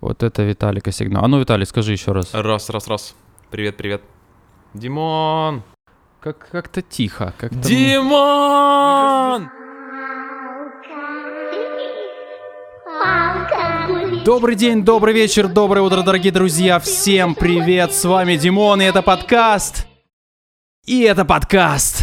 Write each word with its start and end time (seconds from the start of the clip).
Вот 0.00 0.22
это 0.22 0.42
Виталика 0.44 0.92
сигнал. 0.92 1.24
А 1.24 1.28
ну, 1.28 1.40
Виталий, 1.40 1.66
скажи 1.66 1.92
еще 1.92 2.12
раз. 2.12 2.32
Раз, 2.32 2.70
раз, 2.70 2.86
раз. 2.86 3.16
Привет, 3.50 3.76
привет. 3.76 4.02
Димон! 4.74 5.62
Как- 6.20 6.48
как-то 6.50 6.82
тихо. 6.82 7.34
Как-то... 7.38 7.56
Димон! 7.58 9.50
Добрый 14.24 14.56
день, 14.56 14.84
добрый 14.84 15.14
вечер, 15.14 15.48
доброе 15.48 15.80
утро, 15.80 16.02
дорогие 16.02 16.32
друзья. 16.32 16.78
Всем 16.78 17.34
привет, 17.34 17.94
с 17.94 18.04
вами 18.04 18.36
Димон, 18.36 18.82
и 18.82 18.84
это 18.84 19.00
подкаст. 19.00 19.86
И 20.84 21.00
это 21.02 21.24
подкаст. 21.24 22.02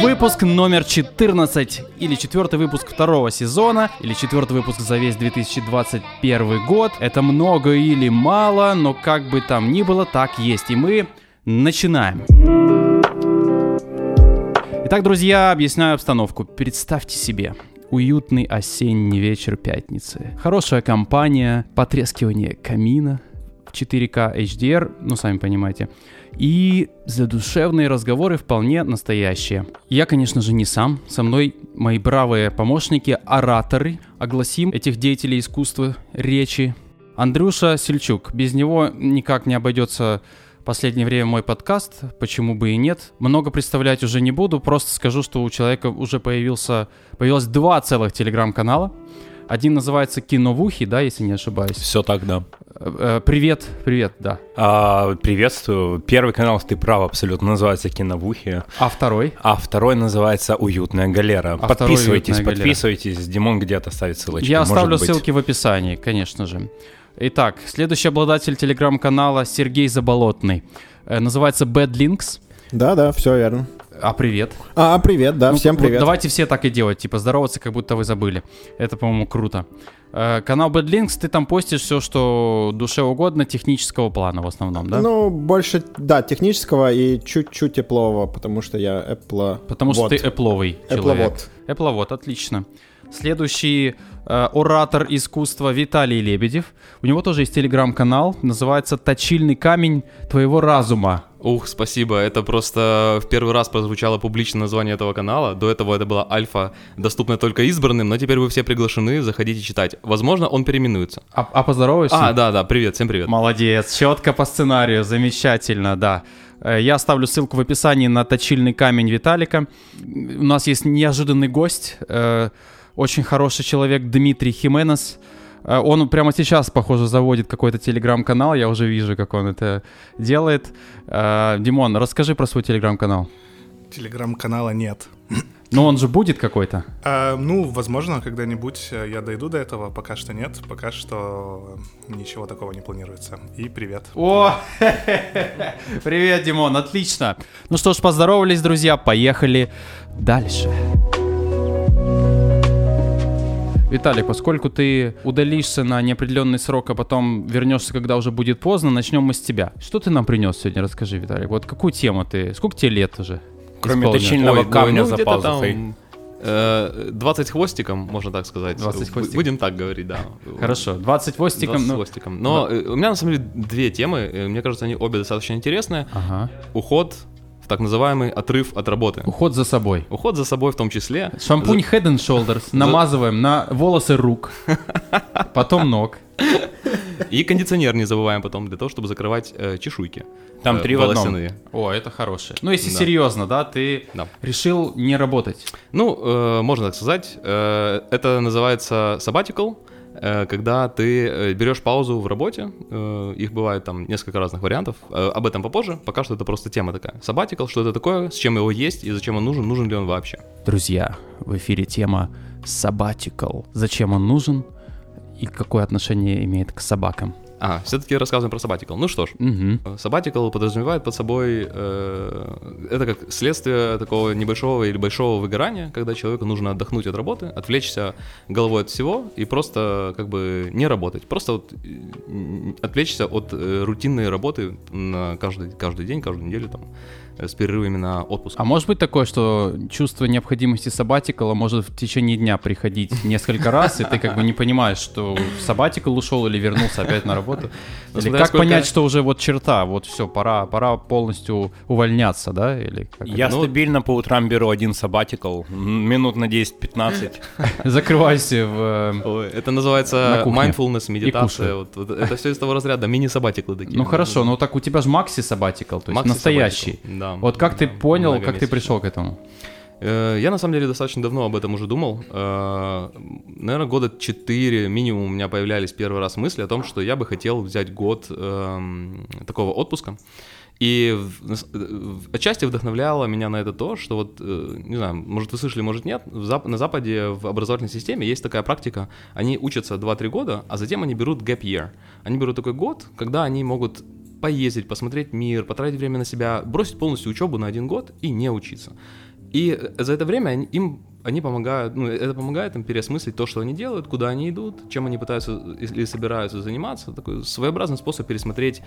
Выпуск 0.00 0.42
номер 0.42 0.84
14, 0.84 1.82
или 1.98 2.14
четвертый 2.14 2.58
выпуск 2.58 2.88
второго 2.88 3.32
сезона, 3.32 3.90
или 4.00 4.14
четвертый 4.14 4.52
выпуск 4.52 4.80
за 4.80 4.96
весь 4.96 5.16
2021 5.16 6.66
год. 6.66 6.92
Это 7.00 7.20
много 7.20 7.72
или 7.72 8.08
мало, 8.08 8.74
но 8.74 8.94
как 8.94 9.28
бы 9.28 9.40
там 9.40 9.72
ни 9.72 9.82
было, 9.82 10.06
так 10.06 10.38
есть. 10.38 10.70
И 10.70 10.76
мы 10.76 11.08
начинаем. 11.44 12.22
Итак, 14.86 15.02
друзья, 15.02 15.50
объясняю 15.50 15.94
обстановку. 15.94 16.44
Представьте 16.44 17.16
себе, 17.16 17.56
уютный 17.90 18.44
осенний 18.44 19.18
вечер 19.18 19.56
пятницы. 19.56 20.38
Хорошая 20.40 20.80
компания, 20.80 21.66
потрескивание 21.74 22.54
камина, 22.54 23.20
в 23.66 23.72
4К 23.72 24.36
HDR, 24.36 24.92
ну, 25.00 25.16
сами 25.16 25.38
понимаете. 25.38 25.88
И 26.36 26.88
задушевные 27.06 27.88
разговоры 27.88 28.36
вполне 28.36 28.82
настоящие. 28.82 29.66
Я, 29.88 30.06
конечно 30.06 30.40
же, 30.40 30.52
не 30.52 30.64
сам. 30.64 31.00
Со 31.08 31.22
мной 31.22 31.54
мои 31.74 31.98
бравые 31.98 32.50
помощники, 32.50 33.18
ораторы. 33.24 33.98
Огласим 34.18 34.70
этих 34.70 34.96
деятелей 34.96 35.38
искусства 35.38 35.96
речи. 36.12 36.74
Андрюша 37.16 37.76
Сельчук. 37.76 38.32
Без 38.34 38.54
него 38.54 38.88
никак 38.92 39.46
не 39.46 39.54
обойдется 39.54 40.22
последнее 40.68 41.06
время 41.06 41.24
мой 41.24 41.42
подкаст, 41.42 42.02
почему 42.20 42.54
бы 42.54 42.72
и 42.72 42.76
нет. 42.76 43.14
Много 43.20 43.50
представлять 43.50 44.02
уже 44.04 44.20
не 44.20 44.32
буду, 44.32 44.60
просто 44.60 44.92
скажу, 44.92 45.22
что 45.22 45.42
у 45.42 45.48
человека 45.48 45.86
уже 45.86 46.20
появился, 46.20 46.88
появилось 47.16 47.46
два 47.46 47.80
целых 47.80 48.12
телеграм-канала. 48.12 48.92
Один 49.48 49.74
называется 49.74 50.20
Киновухи, 50.20 50.84
да, 50.84 51.00
если 51.00 51.24
не 51.24 51.32
ошибаюсь. 51.32 51.76
Все 51.76 52.02
так, 52.02 52.26
да. 52.26 52.44
Э, 52.78 53.18
э, 53.18 53.20
Привет, 53.24 53.64
привет, 53.84 54.12
да. 54.18 54.38
А, 54.56 55.14
приветствую. 55.16 56.00
Первый 56.00 56.34
канал, 56.34 56.60
ты 56.60 56.76
прав, 56.76 57.02
абсолютно, 57.02 57.48
называется 57.48 57.88
Киновухи. 57.88 58.62
А 58.78 58.88
второй? 58.90 59.32
А 59.42 59.56
второй 59.56 59.94
называется 59.96 60.54
Уютная 60.54 61.08
галера. 61.08 61.58
А 61.60 61.66
подписывайтесь, 61.66 62.34
«Уютная 62.36 62.44
галера». 62.44 62.56
подписывайтесь. 62.56 63.26
Димон 63.26 63.58
где-то 63.58 63.90
ставит 63.90 64.18
ссылочки. 64.18 64.50
Я 64.50 64.60
оставлю 64.60 64.98
быть. 64.98 65.06
ссылки 65.06 65.30
в 65.30 65.38
описании, 65.38 65.96
конечно 65.96 66.44
же. 66.46 66.68
Итак, 67.16 67.56
следующий 67.66 68.08
обладатель 68.08 68.54
телеграм-канала 68.54 69.46
Сергей 69.46 69.88
Заболотный. 69.88 70.62
Э, 71.06 71.20
Называется 71.20 71.64
Bad 71.64 71.92
Links. 71.92 72.38
Да, 72.70 72.94
да, 72.94 73.12
все 73.12 73.36
верно. 73.38 73.66
А, 74.00 74.12
привет. 74.12 74.52
А, 74.74 74.98
привет, 74.98 75.38
да, 75.38 75.52
Ну, 75.52 75.56
всем 75.58 75.74
вот 75.74 75.82
привет. 75.82 76.00
давайте 76.00 76.28
все 76.28 76.46
так 76.46 76.64
и 76.64 76.70
делать, 76.70 76.98
типа 76.98 77.18
здороваться, 77.18 77.60
как 77.60 77.72
будто 77.72 77.96
вы 77.96 78.04
забыли. 78.04 78.42
Это, 78.78 78.96
по-моему, 78.96 79.26
круто. 79.26 79.66
Э, 80.12 80.40
Канал 80.40 80.70
Bad 80.70 80.86
Links, 80.86 81.18
ты 81.20 81.28
там 81.28 81.46
постишь 81.46 81.82
все, 81.82 82.00
что 82.00 82.70
душе 82.74 83.02
угодно, 83.02 83.44
технического 83.44 84.10
плана 84.10 84.42
в 84.42 84.46
основном, 84.46 84.88
да? 84.88 85.00
Ну, 85.00 85.30
больше, 85.30 85.82
да, 85.96 86.22
технического 86.22 86.92
и 86.92 87.20
чуть-чуть 87.24 87.74
теплового, 87.74 88.26
потому 88.26 88.62
что 88.62 88.78
я 88.78 89.00
Apple. 89.00 89.58
Потому 89.66 89.92
что 89.92 90.02
вот. 90.02 90.10
ты 90.10 90.16
эпловый 90.16 90.78
человек. 90.88 91.00
Эпловод. 91.00 91.50
Эпловод, 91.66 92.12
отлично. 92.12 92.64
Следующий 93.10 93.94
оратор 94.28 95.06
искусства 95.08 95.72
Виталий 95.72 96.20
Лебедев. 96.20 96.66
У 97.02 97.06
него 97.06 97.22
тоже 97.22 97.42
есть 97.42 97.54
телеграм-канал, 97.54 98.36
называется 98.42 98.96
«Точильный 98.96 99.56
камень 99.56 100.02
твоего 100.30 100.60
разума». 100.60 101.24
Ух, 101.40 101.68
спасибо. 101.68 102.16
Это 102.16 102.42
просто 102.42 103.20
в 103.22 103.28
первый 103.28 103.54
раз 103.54 103.68
прозвучало 103.68 104.18
публичное 104.18 104.62
название 104.62 104.94
этого 104.94 105.12
канала. 105.12 105.54
До 105.54 105.70
этого 105.70 105.94
это 105.94 106.04
была 106.04 106.26
альфа, 106.30 106.72
доступная 106.96 107.36
только 107.36 107.62
избранным, 107.62 108.08
но 108.08 108.16
теперь 108.18 108.38
вы 108.38 108.48
все 108.48 108.64
приглашены, 108.64 109.22
заходите 109.22 109.60
читать. 109.60 109.94
Возможно, 110.02 110.48
он 110.48 110.64
переименуется. 110.64 111.22
А, 111.32 111.48
а 111.52 111.62
поздоровайся? 111.62 112.16
А, 112.18 112.32
да, 112.32 112.50
да, 112.50 112.64
привет, 112.64 112.96
всем 112.96 113.06
привет. 113.06 113.28
Молодец, 113.28 113.96
четко 113.96 114.32
по 114.32 114.44
сценарию, 114.44 115.04
замечательно, 115.04 115.96
да. 115.96 116.24
Э, 116.60 116.80
Я 116.80 116.96
оставлю 116.96 117.28
ссылку 117.28 117.56
в 117.56 117.60
описании 117.60 118.08
на 118.08 118.24
точильный 118.24 118.74
камень 118.74 119.08
Виталика. 119.08 119.68
У 120.02 120.44
нас 120.44 120.66
есть 120.66 120.84
неожиданный 120.84 121.46
гость, 121.48 121.98
э, 122.08 122.50
очень 122.98 123.22
хороший 123.22 123.64
человек 123.64 124.02
Дмитрий 124.02 124.52
Хименес. 124.52 125.18
Э, 125.64 125.78
Он 125.78 126.08
прямо 126.08 126.32
сейчас, 126.32 126.70
похоже, 126.70 127.06
заводит 127.06 127.46
какой-то 127.46 127.78
телеграм-канал, 127.78 128.54
я 128.54 128.68
уже 128.68 128.88
вижу, 128.88 129.16
как 129.16 129.34
он 129.34 129.46
это 129.46 129.82
делает. 130.18 130.72
Э, 131.06 131.56
Димон, 131.60 131.96
расскажи 131.96 132.34
про 132.34 132.46
свой 132.46 132.62
телеграм-канал. 132.62 133.28
Телеграм-канала 133.90 134.70
нет. 134.74 135.08
Ну, 135.70 135.84
он 135.84 135.98
же 135.98 136.08
будет 136.08 136.38
какой-то. 136.38 136.84
А, 137.04 137.36
ну, 137.36 137.64
возможно, 137.64 138.20
когда-нибудь 138.20 138.90
я 138.92 139.20
дойду 139.20 139.48
до 139.48 139.58
этого. 139.58 139.90
Пока 139.90 140.16
что 140.16 140.32
нет. 140.32 140.58
Пока 140.68 140.90
что 140.90 141.78
ничего 142.08 142.46
такого 142.46 142.72
не 142.72 142.80
планируется. 142.80 143.38
И 143.58 143.68
привет. 143.68 144.06
О, 144.14 144.54
привет, 146.04 146.42
Димон, 146.44 146.76
отлично. 146.76 147.36
Ну 147.70 147.76
что 147.76 147.92
ж, 147.92 147.98
поздоровались, 147.98 148.62
друзья, 148.62 148.96
поехали 148.96 149.68
дальше. 150.18 150.70
Виталий, 153.90 154.22
поскольку 154.22 154.68
ты 154.68 155.14
удалишься 155.24 155.82
на 155.82 156.02
неопределенный 156.02 156.58
срок, 156.58 156.90
а 156.90 156.94
потом 156.94 157.46
вернешься, 157.46 157.94
когда 157.94 158.16
уже 158.16 158.30
будет 158.30 158.60
поздно, 158.60 158.90
начнем 158.90 159.22
мы 159.22 159.32
с 159.32 159.40
тебя. 159.40 159.72
Что 159.80 159.98
ты 159.98 160.10
нам 160.10 160.26
принес 160.26 160.58
сегодня? 160.58 160.82
Расскажи, 160.82 161.16
Виталий. 161.18 161.46
Вот 161.46 161.64
какую 161.64 161.92
тему 161.92 162.24
ты... 162.26 162.52
Сколько 162.54 162.76
тебе 162.76 162.90
лет 162.90 163.18
уже? 163.18 163.40
Кроме 163.80 164.10
точильного 164.12 164.58
Ой, 164.58 164.66
камня 164.70 165.02
ну, 165.02 165.08
за 165.08 165.16
пазухой. 165.18 165.72
там, 165.72 165.96
э, 166.42 167.08
20 167.12 167.50
хвостиком, 167.50 167.98
можно 168.00 168.30
так 168.30 168.44
сказать. 168.44 168.76
20 168.76 169.00
Б- 169.00 169.12
хвостиком. 169.12 169.36
Будем 169.36 169.56
так 169.56 169.74
говорить, 169.76 170.06
да. 170.06 170.18
Хорошо, 170.60 170.94
20 170.94 171.36
хвостиком. 171.36 171.76
20 171.76 171.88
ну- 171.88 171.94
хвостиком. 171.94 172.42
Но 172.42 172.68
э, 172.68 172.82
у 172.88 172.96
меня 172.96 173.08
на 173.10 173.16
самом 173.16 173.34
деле 173.36 173.44
две 173.54 173.90
темы. 173.90 174.18
э, 174.30 174.48
Мне 174.48 174.60
кажется, 174.60 174.84
они 174.84 174.96
обе 174.96 175.18
достаточно 175.18 175.54
интересные. 175.54 176.06
Ага. 176.12 176.50
Уход 176.74 177.14
в 177.68 177.70
так 177.70 177.80
называемый 177.80 178.30
отрыв 178.30 178.72
от 178.76 178.88
работы. 178.88 179.22
Уход 179.26 179.54
за 179.54 179.64
собой. 179.64 180.06
Уход 180.08 180.36
за 180.36 180.44
собой 180.46 180.72
в 180.72 180.76
том 180.76 180.88
числе. 180.88 181.30
Шампунь 181.38 181.80
Head 181.80 182.04
and 182.04 182.16
Shoulders 182.16 182.62
намазываем 182.72 183.42
на 183.42 183.66
волосы 183.70 184.16
рук, 184.16 184.50
потом 185.54 185.90
ног. 185.90 186.18
И 187.30 187.44
кондиционер 187.44 187.94
не 187.94 188.04
забываем 188.06 188.40
потом 188.40 188.68
для 188.68 188.78
того, 188.78 188.88
чтобы 188.88 189.06
закрывать 189.08 189.52
э, 189.54 189.76
чешуйки. 189.78 190.24
Там 190.62 190.76
э, 190.76 190.80
три 190.80 190.96
в 190.96 191.02
одном. 191.02 191.16
волосяные. 191.16 191.52
О, 191.72 191.90
это 191.90 192.10
хорошее. 192.10 192.56
Ну, 192.62 192.70
если 192.70 192.90
Да. 192.90 192.98
серьезно, 192.98 193.46
да, 193.46 193.64
ты 193.64 194.06
Да. 194.14 194.28
решил 194.40 194.92
не 194.96 195.16
работать. 195.16 195.66
Ну, 195.92 196.16
э, 196.22 196.62
можно 196.62 196.86
так 196.86 196.94
сказать. 196.94 197.36
Э, 197.42 198.00
это 198.10 198.40
называется 198.40 199.18
sabbatical, 199.20 199.76
когда 200.48 200.88
ты 200.88 201.28
э, 201.28 201.52
берешь 201.54 201.80
паузу 201.82 202.20
в 202.20 202.26
работе. 202.26 202.70
Э, 202.90 203.34
их 203.36 203.52
бывает 203.52 203.84
там 203.84 204.06
несколько 204.06 204.38
разных 204.38 204.62
вариантов. 204.62 204.96
Э, 205.10 205.30
об 205.34 205.46
этом 205.46 205.62
попозже. 205.62 205.98
Пока 206.04 206.24
что 206.24 206.34
это 206.34 206.44
просто 206.44 206.70
тема 206.70 206.92
такая. 206.92 207.14
Sabbatical, 207.20 207.68
что 207.68 207.82
это 207.82 207.92
такое, 207.92 208.30
с 208.30 208.34
чем 208.34 208.56
его 208.56 208.70
есть 208.70 209.04
и 209.04 209.10
зачем 209.12 209.36
он 209.36 209.44
нужен, 209.44 209.66
нужен 209.66 209.88
ли 209.88 209.96
он 209.96 210.06
вообще. 210.06 210.38
Друзья, 210.66 211.16
в 211.40 211.56
эфире 211.56 211.84
тема 211.84 212.30
Sabbatical. 212.64 213.66
Зачем 213.72 214.12
он 214.12 214.26
нужен 214.26 214.64
и 215.40 215.46
какое 215.46 215.84
отношение 215.84 216.44
имеет 216.44 216.72
к 216.72 216.80
собакам? 216.80 217.34
А, 217.60 217.80
все-таки 217.84 218.16
рассказываем 218.16 218.50
про 218.50 218.58
sabbatical. 218.58 218.96
Ну 218.96 219.08
что 219.08 219.26
ж, 219.26 219.30
Мгм. 219.38 219.80
Sabbatical 219.96 220.50
подразумевает 220.50 221.04
под 221.04 221.14
собой, 221.14 221.66
э, 221.70 222.86
это 222.90 223.06
как 223.06 223.32
следствие 223.32 223.98
такого 223.98 224.32
небольшого 224.32 224.84
или 224.84 224.96
большого 224.96 225.40
выгорания, 225.40 225.90
когда 225.90 226.14
человеку 226.14 226.44
нужно 226.44 226.70
отдохнуть 226.70 227.06
от 227.06 227.16
работы, 227.16 227.46
отвлечься 227.46 228.14
головой 228.48 228.82
от 228.82 228.90
всего 228.90 229.30
и 229.36 229.44
просто 229.44 230.14
как 230.16 230.28
бы 230.28 230.70
не 230.72 230.86
работать. 230.86 231.22
Просто 231.24 231.52
вот, 231.52 231.72
э, 231.72 232.72
отвлечься 232.82 233.26
от 233.26 233.48
э, 233.52 233.82
рутинной 233.84 234.28
работы 234.28 234.76
на 234.92 235.36
каждый, 235.36 235.70
каждый 235.70 236.06
день, 236.06 236.20
каждую 236.20 236.46
неделю 236.48 236.68
там, 236.68 236.82
э, 236.82 236.84
с 237.38 237.54
перерывами 237.54 237.96
на 237.96 238.22
отпуск. 238.22 238.56
А 238.58 238.64
может 238.64 238.88
быть 238.88 238.98
такое, 238.98 239.24
что 239.24 239.74
чувство 239.90 240.24
необходимости 240.24 240.88
сабатикала 240.88 241.54
может 241.54 241.88
в 241.88 241.96
течение 241.96 242.36
дня 242.36 242.58
приходить 242.58 243.24
несколько 243.24 243.70
раз, 243.70 244.00
и 244.00 244.04
ты 244.04 244.18
как 244.18 244.34
бы 244.34 244.42
не 244.42 244.52
понимаешь, 244.52 244.98
что 244.98 245.34
в 245.34 245.60
сабатикал 245.60 246.16
ушел 246.16 246.46
или 246.46 246.58
вернулся 246.58 247.02
опять 247.02 247.24
на 247.24 247.34
работу? 247.34 247.70
Или 248.14 248.30
как 248.30 248.52
понять, 248.52 248.86
что 248.86 249.04
уже 249.04 249.22
вот 249.22 249.38
черта, 249.38 249.84
вот 249.84 250.06
все, 250.06 250.26
пора, 250.26 250.66
пора 250.66 250.96
полностью 250.96 251.72
увольняться, 251.86 252.52
да? 252.52 252.80
Или 252.80 253.08
Я 253.24 253.48
Ну, 253.48 253.62
стабильно 253.62 254.02
по 254.02 254.14
утрам 254.14 254.48
беру 254.48 254.70
один 254.70 254.94
сабатикл, 254.94 255.62
минут 255.68 256.36
на 256.36 256.46
10-15. 256.46 257.32
Закрывайся 257.84 258.66
в... 258.66 259.22
э, 259.24 259.50
это 259.54 259.70
На 259.70 259.76
называется 259.76 260.42
mindfulness, 260.46 261.10
медитация. 261.10 261.86
это 262.20 262.36
все 262.36 262.50
из 262.50 262.58
того 262.58 262.74
разряда 262.74 263.06
мини-сабатиклы 263.06 263.76
такие. 263.76 263.96
Ну 263.96 264.04
хорошо, 264.04 264.44
ну 264.44 264.56
так 264.56 264.74
у 264.74 264.80
тебя 264.80 265.02
же 265.02 265.08
Макси 265.08 265.40
сабатикал, 265.40 266.00
то 266.00 266.12
есть 266.12 266.24
настоящий. 266.24 266.98
sabbatical, 267.04 267.18
да. 267.34 267.40
Вот 267.40 267.56
как 267.56 267.76
ты 267.76 267.86
Да, 267.86 267.92
понял, 268.00 268.32
как 268.32 268.40
ты 268.40 268.42
многомесячный. 268.42 268.68
пришел 268.68 269.00
к 269.00 269.04
этому? 269.04 269.38
Э, 270.00 270.38
Я 270.40 270.50
на 270.50 270.58
самом 270.58 270.74
деле 270.74 270.86
достаточно 270.86 271.22
давно 271.22 271.44
об 271.44 271.56
этом 271.56 271.74
уже 271.74 271.86
думал. 271.86 272.22
Наверное, 272.30 273.86
года 273.86 274.10
4 274.18 274.88
минимум 274.88 275.24
у 275.24 275.28
меня 275.28 275.48
появлялись 275.48 275.92
первый 275.92 276.20
раз 276.20 276.36
мысли 276.36 276.62
о 276.62 276.66
том, 276.66 276.82
что 276.84 277.00
я 277.00 277.16
бы 277.16 277.26
хотел 277.26 277.60
взять 277.62 277.92
год 277.92 278.26
эм, 278.30 279.26
такого 279.46 279.72
отпуска. 279.72 280.16
И 280.80 281.18
э, 281.42 282.16
отчасти 282.32 282.64
вдохновляло 282.64 283.24
меня 283.26 283.48
на 283.48 283.56
это 283.56 283.72
то, 283.72 283.96
что 283.96 284.14
вот, 284.14 284.36
э, 284.40 284.76
не 284.84 284.96
знаю, 284.96 285.16
может 285.16 285.50
вы 285.50 285.58
слышали, 285.58 285.82
может 285.82 286.04
нет, 286.04 286.22
на 286.32 286.76
Западе 286.78 287.28
в 287.30 287.48
образовательной 287.48 287.90
системе 287.90 288.24
есть 288.24 288.44
такая 288.44 288.62
практика, 288.62 289.08
они 289.34 289.58
учатся 289.58 289.96
2-3 289.96 290.28
года, 290.28 290.64
а 290.68 290.76
затем 290.76 291.02
они 291.02 291.14
берут 291.14 291.42
gap 291.42 291.62
year. 291.62 291.88
Они 292.22 292.38
берут 292.38 292.54
такой 292.54 292.74
год, 292.74 293.06
когда 293.16 293.42
они 293.42 293.64
могут 293.64 294.04
поездить, 294.40 294.88
посмотреть 294.88 295.32
мир, 295.32 295.64
потратить 295.64 295.98
время 295.98 296.18
на 296.18 296.24
себя, 296.24 296.62
бросить 296.62 296.98
полностью 296.98 297.30
учебу 297.30 297.58
на 297.58 297.66
один 297.66 297.88
год 297.88 298.12
и 298.20 298.30
не 298.30 298.50
учиться. 298.50 298.96
И 299.52 299.78
э, 299.80 300.02
за 300.02 300.12
это 300.12 300.24
время 300.24 300.50
они- 300.50 300.66
им 300.66 301.04
они 301.24 301.40
помогают, 301.40 301.96
ну, 301.96 302.06
это 302.06 302.32
помогает 302.32 302.76
им 302.76 302.84
переосмыслить 302.84 303.36
то, 303.36 303.44
что 303.44 303.60
они 303.60 303.74
делают, 303.74 304.06
куда 304.06 304.28
они 304.28 304.48
идут, 304.48 304.88
чем 304.88 305.06
они 305.06 305.18
пытаются 305.18 305.52
или 305.78 306.04
собираются 306.04 306.62
заниматься. 306.62 307.12
Такой 307.12 307.44
своеобразный 307.44 307.96
способ 307.98 308.26
пересмотреть 308.26 308.82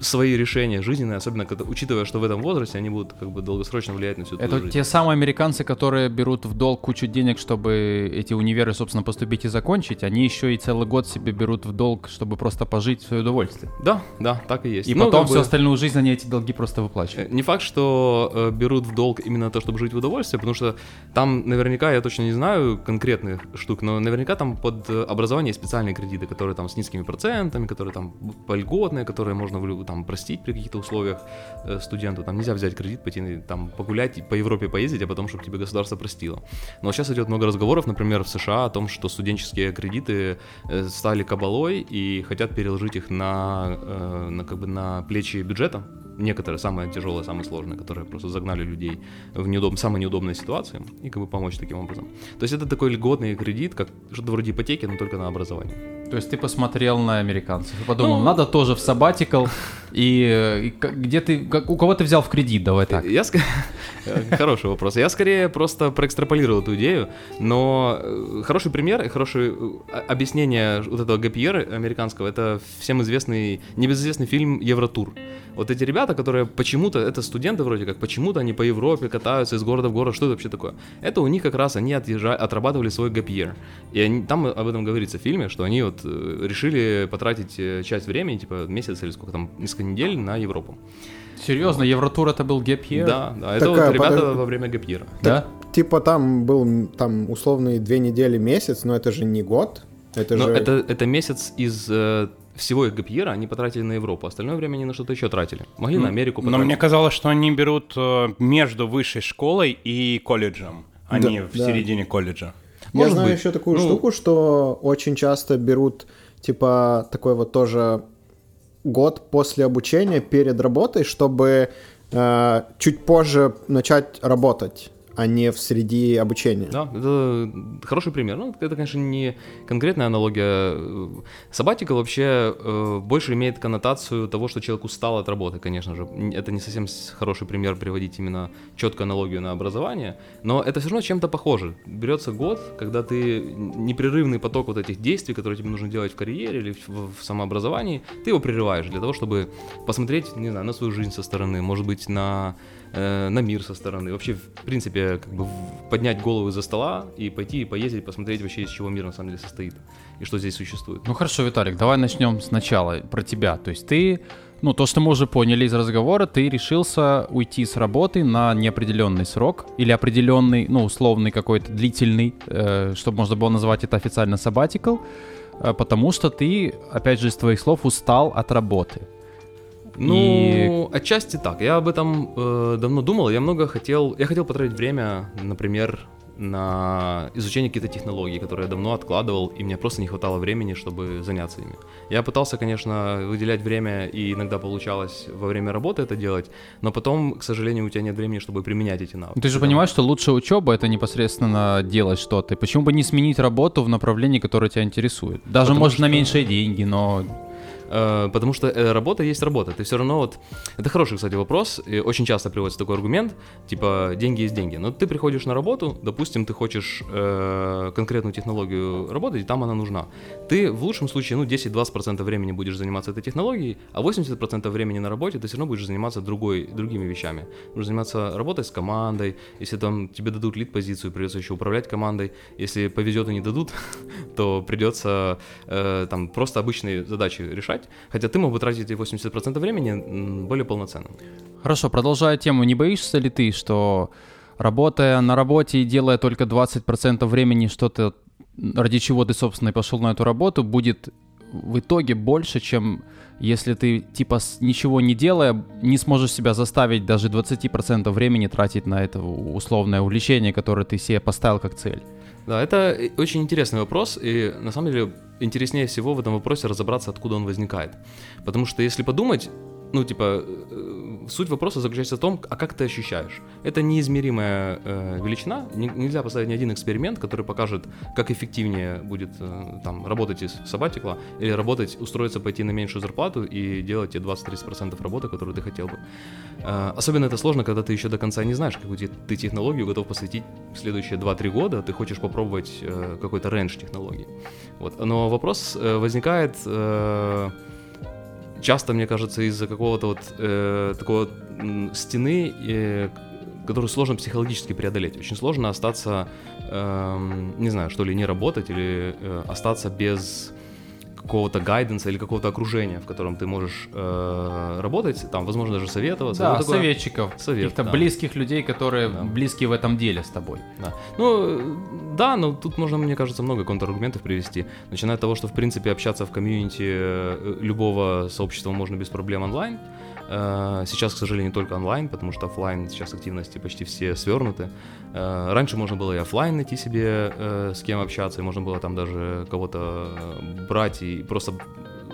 свои 0.00 0.36
решения 0.36 0.82
жизненные, 0.82 1.16
особенно 1.16 1.46
когда, 1.46 1.64
учитывая, 1.64 2.04
что 2.04 2.18
в 2.18 2.24
этом 2.24 2.42
возрасте 2.42 2.78
они 2.78 2.90
будут 2.90 3.12
как 3.12 3.30
бы 3.30 3.42
долгосрочно 3.42 3.94
влиять 3.94 4.18
на 4.18 4.24
всю 4.24 4.36
Это 4.36 4.58
жизнь. 4.58 4.70
те 4.70 4.84
самые 4.84 5.12
американцы, 5.12 5.64
которые 5.64 6.08
берут 6.08 6.44
в 6.46 6.54
долг 6.54 6.80
кучу 6.80 7.06
денег, 7.06 7.38
чтобы 7.38 8.10
эти 8.12 8.34
универы, 8.34 8.74
собственно, 8.74 9.02
поступить 9.02 9.44
и 9.44 9.48
закончить. 9.48 10.02
Они 10.02 10.24
еще 10.24 10.54
и 10.54 10.56
целый 10.58 10.86
год 10.86 11.06
себе 11.06 11.32
берут 11.32 11.66
в 11.66 11.72
долг, 11.72 12.08
чтобы 12.08 12.36
просто 12.36 12.66
пожить 12.66 13.02
в 13.02 13.06
свое 13.08 13.22
удовольствие. 13.22 13.70
Да, 13.82 14.02
да, 14.20 14.42
так 14.48 14.66
и 14.66 14.70
есть. 14.70 14.88
И 14.88 14.94
Ну, 14.94 15.04
потом 15.06 15.26
всю 15.26 15.34
бы, 15.34 15.40
остальную 15.40 15.76
жизнь 15.76 15.98
они 15.98 16.12
эти 16.12 16.26
долги 16.26 16.52
просто 16.52 16.82
выплачивают. 16.82 17.30
э, 17.30 17.34
Не 17.34 17.42
факт, 17.42 17.62
что 17.62 18.30
э, 18.34 18.50
берут 18.50 18.86
в 18.86 18.94
долг 18.94 19.20
именно 19.20 19.50
то, 19.50 19.60
чтобы 19.60 19.78
жить 19.78 19.92
в 19.92 19.96
удовольствие, 19.98 20.38
потому 20.38 20.54
что 20.54 20.76
там 21.14 21.48
наверняка, 21.48 21.92
я 21.92 22.00
точно 22.00 22.22
не 22.22 22.32
знаю 22.32 22.78
конкретных 22.84 23.42
штук, 23.54 23.82
но 23.82 24.00
наверняка 24.00 24.36
там 24.36 24.56
под 24.56 24.88
э, 24.90 25.04
образование 25.04 25.54
специальные 25.54 25.94
кредиты, 25.94 26.26
которые 26.26 26.54
там 26.54 26.68
с 26.68 26.76
низкими 26.76 27.02
процентами, 27.02 27.66
которые 27.66 27.92
там 27.94 28.12
польготные, 28.46 29.04
которые 29.04 29.34
можно 29.34 29.58
в 29.58 29.64
там 29.84 30.04
простить 30.04 30.42
при 30.42 30.52
каких-то 30.52 30.78
условиях 30.78 31.20
э, 31.64 31.78
студенту. 31.80 32.22
Там 32.22 32.36
нельзя 32.36 32.54
взять 32.54 32.74
кредит, 32.74 33.02
пойти 33.02 33.38
там 33.46 33.68
погулять, 33.68 34.28
по 34.28 34.34
Европе 34.34 34.68
поездить, 34.68 35.02
а 35.02 35.06
потом, 35.06 35.28
чтобы 35.28 35.44
тебе 35.44 35.58
государство 35.58 35.96
простило. 35.96 36.42
Но 36.82 36.92
сейчас 36.92 37.10
идет 37.10 37.28
много 37.28 37.46
разговоров, 37.46 37.86
например, 37.86 38.24
в 38.24 38.28
США 38.28 38.64
о 38.64 38.70
том, 38.70 38.88
что 38.88 39.08
студенческие 39.08 39.72
кредиты 39.72 40.38
э, 40.68 40.88
стали 40.88 41.22
кабалой 41.22 41.80
и 41.80 42.22
хотят 42.22 42.54
переложить 42.54 42.96
их 42.96 43.10
на, 43.10 43.78
э, 43.80 44.28
на, 44.30 44.44
как 44.44 44.58
бы 44.58 44.66
на 44.66 45.02
плечи 45.02 45.42
бюджета. 45.42 45.84
Некоторые 46.16 46.58
самые 46.58 46.92
тяжелые, 46.92 47.24
самые 47.24 47.44
сложные, 47.44 47.76
которые 47.76 48.04
просто 48.04 48.28
загнали 48.28 48.62
людей 48.62 49.00
в 49.34 49.48
неудоб... 49.48 49.76
самые 49.78 50.02
неудобные 50.02 50.34
ситуации 50.34 50.80
и 51.02 51.10
как 51.10 51.20
бы 51.22 51.28
помочь 51.28 51.58
таким 51.58 51.78
образом. 51.78 52.08
То 52.38 52.44
есть 52.44 52.54
это 52.54 52.66
такой 52.66 52.90
льготный 52.90 53.34
кредит, 53.34 53.74
как 53.74 53.88
что-то 54.12 54.30
вроде 54.30 54.52
ипотеки, 54.52 54.86
но 54.86 54.96
только 54.96 55.18
на 55.18 55.26
образование. 55.26 56.03
То 56.14 56.18
есть 56.18 56.30
ты 56.30 56.36
посмотрел 56.36 56.98
на 56.98 57.18
американцев 57.18 57.74
и 57.80 57.84
подумал, 57.84 58.18
Ну- 58.18 58.24
надо 58.24 58.46
тоже 58.46 58.76
в 58.76 58.78
сабатикл. 58.78 59.46
И, 59.90 60.70
и 60.82 60.86
где 60.96 61.20
ты, 61.20 61.44
как- 61.44 61.70
у 61.70 61.76
кого 61.76 61.94
ты 61.94 62.04
взял 62.04 62.22
в 62.22 62.28
кредит, 62.28 62.62
давай 62.64 62.86
так. 62.86 63.04
Я 63.04 63.24
Э, 64.06 64.36
Хороший 64.36 64.66
вопрос. 64.70 64.96
Я 64.96 65.08
скорее 65.08 65.48
просто 65.48 65.90
проэкстраполировал 65.90 66.60
эту 66.62 66.74
идею, 66.74 67.08
но 67.40 67.98
э, 68.00 68.42
хороший 68.44 68.70
пример 68.70 69.02
и 69.02 69.08
хорошее 69.08 69.54
э, 69.92 69.98
объяснение 70.08 70.82
вот 70.82 71.00
этого 71.00 71.16
year 71.16 71.74
американского, 71.74 72.28
это 72.28 72.60
всем 72.80 73.00
известный, 73.02 73.60
небезызвестный 73.76 74.26
фильм 74.26 74.60
«Евротур». 74.60 75.14
Вот 75.56 75.70
эти 75.70 75.84
ребята, 75.84 76.14
которые 76.14 76.44
почему-то, 76.46 76.98
это 76.98 77.22
студенты 77.22 77.62
вроде 77.62 77.86
как, 77.86 77.96
почему-то 77.98 78.40
они 78.40 78.52
по 78.52 78.62
Европе 78.62 79.08
катаются 79.08 79.56
из 79.56 79.62
города 79.62 79.88
в 79.88 79.92
город, 79.92 80.14
что 80.14 80.26
это 80.26 80.32
вообще 80.32 80.48
такое? 80.48 80.74
Это 81.00 81.20
у 81.20 81.28
них 81.28 81.42
как 81.42 81.54
раз, 81.54 81.76
они 81.76 81.94
отъезжали, 81.94 82.36
отрабатывали 82.36 82.90
свой 82.90 83.10
year. 83.10 83.52
И 83.92 84.00
они, 84.00 84.22
там 84.24 84.46
об 84.46 84.66
этом 84.66 84.84
говорится 84.84 85.18
в 85.18 85.22
фильме, 85.22 85.48
что 85.48 85.62
они 85.62 85.82
вот 85.82 86.03
э, 86.04 86.46
решили 86.46 87.08
потратить 87.10 87.54
э, 87.58 87.82
часть 87.82 88.06
времени, 88.06 88.38
типа 88.38 88.66
месяц 88.68 89.02
или 89.02 89.10
сколько 89.10 89.32
там, 89.32 89.50
несколько 89.58 89.82
недель 89.84 90.18
на 90.18 90.36
Европу. 90.36 90.76
Серьезно, 91.44 91.82
Евротур 91.82 92.28
это 92.28 92.44
был 92.44 92.62
gap 92.62 92.86
year? 92.88 93.04
Да, 93.06 93.34
да, 93.38 93.56
это 93.56 93.66
Такая 93.66 93.86
вот 93.88 93.94
ребята 93.94 94.14
подожди- 94.16 94.38
во 94.38 94.44
время 94.44 94.68
gap 94.68 94.86
year. 94.86 95.06
Да? 95.22 95.46
Типа 95.72 96.00
там 96.00 96.44
был 96.46 96.86
там 96.86 97.30
условные 97.30 97.80
две 97.80 97.98
недели, 97.98 98.38
месяц, 98.38 98.84
но 98.84 98.94
это 98.94 99.10
же 99.12 99.24
не 99.24 99.42
год. 99.42 99.84
Это 100.14 100.36
Но 100.36 100.44
же... 100.46 100.54
это, 100.54 100.84
это 100.86 101.06
месяц 101.06 101.52
из 101.56 101.86
э, 101.90 102.28
всего 102.54 102.86
их 102.86 102.94
гапьера 102.94 103.30
они 103.30 103.46
потратили 103.48 103.82
на 103.82 103.94
Европу, 103.94 104.26
остальное 104.28 104.54
время 104.56 104.74
они 104.76 104.84
на 104.84 104.94
что-то 104.94 105.12
еще 105.12 105.28
тратили. 105.28 105.66
Могли 105.76 105.98
на 105.98 106.08
Америку 106.08 106.40
Но 106.40 106.46
потратить. 106.46 106.66
мне 106.66 106.76
казалось, 106.76 107.12
что 107.14 107.28
они 107.28 107.50
берут 107.50 107.92
э, 107.96 108.28
между 108.38 108.86
высшей 108.86 109.22
школой 109.22 109.76
и 109.84 110.20
колледжем, 110.24 110.84
а 111.08 111.18
Да, 111.18 111.28
не 111.28 111.42
в 111.42 111.52
да. 111.52 111.66
середине 111.66 112.04
колледжа. 112.04 112.54
Я 112.94 112.98
Может 113.00 113.12
знаю 113.14 113.28
быть. 113.30 113.38
еще 113.38 113.50
такую 113.50 113.76
Ну- 113.76 113.82
штуку, 113.84 114.10
что 114.12 114.78
очень 114.82 115.14
часто 115.16 115.58
берут, 115.58 116.06
типа, 116.40 117.06
такой 117.10 117.34
вот 117.34 117.52
тоже 117.52 118.02
год 118.84 119.20
после 119.30 119.64
обучения 119.64 120.20
перед 120.20 120.60
работой, 120.60 121.04
чтобы 121.04 121.68
э, 122.12 122.62
чуть 122.78 123.04
позже 123.04 123.54
начать 123.66 124.18
работать, 124.22 124.90
а 125.16 125.26
не 125.26 125.50
в 125.50 125.58
среди 125.58 126.16
обучения. 126.16 126.68
Да, 126.70 126.88
это 126.94 127.50
хороший 127.82 128.12
пример. 128.12 128.36
Ну, 128.36 128.54
это, 128.58 128.74
конечно, 128.74 128.98
не 128.98 129.36
конкретная 129.66 130.06
аналогия. 130.06 130.78
Сабатика 131.50 131.94
вообще 131.94 132.54
э, 132.58 132.98
больше 133.02 133.34
имеет 133.34 133.58
коннотацию 133.58 134.28
того, 134.28 134.48
что 134.48 134.60
человек 134.60 134.84
устал 134.84 135.18
от 135.18 135.28
работы, 135.28 135.58
конечно 135.58 135.94
же. 135.94 136.06
Это 136.32 136.52
не 136.52 136.60
совсем 136.60 136.86
хороший 137.16 137.46
пример 137.46 137.76
приводить 137.76 138.18
именно 138.18 138.50
четкую 138.76 139.04
аналогию 139.04 139.40
на 139.40 139.52
образование, 139.52 140.18
но 140.42 140.62
это 140.62 140.80
все 140.80 140.88
равно 140.88 141.00
чем-то 141.00 141.28
похоже. 141.28 141.74
Берется 141.86 142.32
год, 142.32 142.60
когда 142.78 143.02
ты 143.02 143.40
непрерывный 143.40 144.38
поток 144.38 144.68
вот 144.68 144.78
этих 144.78 145.00
действий, 145.00 145.34
которые 145.34 145.56
тебе 145.58 145.70
нужно 145.70 145.88
делать 145.88 146.12
в 146.12 146.16
карьере 146.16 146.58
или 146.58 146.72
в, 146.86 147.12
в 147.18 147.22
самообразовании, 147.24 148.02
ты 148.24 148.30
его 148.30 148.40
прерываешь 148.40 148.86
для 148.86 149.00
того, 149.00 149.12
чтобы 149.12 149.48
посмотреть, 149.86 150.36
не 150.36 150.50
знаю, 150.50 150.66
на 150.66 150.72
свою 150.72 150.92
жизнь 150.92 151.12
со 151.12 151.22
стороны, 151.22 151.62
может 151.62 151.86
быть, 151.86 152.08
на 152.08 152.56
э, 152.94 153.28
на 153.28 153.40
мир 153.40 153.62
со 153.62 153.74
стороны. 153.74 154.12
Вообще, 154.12 154.34
в 154.34 154.64
принципе, 154.64 155.18
как 155.18 155.32
бы 155.32 155.46
поднять 155.90 156.20
голову 156.20 156.48
из-за 156.48 156.62
стола 156.62 157.06
и 157.16 157.30
пойти 157.30 157.62
и 157.62 157.64
поездить, 157.64 158.04
посмотреть 158.04 158.42
вообще, 158.42 158.62
из 158.62 158.70
чего 158.70 158.88
мир 158.88 159.04
на 159.04 159.12
самом 159.12 159.30
деле 159.30 159.42
состоит 159.42 159.74
и 160.20 160.24
что 160.24 160.38
здесь 160.38 160.56
существует. 160.56 161.02
Ну 161.06 161.14
хорошо, 161.14 161.42
Виталик, 161.42 161.76
давай 161.76 161.98
начнем 161.98 162.40
сначала 162.40 162.98
про 162.98 163.22
тебя. 163.22 163.56
То 163.56 163.70
есть 163.70 163.86
ты, 163.86 164.20
ну 164.62 164.72
то, 164.72 164.86
что 164.86 165.00
мы 165.00 165.10
уже 165.10 165.26
поняли 165.26 165.64
из 165.64 165.74
разговора, 165.74 166.26
ты 166.26 166.48
решился 166.48 167.26
уйти 167.30 167.64
с 167.64 167.76
работы 167.76 168.24
на 168.24 168.54
неопределенный 168.54 169.26
срок 169.26 169.66
или 169.78 169.92
определенный, 169.92 170.66
ну 170.68 170.84
условный 170.84 171.30
какой-то 171.30 171.72
длительный, 171.72 172.34
э, 172.46 172.94
чтобы 172.96 173.18
можно 173.18 173.36
было 173.36 173.48
назвать 173.48 173.84
это 173.84 173.96
официально 173.96 174.36
sabbatical, 174.36 175.00
э, 175.60 175.74
потому 175.74 176.12
что 176.12 176.30
ты, 176.30 176.74
опять 176.92 177.20
же, 177.20 177.28
из 177.28 177.36
твоих 177.36 177.60
слов 177.60 177.80
устал 177.84 178.32
от 178.34 178.52
работы. 178.52 179.02
Ну, 179.96 180.90
отчасти 180.92 181.36
так. 181.36 181.60
Я 181.60 181.76
об 181.76 181.88
этом 181.88 182.32
э, 182.36 182.76
давно 182.80 183.02
думал. 183.02 183.30
Я 183.30 183.40
много 183.40 183.66
хотел. 183.66 184.14
Я 184.18 184.26
хотел 184.26 184.44
потратить 184.44 184.76
время, 184.76 185.30
например, 185.42 185.98
на 186.36 187.30
изучение 187.34 187.70
каких-то 187.70 187.88
технологий, 187.88 188.38
которые 188.40 188.64
я 188.64 188.70
давно 188.70 188.92
откладывал, 188.92 189.48
и 189.48 189.62
мне 189.62 189.76
просто 189.76 190.00
не 190.00 190.08
хватало 190.08 190.38
времени, 190.38 190.74
чтобы 190.74 191.22
заняться 191.22 191.60
ими. 191.60 191.74
Я 192.10 192.22
пытался, 192.22 192.56
конечно, 192.56 193.20
выделять 193.28 193.62
время, 193.62 194.06
и 194.06 194.32
иногда 194.32 194.58
получалось 194.58 195.26
во 195.32 195.46
время 195.46 195.72
работы 195.72 196.02
это 196.02 196.16
делать, 196.16 196.50
но 196.82 196.90
потом, 196.90 197.34
к 197.34 197.42
сожалению, 197.44 197.86
у 197.86 197.88
тебя 197.88 198.02
нет 198.02 198.16
времени, 198.16 198.40
чтобы 198.40 198.62
применять 198.62 199.00
эти 199.00 199.16
навыки. 199.16 199.38
Ты 199.40 199.48
же 199.48 199.60
понимаешь, 199.60 199.90
что 199.90 200.02
лучшая 200.02 200.34
учеба 200.34 200.72
это 200.72 200.88
непосредственно 200.88 201.82
делать 201.84 202.18
что-то. 202.18 202.56
Почему 202.56 202.82
бы 202.82 202.92
не 202.92 203.04
сменить 203.04 203.38
работу 203.38 203.82
в 203.84 203.88
направлении, 203.88 204.40
которое 204.40 204.68
тебя 204.68 204.82
интересует? 204.82 205.40
Даже 205.44 205.66
Потому 205.68 205.80
может 205.80 205.98
на 206.00 206.08
что- 206.08 206.12
меньшие 206.16 206.44
деньги, 206.44 206.82
но 206.82 207.22
Потому 207.88 208.52
что 208.52 208.68
э, 208.68 208.92
работа 208.92 209.22
есть 209.22 209.42
работа. 209.42 209.72
Ты 209.72 209.84
все 209.84 209.96
равно 209.96 210.18
вот... 210.18 210.38
Это 210.76 210.88
хороший, 210.88 211.16
кстати, 211.16 211.34
вопрос. 211.34 211.80
И 211.86 212.00
очень 212.00 212.24
часто 212.24 212.50
приводится 212.50 212.78
такой 212.78 212.96
аргумент, 212.96 213.34
типа, 213.66 214.12
деньги 214.16 214.42
есть 214.42 214.54
деньги. 214.54 214.76
Но 214.76 214.90
ты 214.90 215.06
приходишь 215.06 215.46
на 215.46 215.54
работу, 215.54 215.96
допустим, 216.02 216.46
ты 216.46 216.52
хочешь 216.52 217.02
э, 217.10 217.92
конкретную 217.94 218.32
технологию 218.32 219.12
работать, 219.12 219.42
и 219.42 219.44
там 219.44 219.62
она 219.62 219.74
нужна. 219.74 220.06
Ты 220.48 220.70
в 220.70 220.82
лучшем 220.84 221.08
случае, 221.08 221.36
ну, 221.38 221.44
10-20% 221.44 222.22
времени 222.22 222.52
будешь 222.52 222.76
заниматься 222.76 223.10
этой 223.10 223.22
технологией, 223.22 223.76
а 223.92 224.02
80% 224.02 224.68
времени 224.70 224.98
на 224.98 225.08
работе 225.08 225.38
ты 225.38 225.46
все 225.46 225.56
равно 225.56 225.66
будешь 225.66 225.86
заниматься 225.86 226.20
другой, 226.20 226.66
другими 226.66 227.04
вещами. 227.04 227.46
Будешь 227.74 227.86
заниматься 227.86 228.36
работой 228.36 228.64
с 228.64 228.70
командой, 228.70 229.36
если 229.60 229.76
там 229.76 230.08
тебе 230.08 230.30
дадут 230.30 230.56
лид-позицию, 230.56 231.12
придется 231.12 231.38
еще 231.38 231.54
управлять 231.54 231.88
командой. 231.88 232.32
Если 232.58 232.88
повезет 232.88 233.28
и 233.28 233.34
не 233.34 233.40
дадут, 233.40 233.70
то 234.36 234.62
придется 234.62 235.38
э, 235.66 236.06
там 236.08 236.28
просто 236.28 236.60
обычные 236.60 237.04
задачи 237.04 237.42
решать, 237.42 237.73
хотя 238.10 238.28
ты 238.28 238.38
мог 238.38 238.52
бы 238.52 238.58
тратить 238.58 238.90
эти 238.90 238.92
80% 238.92 239.58
времени 239.58 240.46
более 240.46 240.64
полноценно. 240.64 241.08
Хорошо, 241.62 241.90
продолжая 241.90 242.36
тему, 242.36 242.64
не 242.64 242.74
боишься 242.74 243.18
ли 243.18 243.30
ты, 243.30 243.52
что 243.52 244.10
работая 244.58 245.20
на 245.20 245.36
работе 245.36 245.78
и 245.78 245.84
делая 245.84 246.18
только 246.18 246.44
20% 246.44 247.26
времени 247.26 247.68
что-то, 247.68 248.14
ради 248.74 248.98
чего 248.98 249.24
ты, 249.24 249.34
собственно, 249.34 249.70
и 249.70 249.72
пошел 249.72 249.98
на 249.98 250.12
эту 250.12 250.24
работу, 250.24 250.62
будет 250.62 251.08
в 251.52 251.78
итоге 251.78 252.14
больше, 252.14 252.60
чем 252.60 253.04
если 253.40 253.74
ты, 253.74 254.00
типа, 254.00 254.38
ничего 254.60 255.00
не 255.00 255.14
делая, 255.14 255.64
не 255.82 255.98
сможешь 255.98 256.32
себя 256.32 256.54
заставить 256.54 257.04
даже 257.04 257.28
20% 257.28 258.10
времени 258.10 258.46
тратить 258.46 258.86
на 258.86 259.02
это 259.02 259.20
условное 259.20 260.00
увлечение, 260.00 260.52
которое 260.52 260.84
ты 260.84 260.98
себе 260.98 261.20
поставил 261.20 261.58
как 261.58 261.74
цель. 261.74 262.02
Да, 262.46 262.62
это 262.62 262.76
э, 262.92 263.10
очень 263.16 263.42
интересный 263.42 263.80
вопрос, 263.80 264.18
и 264.20 264.52
на 264.60 264.70
самом 264.70 264.92
деле 264.92 265.12
интереснее 265.40 265.86
всего 265.86 266.14
в 266.14 266.20
этом 266.20 266.34
вопросе 266.34 266.66
разобраться, 266.66 267.10
откуда 267.10 267.36
он 267.36 267.44
возникает. 267.44 267.96
Потому 268.44 268.66
что 268.66 268.82
если 268.82 269.02
подумать, 269.02 269.50
ну, 269.92 270.04
типа, 270.04 270.44
э, 270.44 271.03
суть 271.28 271.48
вопроса 271.48 271.80
заключается 271.80 272.16
в 272.16 272.20
том, 272.20 272.40
а 272.48 272.56
как 272.56 272.74
ты 272.74 272.84
ощущаешь? 272.84 273.40
Это 273.62 273.82
неизмеримая 273.82 274.80
э, 274.84 275.20
величина, 275.22 275.66
нельзя 275.74 276.22
поставить 276.22 276.48
ни 276.48 276.52
один 276.52 276.72
эксперимент, 276.72 277.18
который 277.18 277.44
покажет, 277.44 277.86
как 278.16 278.30
эффективнее 278.30 279.02
будет 279.02 279.30
э, 279.40 279.80
там 279.82 280.06
работать 280.06 280.42
из 280.42 280.54
сабатикла, 280.66 281.18
или 281.40 281.50
работать, 281.50 281.96
устроиться, 282.00 282.40
пойти 282.40 282.62
на 282.62 282.70
меньшую 282.72 283.02
зарплату 283.02 283.44
и 283.44 283.82
делать 283.82 284.12
те 284.12 284.18
20-30% 284.18 285.02
работы, 285.02 285.28
которую 285.28 285.54
ты 285.54 285.62
хотел 285.62 285.86
бы. 285.86 285.98
Э, 286.60 286.92
особенно 286.96 287.26
это 287.26 287.36
сложно, 287.36 287.64
когда 287.64 287.82
ты 287.82 287.92
еще 287.92 288.08
до 288.08 288.18
конца 288.18 288.44
не 288.44 288.54
знаешь, 288.54 288.76
какую 288.76 288.98
ты 288.98 289.36
технологию 289.36 289.86
готов 289.86 290.06
посвятить 290.06 290.44
следующие 290.74 291.18
2-3 291.18 291.50
года, 291.50 291.82
ты 291.82 291.92
хочешь 291.92 292.18
попробовать 292.18 292.78
э, 292.82 293.16
какой-то 293.20 293.48
рейндж 293.48 293.76
технологий. 293.76 294.26
Вот. 294.78 295.04
Но 295.04 295.28
вопрос 295.28 295.76
э, 295.80 295.96
возникает 295.96 296.56
э, 296.66 297.50
часто, 298.64 298.94
мне 298.94 299.06
кажется, 299.06 299.42
из-за 299.42 299.66
какого-то 299.66 300.06
вот 300.08 300.18
э, 300.38 300.94
такого 300.98 301.28
стены, 301.92 302.52
э, 302.66 303.08
которую 303.66 303.88
сложно 303.88 304.16
психологически 304.16 304.72
преодолеть. 304.72 305.16
Очень 305.16 305.36
сложно 305.36 305.68
остаться, 305.68 306.28
эм, 306.70 307.54
не 307.58 307.70
знаю, 307.70 307.90
что 307.90 308.04
ли, 308.04 308.14
не 308.14 308.26
работать 308.26 308.70
или 308.70 309.14
э, 309.20 309.42
остаться 309.48 309.90
без 309.90 310.52
какого-то 311.24 311.58
гайденса 311.60 312.10
или 312.10 312.18
какого-то 312.18 312.48
окружения, 312.48 312.98
в 313.00 313.06
котором 313.06 313.36
ты 313.36 313.46
можешь 313.46 313.88
э, 313.94 314.80
работать, 314.80 315.26
там, 315.30 315.46
возможно, 315.46 315.74
даже 315.74 315.88
советоваться. 315.88 316.42
Да, 316.42 316.56
такое- 316.58 316.76
советчиков, 316.76 317.32
Совет, 317.38 317.62
каких-то 317.64 317.84
да. 317.84 317.90
близких 317.90 318.34
людей, 318.36 318.62
которые 318.62 319.08
Да. 319.08 319.22
близки 319.24 319.66
в 319.66 319.72
этом 319.72 319.96
деле 319.96 320.22
с 320.22 320.28
тобой. 320.28 320.58
Да. 320.78 320.92
Ну, 321.18 321.46
э, 321.58 321.76
да, 322.16 322.36
но 322.36 322.52
тут 322.52 322.78
можно, 322.78 322.98
мне 322.98 323.16
кажется, 323.16 323.42
много 323.42 323.64
контраргументов 323.64 324.20
привести. 324.22 324.66
Начиная 324.90 325.14
от 325.14 325.20
того, 325.20 325.34
что, 325.34 325.48
в 325.48 325.52
принципе, 325.52 325.90
общаться 325.92 326.24
в 326.26 326.30
community 326.30 326.82
э, 326.86 327.56
любого 327.60 328.28
сообщества 328.28 328.72
можно 328.72 328.96
без 328.96 329.08
проблем 329.08 329.42
онлайн. 329.42 329.78
Э, 330.28 330.84
Сейчас, 330.86 331.14
к 331.14 331.16
сожалению, 331.18 331.52
только 331.52 331.74
онлайн, 331.76 332.08
потому 332.08 332.32
что 332.32 332.46
оффлайн 332.46 332.88
сейчас 332.90 333.14
активности 333.14 333.58
почти 333.58 333.84
все 333.84 334.14
свернуты. 334.16 334.68
Раньше 335.14 335.76
можно 335.76 335.96
было 335.96 336.12
и 336.12 336.16
оффлайн 336.18 336.56
найти 336.56 336.76
себе 336.76 337.32
с 337.72 337.82
кем 337.82 338.00
общаться, 338.00 338.40
и 338.40 338.44
можно 338.44 338.62
было 338.62 338.80
там 338.80 338.94
даже 338.96 339.46
кого-то 339.50 340.08
брать 340.68 341.02
и 341.02 341.13
просто 341.22 341.52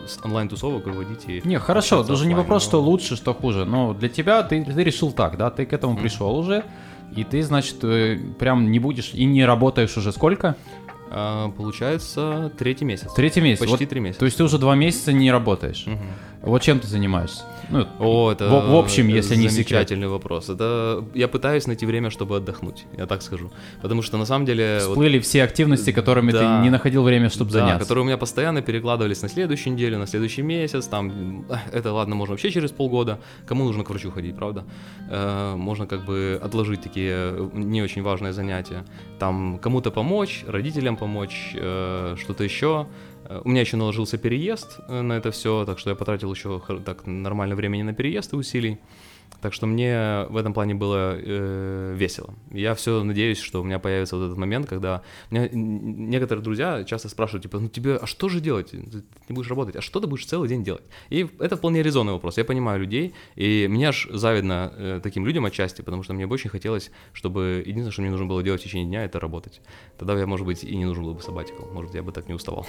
с 0.06 0.18
онлайн-тусовок 0.24 0.86
выводить. 0.86 1.24
И 1.28 1.42
Не, 1.44 1.58
хорошо, 1.58 2.02
даже 2.02 2.26
не 2.26 2.34
вопрос, 2.34 2.64
но- 2.64 2.68
что 2.68 2.82
лучше, 2.82 3.16
что 3.16 3.34
хуже. 3.34 3.64
Но 3.64 3.94
для 3.94 4.08
тебя 4.08 4.42
ты, 4.42 4.64
ты 4.64 4.82
решил 4.84 5.12
так, 5.12 5.36
да? 5.36 5.50
Ты 5.50 5.66
к 5.66 5.72
этому 5.72 5.96
пришел 5.96 6.36
уже. 6.36 6.64
И 7.16 7.24
ты, 7.24 7.42
значит, 7.42 7.82
э, 7.82 8.18
прям 8.38 8.70
не 8.70 8.78
будешь 8.78 9.12
и 9.14 9.24
не 9.24 9.44
работаешь 9.44 9.96
уже 9.96 10.12
сколько? 10.12 10.54
А, 11.12 11.50
Получается, 11.50 12.52
третий 12.56 12.84
месяц. 12.84 13.12
Третий 13.14 13.40
месяц. 13.40 13.58
Почти 13.60 13.84
Вот, 13.84 13.88
три 13.90 14.00
месяца. 14.00 14.20
То 14.20 14.26
есть 14.26 14.36
ты 14.36 14.44
уже 14.44 14.58
два 14.58 14.76
месяца 14.76 15.12
не 15.12 15.30
работаешь. 15.32 15.84
Мгм. 15.86 15.98
Вот 16.42 16.62
чем 16.62 16.80
ты 16.80 16.86
занимаешься? 16.86 17.44
Ну, 17.68 17.86
О, 17.98 18.32
это 18.32 18.48
в, 18.48 18.70
в 18.70 18.74
общем, 18.74 19.08
если 19.08 19.36
не 19.36 19.48
секрет. 19.48 19.68
замечательный 19.68 20.08
вопрос. 20.08 20.48
Это 20.48 21.04
я 21.14 21.28
пытаюсь 21.28 21.66
найти 21.66 21.86
время, 21.86 22.10
чтобы 22.10 22.36
отдохнуть, 22.38 22.86
я 22.96 23.06
так 23.06 23.22
скажу, 23.22 23.52
потому 23.82 24.02
что 24.02 24.16
на 24.16 24.24
самом 24.24 24.46
деле 24.46 24.78
вот, 24.80 24.90
Всплыли 24.92 25.18
все 25.20 25.44
активности, 25.44 25.92
которыми 25.92 26.32
Да. 26.32 26.38
ты 26.58 26.62
не 26.64 26.70
находил 26.70 27.02
время, 27.02 27.28
чтобы 27.28 27.52
да, 27.52 27.60
заняться. 27.60 27.80
которые 27.80 28.02
у 28.02 28.06
меня 28.06 28.16
постоянно 28.16 28.62
перекладывались 28.62 29.22
на 29.22 29.28
следующую 29.28 29.74
неделю, 29.74 29.98
на 29.98 30.06
следующий 30.06 30.42
месяц, 30.42 30.86
там 30.86 31.44
это 31.72 31.92
ладно, 31.92 32.14
можно 32.16 32.32
вообще 32.32 32.50
через 32.50 32.70
полгода. 32.72 33.20
Кому 33.46 33.64
нужно 33.64 33.84
к 33.84 33.90
врачу 33.90 34.10
ходить, 34.10 34.34
правда? 34.34 34.64
Э, 35.08 35.54
можно 35.56 35.86
как 35.86 36.04
бы 36.04 36.40
отложить 36.42 36.80
такие 36.80 37.12
э, 37.12 37.48
не 37.52 37.82
очень 37.82 38.02
важные 38.02 38.32
занятия. 38.32 38.84
Там 39.18 39.58
кому-то 39.58 39.90
помочь, 39.90 40.44
родителям 40.48 40.96
помочь, 40.96 41.52
э, 41.54 42.16
что-то 42.18 42.42
еще. 42.44 42.86
У 43.44 43.48
меня 43.48 43.60
еще 43.60 43.76
наложился 43.76 44.18
переезд 44.18 44.80
э, 44.88 45.02
на 45.02 45.14
это 45.14 45.30
все, 45.30 45.64
так 45.64 45.78
что 45.78 45.90
я 45.90 45.96
потратил 45.96 46.32
еще 46.32 46.60
так 46.84 47.06
нормально 47.06 47.54
времени 47.54 47.82
на 47.82 47.94
переезд 47.94 48.32
и 48.32 48.36
усилий. 48.36 48.78
Так 49.40 49.54
что 49.54 49.66
мне 49.66 50.26
в 50.28 50.36
этом 50.36 50.52
плане 50.52 50.74
было 50.74 51.14
э, 51.16 51.94
весело. 51.96 52.34
Я 52.50 52.74
все 52.74 53.02
надеюсь, 53.02 53.38
что 53.38 53.60
у 53.62 53.64
меня 53.64 53.78
появится 53.78 54.16
вот 54.16 54.26
этот 54.26 54.36
момент, 54.36 54.66
когда 54.68 55.02
меня 55.30 55.48
некоторые 55.52 56.42
друзья 56.42 56.84
часто 56.84 57.08
спрашивают, 57.08 57.44
типа, 57.44 57.58
ну 57.58 57.68
тебе, 57.68 57.96
а 57.96 58.06
что 58.06 58.28
же 58.28 58.40
делать? 58.40 58.72
Ты 58.72 59.02
не 59.28 59.34
будешь 59.34 59.48
работать, 59.48 59.76
а 59.76 59.80
что 59.80 60.00
ты 60.00 60.06
будешь 60.06 60.26
целый 60.26 60.48
день 60.48 60.62
делать? 60.62 60.82
И 61.08 61.26
это 61.38 61.56
вполне 61.56 61.82
резонный 61.82 62.12
вопрос. 62.12 62.36
Я 62.36 62.44
понимаю 62.44 62.80
людей, 62.80 63.14
и 63.34 63.66
мне 63.70 63.88
аж 63.88 64.08
завидно 64.10 64.72
э, 64.76 65.00
таким 65.02 65.24
людям 65.24 65.46
отчасти, 65.46 65.80
потому 65.80 66.02
что 66.02 66.12
мне 66.12 66.26
бы 66.26 66.34
очень 66.34 66.50
хотелось, 66.50 66.90
чтобы 67.12 67.62
единственное, 67.64 67.92
что 67.92 68.02
мне 68.02 68.10
нужно 68.10 68.26
было 68.26 68.42
делать 68.42 68.60
в 68.60 68.64
течение 68.64 68.88
дня, 68.88 69.04
это 69.04 69.20
работать. 69.20 69.62
Тогда 69.98 70.18
я, 70.18 70.26
может 70.26 70.44
быть, 70.44 70.64
и 70.64 70.76
не 70.76 70.84
нужен 70.84 71.04
был 71.04 71.14
бы 71.14 71.22
сабатикл, 71.22 71.64
может, 71.72 71.94
я 71.94 72.02
бы 72.02 72.12
так 72.12 72.28
не 72.28 72.34
уставал. 72.34 72.66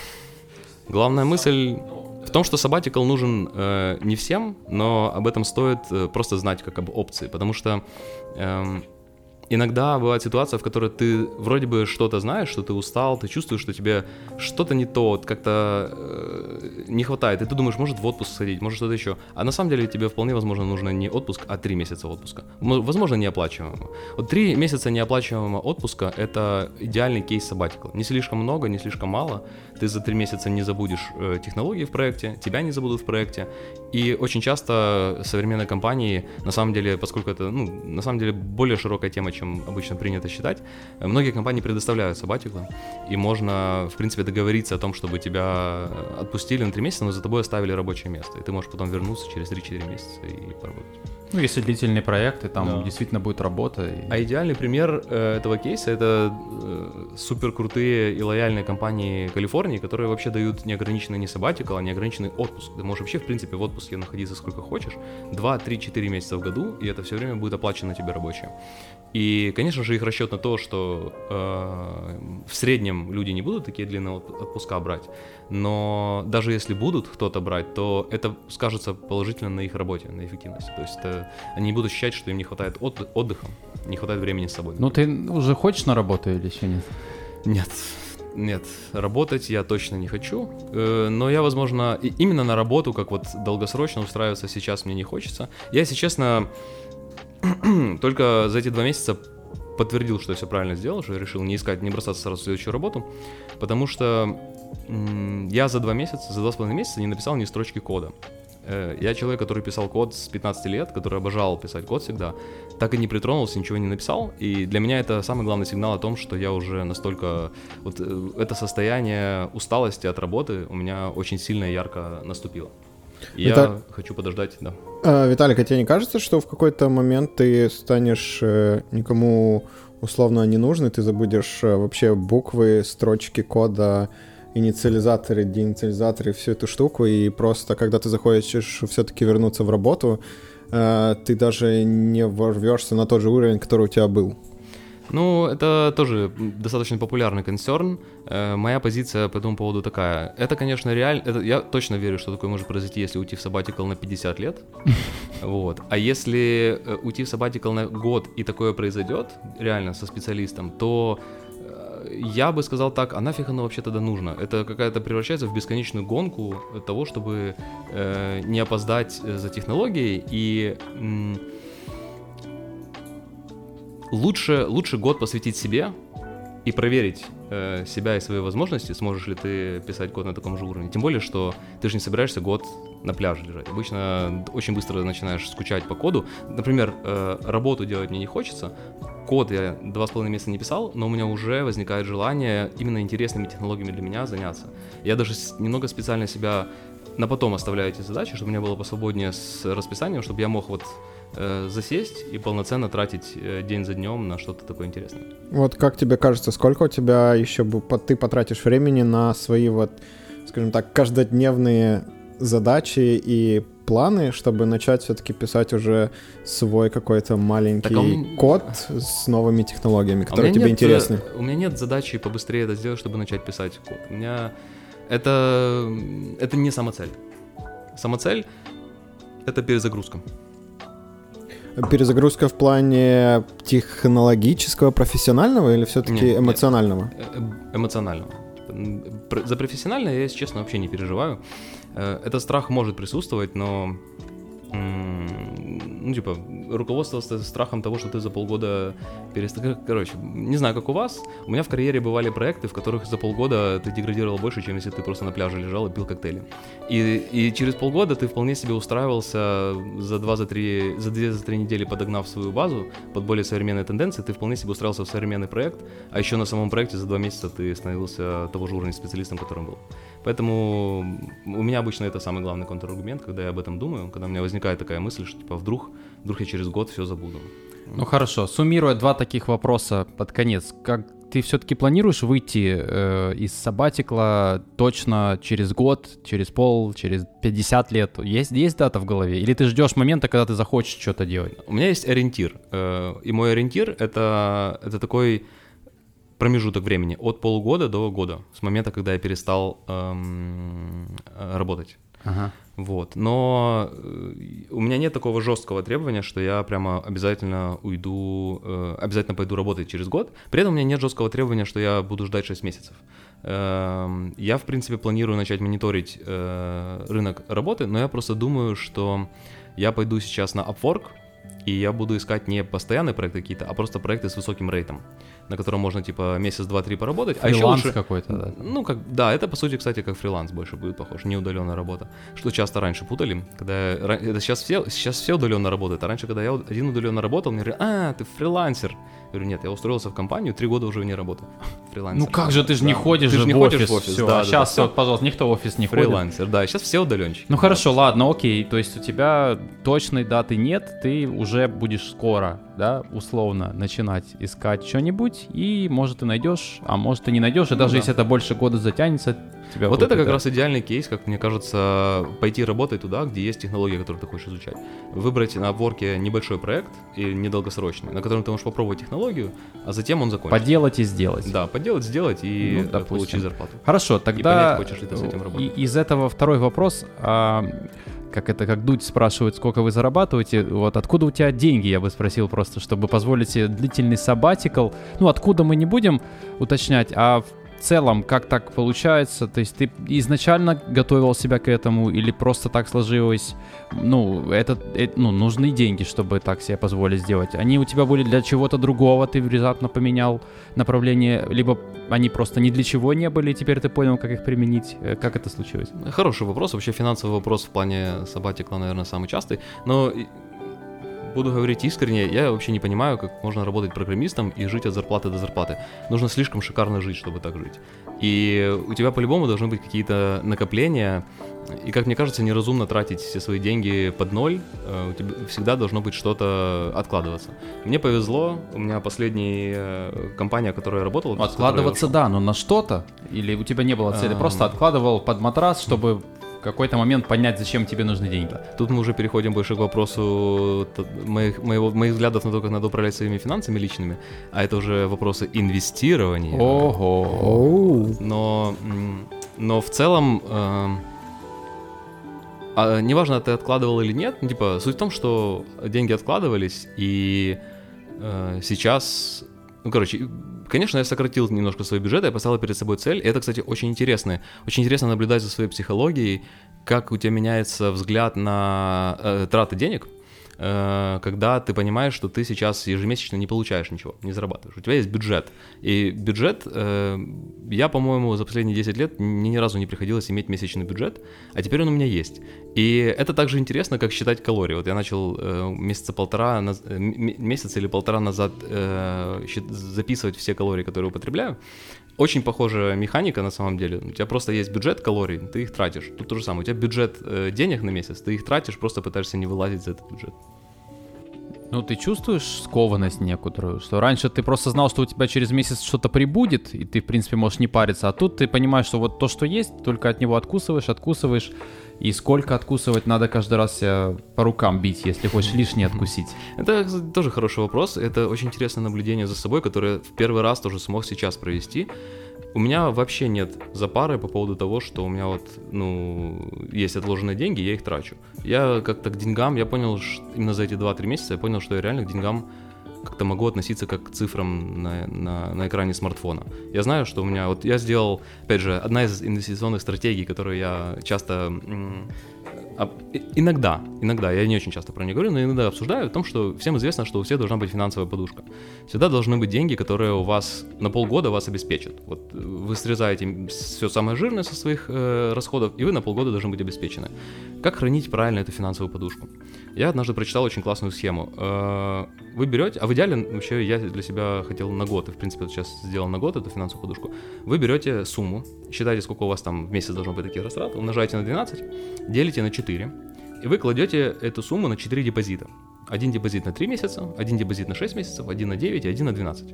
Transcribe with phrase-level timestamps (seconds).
[0.90, 1.78] Главная мысль
[2.26, 6.64] в том, что sabbatical нужен э, не всем, но об этом стоит э, просто знать
[6.64, 7.84] как об опции, потому что
[8.36, 8.84] эм,
[9.54, 13.62] иногда бывает ситуация, в которой ты вроде бы что-то знаешь, что ты устал, ты чувствуешь,
[13.62, 14.06] что тебе
[14.38, 18.78] что-то не то, как-то э, не хватает, и ты думаешь, может в отпуск сходить, может
[18.78, 19.18] что-то еще.
[19.36, 22.44] А на самом деле тебе вполне возможно нужно не отпуск, а три месяца отпуска.
[22.62, 23.92] Возможно, неоплачиваемого.
[24.18, 27.92] Вот три месяца неоплачиваемого отпуска— это идеальный кейс sabbatical.
[27.94, 29.44] Не слишком много, не слишком мало.
[29.80, 33.48] Ты за три месяца не забудешь э, технологии в проекте, тебя не забудут в проекте.
[33.92, 38.78] И очень часто современные компании, на самом деле, поскольку это, ну, на самом деле более
[38.78, 40.64] широкая тема, чем обычно принято считать,
[41.00, 42.68] многие компании предоставляют сабатиклы,
[43.10, 47.22] и можно, в принципе, договориться о том, чтобы тебя отпустили на три месяца, но за
[47.22, 51.21] тобой оставили рабочее место, и ты можешь потом вернуться через 3-4 месяца и поработать.
[51.34, 52.84] Ну, если длительные проекты, там Да.
[52.84, 53.88] действительно будет работа.
[53.88, 56.34] и- А идеальный пример э, этого кейса это
[56.64, 62.30] э, супер крутые и лояльные компании Калифорнии, которые вообще дают неограниченный не sabbatical, а неограниченный
[62.30, 62.72] отпуск.
[62.76, 64.94] Ты можешь вообще, в принципе, в отпуске находиться сколько хочешь,
[65.32, 68.52] 2, 3, 4 месяца в году, и это все время будет оплачено тебе рабочее.
[69.14, 73.88] И, конечно же, их расчет на то, что э, в среднем люди не будут такие
[73.88, 75.10] длинные отп- отпуска брать,
[75.52, 80.72] но даже если будут кто-то брать, то это скажется положительно на их работе, на эффективности.
[80.76, 83.48] То есть это, они будут ощущать, что им не хватает отд- отдыха,
[83.86, 84.76] не хватает времени с собой.
[84.80, 86.84] Ну, ты уже хочешь на работу или еще нет?
[87.46, 87.70] Нет.
[88.34, 93.26] Нет, работать я точно не хочу, э, но я, возможно, именно на работу, как вот
[93.44, 95.50] долгосрочно устраиваться сейчас мне не хочется.
[95.74, 96.48] Я, если честно,
[98.02, 99.18] только за эти два месяца
[99.82, 102.44] подтвердил, что я все правильно сделал, что я решил не искать, не бросаться сразу в
[102.44, 103.04] следующую работу,
[103.60, 104.40] потому что
[105.50, 108.12] я за два месяца, за два с половиной месяца не написал ни строчки кода.
[108.66, 112.36] Э, Я человек, который писал код с 15 лет, который обожал писать код всегда,
[112.80, 114.32] так и не притронулся, ничего не написал.
[114.38, 117.52] И для меня это самый главный сигнал о том, что я уже настолько...
[117.84, 122.70] Вот э, это состояние усталости от работы у меня очень сильно и ярко наступило.
[123.36, 124.74] Я Это- хочу подождать, да.
[125.04, 129.64] А, Виталик, а тебе не кажется, что в какой-то момент ты станешь э, никому
[130.02, 134.10] условно не нужный, ты забудешь э, вообще буквы, строчки кода
[134.54, 140.20] инициализаторы, деинициализаторы, всю эту штуку, и просто, когда ты захочешь все-таки вернуться в работу,
[140.72, 144.36] э, ты даже не ворвешься на тот же уровень, который у тебя был.
[145.12, 148.00] Ну, это тоже достаточно популярный консерн.
[148.26, 150.34] Э, моя позиция по этому поводу такая.
[150.38, 151.24] Это, конечно, реально...
[151.26, 154.62] Это, я точно верю, что такое может произойти, если уйти в сабатикл на 50 лет.
[155.42, 155.82] Вот.
[155.90, 159.28] А если э, уйти в сабатикл на год и такое произойдет,
[159.60, 164.36] реально, со специалистом, то э, я бы сказал так, а нафиг оно вообще тогда нужно?
[164.40, 167.56] Это какая-то превращается в бесконечную гонку того, чтобы
[167.92, 170.78] э, не опоздать за технологией и...
[171.00, 171.40] М-
[174.12, 175.94] лучше, лучше год посвятить себе
[176.64, 180.66] и проверить э, себя и свои возможности, сможешь ли ты писать код на таком же
[180.66, 180.90] уровне.
[180.90, 182.66] Тем более, что ты же не собираешься год
[183.04, 183.68] на пляже лежать.
[183.68, 186.26] Обычно очень быстро начинаешь скучать по коду.
[186.48, 188.76] Например, э, работу делать мне не хочется.
[189.28, 193.02] Код я два с половиной месяца не писал, но у меня уже возникает желание именно
[193.02, 194.68] интересными технологиями для меня заняться.
[195.04, 196.68] Я даже немного специально себя
[197.18, 200.70] на потом оставляю эти задачи, чтобы у меня было посвободнее с расписанием, чтобы я мог
[200.70, 200.84] вот
[201.36, 205.24] э, засесть и полноценно тратить э, день за днем на что-то такое интересное.
[205.52, 207.64] Вот как тебе кажется, сколько у тебя еще
[208.08, 209.92] ты потратишь времени на свои вот,
[210.48, 212.04] скажем так, каждодневные
[212.40, 216.12] задачи и планы, чтобы начать все-таки писать уже
[216.46, 218.38] свой какой-то маленький он...
[218.38, 221.20] код с новыми технологиями, которые а тебе нет, интересны?
[221.36, 223.98] У меня нет задачи побыстрее это сделать, чтобы начать писать код.
[224.10, 224.54] У меня
[225.10, 225.92] это,
[226.40, 227.10] это не самоцель.
[227.98, 228.46] Самоцель—
[229.46, 230.20] это перезагрузка.
[231.90, 237.12] Перезагрузка в плане технологического, профессионального или все-таки эмоционального?
[237.18, 237.28] Нет.
[237.34, 238.32] Э, эмоционального.
[239.46, 241.40] За профессиональное я, если честно, вообще не переживаю.
[241.96, 243.96] Э, этот страх может присутствовать, но
[244.74, 246.38] ну, типа,
[246.70, 248.94] руководствовался страхом того, что ты за полгода
[249.34, 249.76] перестал...
[249.86, 253.18] Короче, не знаю, как у вас, у меня в карьере бывали проекты, в которых за
[253.18, 256.44] полгода ты деградировал больше, чем если ты просто на пляже лежал и пил коктейли.
[256.90, 261.44] И, и через полгода ты вполне себе устраивался за два, за три, за две, за
[261.44, 265.48] три недели подогнав свою базу под более современные тенденции, ты вполне себе устраивался в современный
[265.48, 265.80] проект,
[266.12, 269.66] а еще на самом проекте за два месяца ты становился того же уровня специалистом, которым
[269.66, 269.78] был.
[270.24, 274.30] Поэтому у меня обычно это самый главный контраргумент, когда я об этом думаю, когда у
[274.30, 275.90] меня возникает такая мысль, что типа вдруг,
[276.24, 277.40] вдруг я через год все забуду.
[277.88, 283.54] Ну хорошо, суммируя два таких вопроса под конец, как ты все-таки планируешь выйти э, из
[283.54, 288.20] сабатикла точно через год, через пол, через 50 лет?
[288.24, 289.40] Есть, есть дата в голове?
[289.40, 291.54] Или ты ждешь момента, когда ты захочешь что-то делать?
[291.68, 292.60] У меня есть ориентир.
[292.72, 295.46] Э, и мой ориентир это, это такой
[296.42, 301.98] промежуток времени от полугода до года, с момента, когда я перестал эм, э, работать.
[302.24, 302.52] Ага.
[302.78, 303.16] Вот.
[303.16, 304.34] Но э,
[304.72, 309.88] у меня нет такого жесткого требования, что я прямо обязательно уйду, э, обязательно пойду работать
[309.88, 310.34] через год.
[310.50, 312.96] При этом у меня нет жесткого требования, что я буду ждать 6 месяцев.
[313.44, 319.30] Э, я, в принципе, планирую начать мониторить э, рынок работы, но я просто думаю, что
[319.78, 321.04] я пойду сейчас на Upwork,
[321.66, 325.02] и я буду искать не постоянные проекты какие-то, а просто проекты с высоким рейтом
[325.52, 327.38] на котором можно типа месяц, два, три поработать.
[327.38, 327.92] Фриланс а еще лучше...
[327.92, 328.52] какой-то, да.
[328.58, 332.08] Ну, как, да, это по сути, кстати, как фриланс больше будет похож, не удаленная работа.
[332.36, 336.42] Что часто раньше путали, когда это сейчас все, сейчас все удаленно работают, а раньше, когда
[336.42, 338.92] я один удаленно работал, мне говорили, а, ты фрилансер.
[338.92, 341.50] Я говорю, нет, я устроился в компанию, три года уже не работаю.
[341.94, 342.26] Фрилансер.
[342.26, 342.88] Ну как же, ты же да.
[342.88, 343.90] не ходишь ты же не в ходишь офис.
[343.90, 344.14] в офис.
[344.14, 346.52] Все, да, а да, сейчас да, все, пожалуйста, никто в офис не Фрилансер, ходит.
[346.52, 347.46] да, сейчас все удаленщики.
[347.50, 352.60] Ну хорошо, ладно, окей, то есть у тебя точной даты нет, ты уже будешь скоро,
[352.82, 357.76] да, условно начинать искать что-нибудь, и может ты найдешь, а может ты не найдешь, и
[357.76, 357.98] ну, даже да.
[357.98, 359.38] если это больше года затянется,
[359.72, 363.60] тебя Вот это как раз идеальный кейс, как мне кажется, пойти работать туда, где есть
[363.62, 364.74] технология, которую ты хочешь изучать.
[365.14, 369.52] Выбрать на ворке небольшой проект и недолгосрочный, на котором ты можешь попробовать технологию,
[369.86, 370.60] а затем он закончится.
[370.60, 371.52] Поделать и сделать.
[371.52, 373.74] Да, поделать, сделать и ну, получить зарплату.
[373.86, 375.78] Хорошо, тогда и понять, хочешь ли ты с этим работать.
[375.78, 377.06] Из этого второй вопрос.
[377.20, 377.64] А,
[378.32, 382.10] как это, как Дудь спрашивает, сколько вы зарабатываете, вот откуда у тебя деньги, я бы
[382.10, 384.90] спросил просто, чтобы позволить себе длительный сабатикл.
[385.20, 386.22] Ну, откуда мы не будем
[386.60, 387.44] уточнять, а
[387.82, 389.48] в целом, как так получается?
[389.48, 393.56] То есть ты изначально готовил себя к этому или просто так сложилось?
[393.92, 397.56] Ну, это, это ну, нужны деньги, чтобы так себе позволить сделать.
[397.56, 400.42] Они у тебя были для чего-то другого, ты внезапно поменял
[400.76, 401.78] направление, либо
[402.10, 404.98] они просто ни для чего не были, и теперь ты понял, как их применить.
[405.02, 405.90] Э, как это случилось?
[406.12, 406.74] Хороший вопрос.
[406.74, 409.60] Вообще финансовый вопрос в плане сабатикла, наверное, самый частый.
[409.86, 410.14] Но
[411.34, 415.30] буду говорить искренне, я вообще не понимаю, как можно работать программистом и жить от зарплаты
[415.30, 415.78] до зарплаты.
[416.10, 417.80] Нужно слишком шикарно жить, чтобы так жить.
[418.22, 421.24] И у тебя по-любому должны быть какие-то накопления,
[421.86, 424.60] И, как мне кажется, неразумно тратить все свои деньги под ноль.
[424.86, 427.50] Э, У тебя всегда должно быть что-то откладываться.
[427.86, 431.34] Мне повезло, у меня последняя э, компания, в которой я работал...
[431.34, 433.06] с которой я Откладываться, да, но на что-то?
[433.32, 434.34] Или у тебя не было цели?
[434.34, 434.40] Ам.
[434.40, 436.22] Просто откладывал под матрас, чтобы
[436.62, 438.56] в какой-то момент понять, зачем тебе нужны деньги.
[438.78, 440.88] Тут мы уже переходим больше к вопросу
[441.26, 444.18] моих, моего, моих взглядов на то, как надо управлять своими финансами личными,
[444.52, 446.60] а это уже вопросы инвестирования.
[446.60, 448.10] Ого.
[448.20, 448.76] Но,
[449.58, 451.00] но в целом, эм,
[452.76, 457.58] а, неважно, ты откладывал или нет, ну, типа, суть в том, что деньги откладывались, и
[458.20, 459.44] э, сейчас,
[459.84, 460.30] ну, короче,
[460.72, 463.90] конечно, я сократил немножко свой бюджет, я поставил перед собой цель, и это, кстати, очень
[463.90, 466.44] интересно, очень интересно наблюдать за своей психологией,
[466.86, 470.08] как у тебя меняется взгляд на э, траты денег,
[470.62, 474.78] когда ты понимаешь, что ты сейчас ежемесячно не получаешь ничего, не зарабатываешь.
[474.78, 475.52] У тебя есть бюджет.
[475.82, 477.18] И бюджет, э,
[477.70, 481.22] я, по-моему, за последние 10 лет мне ни разу не приходилось иметь месячный бюджет,
[481.54, 482.42] а теперь он у меня есть.
[482.76, 484.76] И это также интересно, как считать калории.
[484.76, 490.84] Вот я начал э, месяца полтора, э, месяц или полтора назад э, записывать все калории,
[490.84, 491.58] которые употребляю.
[492.18, 493.98] Очень похожая механика на самом деле.
[493.98, 496.10] У тебя просто есть бюджет калорий, ты их тратишь.
[496.18, 496.62] Тут то же самое.
[496.62, 499.92] У тебя бюджет э, денег на месяц, ты их тратишь, просто пытаешься не вылазить за
[499.92, 500.34] этот бюджет.
[501.72, 505.82] Ну, ты чувствуешь скованность некоторую, что раньше ты просто знал, что у тебя через месяц
[505.82, 509.20] что-то прибудет, и ты, в принципе, можешь не париться, а тут ты понимаешь, что вот
[509.20, 511.50] то, что есть, только от него откусываешь, откусываешь,
[512.02, 516.28] и сколько откусывать надо каждый раз себя по рукам бить, если хочешь лишнее откусить.
[516.58, 516.84] Это
[517.14, 517.96] тоже хороший вопрос.
[517.96, 521.88] Это очень интересное наблюдение за собой, которое в первый раз тоже смог сейчас провести.
[522.54, 527.36] У меня вообще нет запары по поводу того, что у меня вот, ну, есть отложенные
[527.36, 528.16] деньги, я их трачу.
[528.44, 531.76] Я как-то к деньгам, я понял, ш- именно за эти 2-3 месяца я понял, что
[531.76, 532.50] я реально к деньгам
[533.04, 536.44] как-то могу относиться как к цифрам на, на, на экране смартфона.
[536.74, 540.58] Я знаю, что у меня, вот я сделал, опять же, одна из инвестиционных стратегий, которую
[540.58, 541.52] я часто
[543.36, 546.56] иногда, иногда, я не очень часто про нее говорю, но иногда обсуждаю о том, что
[546.58, 548.44] всем известно, что у всех должна быть финансовая подушка.
[548.88, 551.94] Всегда должны быть деньги, которые у вас на полгода вас обеспечат.
[552.06, 556.32] Вот э, вы срезаете все самое жирное со своих э, расходов, и вы на полгода
[556.32, 557.10] должны быть обеспечены.
[557.62, 559.28] Как хранить правильно эту финансовую подушку?
[559.76, 561.32] Я однажды прочитал очень классную схему.
[561.38, 562.06] Э,
[562.36, 565.48] Вы берете, а в идеале вообще я для себя хотел на год, и в принципе
[565.48, 567.14] сейчас сделал на год эту финансовую подушку.
[567.46, 571.18] Вы берете сумму, считаете, сколько у вас там в месяц должно быть такие растраты, умножаете
[571.18, 572.92] на 12, делите на 4,
[573.44, 575.48] и вы кладете эту сумму на 4 депозита.
[575.88, 579.06] Один депозит на 3 месяца, один депозит на 6 месяцев, один на 9 и один
[579.06, 579.54] на 12.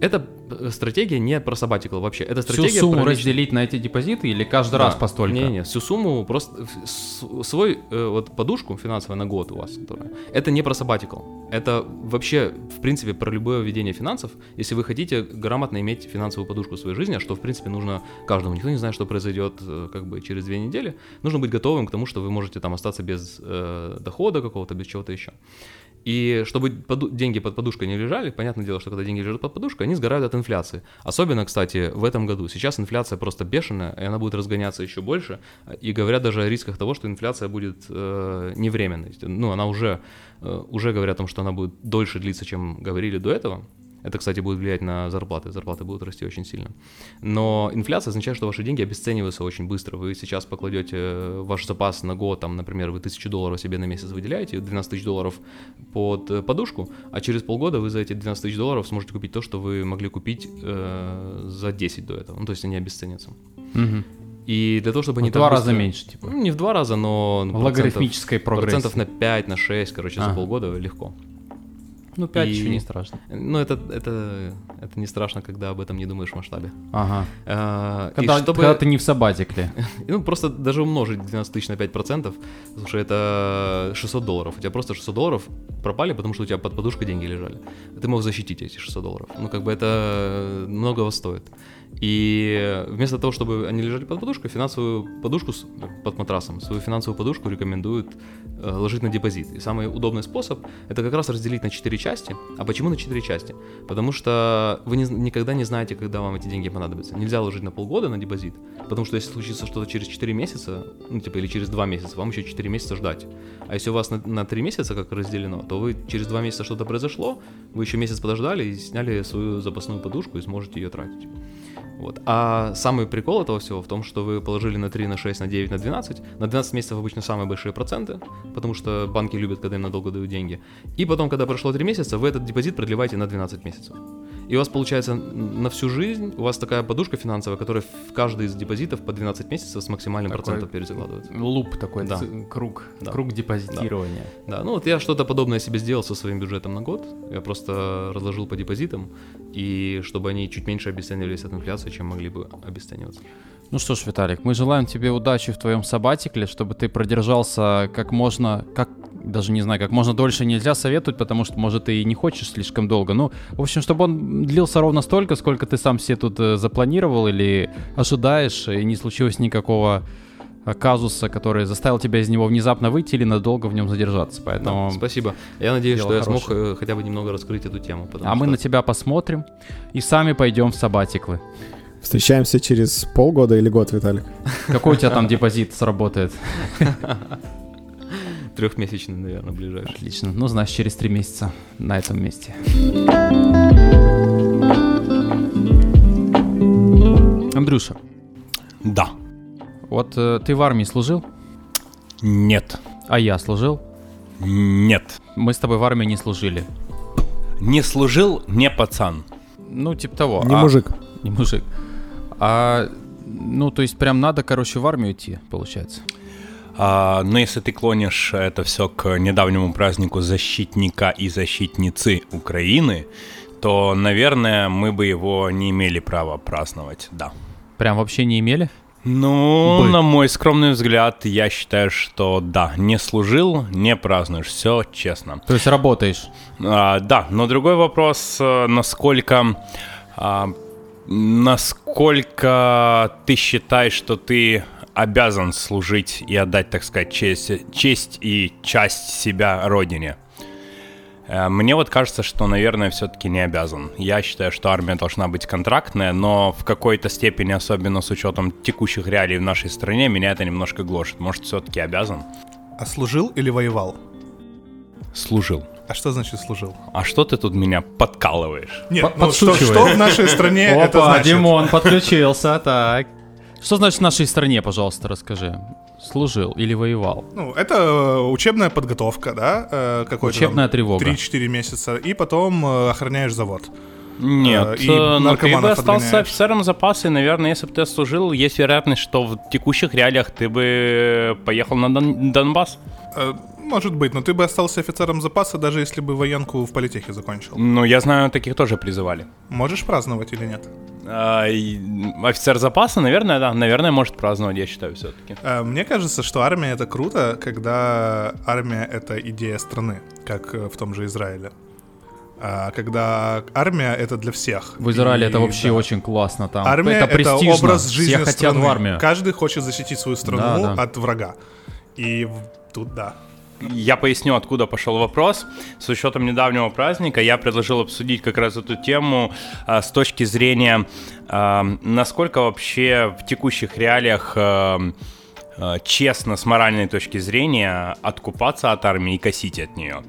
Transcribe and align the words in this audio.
Эта 0.00 0.26
э, 0.50 0.70
стратегия 0.70 1.18
не 1.18 1.40
про 1.40 1.54
sabbatical 1.54 2.00
вообще. 2.00 2.24
Это 2.24 2.42
Всю 2.42 2.52
стратегия 2.52 2.80
сумму 2.80 3.02
про 3.02 3.10
разделить 3.10 3.52
на 3.52 3.64
эти 3.64 3.78
депозиты 3.78 4.28
или 4.28 4.44
каждый 4.44 4.72
да. 4.72 4.86
раз 4.86 4.94
по 4.94 5.08
столько? 5.08 5.34
Не-не, 5.34 5.62
всю 5.62 5.80
сумму, 5.80 6.24
просто 6.24 6.66
свой 6.84 7.78
э, 7.90 8.06
вот 8.06 8.36
подушку 8.36 8.76
финансовую 8.76 9.18
на 9.18 9.26
год 9.26 9.52
у 9.52 9.56
вас, 9.56 9.72
которая, 9.76 10.10
это 10.32 10.50
не 10.50 10.62
про 10.62 10.72
sabbatical. 10.72 11.48
Это 11.50 11.84
вообще, 11.86 12.52
в 12.76 12.80
принципе, 12.80 13.14
про 13.14 13.30
любое 13.30 13.60
ведение 13.60 13.92
финансов. 13.92 14.32
Если 14.56 14.74
вы 14.74 14.84
хотите 14.84 15.22
грамотно 15.22 15.80
иметь 15.80 16.04
финансовую 16.04 16.48
подушку 16.48 16.74
в 16.74 16.78
своей 16.78 16.96
жизни, 16.96 17.14
а 17.14 17.20
что, 17.20 17.34
в 17.34 17.40
принципе, 17.40 17.70
нужно 17.70 18.02
каждому. 18.26 18.54
Никто 18.54 18.70
не 18.70 18.76
знает, 18.76 18.94
что 18.94 19.06
произойдет 19.06 19.54
э, 19.60 19.88
как 19.92 20.06
бы 20.06 20.20
через 20.20 20.44
две 20.44 20.58
недели. 20.58 20.96
Нужно 21.22 21.38
быть 21.38 21.50
готовым 21.50 21.86
к 21.86 21.90
тому, 21.90 22.06
что 22.06 22.20
вы 22.20 22.30
можете 22.30 22.60
там 22.60 22.74
остаться 22.74 23.02
без 23.02 23.40
э, 23.40 23.98
дохода 24.00 24.42
какого-то, 24.42 24.74
без 24.74 24.86
чего-то 24.86 25.12
еще. 25.12 25.32
И 26.04 26.44
чтобы 26.46 26.70
деньги 27.12 27.40
под 27.40 27.56
подушкой 27.56 27.88
не 27.88 27.96
лежали, 27.96 28.30
понятное 28.30 28.64
дело, 28.64 28.80
что 28.80 28.90
когда 28.90 29.04
деньги 29.04 29.20
лежат 29.20 29.40
под 29.40 29.54
подушкой, 29.54 29.86
они 29.86 29.94
сгорают 29.94 30.24
от 30.24 30.34
инфляции. 30.34 30.82
Особенно, 31.02 31.44
кстати, 31.44 31.90
в 31.94 32.04
этом 32.04 32.26
году. 32.26 32.48
Сейчас 32.48 32.78
инфляция 32.78 33.16
просто 33.18 33.44
бешеная, 33.44 33.92
и 33.92 34.04
она 34.04 34.18
будет 34.18 34.34
разгоняться 34.34 34.82
еще 34.82 35.00
больше. 35.00 35.40
И 35.80 35.92
говорят 35.92 36.22
даже 36.22 36.42
о 36.42 36.48
рисках 36.48 36.76
того, 36.76 36.94
что 36.94 37.08
инфляция 37.08 37.48
будет 37.48 37.84
э, 37.88 38.52
не 38.56 38.70
временной. 38.70 39.14
Ну, 39.22 39.50
она 39.50 39.66
уже, 39.66 40.00
э, 40.40 40.64
уже 40.68 40.92
говорят 40.92 41.16
о 41.16 41.18
том, 41.18 41.26
что 41.26 41.42
она 41.42 41.52
будет 41.52 41.74
дольше 41.82 42.18
длиться, 42.18 42.44
чем 42.44 42.82
говорили 42.82 43.18
до 43.18 43.30
этого. 43.30 43.64
Это, 44.04 44.18
кстати, 44.18 44.38
будет 44.40 44.58
влиять 44.58 44.82
на 44.82 45.10
зарплаты. 45.10 45.50
Зарплаты 45.50 45.82
будут 45.84 46.02
расти 46.04 46.24
очень 46.24 46.44
сильно. 46.44 46.70
Но 47.22 47.70
инфляция 47.74 48.10
означает, 48.10 48.36
что 48.36 48.46
ваши 48.46 48.62
деньги 48.62 48.82
обесцениваются 48.82 49.42
очень 49.44 49.66
быстро. 49.66 49.96
Вы 49.96 50.14
сейчас 50.14 50.44
покладете 50.44 51.40
ваш 51.40 51.66
запас 51.66 52.02
на 52.04 52.14
год, 52.14 52.38
там, 52.40 52.54
например, 52.54 52.90
вы 52.90 53.00
тысячу 53.00 53.28
долларов 53.30 53.58
себе 53.60 53.78
на 53.78 53.86
месяц 53.86 54.10
выделяете, 54.12 54.60
12 54.60 54.90
тысяч 54.90 55.04
долларов 55.04 55.40
под 55.92 56.30
э, 56.30 56.42
подушку, 56.42 56.88
а 57.10 57.20
через 57.20 57.42
полгода 57.42 57.80
вы 57.80 57.90
за 57.90 57.98
эти 58.00 58.12
12 58.12 58.42
тысяч 58.42 58.56
долларов 58.56 58.86
сможете 58.86 59.12
купить 59.14 59.32
то, 59.32 59.40
что 59.42 59.58
вы 59.60 59.84
могли 59.84 60.08
купить 60.08 60.46
э, 60.62 61.44
за 61.48 61.72
10 61.72 62.06
до 62.06 62.14
этого. 62.14 62.38
Ну, 62.38 62.44
то 62.46 62.50
есть 62.50 62.64
они 62.64 62.76
обесценятся. 62.76 63.30
Мгм. 63.72 64.04
И 64.46 64.80
для 64.82 64.92
того, 64.92 65.02
чтобы 65.02 65.16
В 65.16 65.18
они 65.22 65.30
два 65.30 65.44
так 65.48 65.52
раза 65.52 65.70
быстро- 65.70 65.78
меньше, 65.78 66.06
типа. 66.06 66.28
Ну, 66.30 66.42
не 66.42 66.50
в 66.50 66.56
два 66.56 66.74
раза, 66.74 66.96
но... 66.96 67.40
В 67.46 67.50
процентов- 67.52 67.64
логарифмической 67.64 68.38
прогрессии. 68.38 68.66
Процентов 68.72 68.96
на 68.96 69.06
5, 69.06 69.48
на 69.48 69.56
6, 69.56 69.92
короче, 69.94 70.20
за 70.20 70.26
Ага. 70.26 70.34
полгода 70.34 70.76
легко. 70.76 71.14
Ну, 72.16 72.28
5 72.28 72.48
И- 72.48 72.50
еще 72.50 72.68
не 72.70 72.80
страшно. 72.80 73.18
Ну, 73.28 73.58
это, 73.58 73.74
это, 73.90 74.52
это 74.80 75.00
не 75.00 75.06
страшно, 75.06 75.42
когда 75.42 75.70
об 75.70 75.80
этом 75.80 75.96
не 75.96 76.06
думаешь 76.06 76.30
в 76.32 76.36
масштабе. 76.36 76.70
Ага. 76.92 77.24
А, 77.46 78.12
Когда, 78.16 78.38
чтобы- 78.38 78.60
когда 78.60 78.74
ты 78.74 78.86
не 78.86 78.96
в 78.96 79.02
сабатикле. 79.02 79.72
Ну, 80.08 80.22
просто 80.22 80.48
даже 80.48 80.82
умножить 80.82 81.20
12 81.26 81.52
тысяч 81.52 81.68
на 81.68 81.74
5%, 81.76 82.34
слушай, 82.78 83.00
это 83.02 83.92
600 83.94 84.24
долларов. 84.24 84.54
У 84.56 84.60
тебя 84.60 84.70
просто 84.70 84.94
600 84.94 85.14
долларов 85.14 85.42
пропали, 85.82 86.12
потому 86.14 86.34
что 86.34 86.42
у 86.44 86.46
тебя 86.46 86.58
под 86.58 86.76
подушкой 86.76 87.06
деньги 87.06 87.26
лежали. 87.26 87.58
Ты 88.00 88.08
мог 88.08 88.22
защитить 88.22 88.62
эти 88.62 88.78
600 88.78 89.02
долларов. 89.02 89.28
Ну, 89.38 89.48
как 89.48 89.62
бы 89.62 89.72
это 89.72 90.64
многого 90.68 91.10
стоит. 91.10 91.42
И 92.00 92.84
вместо 92.88 93.18
того, 93.18 93.32
чтобы 93.32 93.66
они 93.68 93.82
лежали 93.82 94.04
под 94.04 94.20
подушкой, 94.20 94.50
финансовую 94.50 95.20
подушку 95.22 95.52
с- 95.52 95.66
под 96.04 96.18
матрасом, 96.18 96.60
свою 96.60 96.80
финансовую 96.80 97.16
подушку 97.16 97.48
рекомендуют 97.48 98.08
э, 98.62 98.70
ложить 98.70 99.02
на 99.02 99.08
депозит. 99.08 99.50
И 99.52 99.60
самый 99.60 99.86
удобный 99.86 100.22
способ 100.22 100.66
это 100.88 101.02
как 101.02 101.12
раз 101.14 101.28
разделить 101.28 101.62
на 101.62 101.70
4 101.70 101.96
части. 101.98 102.34
А 102.58 102.64
почему 102.64 102.88
на 102.88 102.96
4 102.96 103.20
части? 103.20 103.54
Потому 103.88 104.12
что 104.12 104.80
вы 104.86 104.96
не- 104.96 105.04
никогда 105.04 105.54
не 105.54 105.64
знаете, 105.64 105.94
когда 105.96 106.20
вам 106.20 106.34
эти 106.34 106.48
деньги 106.48 106.68
понадобятся. 106.68 107.16
Нельзя 107.16 107.40
ложить 107.40 107.62
на 107.62 107.70
полгода 107.70 108.08
на 108.08 108.18
депозит, 108.18 108.54
потому 108.88 109.04
что 109.06 109.16
если 109.16 109.30
случится 109.32 109.66
что-то 109.66 109.90
через 109.90 110.06
4 110.06 110.32
месяца, 110.32 110.86
ну 111.10 111.20
типа 111.20 111.38
или 111.38 111.46
через 111.46 111.68
2 111.68 111.86
месяца, 111.86 112.16
вам 112.16 112.30
еще 112.30 112.42
4 112.42 112.68
месяца 112.68 112.96
ждать. 112.96 113.26
А 113.68 113.74
если 113.74 113.90
у 113.90 113.94
вас 113.94 114.10
на, 114.10 114.20
на 114.26 114.44
3 114.44 114.62
месяца 114.62 114.94
как 114.94 115.12
разделено, 115.12 115.62
то 115.62 115.78
вы 115.78 115.96
через 116.08 116.26
2 116.26 116.40
месяца 116.42 116.64
что-то 116.64 116.84
произошло, 116.84 117.40
вы 117.72 117.84
еще 117.84 117.96
месяц 117.96 118.20
подождали 118.20 118.64
и 118.64 118.74
сняли 118.74 119.22
свою 119.22 119.60
запасную 119.60 120.00
подушку 120.00 120.38
и 120.38 120.42
сможете 120.42 120.80
ее 120.80 120.90
тратить. 120.90 121.28
Вот. 121.98 122.20
А 122.26 122.74
самый 122.74 123.06
прикол 123.06 123.42
этого 123.42 123.58
всего 123.58 123.80
в 123.80 123.86
том, 123.86 124.02
что 124.02 124.24
вы 124.24 124.40
положили 124.40 124.76
на 124.76 124.90
3, 124.90 125.06
на 125.06 125.16
6, 125.16 125.40
на 125.40 125.46
9, 125.46 125.70
на 125.70 125.78
12. 125.78 126.40
На 126.40 126.46
12 126.46 126.72
месяцев 126.74 126.98
обычно 126.98 127.22
самые 127.22 127.46
большие 127.46 127.72
проценты, 127.72 128.20
потому 128.54 128.74
что 128.74 129.06
банки 129.06 129.36
любят, 129.36 129.60
когда 129.60 129.76
им 129.76 129.82
надолго 129.82 130.10
дают 130.10 130.28
деньги. 130.28 130.60
И 130.96 131.04
потом, 131.04 131.28
когда 131.28 131.46
прошло 131.46 131.72
3 131.72 131.84
месяца, 131.84 132.18
вы 132.18 132.28
этот 132.28 132.44
депозит 132.44 132.76
продлеваете 132.76 133.16
на 133.16 133.26
12 133.26 133.64
месяцев. 133.64 133.96
И 134.48 134.56
у 134.56 134.58
вас 134.58 134.68
получается 134.68 135.14
на 135.14 135.68
всю 135.70 135.88
жизнь, 135.88 136.34
у 136.36 136.42
вас 136.42 136.58
такая 136.58 136.82
подушка 136.82 137.16
финансовая, 137.16 137.58
которая 137.58 137.82
в 137.82 138.12
каждый 138.12 138.46
из 138.46 138.54
депозитов 138.54 139.00
по 139.00 139.12
12 139.12 139.50
месяцев 139.50 139.82
с 139.82 139.88
максимальным 139.88 140.30
Такой 140.30 140.44
процентом 140.44 140.68
перезакладывает. 140.68 141.30
Луп 141.34 141.76
такой, 141.78 142.06
Да. 142.06 142.20
круг, 142.50 142.84
Да. 143.00 143.12
круг 143.12 143.32
депозитирования. 143.32 144.26
Да, 144.46 144.62
ну 144.64 144.72
вот 144.72 144.86
я 144.86 145.00
что-то 145.00 145.24
подобное 145.24 145.58
себе 145.58 145.78
сделал 145.78 146.02
со 146.02 146.14
своим 146.14 146.40
бюджетом 146.40 146.74
на 146.74 146.82
год. 146.82 147.06
Я 147.30 147.40
просто 147.40 148.12
разложил 148.14 148.46
по 148.46 148.56
депозитам, 148.56 149.10
и 149.52 150.00
чтобы 150.02 150.30
они 150.30 150.50
чуть 150.50 150.66
меньше 150.66 150.88
обесценивались 150.90 151.44
от 151.44 151.52
инфляции, 151.52 151.90
чем 151.90 152.06
могли 152.06 152.28
бы 152.28 152.48
обесцениваться. 152.66 153.20
Ну 153.70 153.78
что 153.78 153.94
ж, 153.94 154.06
Виталик, 154.06 154.44
мы 154.44 154.54
желаем 154.54 154.86
тебе 154.86 155.10
удачи 155.10 155.50
в 155.52 155.58
твоем 155.58 155.82
сабатикле, 155.82 156.46
чтобы 156.46 156.74
ты 156.74 156.88
продержался 156.88 157.90
как 157.94 158.12
можно, 158.12 158.64
как 158.74 158.88
даже 159.24 159.52
не 159.52 159.62
знаю, 159.62 159.80
как 159.80 159.90
можно 159.90 160.14
дольше 160.14 160.44
нельзя 160.44 160.74
советовать, 160.74 161.16
потому 161.18 161.44
что, 161.44 161.58
может, 161.58 161.84
ты 161.84 162.00
и 162.00 162.04
не 162.04 162.14
хочешь 162.14 162.50
слишком 162.50 162.88
долго. 162.88 163.14
Ну, 163.14 163.32
в 163.52 163.60
общем, 163.62 163.82
чтобы 163.82 164.04
он 164.04 164.44
длился 164.44 164.80
ровно 164.80 165.02
столько, 165.02 165.36
сколько 165.36 165.66
ты 165.66 165.76
сам 165.76 165.98
себе 165.98 166.16
тут 166.16 166.38
э, 166.40 166.56
запланировал 166.56 167.26
или 167.28 167.70
ожидаешь, 167.96 168.68
и 168.68 168.84
не 168.84 168.96
случилось 168.96 169.38
никакого 169.38 170.02
э, 170.66 170.74
казуса, 170.74 171.28
который 171.28 171.64
заставил 171.64 171.98
тебя 171.98 172.20
из 172.20 172.28
него 172.28 172.46
внезапно 172.46 172.90
выйти 172.90 173.14
или 173.16 173.24
надолго 173.24 173.66
в 173.66 173.74
нем 173.74 173.88
задержаться. 173.88 174.42
Поэтому... 174.44 174.90
Да, 174.90 174.96
спасибо. 174.96 175.34
Я 175.60 175.72
надеюсь, 175.72 176.00
что 176.00 176.14
я 176.14 176.22
смог 176.22 176.44
хорошее. 176.44 176.72
э, 176.72 176.76
хотя 176.76 176.94
бы 176.94 177.02
немного 177.02 177.32
раскрыть 177.32 177.66
эту 177.66 177.78
тему. 177.78 178.08
А 178.22 178.34
мы 178.34 178.44
что- 178.44 178.50
на 178.52 178.56
тебя 178.56 178.82
посмотрим 178.82 179.44
и 179.92 180.00
сами 180.00 180.32
пойдем 180.32 180.70
в 180.72 180.74
сабатиклы. 180.76 181.40
Встречаемся 182.02 182.60
через 182.60 183.06
полгода 183.14 183.56
или 183.56 183.70
год, 183.70 183.92
Виталик. 183.92 184.24
Какой 184.66 184.92
у 184.92 184.96
тебя 184.96 185.08
там 185.08 185.26
депозит 185.26 185.72
сработает? 185.72 186.32
Трехмесячный, 188.56 189.16
наверное, 189.16 189.52
ближайший. 189.52 189.94
Отлично. 189.94 190.32
Ну, 190.32 190.46
значит, 190.48 190.76
через 190.76 190.94
три 190.94 191.08
месяца 191.08 191.52
на 191.78 191.98
этом 191.98 192.22
месте. 192.22 192.54
Андрюша, 197.54 197.96
Да. 198.82 199.08
вот 199.90 200.14
э, 200.16 200.40
ты 200.44 200.54
в 200.54 200.62
армии 200.62 200.84
служил, 200.84 201.24
Нет. 202.22 202.80
а 203.08 203.18
я 203.18 203.38
служил. 203.38 203.80
Нет. 204.40 205.20
Мы 205.36 205.52
с 205.52 205.58
тобой 205.58 205.78
в 205.78 205.84
армии 205.84 206.04
не 206.06 206.16
служили. 206.16 206.64
Не 207.60 207.82
служил, 207.82 208.42
не 208.48 208.70
пацан. 208.70 209.24
Ну, 209.70 209.94
типа 209.94 210.16
того. 210.16 210.42
Не 210.44 210.54
А- 210.54 210.58
мужик. 210.58 210.86
Не 211.22 211.30
мужик. 211.30 211.62
А, 212.40 212.88
ну, 213.26 213.70
то 213.70 213.82
есть 213.82 213.96
прям 213.96 214.20
надо, 214.20 214.42
короче, 214.42 214.78
в 214.80 214.86
армию 214.86 215.12
идти, 215.12 215.38
получается. 215.50 216.00
А, 216.76 217.22
но 217.22 217.38
если 217.38 217.60
ты 217.60 217.72
клонишь 217.72 218.34
это 218.34 218.64
все 218.64 218.88
к 218.88 219.18
недавнему 219.18 219.72
празднику 219.72 220.20
защитника 220.20 221.10
и 221.10 221.28
защитницы 221.28 222.22
Украины, 222.32 223.06
то, 223.60 223.94
наверное, 223.94 224.68
мы 224.68 224.92
бы 224.92 225.06
его 225.06 225.50
не 225.50 225.70
имели 225.70 225.98
права 225.98 226.36
праздновать, 226.36 227.08
да. 227.12 227.32
Прям 227.78 227.96
вообще 227.96 228.24
не 228.24 228.40
имели? 228.40 228.70
Ну, 229.04 229.82
Бы. 229.82 229.88
на 229.88 230.00
мой 230.00 230.30
скромный 230.30 230.70
взгляд, 230.70 231.26
я 231.26 231.50
считаю, 231.50 231.90
что 231.90 232.40
да, 232.40 232.72
не 232.78 232.98
служил, 232.98 233.66
не 233.70 233.96
празднуешь, 233.96 234.46
все 234.46 234.82
честно. 234.92 235.40
То 235.46 235.54
есть 235.54 235.66
работаешь. 235.66 236.24
А, 236.58 237.00
да, 237.00 237.26
но 237.30 237.46
другой 237.46 237.76
вопрос, 237.76 238.38
э, 238.40 238.66
насколько, 238.66 239.58
а, 240.16 240.48
насколько 241.06 243.12
ты 243.26 243.36
считаешь, 243.36 243.92
что 243.92 244.16
ты 244.16 244.64
обязан 244.94 245.52
служить 245.52 246.22
и 246.26 246.36
отдать, 246.36 246.70
так 246.70 246.84
сказать, 246.84 247.12
честь, 247.12 247.50
честь 247.72 248.18
и 248.20 248.52
часть 248.62 249.20
себя 249.20 249.68
родине. 249.68 250.16
Э, 251.26 251.48
Мне 251.48 251.74
вот 251.74 251.90
кажется, 251.90 252.22
что, 252.22 252.46
наверное, 252.46 252.90
все-таки 252.90 253.28
не 253.28 253.40
обязан. 253.40 253.90
Я 253.98 254.22
считаю, 254.22 254.52
что 254.52 254.70
армия 254.70 254.94
должна 254.94 255.26
быть 255.28 255.46
контрактная, 255.46 256.12
но 256.12 256.52
в 256.52 256.64
какой-то 256.64 257.08
степени, 257.08 257.52
особенно 257.52 258.00
с 258.02 258.10
учетом 258.10 258.50
текущих 258.62 259.06
реалий 259.06 259.38
в 259.38 259.42
нашей 259.42 259.70
стране, 259.70 260.08
меня 260.08 260.30
это 260.32 260.44
немножко 260.44 260.82
гложет. 260.84 261.20
Может, 261.20 261.44
все-таки 261.44 261.80
обязан? 261.80 262.22
А 262.78 262.86
служил 262.86 263.28
или 263.34 263.50
воевал? 263.50 263.96
Служил. 265.14 265.64
А 265.86 265.94
что 265.94 266.12
значит 266.12 266.40
служил? 266.40 266.74
А 266.92 267.04
что 267.04 267.24
ты 267.24 267.36
тут 267.36 267.54
меня 267.54 267.82
подкалываешь? 267.82 268.84
Нет, 268.90 269.02
По- 269.02 269.26
ну 269.26 269.32
что, 269.32 269.54
что 269.54 269.84
в 269.86 269.96
нашей 269.98 270.28
стране 270.28 270.66
это 270.68 270.98
Опа, 270.98 271.06
значит? 271.14 271.26
Димон 271.26 271.68
подключился, 271.68 272.58
так. 272.58 273.06
Что 273.64 273.76
значит 273.76 274.00
в 274.00 274.02
нашей 274.02 274.26
стране, 274.26 274.60
пожалуйста, 274.60 275.08
расскажи. 275.08 275.58
Служил 275.98 276.52
или 276.52 276.74
воевал? 276.74 277.24
Ну, 277.32 277.52
это 277.52 277.74
э, 277.74 278.20
учебная 278.20 278.68
подготовка, 278.68 279.32
да? 279.32 279.68
э, 279.70 280.04
какой-то 280.04 280.36
Учебная 280.36 280.66
там 280.66 280.72
тревога. 280.72 281.04
3-4 281.06 281.48
месяца, 281.48 281.96
и 281.96 282.12
потом 282.12 282.66
э, 282.66 282.90
охраняешь 282.90 283.32
завод. 283.32 283.62
Нет, 284.18 284.80
и 284.80 284.86
но 284.86 285.34
ты 285.36 285.56
бы 285.56 285.70
остался 285.70 286.18
офицером 286.18 286.62
запаса, 286.62 287.08
и, 287.08 287.10
наверное, 287.10 287.50
если 287.50 287.66
бы 287.66 287.72
ты 287.72 287.86
служил, 287.86 288.32
есть 288.32 288.58
вероятность, 288.58 289.00
что 289.00 289.24
в 289.24 289.38
текущих 289.50 289.94
реалиях 289.94 290.30
ты 290.30 290.48
бы 290.48 291.36
поехал 291.46 291.76
на 291.76 291.88
Дон- 291.88 292.32
Донбасс. 292.32 292.78
Может 293.58 293.94
быть, 293.94 294.12
но 294.14 294.20
ты 294.20 294.34
бы 294.34 294.44
остался 294.44 294.80
офицером 294.80 295.22
запаса, 295.22 295.56
даже 295.56 295.80
если 295.80 296.02
бы 296.02 296.14
военку 296.14 296.64
в 296.66 296.72
политехе 296.72 297.12
закончил. 297.14 297.56
Ну, 297.56 297.84
я 297.84 298.00
знаю, 298.00 298.30
таких 298.30 298.54
тоже 298.54 298.76
призывали. 298.76 299.26
Можешь 299.48 299.84
праздновать 299.84 300.34
или 300.34 300.44
нет? 300.44 300.68
А, 301.06 301.44
офицер 302.24 302.58
запаса, 302.58 303.00
наверное, 303.00 303.38
да, 303.38 303.52
наверное, 303.54 303.90
может 303.90 304.16
праздновать, 304.16 304.56
я 304.56 304.66
считаю, 304.66 304.94
все-таки. 304.94 305.36
Э, 305.42 305.62
Мне 305.62 305.84
кажется, 305.84 306.22
что 306.22 306.42
армия 306.42 306.72
это 306.72 306.86
круто, 306.86 307.38
когда 307.40 308.34
армия 308.46 308.88
это 308.90 309.18
идея 309.20 309.58
страны, 309.58 310.00
как 310.26 310.54
э, 310.54 310.68
в 310.68 310.76
том 310.76 310.94
же 310.94 311.04
Израиле. 311.04 311.50
А 312.40 312.70
когда 312.72 313.44
армия 313.54 313.94
это 313.94 314.16
для 314.16 314.32
всех. 314.32 314.74
В 314.78 314.90
Израиле 314.90 315.26
И, 315.26 315.28
это 315.28 315.38
вообще 315.40 315.68
да. 315.68 315.74
очень 315.74 316.00
классно 316.00 316.48
там. 316.48 316.66
Армия 316.66 316.94
это 316.94 317.04
это, 317.06 317.14
престижно. 317.14 317.54
образ 317.54 317.88
жизни 317.88 318.14
Все 318.14 318.18
хотят 318.24 318.34
страны. 318.34 318.60
в 318.60 318.66
армию. 318.66 318.98
Каждый 319.00 319.32
хочет 319.32 319.62
защитить 319.64 319.98
свою 319.98 320.16
страну 320.16 320.62
Да, 320.62 320.74
да. 320.74 320.82
от 320.82 320.96
врага. 320.96 321.36
И 321.96 322.28
тут 322.72 322.94
да. 322.94 323.14
Я 323.70 323.96
поясню, 323.96 324.34
откуда 324.34 324.66
пошел 324.66 324.98
вопрос. 324.98 325.46
С 325.78 325.88
учетом 325.88 326.26
недавнего 326.26 326.68
праздника 326.68 327.20
я 327.20 327.38
предложил 327.38 327.80
обсудить 327.80 328.22
как 328.22 328.38
раз 328.38 328.56
эту 328.56 328.76
тему 328.76 329.32
а, 329.66 329.82
с 329.82 329.90
точки 329.90 330.24
зрения, 330.24 330.86
а, 331.28 331.64
насколько 331.82 332.40
вообще 332.40 333.14
в 333.18 333.26
текущих 333.26 333.78
реалиях 333.78 334.34
а, 334.36 334.80
а, 335.56 335.78
честно 335.80 336.36
с 336.36 336.44
моральной 336.46 336.88
точки 336.88 337.18
зрения 337.18 337.96
откупаться 338.02 338.72
от 338.72 338.84
армии 338.84 339.14
и 339.14 339.18
косить 339.18 339.58
от 339.58 339.76
нее. 339.76 340.02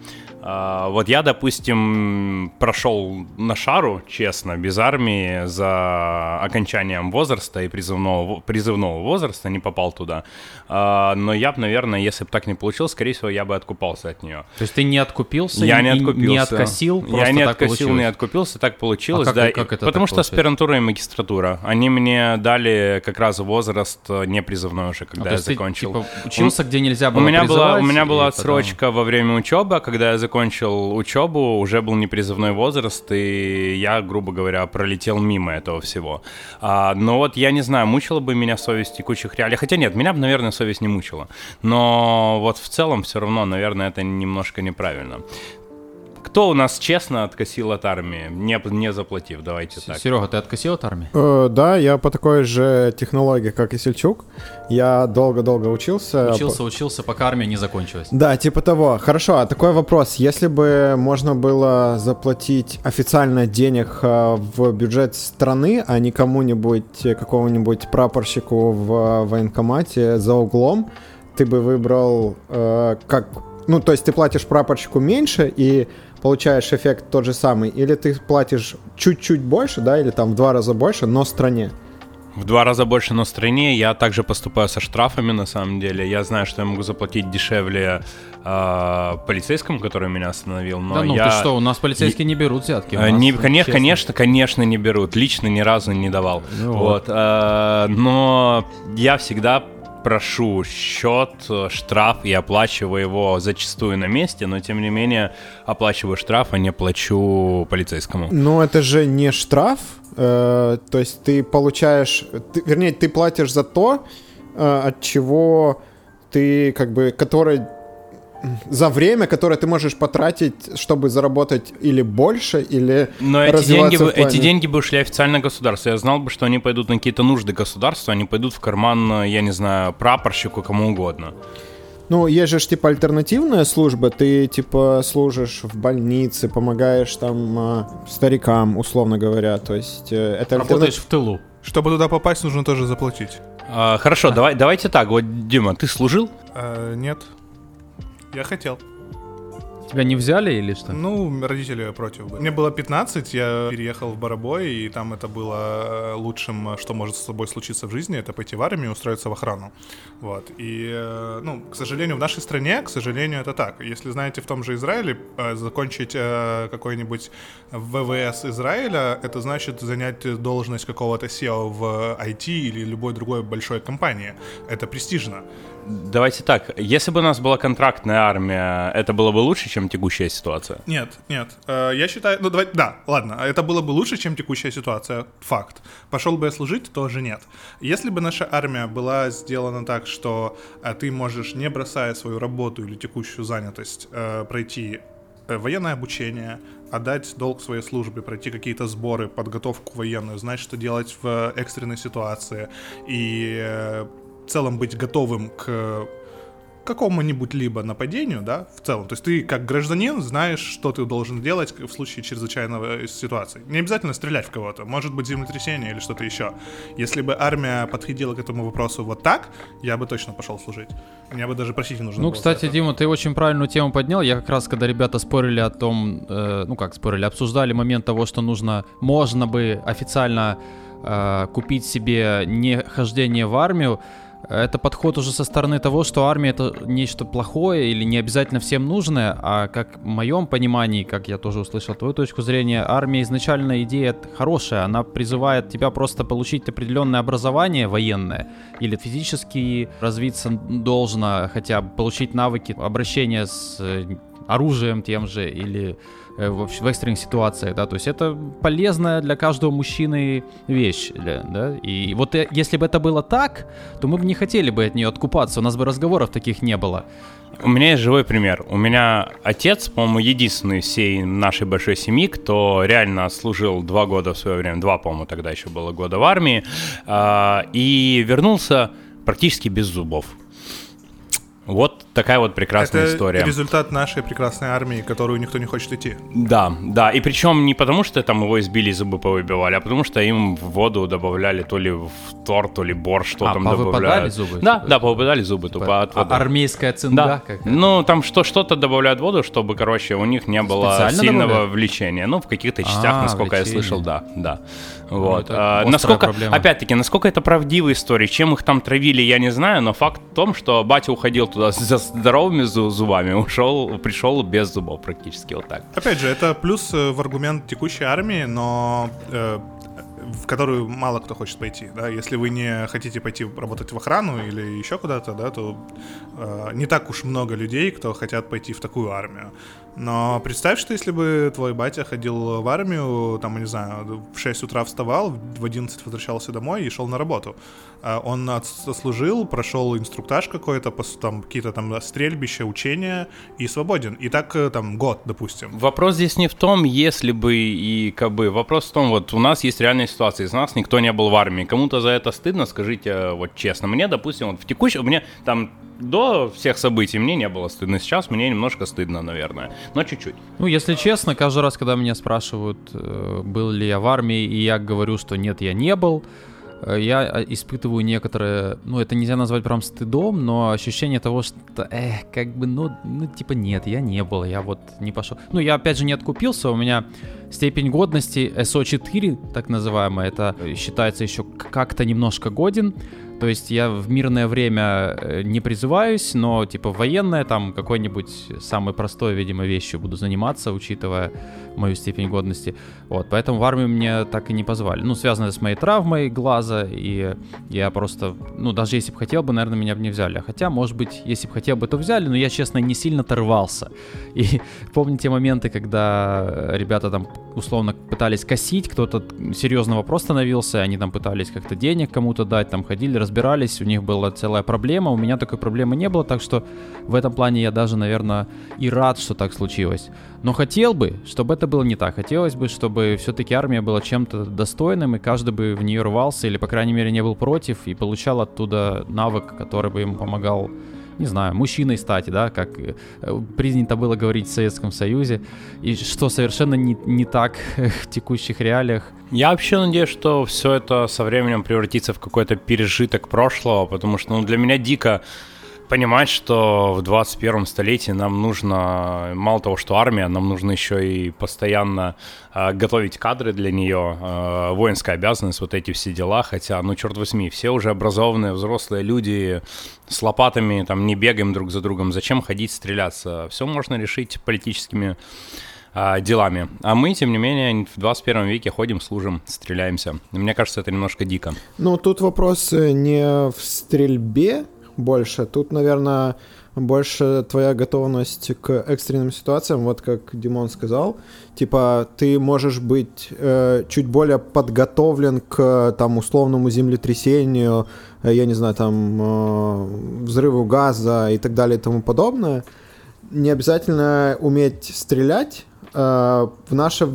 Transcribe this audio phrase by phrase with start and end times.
[0.48, 8.42] А, Вот я, допустим, прошел на шару, честно, без армии за окончанием возраста и призывного,
[8.42, 10.24] призывного возраста, не попал туда.
[10.70, 14.10] А, Но я бы, наверное, если бы так не получилось, скорее всего, я бы откупался
[14.10, 14.46] от нее.
[14.58, 16.28] То есть ты не откупился, Я не откупился.
[16.30, 17.98] не откосил, Я не откосил, получилось.
[17.98, 19.52] не откупился, так получилось, А как- да.
[19.52, 20.36] как это потому что получается?
[20.36, 21.60] аспирантура и магистратура.
[21.64, 25.46] Они мне дали как раз возраст э, не призывной уже, А, когда то я есть
[25.48, 25.92] ты, закончил.
[25.94, 29.34] типа, учился, где нельзя было У меня была, у меня была потом- отсрочка во время
[29.34, 35.20] учебы, а когда я закончил учебу, уже был непризывной возраст, и я, грубо говоря, пролетел
[35.20, 36.22] мимо этого всего.
[36.62, 39.60] А, но вот я не знаю, мучила бы меня совесть текущих реалиях.
[39.60, 41.28] Хотя нет, меня бы, наверное, совесть не мучила.
[41.62, 45.22] Но вот в целом все равно, наверное, это немножко неправильно.
[46.26, 49.44] Кто у нас честно откосил от армии, не, не заплатив?
[49.44, 50.00] Давайте так.
[50.00, 51.08] Серега, ты откосил от армии?
[51.14, 54.26] Э, да, я по такой же технологии, как и Сельчук.
[54.68, 56.34] Я долго-долго учился.
[56.34, 58.08] Учился, учился, пока армия не закончилась.
[58.12, 58.98] Да, типа того.
[59.00, 60.16] Хорошо, а такой вопрос.
[60.16, 67.14] Если бы можно было заплатить официально денег э, в бюджет страны, а не кому-нибудь, э,
[67.14, 70.90] какому-нибудь прапорщику в военкомате за углом,
[71.36, 73.28] ты бы выбрал э, как...
[73.68, 75.88] Ну, то есть ты платишь прапорщику меньше и
[76.26, 80.54] получаешь эффект тот же самый, или ты платишь чуть-чуть больше, да, или там в два
[80.54, 81.70] раза больше, но стране.
[82.36, 83.76] В два раза больше на стране.
[83.76, 86.10] Я также поступаю со штрафами, на самом деле.
[86.10, 88.02] Я знаю, что я могу заплатить дешевле
[88.44, 90.80] э, полицейскому, который меня остановил.
[90.80, 91.26] Но да ну я...
[91.26, 92.96] ты что, у нас полицейские не берут взятки.
[92.96, 95.16] Э, нас, Не, ну, конечно, конечно, конечно, не берут.
[95.16, 96.42] Лично ни разу не давал.
[96.60, 97.04] Ну вот.
[97.08, 98.66] э, но
[98.98, 99.64] я всегда
[100.06, 101.30] прошу счет,
[101.70, 105.32] штраф и оплачиваю его зачастую на месте, но тем не менее
[105.66, 108.28] оплачиваю штраф, а не плачу полицейскому.
[108.32, 109.80] Но это же не штраф,
[110.16, 114.06] э, то есть ты получаешь, ты- вернее, ты платишь за то,
[114.56, 115.82] э, от чего
[116.30, 117.68] ты как бы, которое
[118.70, 124.04] за время, которое ты можешь потратить, чтобы заработать или больше, или Но эти развиваться деньги,
[124.04, 125.90] бы, в плане- эти деньги бы ушли официально государству.
[125.92, 129.42] Я знал бы, что они пойдут на какие-то нужды государства, они пойдут в карман, я
[129.42, 131.34] не знаю, прапорщику, кому угодно.
[132.10, 138.78] Ну, есть же типа альтернативная служба, ты типа служишь в больнице, помогаешь там э, старикам,
[138.78, 141.40] условно говоря, то есть э, это Работаешь в тылу.
[141.64, 143.40] Чтобы туда попасть, нужно тоже заплатить.
[143.68, 145.08] А, хорошо, давай, давайте так.
[145.08, 146.30] Вот, Дима, ты служил?
[146.54, 147.18] Э, нет.
[148.36, 148.78] Я хотел.
[149.90, 150.94] Тебя не взяли или что?
[150.94, 152.42] Ну, родители против были.
[152.42, 156.94] Мне было 15, я переехал в Барабой, и там это было э, лучшим, э, что
[156.94, 159.72] может с тобой случиться в жизни, это пойти в армию и устроиться в охрану.
[160.22, 160.52] Вот.
[160.58, 163.80] И, э, ну, к сожалению, в нашей стране, к сожалению, это так.
[163.80, 165.18] Если знаете, в том же Израиле
[165.54, 166.14] закончить
[166.72, 167.32] какой-нибудь
[167.72, 174.34] ВВС Израиля, это значит занять должность какого-то SEO в IT или любой другой большой компании.
[174.68, 175.44] Это престижно.
[175.86, 176.72] Давайте так.
[176.78, 180.80] Если бы у нас была контрактная армия, это было бы лучше, чем текущая ситуация?
[180.88, 181.56] Нет, нет.
[181.68, 185.82] Э, Я считаю, ну давай, да, ладно, это было бы лучше, чем текущая ситуация, факт.
[186.10, 187.42] Пошел бы я служить, тоже нет.
[187.82, 192.84] Если бы наша армия была сделана так, что э, ты можешь, не бросая свою работу
[192.84, 195.02] или текущую занятость, э, пройти
[195.48, 196.60] военное обучение,
[196.92, 202.70] отдать долг своей службе, пройти какие-то сборы, подготовку военную, знать, что делать в экстренной ситуации
[203.08, 204.06] и
[204.46, 206.08] в целом быть готовым к
[206.86, 209.08] какому-нибудь либо нападению, да, в целом.
[209.08, 213.62] То есть ты как гражданин знаешь, что ты должен делать в случае чрезвычайной ситуации.
[213.66, 216.54] Не обязательно стрелять в кого-то, может быть землетрясение или что-то еще.
[216.98, 219.50] Если бы армия подходила к этому вопросу вот так,
[219.82, 220.90] я бы точно пошел служить.
[221.32, 222.70] Мне бы даже просить не нужно Ну, кстати.
[222.70, 224.22] Дима, ты очень правильную тему поднял.
[224.22, 228.26] Я как раз, когда ребята спорили о том, э, ну как спорили, обсуждали момент того,
[228.26, 230.58] что нужно, можно бы официально
[231.04, 234.00] э, купить себе не хождение в армию,
[234.50, 238.86] это подход уже со стороны того, что армия это нечто плохое или не обязательно всем
[238.88, 243.84] нужное, а как в моем понимании, как я тоже услышал твою точку зрения, армия изначально
[243.84, 248.48] идея хорошая, она призывает тебя просто получить определенное образование военное
[248.80, 253.82] или физически развиться должно, хотя бы получить навыки обращения с
[254.48, 255.98] оружием тем же или
[256.38, 261.76] в, общ- в экстренных ситуациях, да, то есть это полезная для каждого мужчины вещь, да,
[261.82, 263.68] и вот э, если бы это было так,
[264.02, 266.78] то мы бы не хотели бы от нее откупаться, у нас бы разговоров таких не
[266.78, 267.06] было.
[267.64, 268.66] У меня есть живой пример.
[268.70, 274.38] У меня отец, по-моему, единственный всей нашей большой семьи, кто реально служил два года в
[274.38, 276.64] свое время, два, по-моему, тогда еще было года в армии,
[277.06, 278.92] а, и вернулся
[279.26, 280.26] практически без зубов.
[281.66, 283.44] Вот такая вот прекрасная Это история.
[283.44, 286.16] результат нашей прекрасной армии, которую никто не хочет идти.
[286.36, 290.04] Да, да, и причем не потому, что там его избили и зубы повыбивали, а потому
[290.04, 292.10] что им в воду добавляли то ли в
[292.46, 294.34] торт, то ли борщ, что А, там добавляют.
[294.34, 294.60] зубы?
[294.62, 294.88] Да, Типа?
[294.90, 296.36] да, повыпадали зубы тупо от А- воды.
[296.36, 300.48] армейская цинга Да, как ну там что, что-то добавляют в воду, чтобы, короче, у них
[300.48, 301.72] не было Специально сильного добавляют?
[301.74, 302.28] влечения.
[302.28, 303.82] Ну, в каких-то частях, А, насколько я влечение.
[303.84, 304.60] слышал, да, да.
[305.10, 305.46] Вот.
[305.46, 306.56] это А, насколько, проблема.
[306.56, 310.36] опять-таки, насколько это правдивые истории, чем их там травили, я не знаю, но факт в
[310.36, 315.68] том, что батя уходил туда за здоровыми зу- зубами, ушел, пришел без зубов практически вот
[315.68, 315.84] так.
[315.96, 319.60] Опять же, это плюс э, в аргумент текущей армии, но э,
[320.26, 321.90] в которую мало кто хочет пойти.
[321.96, 322.08] Да?
[322.08, 325.78] Если вы не хотите пойти работать в охрану или еще куда-то, да, то
[326.38, 329.52] э, не так уж много людей, кто хотят пойти в такую армию.
[329.98, 334.64] Но представь, что если бы твой батя ходил в армию, там, не знаю, в 6
[334.64, 337.56] утра вставал, в 11 возвращался домой и шел на работу.
[338.02, 343.28] А Он отслужил, прошел инструктаж какой-то, там какие-то там стрельбища, учения
[343.58, 344.14] и свободен.
[344.16, 345.72] И так э, там год, допустим.
[345.80, 348.52] Вопрос здесь не в том, если бы и как бы.
[348.52, 350.46] Вопрос в том, вот у нас есть реальная ситуация.
[350.46, 351.64] Из нас никто не был в армии.
[351.64, 353.88] Кому-то за это стыдно, скажите э, вот честно.
[353.88, 358.00] Мне, допустим, вот в текущем, мне там до всех событий мне не было стыдно.
[358.00, 359.72] Сейчас мне немножко стыдно, наверное.
[359.94, 360.36] Но чуть-чуть.
[360.60, 364.64] Ну, если честно, каждый раз, когда меня спрашивают, э, был ли я в армии, и
[364.64, 366.24] я говорю, что нет, я не был,
[366.82, 371.88] э, я э, испытываю некоторое, ну, это нельзя назвать прям стыдом, но ощущение того, что,
[371.90, 375.38] эх, как бы, ну, ну, типа, нет, я не был, я вот не пошел.
[375.52, 377.06] Ну, я, опять же, не откупился, у меня
[377.52, 382.94] степень годности SO4, так называемая, это считается еще как-то немножко годен,
[383.40, 388.30] то есть я в мирное время э, не призываюсь, но типа военное там какой-нибудь
[388.62, 391.32] самой простой, видимо, вещью буду заниматься, учитывая
[391.76, 392.76] мою степень годности.
[393.10, 395.02] Вот, поэтому в армию мне так и не позвали.
[395.02, 397.36] Ну, связано с моей травмой глаза, и
[397.70, 400.40] я просто, ну, даже если бы хотел бы, наверное, меня бы не взяли.
[400.40, 403.92] Хотя, может быть, если бы хотел бы, то взяли, но я, честно, не сильно-то рвался.
[404.34, 404.62] И
[404.94, 409.24] помню те моменты, когда ребята там условно пытались косить, кто-то
[409.54, 414.04] серьезно вопрос становился, они там пытались как-то денег кому-то дать, там ходили, разбирались, у них
[414.04, 416.64] была целая проблема, у меня такой проблемы не было, так что
[417.08, 418.48] в этом плане я даже, наверное,
[418.78, 420.10] и рад, что так случилось.
[420.44, 422.16] Но хотел бы, чтобы это было не так.
[422.16, 426.58] Хотелось бы, чтобы все-таки армия была чем-то достойным, и каждый бы в нее рвался, или,
[426.58, 430.70] по крайней мере, не был против, и получал оттуда навык, который бы ему помогал
[431.20, 432.94] не знаю, мужчиной стать, да, как э,
[433.58, 435.42] принято было говорить в Советском Союзе,
[435.82, 439.12] и что совершенно не, не так в текущих реалиях.
[439.32, 444.38] Я вообще надеюсь, что все это со временем превратится в какой-то пережиток прошлого, потому что
[444.38, 445.22] ну, для меня дико
[445.88, 451.32] понимать, что в 21 столетии нам нужно, мало того, что армия, нам нужно еще и
[451.32, 452.16] постоянно
[452.54, 457.18] э, готовить кадры для нее, э, воинская обязанность, вот эти все дела, хотя, ну, черт
[457.18, 459.62] возьми, все уже образованные взрослые люди
[460.08, 463.48] с лопатами, там, не бегаем друг за другом, зачем ходить стреляться?
[463.50, 465.18] Все можно решить политическими
[465.94, 466.68] э, делами.
[466.84, 470.20] А мы, тем не менее, в 21 веке ходим, служим, стреляемся.
[470.32, 471.54] Мне кажется, это немножко дико.
[471.78, 474.66] Ну, тут вопрос э, не в стрельбе,
[474.98, 475.46] больше.
[475.46, 476.36] Тут, наверное,
[476.76, 481.18] больше твоя готовность к экстренным ситуациям, вот как Димон сказал,
[481.56, 487.88] типа ты можешь быть э, чуть более подготовлен к там условному землетрясению,
[488.24, 489.88] э, я не знаю, там э,
[490.24, 492.66] взрыву газа и так далее и тому подобное.
[493.32, 495.66] Не обязательно уметь стрелять.
[495.94, 497.08] Э, в наше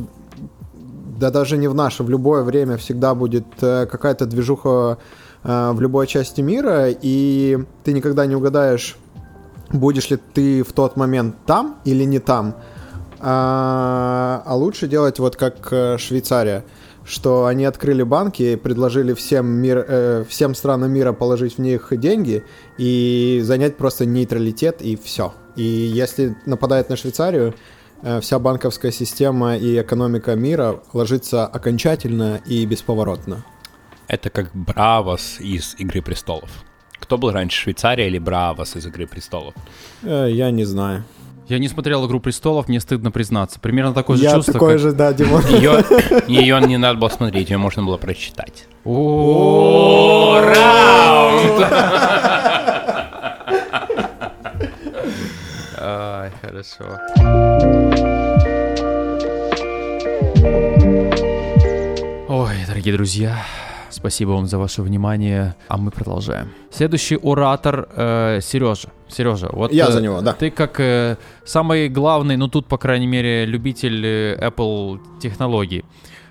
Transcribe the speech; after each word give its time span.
да 1.21 1.31
даже 1.31 1.59
не 1.59 1.69
в 1.69 1.75
наше, 1.75 2.03
в 2.03 2.09
любое 2.09 2.43
время 2.43 2.79
всегда 2.79 3.15
будет 3.15 3.45
э, 3.61 3.87
какая-то 3.87 4.25
движуха 4.25 4.97
в 5.43 5.81
любой 5.81 6.07
части 6.07 6.43
мира, 6.43 6.89
и 6.91 7.59
ты 7.83 7.93
никогда 7.93 8.27
не 8.27 8.37
угадаешь, 8.37 8.97
будешь 9.73 10.11
ли 10.11 10.19
ты 10.35 10.63
в 10.63 10.73
тот 10.73 10.97
момент 10.97 11.37
там 11.47 11.81
или 11.85 12.05
не 12.05 12.19
там. 12.19 12.57
А, 13.21 14.43
а 14.47 14.57
лучше 14.57 14.89
делать 14.89 15.19
вот 15.19 15.37
как 15.37 15.69
э, 15.73 15.99
Швейцария, 15.99 16.65
что 17.05 17.45
они 17.45 17.67
открыли 17.67 18.03
банки, 18.03 18.57
предложили 18.57 19.13
всем, 19.13 19.47
мир, 19.47 19.85
э, 19.87 20.25
всем 20.27 20.55
странам 20.55 20.91
мира 20.91 21.13
положить 21.13 21.57
в 21.57 21.61
них 21.61 21.89
деньги 21.93 22.45
и 22.79 23.41
занять 23.45 23.77
просто 23.77 24.07
нейтралитет 24.07 24.81
и 24.81 24.97
все. 24.97 25.35
И 25.55 25.63
если 25.63 26.35
нападает 26.47 26.89
на 26.89 26.97
Швейцарию, 26.97 27.55
э, 28.03 28.21
вся 28.21 28.39
банковская 28.39 28.91
система 28.91 29.57
и 29.59 29.79
экономика 29.79 30.35
мира 30.35 30.81
ложится 30.95 31.47
окончательно 31.47 32.41
и 32.47 32.65
бесповоротно. 32.65 33.45
Это 34.11 34.29
как 34.29 34.51
Бравос 34.53 35.37
из 35.39 35.77
«Игры 35.79 36.03
престолов». 36.03 36.51
Кто 36.99 37.17
был 37.17 37.31
раньше, 37.31 37.61
Швейцария 37.61 38.09
или 38.09 38.19
Бравос 38.19 38.75
из 38.75 38.85
«Игры 38.85 39.07
престолов»? 39.07 39.55
Э, 40.03 40.27
я 40.29 40.51
не 40.51 40.65
знаю. 40.65 41.05
Я 41.47 41.61
не 41.61 41.69
смотрел 41.69 42.05
«Игру 42.09 42.19
престолов», 42.19 42.67
мне 42.67 42.81
стыдно 42.81 43.13
признаться. 43.13 43.61
Примерно 43.61 43.95
такое 43.95 44.17
же 44.17 44.25
я 44.25 44.35
чувство, 44.35 44.55
такой 44.55 44.73
как... 44.73 44.81
же, 44.81 44.91
да, 44.91 45.13
Димон. 45.13 45.47
Ее, 45.47 45.85
ее 46.27 46.61
не 46.63 46.77
надо 46.77 46.99
было 46.99 47.09
смотреть, 47.09 47.51
ее 47.51 47.59
можно 47.59 47.85
было 47.85 47.99
прочитать. 47.99 48.67
О, 48.85 50.41
раунд! 50.41 51.73
Ай, 55.79 56.33
хорошо. 56.43 56.99
Ой, 62.29 62.55
дорогие 62.67 62.95
друзья, 62.95 63.45
спасибо 63.91 64.31
вам 64.31 64.47
за 64.47 64.59
ваше 64.59 64.83
внимание, 64.83 65.55
а 65.69 65.77
мы 65.77 65.91
продолжаем. 65.91 66.49
Следующий 66.71 67.19
оратор 67.23 67.89
э, 67.95 68.41
Сережа. 68.43 68.89
Сережа, 69.09 69.49
вот 69.53 69.73
Я 69.73 69.89
э, 69.89 69.93
за 69.93 70.01
него, 70.01 70.21
да. 70.21 70.33
Ты 70.33 70.51
как 70.51 70.81
э, 70.81 71.17
самый 71.45 71.89
главный, 71.89 72.37
ну 72.37 72.49
тут, 72.49 72.67
по 72.67 72.79
крайней 72.79 73.07
мере, 73.07 73.45
любитель 73.47 74.05
э, 74.07 74.49
Apple 74.49 75.01
технологий. 75.21 75.85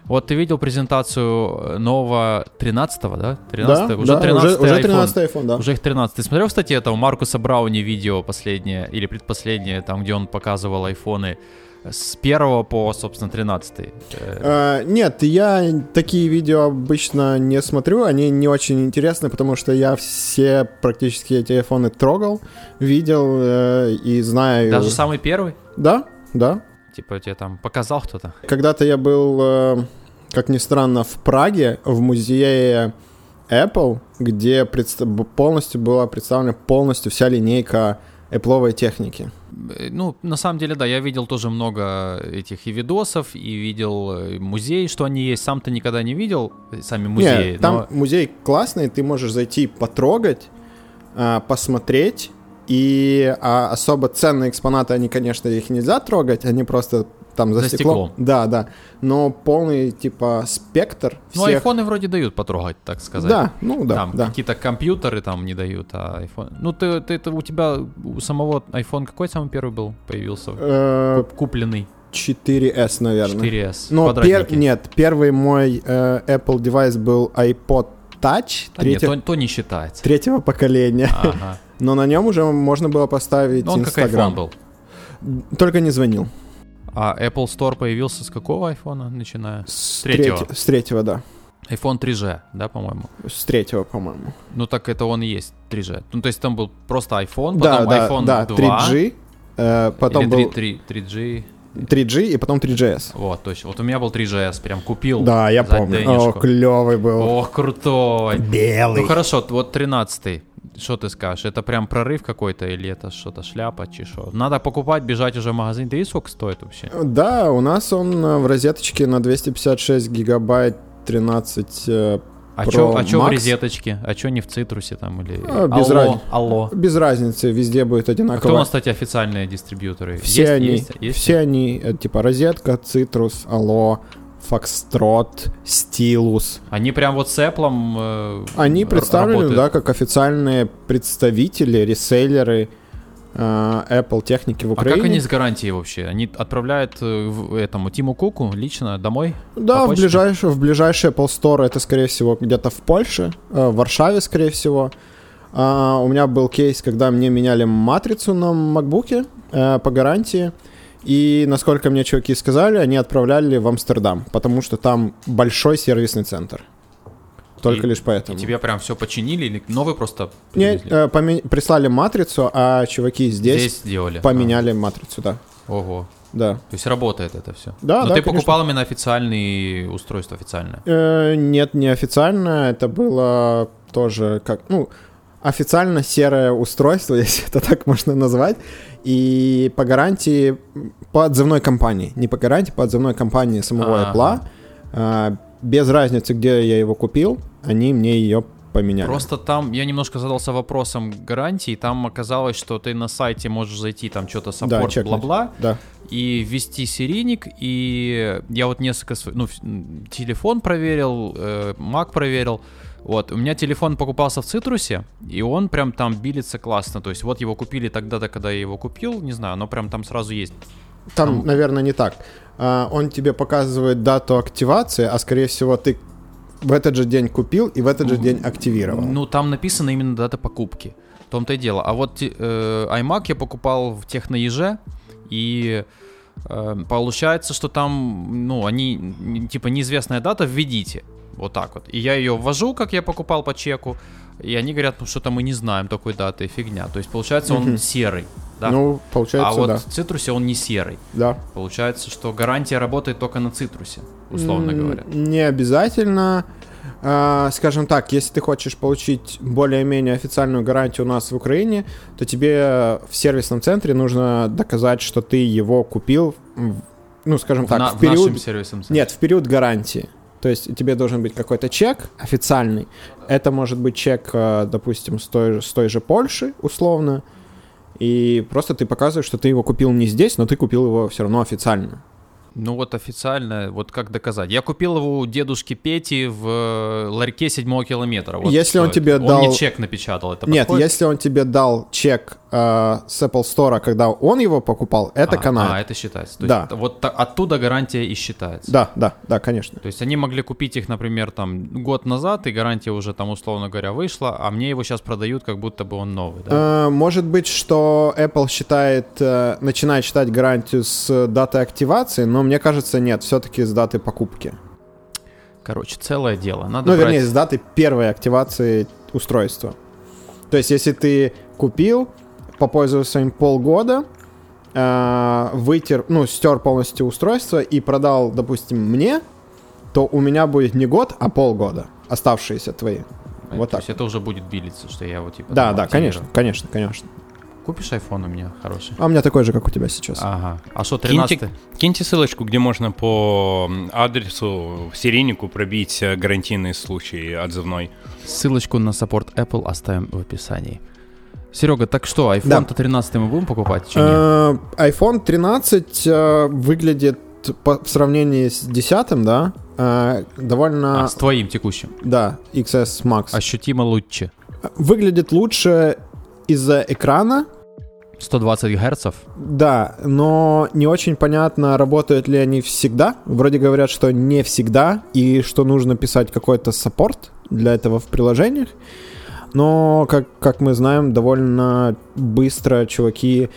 Вот 0.06 0.26
ты 0.26 0.34
видел 0.34 0.58
презентацию 0.58 1.80
нового 1.80 2.46
13-го, 2.58 3.16
да? 3.16 3.38
13 3.52 3.88
Да, 3.88 3.96
уже 3.96 4.14
да, 4.14 4.20
13 4.20 4.46
уже, 4.46 4.58
уже 4.58 4.76
iPhone. 4.76 4.82
13 4.82 5.18
iPhone, 5.18 5.44
да. 5.46 5.56
Уже 5.58 5.72
их 5.74 5.80
13. 5.80 6.16
Ты 6.16 6.24
смотрел, 6.24 6.48
кстати, 6.48 6.74
этого 6.74 6.96
Маркуса 6.96 7.38
Брауни 7.38 7.80
видео 7.80 8.24
последнее 8.24 8.90
или 8.92 9.06
предпоследнее, 9.06 9.82
там, 9.82 10.02
где 10.02 10.16
он 10.16 10.26
показывал 10.26 10.86
айфоны 10.86 11.38
с 11.84 12.16
первого 12.18 12.64
по, 12.64 12.92
собственно, 12.94 13.30
13 13.32 13.74
Э, 13.80 13.90
Э, 14.12 14.84
нет, 14.84 15.24
я 15.24 15.64
такие 15.94 16.28
видео 16.28 16.64
обычно 16.64 17.40
не 17.40 17.62
смотрю, 17.62 18.04
они 18.04 18.30
не 18.30 18.48
очень 18.48 18.86
интересны, 18.86 19.30
потому 19.30 19.56
что 19.56 19.72
я 19.72 19.96
все 19.96 20.66
практически 20.82 21.36
эти 21.36 21.54
айфоны 21.54 21.90
трогал, 21.90 22.42
видел 22.80 23.26
э, 23.42 23.92
и 24.04 24.22
знаю... 24.22 24.72
Даже 24.72 24.90
самый 24.90 25.18
первый? 25.18 25.56
Да, 25.78 26.04
да. 26.34 26.62
Типа 26.96 27.20
тебе 27.20 27.36
там 27.36 27.58
показал 27.58 28.02
кто-то? 28.02 28.34
Когда-то 28.48 28.84
я 28.84 28.98
был, 28.98 29.40
э, 29.42 29.78
как 30.32 30.50
ни 30.50 30.58
странно, 30.58 31.04
в 31.04 31.14
Праге, 31.24 31.80
в 31.86 32.02
музее 32.02 32.94
Apple, 33.50 34.00
где 34.20 34.64
предста- 34.64 35.24
полностью 35.24 35.80
была 35.82 36.08
представлена 36.08 36.54
полностью 36.54 37.12
вся 37.12 37.30
линейка 37.30 38.00
Apple 38.32 38.72
техники. 38.74 39.32
Э, 39.78 39.90
Ну, 39.92 40.16
на 40.22 40.38
самом 40.38 40.60
деле, 40.60 40.76
да, 40.76 40.86
я 40.86 41.00
видел 41.00 41.26
тоже 41.28 41.50
много 41.50 42.20
этих 42.32 42.68
и 42.68 42.72
видосов, 42.72 43.36
и 43.36 43.56
видел 43.56 44.12
э, 44.12 44.40
музей, 44.40 44.88
что 44.88 45.04
они 45.06 45.22
есть. 45.24 45.44
Сам-то 45.44 45.72
никогда 45.72 46.04
не 46.04 46.14
видел 46.14 46.52
э, 46.72 46.82
сами 46.82 47.08
музеи. 47.08 47.52
Не, 47.54 47.58
там 47.58 47.76
но- 47.76 47.88
музей 47.90 48.30
классный, 48.44 48.90
ты 48.90 49.04
можешь 49.04 49.32
зайти 49.32 49.68
потрогать, 49.68 50.48
а, 51.16 51.40
посмотреть, 51.40 52.32
и 52.68 53.36
а, 53.42 53.72
особо 53.72 54.08
ценные 54.10 54.50
экспонаты, 54.52 54.94
они, 54.94 55.10
конечно, 55.10 55.50
их 55.50 55.70
нельзя 55.72 56.00
трогать, 56.00 56.46
они 56.46 56.64
просто 56.64 57.08
там 57.40 57.54
за, 57.54 57.62
За 57.62 57.68
стеклом. 57.70 58.10
стеклом. 58.10 58.26
Да, 58.26 58.46
да. 58.48 58.68
Но 59.02 59.30
полный, 59.30 59.92
типа, 59.92 60.44
спектр 60.46 61.18
Ну, 61.36 61.44
всех... 61.44 61.56
айфоны 61.56 61.84
вроде 61.84 62.08
дают 62.08 62.36
потрогать, 62.36 62.76
так 62.86 63.02
сказать. 63.02 63.30
Да, 63.30 63.52
ну 63.62 63.86
да, 63.86 63.96
там 63.96 64.12
да. 64.14 64.26
какие-то 64.28 64.56
компьютеры 64.56 65.22
там 65.22 65.46
не 65.46 65.54
дают, 65.56 65.88
а 65.94 66.22
iPhone. 66.22 66.54
Ну, 66.60 66.74
ты, 66.74 67.00
ты, 67.02 67.18
ты- 67.18 67.32
у 67.32 67.42
тебя 67.42 67.78
у 68.04 68.20
самого 68.20 68.64
iPhone 68.72 69.06
какой 69.06 69.28
самый 69.30 69.50
первый 69.50 69.72
был? 69.72 69.94
Появился? 70.08 70.52
Э, 70.58 71.24
Купленный 71.36 71.88
4S, 72.12 72.98
наверное. 73.04 73.50
4S. 73.50 73.88
Но 73.92 74.12
пер- 74.12 74.56
нет, 74.56 74.90
первый 74.96 75.32
мой 75.32 75.82
э, 75.86 76.22
Apple 76.28 76.60
девайс 76.60 76.98
был 76.98 77.32
iPod 77.36 77.88
Touch 78.22 78.68
нет, 78.68 78.76
третьего, 78.76 79.16
то, 79.16 79.22
то 79.22 79.36
не 79.36 79.48
считается. 79.48 80.04
третьего 80.04 80.40
поколения. 80.42 81.10
Ага. 81.24 81.58
Но 81.80 81.96
на 81.96 82.06
нем 82.06 82.26
уже 82.26 82.44
можно 82.44 82.90
было 82.90 83.08
поставить 83.08 83.66
Ну, 83.66 83.72
он 83.72 83.80
как 83.84 83.98
Instagram. 83.98 84.34
iPhone 84.34 84.36
был. 84.36 84.52
Только 85.58 85.80
не 85.80 85.92
звонил. 85.92 86.28
А 86.96 87.16
Apple 87.20 87.46
Store 87.46 87.76
появился 87.76 88.24
с 88.24 88.30
какого 88.30 88.70
айфона, 88.70 89.10
начиная? 89.10 89.64
С 89.68 90.02
Третьего. 90.02 90.48
С 90.54 90.66
третьего, 90.66 91.04
да. 91.04 91.22
iPhone 91.70 92.00
3G, 92.00 92.40
да, 92.54 92.68
по-моему? 92.68 93.04
С 93.28 93.46
третьего, 93.46 93.84
по-моему. 93.84 94.34
Ну 94.56 94.66
так 94.66 94.90
это 94.90 95.06
он 95.06 95.22
и 95.22 95.28
есть 95.28 95.54
3G. 95.70 96.04
Ну 96.14 96.22
то 96.22 96.28
есть 96.28 96.42
там 96.42 96.56
был 96.56 96.72
просто 96.88 97.20
iPhone, 97.22 97.58
Да, 97.58 97.78
потом 97.78 97.90
да, 97.90 98.08
iPhone 98.08 98.26
да, 98.26 98.46
2, 98.46 98.58
3G, 98.58 99.14
э, 99.58 99.92
потом 100.00 100.24
или 100.24 100.30
был 100.30 100.52
3, 100.52 100.82
3, 100.88 101.02
3G. 101.02 101.44
3G 101.76 102.24
и 102.34 102.38
потом 102.38 102.58
3GS. 102.58 103.12
Вот, 103.14 103.44
точно. 103.44 103.70
Вот 103.70 103.80
у 103.80 103.84
меня 103.84 104.00
был 104.00 104.10
3GS, 104.10 104.62
прям 104.62 104.82
купил. 104.82 105.22
Да, 105.22 105.50
я 105.50 105.64
помню. 105.64 106.00
О, 106.00 106.02
денежку. 106.02 106.40
клевый 106.40 106.98
был. 106.98 107.22
Ох, 107.22 107.52
крутой. 107.52 108.40
Белый. 108.40 109.02
Ну 109.02 109.08
хорошо, 109.08 109.46
вот 109.50 109.72
13 109.72 110.44
Что 110.78 110.98
ты 110.98 111.10
скажешь? 111.10 111.46
Это 111.46 111.62
прям 111.62 111.88
прорыв 111.88 112.24
какой-то 112.24 112.66
или 112.68 112.90
это 112.90 113.12
что-то 113.12 113.44
шляпа, 113.44 113.88
чи 113.88 114.06
шо? 114.06 114.30
Надо 114.34 114.60
покупать, 114.60 115.04
бежать 115.04 115.38
уже 115.38 115.52
в 115.52 115.56
магазин. 115.56 115.90
Да 115.90 115.98
и 115.98 116.04
сколько 116.04 116.30
стоит 116.30 116.62
вообще? 116.62 116.90
Да, 117.04 117.52
у 117.52 117.62
нас 117.62 117.92
он 117.94 118.24
э, 118.24 118.38
в 118.38 118.46
розеточке 118.48 119.08
на 119.08 119.20
256 119.22 120.10
гигабайт 120.10 120.78
13 121.06 121.84
э, 121.88 122.20
А 122.56 122.66
Pro 122.66 122.72
чё, 122.72 122.96
а 122.98 123.04
чё 123.04 123.22
в 123.22 123.28
Max. 123.28 123.32
резеточке? 123.32 124.00
А 124.06 124.14
чё 124.16 124.30
не 124.30 124.42
в 124.42 124.48
цитрусе 124.48 124.96
там 124.96 125.22
или... 125.22 125.40
А, 125.48 125.68
без 125.68 125.90
алло, 125.90 125.94
разницы. 125.96 126.22
алло. 126.32 126.70
Без 126.74 126.96
разницы, 126.96 127.52
везде 127.52 127.86
будет 127.86 128.10
А 128.10 128.14
кто 128.14 128.24
у 128.24 128.26
одинаково. 128.26 128.58
нас, 128.58 128.68
кстати, 128.68 128.90
официальные 128.90 129.48
дистрибьюторы? 129.48 130.18
Все 130.18 130.42
Есть, 130.42 130.52
они, 130.54 130.68
есть, 130.68 130.92
есть? 131.02 131.20
все 131.20 131.38
они, 131.38 131.82
э, 131.84 131.94
типа 131.94 132.22
розетка, 132.22 132.78
цитрус, 132.78 133.46
алло, 133.50 134.00
фокстрот, 134.50 135.52
стилус. 135.64 136.60
Они 136.72 136.92
прям 136.92 137.16
вот 137.16 137.30
с 137.30 137.38
Apple 137.40 137.96
э, 137.98 138.46
Они 138.58 138.86
представлены, 138.86 139.44
работают. 139.44 139.56
да, 139.56 139.70
как 139.70 139.90
официальные 139.90 140.66
представители, 140.66 141.78
реселлеры 141.80 142.68
э, 143.36 143.84
Apple 143.90 144.24
техники 144.24 144.66
в 144.66 144.70
А 144.70 144.74
Украине. 144.74 144.96
как 144.96 145.06
они 145.06 145.20
с 145.20 145.28
гарантией 145.28 145.72
вообще? 145.72 146.06
Они 146.06 146.30
отправляют 146.38 146.98
э, 147.02 147.58
этому 147.60 147.90
Тиму 147.92 148.16
Куку 148.16 148.52
лично 148.54 148.98
домой? 148.98 149.36
Да, 149.56 149.86
в 149.86 149.90
ближайший, 149.90 150.50
в 150.50 150.60
ближайший 150.60 151.12
Apple 151.12 151.28
Store 151.28 151.64
это, 151.66 151.80
скорее 151.80 152.08
всего, 152.08 152.36
где-то 152.42 152.70
в 152.70 152.76
Польше, 152.82 153.32
э, 153.52 153.70
в 153.70 153.76
Варшаве, 153.76 154.20
скорее 154.22 154.50
всего. 154.50 154.92
А, 155.52 155.98
у 155.98 156.08
меня 156.08 156.28
был 156.28 156.48
кейс, 156.50 156.82
когда 156.82 157.10
мне 157.12 157.30
меняли 157.30 157.64
матрицу 157.66 158.34
на 158.34 158.54
макбуке 158.54 159.26
э, 159.52 159.80
по 159.80 159.92
гарантии. 159.92 160.52
И, 161.04 161.46
насколько 161.48 161.90
мне 161.90 162.04
чуваки 162.04 162.36
сказали, 162.36 162.78
они 162.78 162.98
отправляли 162.98 163.58
в 163.58 163.68
Амстердам, 163.68 164.26
потому 164.32 164.62
что 164.62 164.78
там 164.78 165.14
большой 165.26 165.78
сервисный 165.78 166.24
центр. 166.24 166.62
Только 167.62 167.88
И- 167.88 167.90
лишь 167.90 168.02
поэтому. 168.02 168.38
И 168.38 168.42
тебе 168.42 168.58
прям 168.58 168.80
все 168.80 168.96
починили 168.96 169.46
или 169.46 169.64
новый 169.68 169.96
просто 169.96 170.30
Не, 170.56 170.78
привезли? 170.78 170.90
э, 170.92 171.08
поме- 171.08 171.48
прислали 171.48 171.88
матрицу, 171.88 172.50
а 172.54 172.86
чуваки 172.86 173.30
здесь, 173.32 173.62
Здесь 173.62 173.78
сделали? 173.80 174.20
поменяли 174.20 174.72
матрицу, 174.72 175.22
да. 175.22 175.38
А, 175.68 175.74
Ого. 175.74 176.08
Да. 176.32 176.54
То 176.56 176.74
есть 176.74 176.86
работает 176.86 177.34
это 177.36 177.54
все. 177.54 177.74
Да, 177.82 178.02
Но 178.04 178.10
да, 178.10 178.16
ты 178.16 178.22
конечно. 178.22 178.34
покупал 178.34 178.64
именно 178.64 178.82
официальные 178.82 179.90
устройства 179.90 180.38
официальное. 180.38 180.82
Э, 180.86 181.36
нет, 181.36 181.74
не 181.74 181.88
официально. 181.88 182.70
Это 182.70 182.88
было 182.88 183.70
тоже 183.92 184.40
как, 184.46 184.62
ну, 184.70 184.90
официально 185.42 186.04
серое 186.04 186.52
устройство, 186.52 187.16
если 187.16 187.46
это 187.48 187.60
так 187.62 187.88
можно 187.88 188.14
назвать. 188.16 188.58
И 189.04 189.72
по 189.76 189.86
гарантии, 189.86 190.58
по 191.12 191.26
отзывной 191.26 191.62
компании. 191.62 192.12
Не 192.16 192.28
по 192.28 192.38
гарантии, 192.38 192.72
по 192.76 192.84
отзывной 192.84 193.14
компании 193.14 193.62
самого 193.62 194.02
Ага. 194.02 194.12
Apple. 194.12 194.48
А, 194.94 195.36
без 195.62 195.90
разницы, 195.90 196.34
где 196.34 196.66
я 196.68 196.78
его 196.80 196.96
купил, 196.96 197.38
они 197.64 197.94
мне 197.94 198.18
ее 198.20 198.44
поменяли. 198.74 199.08
Просто 199.08 199.38
там 199.38 199.72
я 199.72 199.86
немножко 199.86 200.20
задался 200.20 200.52
вопросом 200.52 201.12
гарантии. 201.26 201.76
Там 201.76 202.06
оказалось, 202.06 202.56
что 202.56 202.78
ты 202.80 202.94
на 202.94 203.08
сайте 203.08 203.50
можешь 203.50 203.80
зайти, 203.80 204.10
там 204.10 204.28
что-то 204.28 204.52
Да, 204.52 204.58
саппорт, 204.58 204.92
чекнуть. 204.92 205.12
бла-бла, 205.12 205.52
Да. 205.60 205.78
и 206.10 206.44
ввести 206.48 206.86
серийник. 206.86 207.48
И 207.60 208.42
я 208.50 208.68
вот 208.68 208.80
несколько... 208.80 209.16
Ну, 209.34 209.48
телефон 210.12 210.62
проверил, 210.62 211.34
э, 211.38 211.74
Mac 211.78 212.12
проверил. 212.12 212.62
Вот, 213.04 213.32
у 213.32 213.38
меня 213.38 213.56
телефон 213.56 213.98
покупался 213.98 214.42
в 214.42 214.46
Цитрусе, 214.46 215.06
и 215.28 215.42
он 215.42 215.70
прям 215.70 215.92
там 215.92 216.16
билится 216.16 216.60
классно. 216.60 217.02
То 217.02 217.10
есть 217.10 217.24
вот 217.24 217.42
его 217.42 217.56
купили 217.56 217.90
тогда-то, 217.90 218.30
когда 218.30 218.52
я 218.52 218.60
его 218.60 218.78
купил, 218.78 219.22
не 219.22 219.32
знаю, 219.32 219.58
но 219.58 219.68
прям 219.68 219.90
там 219.90 220.04
сразу 220.04 220.34
есть. 220.34 220.54
Там, 221.16 221.46
наверное, 221.46 221.82
не 221.82 221.94
так. 221.94 222.16
А, 222.58 222.90
он 222.92 223.10
тебе 223.10 223.34
показывает 223.34 224.04
дату 224.04 224.38
активации, 224.38 225.06
а 225.06 225.18
скорее 225.18 225.48
всего 225.48 225.78
ты 225.78 225.98
в 226.62 226.74
этот 226.74 226.96
же 226.96 227.06
день 227.06 227.30
купил 227.30 227.68
и 227.68 227.82
в 227.82 227.88
этот 227.88 228.10
же 228.10 228.18
день 228.18 228.42
активировал. 228.44 229.02
Ну, 229.02 229.26
там 229.26 229.50
написано 229.50 229.90
именно 229.92 230.16
дата 230.16 230.38
покупки. 230.38 230.94
В 231.28 231.32
том-то 231.32 231.54
и 231.54 231.58
дело. 231.58 231.82
А 231.84 231.94
вот 231.94 232.22
э, 232.22 232.88
iMac 232.92 233.26
я 233.28 233.36
покупал 233.36 233.94
в 233.94 234.06
техноеже, 234.06 234.80
и 235.30 235.86
э, 236.46 236.76
получается, 236.90 237.54
что 237.54 237.70
там, 237.70 238.48
ну, 238.48 238.66
они, 238.66 239.48
типа, 239.50 239.68
неизвестная 239.68 240.20
дата, 240.22 240.46
введите. 240.46 241.04
Вот 241.40 241.54
так 241.54 241.74
вот. 241.74 241.86
И 241.88 241.98
я 242.00 242.14
ее 242.16 242.36
ввожу, 242.38 242.74
как 242.74 242.94
я 242.94 243.02
покупал 243.02 243.44
по 243.44 243.54
чеку, 243.54 243.96
и 244.44 244.56
они 244.56 244.74
говорят, 244.74 244.96
ну, 245.00 245.06
что-то 245.06 245.32
мы 245.32 245.42
не 245.44 245.54
знаем 245.54 245.88
такой 245.88 246.14
даты, 246.14 246.48
фигня. 246.48 246.88
То 246.88 247.00
есть, 247.00 247.10
получается, 247.10 247.54
он 247.54 247.78
серый, 247.78 248.26
да? 248.60 248.70
Ну, 248.72 249.00
получается, 249.14 249.50
а 249.50 249.54
вот 249.54 249.68
да. 249.68 249.78
в 249.78 249.86
цитрусе 249.86 250.32
он 250.34 250.46
не 250.46 250.54
серый. 250.54 250.98
Да. 251.14 251.38
Получается, 251.54 252.10
что 252.12 252.34
гарантия 252.34 252.78
работает 252.78 253.20
только 253.20 253.40
на 253.40 253.52
цитрусе, 253.52 254.02
условно 254.32 254.72
М, 254.72 254.78
говоря. 254.80 255.04
Не 255.08 255.40
обязательно. 255.48 256.44
А, 257.02 257.50
Скажем 257.52 257.88
так, 257.88 258.12
если 258.12 258.34
ты 258.34 258.42
хочешь 258.42 258.76
получить 258.76 259.38
более-менее 259.40 260.14
официальную 260.16 260.64
гарантию 260.64 261.06
у 261.06 261.10
нас 261.10 261.32
в 261.32 261.36
Украине, 261.36 261.86
то 262.18 262.26
тебе 262.26 263.00
в 263.10 263.16
сервисном 263.16 263.62
центре 263.62 263.94
нужно 263.94 264.48
доказать, 264.50 265.02
что 265.02 265.22
ты 265.22 265.38
его 265.38 265.84
купил, 265.86 266.36
в- 266.56 266.82
ну, 267.26 267.38
скажем 267.38 267.66
В 267.66 267.70
так, 267.70 267.80
на- 267.80 267.90
в 267.92 267.96
в 267.96 268.00
период... 268.00 268.18
нашем 268.28 268.38
сервисном 268.38 268.82
центре. 268.84 268.96
Нет, 268.96 269.12
в 269.12 269.18
период 269.18 269.48
гарантии. 269.48 270.10
То 270.42 270.50
есть 270.50 270.74
тебе 270.76 270.96
должен 270.96 271.22
быть 271.22 271.34
какой-то 271.34 271.68
чек 271.70 272.10
официальный. 272.18 272.88
Это 273.28 273.52
может 273.52 273.78
быть 273.78 273.96
чек, 273.96 274.30
э, 274.34 274.68
допустим, 274.72 275.20
с 275.20 275.28
той, 275.28 275.54
же- 275.54 275.62
с 275.62 275.74
той 275.74 275.90
же 275.90 276.00
Польши, 276.00 276.54
условно. 276.62 277.24
И 278.00 278.46
просто 278.50 278.74
ты 278.74 278.86
показываешь, 278.86 279.26
что 279.26 279.38
ты 279.38 279.50
его 279.50 279.64
купил 279.64 279.92
не 279.92 280.06
здесь, 280.08 280.38
но 280.38 280.46
ты 280.46 280.56
купил 280.56 280.86
его 280.86 281.10
все 281.10 281.24
равно 281.24 281.42
официально. 281.42 282.02
Ну 282.56 282.76
вот 282.76 282.96
официально, 282.96 283.70
вот 283.72 283.92
как 283.92 284.12
доказать? 284.12 284.50
Я 284.52 284.62
купил 284.62 284.98
его 284.98 285.20
у 285.20 285.26
дедушки 285.26 285.76
Пети 285.76 286.26
в 286.28 286.48
э, 286.48 287.08
ларьке 287.10 287.48
седьмого 287.50 287.86
километра. 287.86 288.38
Вот 288.40 288.52
Если 288.52 288.80
он 288.80 288.86
это. 288.86 288.96
тебе 288.96 289.16
Он 289.18 289.26
дал- 289.26 289.40
мне 289.46 289.54
чек 289.54 289.78
напечатал, 289.78 290.34
это 290.34 290.50
Нет, 290.50 290.68
подходит? 290.68 290.86
если 290.92 291.06
он 291.06 291.18
тебе 291.18 291.44
дал 291.44 291.88
чек 291.92 292.38
э, 292.52 293.00
с 293.08 293.22
Apple 293.22 293.44
Store, 293.44 293.80
когда 293.80 294.10
он 294.10 294.40
его 294.40 294.62
покупал, 294.62 295.12
это 295.16 295.36
а, 295.36 295.40
канает. 295.40 295.72
А, 295.72 295.80
это 295.80 295.94
считается. 295.94 296.38
То 296.40 296.48
Да. 296.48 296.60
есть 296.62 296.72
вот 296.74 297.00
та- 297.02 297.10
оттуда 297.10 297.58
гарантия 297.60 298.06
и 298.06 298.14
считается. 298.16 298.72
Да, 298.72 298.90
да, 298.96 299.14
да, 299.28 299.40
конечно. 299.40 299.80
То 299.80 299.88
есть 299.88 300.02
они 300.02 300.16
могли 300.18 300.42
купить 300.42 300.76
их, 300.78 300.90
например, 300.90 301.32
там 301.32 301.84
год 301.84 302.06
назад, 302.06 302.48
и 302.48 302.52
гарантия 302.52 302.92
уже 302.92 303.14
там, 303.14 303.30
условно 303.30 303.70
говоря, 303.70 303.92
вышла, 303.94 304.36
а 304.40 304.50
мне 304.52 304.70
его 304.70 304.84
сейчас 304.84 305.02
продают, 305.02 305.44
как 305.44 305.60
будто 305.60 305.84
бы 305.86 305.98
он 305.98 306.14
новый, 306.16 306.44
да? 306.44 306.86
Э, 306.88 306.90
может 306.90 307.26
быть, 307.26 307.48
что 307.48 308.14
Apple 308.18 308.48
считает, 308.50 309.08
э, 309.20 309.58
начинает 309.62 310.04
считать 310.06 310.32
гарантию 310.32 310.84
с 310.84 311.28
даты 311.28 311.60
активации, 311.60 312.26
но 312.26 312.44
мне 312.44 312.60
кажется, 312.60 313.00
нет, 313.00 313.24
все-таки 313.24 313.64
с 313.64 313.72
даты 313.74 314.00
покупки. 314.00 314.54
Короче, 315.64 315.98
целое 316.00 316.36
дело. 316.36 316.68
Надо 316.68 316.88
Ну, 316.88 316.94
брать- 316.98 317.00
вернее, 317.00 317.24
с 317.24 317.32
даты 317.32 317.62
первой 317.76 318.10
активации 318.10 318.88
устройства. 319.14 319.76
То 320.50 320.58
есть, 320.58 320.72
если 320.72 320.94
ты 320.94 321.34
купил, 321.58 322.10
попользовался 322.60 323.20
им 323.20 323.32
полгода, 323.32 324.06
э, 324.74 325.50
вытер, 325.54 326.06
ну, 326.10 326.28
стер 326.28 326.60
полностью 326.60 327.08
устройство 327.08 327.62
и 327.62 327.80
продал, 327.80 328.32
допустим, 328.32 328.78
мне, 328.78 329.22
то 329.94 330.08
у 330.12 330.22
меня 330.22 330.46
будет 330.48 330.76
не 330.76 330.86
год, 330.86 331.16
а 331.20 331.30
полгода 331.30 331.88
оставшиеся 332.10 332.74
твои. 332.74 332.98
То 332.98 333.56
Вот 333.56 333.72
так. 333.72 333.80
есть 333.80 333.90
это 333.90 334.04
уже 334.04 334.20
будет 334.20 334.44
билиться, 334.44 334.90
что 334.90 335.06
я 335.06 335.16
его 335.16 335.30
типа... 335.30 335.54
Да, 335.54 335.74
да, 335.74 335.88
конечно, 335.88 336.24
конечно, 336.32 336.70
конечно. 336.72 337.10
Купишь 337.66 337.92
iPhone 337.92 338.26
у 338.26 338.28
меня 338.28 338.52
хороший? 338.64 338.96
А 338.98 339.06
у 339.06 339.10
меня 339.10 339.22
такой 339.22 339.44
же, 339.44 339.54
как 339.54 339.68
у 339.68 339.70
тебя 339.70 339.90
сейчас. 339.90 340.20
Ага. 340.22 340.60
А 340.74 340.84
что, 340.84 340.98
13 340.98 341.40
Киньте, 341.40 341.54
киньте 341.78 342.04
ссылочку, 342.04 342.44
где 342.44 342.58
можно 342.58 342.92
по 342.92 343.70
адресу 343.92 344.90
в 344.92 344.98
серийнику 344.98 345.48
пробить 345.48 346.02
э, 346.02 346.16
гарантийный 346.16 346.74
случай 346.74 347.34
отзывной. 347.34 347.92
Ссылочку 348.26 348.80
на 348.80 348.92
саппорт 348.92 349.34
Apple 349.36 349.66
оставим 349.66 350.10
в 350.12 350.20
описании. 350.20 350.82
Серега, 351.52 351.88
так 351.88 352.06
что, 352.06 352.34
iPhone-то 352.34 352.74
13 352.74 353.16
мы 353.16 353.28
будем 353.28 353.46
покупать? 353.46 353.92
Э, 353.96 354.56
iPhone 354.78 355.20
13 355.24 356.04
э, 356.08 356.48
выглядит 356.48 357.18
по- 357.64 357.84
в 357.84 357.90
сравнении 357.90 358.48
с 358.50 358.62
10, 358.62 359.24
да, 359.24 359.54
э, 359.78 360.24
довольно, 360.38 361.06
А, 361.06 361.08
с 361.08 361.16
твоим 361.16 361.48
текущим. 361.48 361.90
да, 362.04 362.38
XS 362.54 363.04
Max. 363.04 363.30
Ощутимо 363.34 363.82
лучше. 363.82 364.32
Выглядит 364.76 365.32
лучше 365.32 365.98
из-за 366.48 366.86
экрана, 366.88 367.46
120 368.20 368.72
герцов. 368.74 369.16
да, 369.38 369.96
но 370.04 370.68
не 370.74 370.86
очень 370.88 371.16
понятно, 371.16 371.78
работают 371.78 372.28
ли 372.28 372.38
они 372.38 372.60
всегда. 372.62 373.16
Вроде 373.26 373.58
говорят, 373.58 373.90
что 373.90 374.12
не 374.12 374.44
всегда, 374.44 375.04
и 375.14 375.42
что 375.42 375.64
нужно 375.64 375.96
писать 375.96 376.30
какой-то 376.32 376.72
саппорт 376.74 377.32
для 377.50 377.74
этого 377.74 378.00
в 378.00 378.06
приложениях. 378.06 378.68
Но, 379.54 380.06
как, 380.10 380.28
как 380.40 380.60
мы 380.62 380.74
знаем, 380.74 381.14
довольно 381.14 381.96
быстро 382.16 382.86
чуваки 382.86 383.50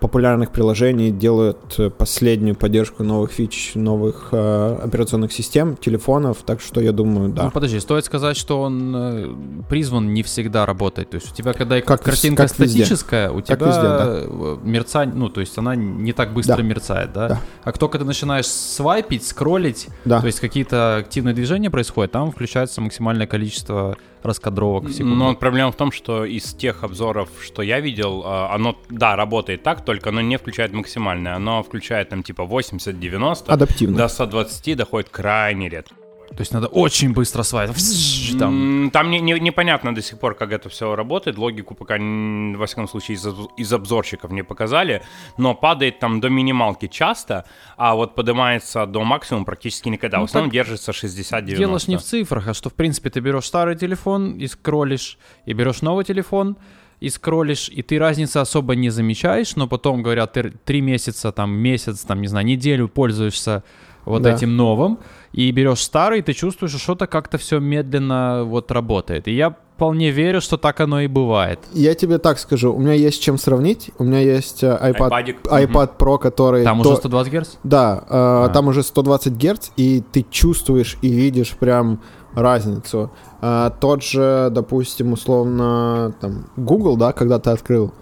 популярных 0.00 0.50
приложений 0.50 1.12
делают 1.12 1.76
э, 1.78 1.88
последнюю 1.88 2.56
поддержку 2.56 3.04
новых 3.04 3.30
фич, 3.30 3.76
новых 3.76 4.30
э, 4.32 4.78
операционных 4.82 5.32
систем, 5.32 5.76
телефонов, 5.76 6.38
так 6.44 6.60
что 6.60 6.80
я 6.80 6.90
думаю, 6.90 7.28
да. 7.28 7.44
Ну, 7.44 7.50
подожди, 7.52 7.78
стоит 7.78 8.04
сказать, 8.04 8.36
что 8.36 8.60
он 8.62 8.92
э, 8.96 9.34
призван 9.70 10.12
не 10.12 10.24
всегда 10.24 10.66
работать. 10.66 11.10
То 11.10 11.14
есть 11.18 11.30
у 11.30 11.34
тебя, 11.36 11.52
когда 11.52 11.80
Как 11.80 12.02
картинка 12.02 12.48
как 12.48 12.58
везде. 12.58 12.84
статическая, 12.84 13.30
у 13.30 13.36
Как 13.36 13.44
тебя 13.46 13.56
везде, 13.68 13.80
да. 13.82 14.04
э, 14.08 14.56
мерцание, 14.64 15.14
ну, 15.14 15.28
то 15.28 15.40
есть 15.40 15.56
она 15.56 15.76
не 15.76 16.12
так 16.12 16.32
быстро 16.34 16.56
Да. 16.56 16.62
мерцает, 16.64 17.12
да? 17.12 17.28
Да. 17.28 17.40
А 17.62 17.66
как 17.66 17.78
только 17.78 18.00
ты 18.00 18.04
начинаешь 18.04 18.46
свайпить, 18.48 19.24
скроллить, 19.24 19.86
Да. 20.04 20.18
то 20.20 20.26
есть 20.26 20.40
какие-то 20.40 20.96
активные 20.96 21.32
движения 21.32 21.70
происходят, 21.70 22.10
там 22.10 22.32
включается 22.32 22.80
максимальное 22.80 23.28
количество 23.28 23.96
раскадровок 24.22 24.84
в 24.84 24.92
секунду. 24.92 25.16
Но 25.16 25.34
проблема 25.34 25.72
в 25.72 25.76
том, 25.76 25.92
что 25.92 26.24
из 26.24 26.54
тех 26.54 26.84
обзоров, 26.84 27.28
что 27.42 27.62
я 27.62 27.80
видел, 27.80 28.22
а, 28.24 28.54
оно, 28.54 28.76
да, 28.88 29.16
работает 29.16 29.62
так, 29.62 29.84
только 29.84 30.10
оно 30.10 30.20
не 30.20 30.38
включает 30.38 30.72
максимальное. 30.72 31.34
Оно 31.34 31.62
включает 31.62 32.08
там 32.08 32.22
типа 32.22 32.42
80-90. 32.42 33.44
Адаптивно. 33.46 33.96
До 33.96 34.08
120 34.08 34.76
доходит 34.76 35.08
крайне 35.10 35.68
редко. 35.68 35.94
То 36.36 36.40
есть 36.40 36.52
надо 36.52 36.66
очень 36.66 37.12
быстро. 37.12 37.42
Взж, 37.42 38.38
Там. 38.38 38.90
Там 38.92 39.10
не- 39.10 39.20
не- 39.20 39.40
непонятно 39.40 39.94
до 39.94 40.02
сих 40.02 40.18
пор, 40.18 40.34
как 40.34 40.52
это 40.52 40.68
все 40.68 40.94
работает. 40.96 41.38
Логику 41.38 41.74
пока, 41.74 41.94
во 41.98 42.66
всяком 42.66 42.88
случае, 42.88 43.16
из, 43.16 43.26
из 43.56 43.72
обзорщиков 43.72 44.30
не 44.30 44.42
показали. 44.42 45.02
Но 45.38 45.54
падает 45.54 45.98
там 45.98 46.20
до 46.20 46.28
минималки 46.28 46.88
часто, 46.88 47.44
а 47.76 47.94
вот 47.94 48.14
поднимается 48.14 48.86
до 48.86 49.02
максимума 49.04 49.44
практически 49.44 49.88
никогда. 49.88 50.18
Ну, 50.18 50.26
в 50.26 50.28
основном 50.28 50.50
держится 50.50 50.92
60-90. 50.92 51.56
Дело 51.56 51.78
ж 51.78 51.88
не 51.88 51.96
в 51.96 52.02
цифрах, 52.02 52.48
а 52.48 52.54
что, 52.54 52.70
в 52.70 52.74
принципе, 52.74 53.10
ты 53.10 53.20
берешь 53.20 53.44
старый 53.44 53.76
телефон 53.76 54.32
и 54.38 54.46
скроллишь, 54.46 55.18
и 55.46 55.52
берешь 55.52 55.82
новый 55.82 56.04
телефон 56.04 56.56
и 57.00 57.08
скроллишь, 57.08 57.68
и 57.68 57.82
ты 57.82 57.98
разницы 57.98 58.36
особо 58.36 58.76
не 58.76 58.88
замечаешь, 58.88 59.56
но 59.56 59.66
потом, 59.66 60.02
говорят, 60.04 60.34
ты 60.34 60.52
три 60.64 60.80
месяца, 60.80 61.32
там, 61.32 61.50
месяц, 61.52 62.02
там, 62.02 62.20
не 62.20 62.28
знаю, 62.28 62.46
неделю 62.46 62.88
пользуешься 62.88 63.64
вот 64.04 64.22
Да. 64.22 64.32
этим 64.34 64.56
новым, 64.56 64.98
и 65.32 65.50
берешь 65.52 65.80
старый, 65.80 66.18
и 66.18 66.22
ты 66.22 66.32
чувствуешь, 66.32 66.72
что 66.72 66.80
что-то 66.80 67.06
как-то 67.06 67.38
все 67.38 67.58
медленно 67.60 68.44
вот 68.44 68.70
работает. 68.72 69.28
И 69.28 69.32
я 69.32 69.56
вполне 69.76 70.10
верю, 70.10 70.40
что 70.40 70.56
так 70.58 70.80
оно 70.80 71.00
и 71.00 71.06
бывает. 71.06 71.58
Я 71.72 71.94
тебе 71.94 72.18
так 72.18 72.38
скажу, 72.38 72.72
у 72.72 72.78
меня 72.78 72.92
есть 72.92 73.22
чем 73.22 73.38
сравнить. 73.38 73.90
У 73.98 74.04
меня 74.04 74.18
есть 74.20 74.62
э, 74.62 74.78
iPad, 74.80 75.36
iPad 75.44 75.90
Pro, 75.98 76.18
который... 76.18 76.62
Там 76.64 76.82
то- 76.82 76.90
уже 76.90 76.98
120 76.98 77.32
Гц? 77.32 77.48
Да, 77.64 78.04
э, 78.08 78.50
там 78.52 78.68
уже 78.68 78.82
120 78.82 79.32
Гц, 79.32 79.70
и 79.76 80.02
ты 80.12 80.24
чувствуешь 80.30 80.98
и 81.02 81.08
видишь 81.08 81.52
прям 81.58 82.00
разницу. 82.34 83.10
Э, 83.40 83.70
тот 83.80 84.02
же, 84.02 84.48
допустим, 84.50 85.12
условно, 85.12 86.14
там, 86.20 86.46
Google, 86.56 86.96
да, 86.96 87.12
когда 87.12 87.38
ты 87.38 87.50
открыл, 87.50 87.92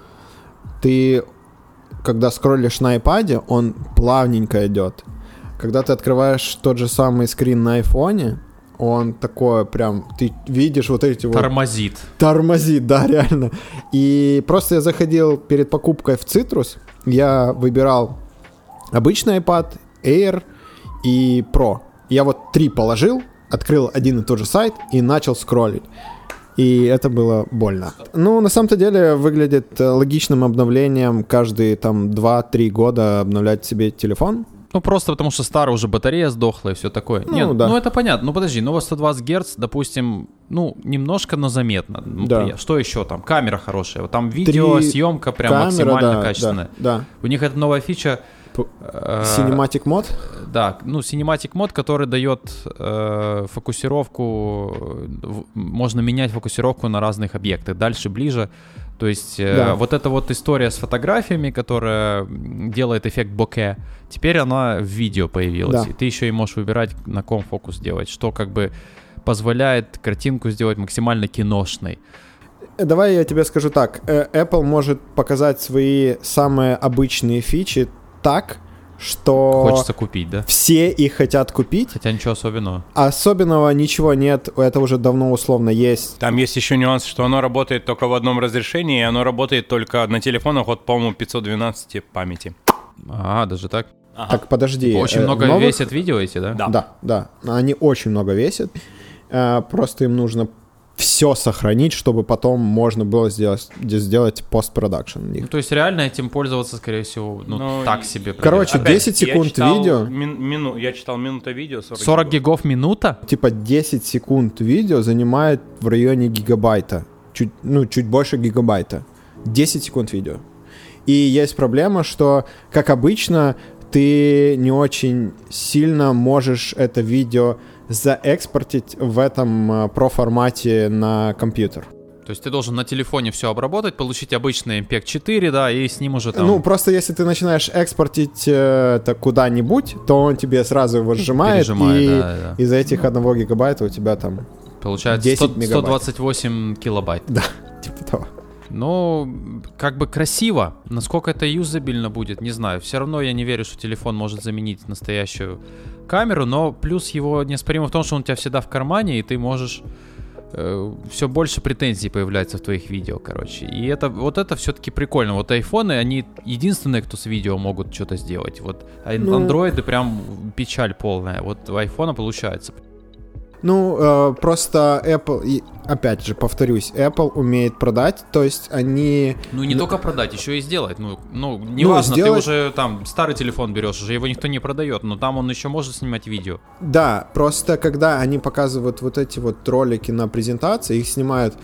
ты, 0.82 1.22
когда 2.04 2.30
скроллишь 2.30 2.80
на 2.80 2.96
iPad, 2.96 3.44
он 3.48 3.74
плавненько 3.96 4.66
идет. 4.66 5.04
Когда 5.60 5.82
ты 5.82 5.92
открываешь 5.92 6.58
тот 6.62 6.78
же 6.78 6.88
самый 6.88 7.28
скрин 7.28 7.62
на 7.62 7.74
айфоне, 7.74 8.38
он 8.78 9.12
такой 9.12 9.66
прям, 9.66 10.08
ты 10.18 10.32
видишь 10.48 10.88
вот 10.88 11.04
эти 11.04 11.26
вот 11.26 11.34
Тормозит. 11.34 11.98
тормозит, 12.16 12.86
да, 12.86 13.06
реально. 13.06 13.50
И 13.92 14.42
просто 14.46 14.76
я 14.76 14.80
заходил 14.80 15.36
перед 15.36 15.68
покупкой 15.68 16.16
в 16.16 16.24
Citrus, 16.24 16.78
я 17.04 17.52
выбирал 17.52 18.18
обычный 18.90 19.38
iPad, 19.38 19.74
Air 20.02 20.42
и 21.04 21.44
Pro. 21.52 21.80
Я 22.08 22.24
вот 22.24 22.52
три 22.52 22.70
положил, 22.70 23.22
открыл 23.50 23.90
один 23.92 24.20
и 24.20 24.22
тот 24.22 24.38
же 24.38 24.46
сайт 24.46 24.72
и 24.92 25.02
начал 25.02 25.36
скроллить. 25.36 25.84
И 26.56 26.84
это 26.84 27.10
было 27.10 27.46
больно. 27.50 27.92
Ну, 28.14 28.40
на 28.40 28.48
самом-то 28.48 28.76
деле, 28.76 29.14
выглядит 29.14 29.78
э, 29.80 29.88
логичным 29.88 30.42
обновлением 30.42 31.22
каждые 31.22 31.76
там 31.76 32.10
2-3 32.10 32.70
года 32.70 33.20
обновлять 33.20 33.64
себе 33.66 33.90
телефон. 33.90 34.46
Ну, 34.72 34.80
просто 34.80 35.12
потому 35.12 35.30
что 35.30 35.42
старая 35.42 35.74
уже 35.74 35.88
батарея 35.88 36.30
сдохла 36.30 36.70
и 36.70 36.74
все 36.74 36.90
такое. 36.90 37.24
Ну, 37.26 37.34
Нет, 37.34 37.56
да. 37.56 37.68
ну 37.68 37.76
это 37.76 37.90
понятно. 37.90 38.26
Ну, 38.26 38.32
подожди, 38.32 38.60
ну 38.60 38.70
вот 38.72 38.84
120 38.84 39.22
Гц, 39.24 39.54
допустим, 39.56 40.28
ну, 40.48 40.76
немножко, 40.84 41.36
но 41.36 41.48
заметно. 41.48 42.02
Ну, 42.06 42.26
Да. 42.26 42.44
при- 42.44 42.56
Что 42.56 42.78
еще 42.78 43.04
там? 43.04 43.20
Камера 43.22 43.58
хорошая. 43.58 44.06
Там 44.06 44.30
видеосъемка 44.30 45.32
прям 45.32 45.50
Камера, 45.52 45.64
максимально 45.66 46.12
да, 46.14 46.22
качественная. 46.22 46.68
Да, 46.78 46.98
да. 46.98 47.04
У 47.22 47.26
них 47.26 47.42
это 47.42 47.58
новая 47.58 47.80
фича. 47.80 48.20
Э, 48.80 49.22
Cinematic 49.24 49.82
мод. 49.86 50.06
Да, 50.52 50.78
ну, 50.84 50.98
Cinematic 51.00 51.50
мод, 51.54 51.72
который 51.72 52.06
дает 52.06 52.40
э, 52.78 53.46
фокусировку, 53.50 54.74
в- 55.22 55.44
можно 55.54 56.00
менять 56.00 56.30
фокусировку 56.32 56.88
на 56.88 57.00
разных 57.00 57.34
объектах, 57.34 57.76
дальше, 57.76 58.08
ближе. 58.08 58.50
То 59.00 59.06
есть 59.06 59.40
э, 59.40 59.56
Да. 59.56 59.74
вот 59.76 59.94
эта 59.94 60.10
вот 60.10 60.30
история 60.30 60.70
с 60.70 60.76
фотографиями, 60.76 61.50
которая 61.50 62.26
делает 62.28 63.06
эффект 63.06 63.30
боке, 63.30 63.78
теперь 64.10 64.36
она 64.38 64.76
в 64.76 64.84
видео 64.84 65.26
появилась. 65.26 65.84
Да. 65.84 65.90
И 65.90 65.94
ты 65.94 66.04
еще 66.04 66.28
и 66.28 66.30
можешь 66.30 66.56
выбирать, 66.56 66.90
на 67.06 67.22
ком 67.22 67.42
фокус 67.42 67.78
делать, 67.80 68.10
что 68.10 68.30
как 68.30 68.50
бы 68.50 68.70
позволяет 69.24 69.98
картинку 70.02 70.50
сделать 70.50 70.76
максимально 70.76 71.28
киношной. 71.28 71.98
Э, 72.76 72.84
Давай 72.84 73.14
я 73.14 73.24
тебе 73.24 73.44
скажу 73.44 73.70
так. 73.70 74.02
Э, 74.06 74.26
Apple 74.34 74.62
может 74.62 75.00
показать 75.16 75.62
свои 75.62 76.16
самые 76.20 76.76
обычные 76.76 77.40
фичи 77.40 77.88
так, 78.22 78.58
что 79.00 79.62
Хочется 79.70 79.92
купить, 79.92 80.28
да? 80.30 80.42
все 80.46 80.90
их 80.90 81.14
хотят 81.14 81.50
купить. 81.52 81.88
Хотя 81.92 82.12
ничего 82.12 82.32
особенного. 82.32 82.84
Особенного 82.94 83.70
ничего 83.70 84.14
нет, 84.14 84.48
это 84.56 84.78
уже 84.80 84.98
давно 84.98 85.32
условно 85.32 85.70
есть. 85.70 86.18
Там 86.18 86.36
есть 86.36 86.54
еще 86.56 86.76
нюанс, 86.76 87.04
что 87.04 87.24
оно 87.24 87.40
работает 87.40 87.84
только 87.86 88.06
в 88.06 88.14
одном 88.14 88.38
разрешении, 88.38 89.00
и 89.00 89.02
оно 89.02 89.24
работает 89.24 89.68
только 89.68 90.06
на 90.06 90.20
телефонах 90.20 90.68
от, 90.68 90.84
по-моему, 90.84 91.14
512 91.14 92.04
памяти. 92.04 92.54
А, 93.08 93.46
даже 93.46 93.68
так? 93.68 93.86
Так, 94.28 94.48
подожди. 94.48 94.94
Очень 94.94 95.20
э, 95.20 95.24
много 95.24 95.46
новых- 95.46 95.62
весят 95.66 95.92
видео 95.92 96.18
эти, 96.18 96.38
да? 96.38 96.52
Да. 96.52 96.68
Да, 96.68 96.88
да. 97.00 97.30
Они 97.56 97.74
очень 97.80 98.10
много 98.10 98.32
весят. 98.34 98.70
Э, 99.30 99.62
Просто 99.70 100.04
им 100.04 100.16
нужно 100.16 100.48
все 101.00 101.34
сохранить, 101.34 101.92
чтобы 101.92 102.22
потом 102.22 102.60
можно 102.60 103.04
было 103.04 103.30
сделать, 103.30 103.68
сделать 103.82 104.44
постпродакшн. 104.50 105.18
Ну, 105.40 105.46
то 105.48 105.56
есть 105.56 105.72
реально 105.72 106.02
этим 106.02 106.28
пользоваться, 106.28 106.76
скорее 106.76 107.02
всего, 107.02 107.42
ну, 107.46 107.58
Ну, 107.58 107.82
так 107.84 108.02
и- 108.02 108.06
себе. 108.06 108.32
Короче, 108.32 108.78
проверять. 108.78 109.04
10 109.04 109.22
я 109.22 109.26
секунд 109.28 109.48
читал 109.48 109.78
видео. 109.78 110.04
мин- 110.04 110.38
мину- 110.40 110.76
я 110.76 110.92
читал 110.92 111.16
минута 111.16 111.50
видео, 111.52 111.80
40, 111.82 111.98
40 112.02 112.26
гигов. 112.28 112.60
гигов 112.60 112.64
минута? 112.64 113.18
Типа 113.26 113.50
10 113.50 114.04
секунд 114.04 114.60
видео 114.60 115.02
занимает 115.02 115.60
в 115.80 115.88
районе 115.88 116.28
гигабайта. 116.28 117.04
Чуть, 117.32 117.50
ну, 117.62 117.86
чуть 117.86 118.06
больше 118.06 118.36
гигабайта. 118.36 119.04
10 119.44 119.82
секунд 119.84 120.12
видео. 120.12 120.36
И 121.06 121.12
есть 121.12 121.56
проблема, 121.56 122.04
что, 122.04 122.44
как 122.70 122.90
обычно, 122.90 123.56
ты 123.90 124.56
не 124.56 124.70
очень 124.70 125.32
сильно 125.48 126.12
можешь 126.12 126.74
это 126.76 127.00
видео 127.00 127.56
заэкспортить 127.90 128.96
в 128.98 129.18
этом 129.18 129.72
э, 129.72 129.88
про-формате 129.88 130.88
на 130.88 131.34
компьютер. 131.34 131.86
То 132.24 132.30
есть 132.30 132.44
ты 132.44 132.50
должен 132.50 132.76
на 132.76 132.84
телефоне 132.84 133.32
все 133.32 133.50
обработать, 133.50 133.96
получить 133.96 134.32
обычный 134.32 134.80
MPEG 134.80 135.02
4, 135.02 135.50
да, 135.50 135.70
и 135.70 135.88
с 135.88 135.98
ним 135.98 136.14
уже 136.14 136.32
там 136.32 136.46
Ну, 136.46 136.60
просто 136.60 136.92
если 136.92 137.12
ты 137.12 137.24
начинаешь 137.24 137.68
экспортить 137.68 138.44
э, 138.46 138.96
это 138.96 139.14
куда-нибудь, 139.16 139.96
то 140.06 140.22
он 140.22 140.36
тебе 140.36 140.62
сразу 140.62 140.98
его 140.98 141.16
сжимает, 141.16 141.66
Пережимает, 141.66 142.02
и 142.02 142.08
да, 142.08 142.36
да. 142.36 142.62
из-за 142.62 142.76
этих 142.76 143.04
1 143.04 143.34
гигабайта 143.34 143.84
у 143.84 143.88
тебя 143.88 144.14
там 144.14 144.46
получается 144.80 145.24
10 145.24 145.38
100 145.38 145.46
мегабайт. 145.60 146.02
128 146.02 146.76
килобайт. 146.76 147.24
типа 147.82 148.04
того. 148.08 148.28
Ну, 148.68 149.62
как 149.76 149.98
бы 149.98 150.06
красиво. 150.06 150.76
Насколько 150.88 151.32
это 151.32 151.44
юзабельно 151.44 152.08
будет, 152.08 152.40
не 152.40 152.52
знаю. 152.52 152.80
Все 152.80 153.00
равно 153.00 153.20
я 153.20 153.32
не 153.32 153.42
верю, 153.42 153.64
что 153.64 153.76
телефон 153.76 154.14
может 154.14 154.44
заменить 154.44 154.86
настоящую 154.86 155.60
камеру, 156.10 156.44
но 156.44 156.72
плюс 156.72 157.10
его 157.10 157.44
неоспоримо 157.44 157.86
в 157.86 157.90
том, 157.92 158.02
что 158.02 158.16
он 158.16 158.22
у 158.22 158.24
тебя 158.24 158.34
всегда 158.34 158.60
в 158.60 158.68
кармане, 158.68 159.20
и 159.20 159.22
ты 159.22 159.38
можешь 159.38 159.82
все 161.10 161.28
больше 161.28 161.60
претензий 161.60 162.08
появляется 162.08 162.58
в 162.58 162.60
твоих 162.60 162.90
видео, 162.90 163.20
короче. 163.20 163.66
И 163.66 163.86
это 163.86 164.08
вот 164.08 164.36
это 164.36 164.56
все-таки 164.56 164.90
прикольно. 164.90 165.34
Вот 165.34 165.50
айфоны, 165.52 165.92
они 165.92 166.24
единственные, 166.44 167.02
кто 167.02 167.16
с 167.16 167.26
видео 167.26 167.56
могут 167.56 167.94
что-то 167.94 168.16
сделать. 168.16 168.60
Вот 168.60 168.84
Ну. 169.06 169.36
андроиды 169.36 169.82
прям 169.82 170.20
печаль 170.56 170.92
полная. 170.92 171.40
Вот 171.42 171.70
у 171.70 171.76
айфона 171.76 172.14
получается. 172.14 172.72
Ну, 173.62 173.96
э, 173.98 174.34
просто 174.40 175.02
Apple, 175.04 175.44
и 175.44 175.62
опять 175.84 176.24
же, 176.24 176.34
повторюсь, 176.34 176.92
Apple 176.94 177.30
умеет 177.34 177.78
продать, 177.78 178.24
то 178.32 178.42
есть 178.42 178.68
они... 178.70 179.36
Ну, 179.52 179.64
не 179.64 179.74
только 179.74 179.98
продать, 179.98 180.32
еще 180.32 180.58
и 180.58 180.60
сделать. 180.60 180.98
Ну, 180.98 181.18
ну 181.32 181.58
неважно, 181.58 182.14
сделать- 182.14 182.44
ты 182.44 182.50
уже 182.50 182.72
там 182.74 183.04
старый 183.06 183.34
телефон 183.34 183.74
берешь, 183.74 184.00
уже 184.00 184.14
его 184.14 184.26
никто 184.26 184.48
не 184.48 184.58
продает, 184.58 185.02
но 185.02 185.16
там 185.16 185.36
он 185.36 185.50
еще 185.50 185.68
может 185.68 185.96
снимать 185.96 186.26
видео. 186.26 186.58
Да, 186.80 187.28
просто 187.34 187.76
когда 187.76 188.20
они 188.20 188.38
показывают 188.38 189.02
вот 189.02 189.18
эти 189.18 189.38
вот 189.38 189.68
ролики 189.68 190.10
на 190.10 190.28
презентации, 190.28 190.98
их 190.98 191.08
снимают 191.08 191.54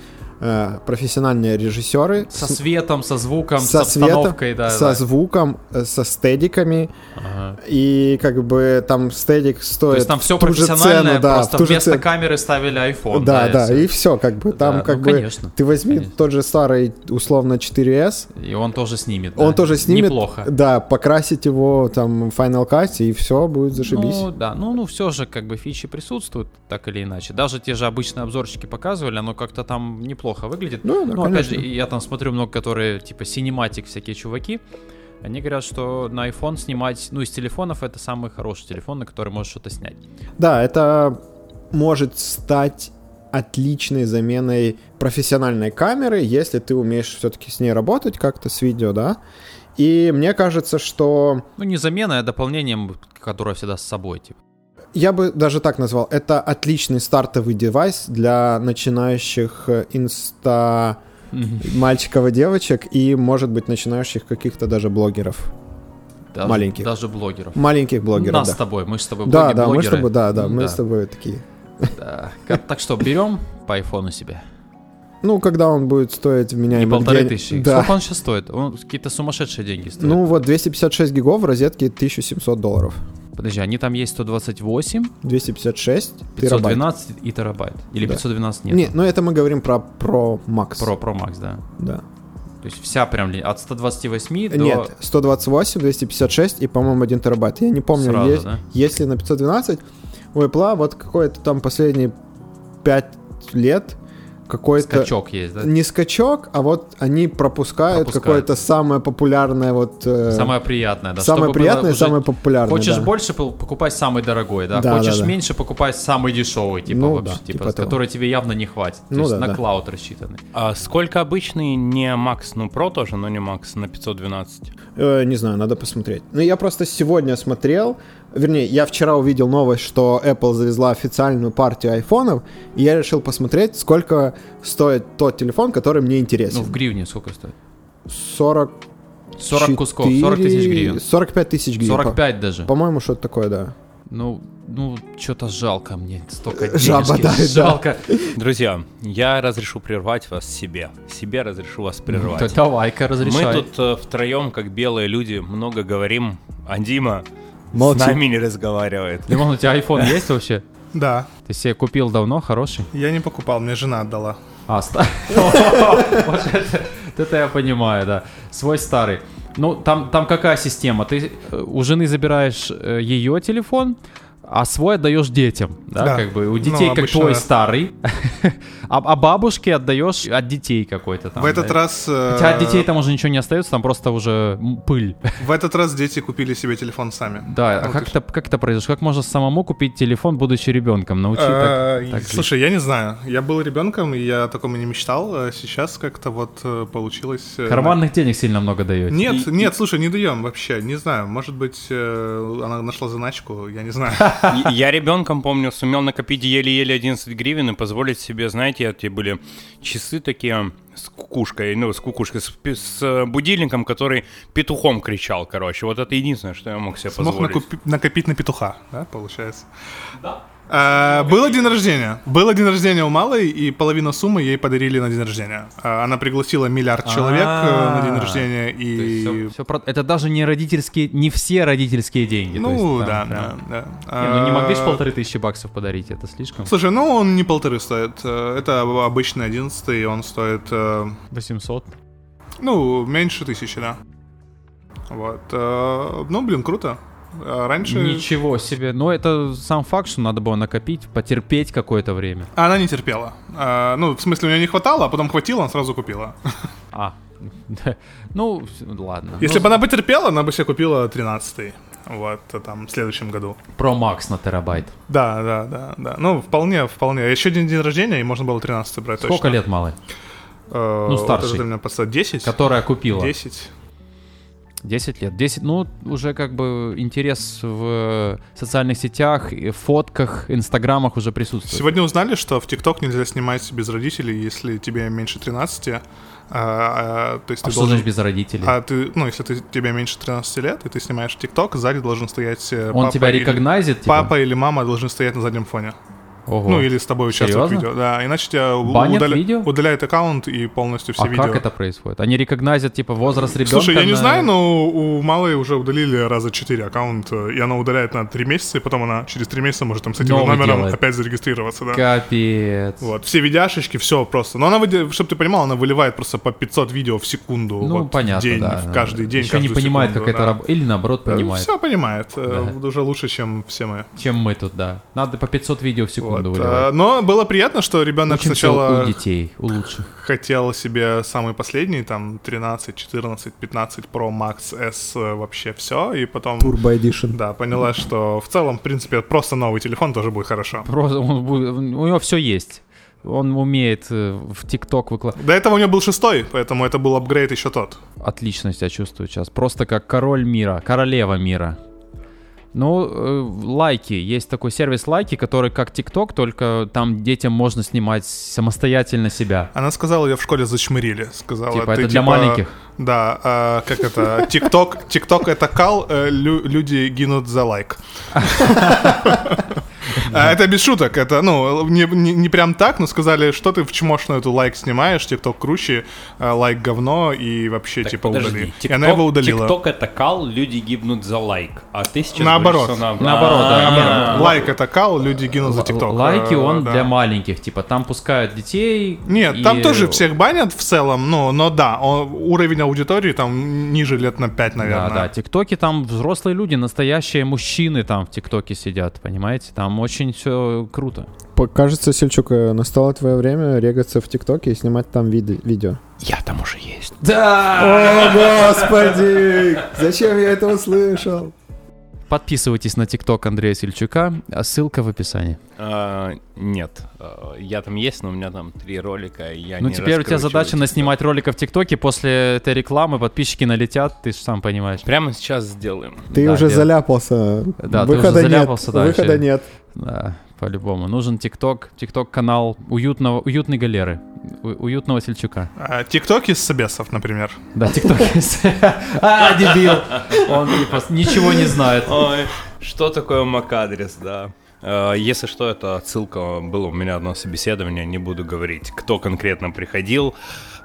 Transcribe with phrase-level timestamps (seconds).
[0.40, 4.70] э, профессиональные режиссеры Со с- светом, со звуком, со с светом, обстановкой, да.
[4.70, 4.94] со да.
[4.94, 7.58] звуком, э, со стедиками, Ага.
[7.66, 11.90] и как бы там стедик стоит То есть там все профессиональное, цену, да, просто вместо
[11.92, 12.02] цену.
[12.02, 13.24] камеры ставили iPhone.
[13.24, 13.76] Да, да, всё.
[13.76, 16.14] и все, как бы там Да, как ну, бы конечно, ты возьми конечно.
[16.16, 19.34] тот же старый условно 4S, И он тоже снимет.
[19.36, 19.52] он да.
[19.54, 20.44] тоже снимет, Неплохо.
[20.48, 24.16] да, покрасить его там в Final Cut и все будет зашибись.
[24.20, 27.32] Ну, да, ну, ну, все же, как бы, фичи присутствуют, так или иначе.
[27.32, 30.84] Даже те же обычные обзорщики показывали, оно как-то там неплохо выглядит.
[30.84, 34.60] Ну, да, ну, опять же, я там смотрю много, которые, типа, синематик всякие чуваки,
[35.22, 39.32] они говорят, что на iPhone снимать, ну, из телефонов это самый хороший телефон, на который
[39.32, 39.96] можешь что-то снять.
[40.38, 41.20] Да, это
[41.72, 42.92] может стать
[43.32, 49.18] отличной заменой профессиональной камеры, если ты умеешь все-таки с ней работать как-то с видео, да.
[49.76, 54.40] И мне кажется, что Ну, не заменой, а дополнением, которое всегда с собой, типа.
[54.98, 60.98] Я бы даже так назвал, это отличный стартовый девайс для начинающих э, инста
[61.74, 65.52] мальчиков и девочек и, может быть, начинающих каких-то даже блогеров.
[66.34, 66.84] Даже, Маленьких.
[66.84, 67.56] Даже блогеров.
[67.56, 68.54] Маленьких блогеров, Нас да.
[68.54, 70.74] с тобой, мы с тобой Да, да, мы с тобой, да, да, мы Да, с
[70.74, 71.38] тобой такие.
[71.96, 72.32] да.
[72.68, 74.42] Так что, берем по айфону себе.
[75.22, 77.58] Ну, когда он будет стоить в меня Не полторы день- тысячи.
[77.60, 77.78] Да.
[77.78, 78.50] Сколько он сейчас стоит?
[78.50, 80.04] Он какие-то сумасшедшие деньги стоит.
[80.04, 82.94] Ну вот 256 гигов в розетке 1700 долларов.
[83.36, 86.36] Подожди, они там есть 128, 256 терабайт.
[86.36, 87.74] 512 и терабайт.
[87.92, 88.14] Или Да.
[88.14, 88.74] 512 нет?
[88.74, 90.80] Не, ну это мы говорим про Pro Max.
[90.80, 91.58] Pro, Pro Max, да.
[91.78, 91.96] Да.
[92.62, 94.58] То есть вся прям от 128 до...
[94.58, 97.60] Нет, 128, 256 и, по-моему, 1 терабайт.
[97.60, 98.58] Я не помню, Сразу, есть, да?
[98.72, 99.78] есть ли на 512.
[100.34, 102.12] У Apple вот какой-то там последние
[102.82, 103.04] 5
[103.52, 103.96] лет
[104.46, 104.96] какой-то...
[104.96, 105.62] Скачок есть, да?
[105.64, 108.24] Не скачок, а вот они пропускают, Пропускают.
[108.24, 110.06] какое-то самое популярное вот...
[110.06, 111.22] э, Самое приятное, да.
[111.22, 112.70] самое чтобы приятное и уже- самое популярное.
[112.70, 113.02] Хочешь да.
[113.02, 114.80] больше, покупай самый дорогой, да?
[114.80, 115.26] Да, Хочешь да, да.
[115.26, 117.84] меньше, покупай самый дешевый, типа, Ну вообще, да, типа, типа того.
[117.86, 119.00] который тебе явно не хватит.
[119.08, 119.54] То Ну есть да, на да.
[119.54, 120.38] клауд рассчитанный.
[120.52, 124.72] А сколько обычный не Max, ну Pro тоже, но не Max на 512?
[124.96, 126.22] Э, не знаю, надо посмотреть.
[126.32, 127.96] Ну, я просто сегодня смотрел,
[128.34, 132.42] вернее, я вчера увидел новость, что Apple завезла официальную партию айфонов,
[132.76, 136.62] и я решил посмотреть, сколько стоит тот телефон, который мне Ну, интересен.
[136.62, 137.54] в гривне сколько стоит?
[138.06, 138.72] 40...
[139.38, 141.00] 40 кусков, 40 тысяч гривен.
[141.00, 141.94] 45 тысяч гривен.
[141.96, 142.62] 45 даже.
[142.62, 143.74] По- По-моему, что-то такое, да.
[144.08, 146.24] Ну, ну, что-то жалко мне.
[146.28, 147.22] Столько Жаба, денежки.
[147.22, 147.44] да, да.
[147.44, 147.96] Жалко.
[148.36, 150.90] Друзья, я разрешу прервать вас себе.
[151.12, 152.38] Себе разрешу вас прервать.
[152.40, 153.44] Да давай-ка разрешай.
[153.44, 157.24] Мы тут э, втроем, как белые люди, много говорим, а Дима
[157.78, 158.02] Молчит.
[158.02, 159.28] с нами не разговаривает.
[159.28, 160.62] Лимон, у тебя iPhone есть вообще?
[160.94, 162.84] Да, Ты себе купил давно, хороший?
[162.92, 164.36] я не покупал, мне жена отдала.
[164.66, 164.80] А,
[166.26, 166.86] Вот это
[167.18, 168.24] это я понимаю, да.
[168.50, 169.20] Свой старый.
[169.56, 171.04] Ну, там, там какая система?
[171.04, 173.96] Ты э, у жены забираешь э, ее телефон,
[174.48, 176.16] а свой отдаешь детям, да, Да.
[176.16, 177.94] как бы у Ну, детей как обычно твой старый,
[178.88, 181.42] а, а бабушке отдаешь от детей какой-то там.
[181.42, 181.74] В этот да.
[181.74, 182.04] раз...
[182.08, 185.16] э, Хотя от детей там уже ничего не остается, там просто уже пыль.
[185.44, 187.42] В этот раз дети купили себе телефон сами.
[187.56, 188.94] Да, а Ну, как то это, как это произошло?
[188.94, 191.22] Как можно самому купить телефон, будучи ребенком?
[191.22, 192.32] Научи Э, так, жить.
[192.32, 193.18] Слушай, я не знаю.
[193.26, 195.34] Я был ребенком, и я о таком и не мечтал.
[195.34, 197.54] а Сейчас как-то вот э, получилось.
[197.58, 199.14] э, Карманных денег сильно много даете.
[199.14, 200.80] Нет, нет, слушай, не даем вообще.
[200.82, 201.26] Не знаю.
[201.26, 204.12] Может быть, э, она нашла заначку, я не знаю.
[204.70, 209.38] Я ребенком, помню, сумел накопить еле-еле 11 гривен и позволить себе, знаете, эти были
[209.82, 214.24] часы такие с кукушкой, ну, с кукушкой, с, с, будильником, который
[214.54, 215.86] петухом кричал, короче.
[215.86, 217.56] Вот это единственное, что я мог себе Смог позволить.
[217.56, 219.66] накупи- накопить на петуха, да, получается?
[220.22, 220.44] Да.
[220.68, 222.20] Было день рождения.
[222.26, 225.68] Было день рождения у малой, и половину суммы ей подарили на день рождения.
[225.82, 229.20] А, Она пригласила миллиард человек э, на день А, рождения, То есть и...
[229.22, 232.56] всё- всё про- Это даже не родительские, не все родительские деньги.
[232.56, 233.60] то Ну, есть да, там да, прям-
[234.08, 234.22] да.
[234.22, 236.66] Не, ну не могли же А, полторы тысячи баксов подарить, это слишком.
[236.66, 238.20] Слушай, ну он не полторы стоит.
[238.24, 241.84] Э, Это обычный одиннадцатый, он стоит, э, 800.
[242.60, 243.96] ну, меньше тысячи, да.
[245.10, 245.42] Вот.
[245.52, 246.98] э, Ну, блин, круто.
[247.44, 247.98] А Раньше...
[248.00, 248.92] Ничего себе.
[248.92, 252.46] Но это сам факт, что надо было накопить, потерпеть какое-то время.
[252.56, 253.34] Она не терпела.
[253.56, 256.34] А, Ну, в смысле, у нее не хватало, а потом хватило, она сразу купила.
[256.92, 257.14] А,
[258.34, 258.66] ну,
[258.98, 259.32] ладно.
[259.40, 261.74] Если Ну, бы она бы терпела, она бы себе купила 13
[262.06, 263.56] Вот, а там, в следующем году.
[263.78, 264.86] Pro Max на терабайт.
[265.08, 266.14] Да, да, да, да.
[266.18, 267.30] Ну, вполне, вполне.
[267.30, 269.48] Еще один день рождения, и можно было 13 брать Сколько точно.
[269.54, 269.92] лет малый?
[270.70, 271.48] Э, Ну, вот старший.
[271.50, 272.10] это ты меня поставил.
[272.10, 272.44] 10?
[272.44, 273.20] Которая купила?
[273.22, 273.70] 10.
[274.82, 275.36] 10 лет.
[275.36, 279.50] 10, ну, уже как бы интерес в социальных сетях,
[279.84, 281.78] фотках, инстаграмах уже присутствует.
[281.78, 285.88] Сегодня узнали, что в ТикТок нельзя снимать без родителей, если тебе меньше 13.
[285.88, 286.00] а,
[286.50, 288.62] а, то есть А ты что должен- значит без родителей?
[288.66, 292.28] А ты, ну, если ты, тебе меньше 13 лет, и ты снимаешь ТикТок, сзади должен
[292.28, 294.22] стоять э, Он папа тебя или- рекогназит, типа?
[294.22, 295.92] Папа или мама должны стоять на заднем фоне.
[296.46, 296.68] Ого.
[296.70, 297.86] Ну, или с тобой участвуют в Серьезно?
[297.88, 297.98] видео.
[297.98, 299.60] Да, иначе тебя Банят удаля- видео?
[299.60, 301.42] удаляет аккаунт и полностью все а видео.
[301.44, 302.20] как это происходит?
[302.20, 303.70] Они рекогназят, типа, возраст ребенка?
[303.72, 307.76] Слушай, я не на- знаю, но у Малой уже удалили раза четыре аккаунта, и она
[307.78, 310.56] удаляет на три месяца, и потом она через три месяца может там с этим Новый
[310.56, 310.94] номером делает.
[310.94, 311.94] опять зарегистрироваться, да.
[311.94, 312.94] Капец.
[313.00, 314.58] Вот, все видяшечки, все просто.
[314.58, 314.78] Но она,
[315.10, 317.80] чтобы ты понимал, она выливает просто по 500 видео в секунду.
[317.82, 318.82] Ну, вот, понятно, в день, да.
[318.86, 320.46] в каждый день, Еще не понимает, секунду, как это да.
[320.52, 320.70] работает.
[320.78, 322.32] Или наоборот понимает, Все понимает.
[322.36, 324.04] э, Уже лучше, чем все мы.
[324.16, 325.02] чем мы тут, да.
[325.14, 326.72] Надо по 500 видео в секунду Вот, выливать.
[326.88, 330.04] э, Но было приятно, что ребенок Учимся сначала у детей, у лучших.
[330.22, 336.26] хотел себе самый последний, там 13, 14, 15 Pro Max S э, вообще все, и
[336.26, 336.58] потом...
[336.58, 337.36] Turbo Edition.
[337.36, 340.82] Да, поняла, что в целом, в принципе, просто новый телефон тоже будет хорошо.
[340.86, 342.82] Просто он будет- у него все есть.
[343.24, 345.44] Он умеет э, в ТикТок выкладывать.
[345.46, 347.98] До этого у него был шестой, поэтому это был апгрейд еще тот.
[348.24, 349.50] Отлично себя чувствую сейчас.
[349.50, 351.76] Просто как король мира, королева мира.
[352.76, 354.12] Ну, э, лайки.
[354.12, 359.70] Есть такой сервис лайки, который как ТикТок, только там детям можно снимать самостоятельно себя.
[359.72, 361.30] Она сказала, ее в школе зачмырили.
[361.32, 362.68] Сказала, Типа, это для маленьких?
[362.98, 364.46] Да, а, как это?
[364.48, 367.96] ТикТок, ТикТок это кал, э, лю- люди гинут за лайк.
[370.32, 373.82] А, Это без шуток, это, ну, не, не- не прям так, но сказали, что ты
[373.84, 376.04] в чмошную эту Likee снимаешь, TikTok круче,
[376.38, 378.72] а, Likee говно, и вообще, Так, типа, подожди, удали.
[378.82, 379.66] И она его удалила.
[379.66, 381.70] TikTok это кал, люди гибнут за Likee.
[381.92, 382.86] А ты сейчас Наоборот.
[382.88, 383.88] говоришь, Наоборот, да.
[383.88, 386.12] А, Не, Likee это кал, люди гибнут за TikTok.
[386.12, 386.92] Likee Э, он да.
[386.92, 387.60] для маленьких.
[387.60, 389.18] Типа, там пускают детей.
[389.26, 393.92] Нет, и- там тоже всех банят в целом, ну, но да, он- уровень аудитории там
[393.92, 395.08] ниже лет на 5, наверное.
[395.08, 399.72] Да, да, тиктоки там взрослые люди, настоящие мужчины там в тиктоке сидят, понимаете?
[399.74, 401.26] Там очень все круто.
[401.74, 405.96] Кажется, Сельчук, э, настало твое время регаться в ТикТоке и снимать там виды- видео.
[406.20, 407.14] Я там уже есть.
[407.22, 407.80] Да!
[407.82, 409.78] О, господи!
[410.00, 411.52] Зачем я это услышал?
[412.28, 415.58] Подписывайтесь на тикток Андрея Сельчука, а ссылка в описании.
[415.78, 419.88] А, нет, а, я там есть, но у меня там три ролика, и я ну
[419.88, 420.80] не теперь у тебя задача TikTok.
[420.80, 425.02] наснимать роликов в ТикТоке, после этой рекламы подписчики налетят, ты же сам понимаешь.
[425.02, 426.16] Прямо сейчас сделаем.
[426.34, 427.64] Ты Да, уже дел- заляпался.
[427.78, 428.94] Да, ты Выхода уже заляпался, нет.
[428.94, 429.38] да, Выхода вообще.
[429.38, 429.62] нет.
[429.94, 431.08] Да, по-любому.
[431.08, 434.20] Нужен ТикТок, ТикТок-канал уютного, уютной галеры,
[434.62, 435.68] у- уютного Сельчука.
[435.76, 437.50] А, ТикТок из собесов, например.
[437.74, 438.60] Да, ТикТок есть.
[439.20, 439.92] А, дебил!
[440.50, 440.68] Он
[441.10, 442.04] ничего не знает.
[442.08, 442.46] Ой,
[442.80, 444.50] что такое MAC-адрес, да.
[444.82, 449.70] Э, Если что, это отсылка, было у меня одно собеседование, не буду говорить, кто конкретно
[449.70, 450.34] приходил.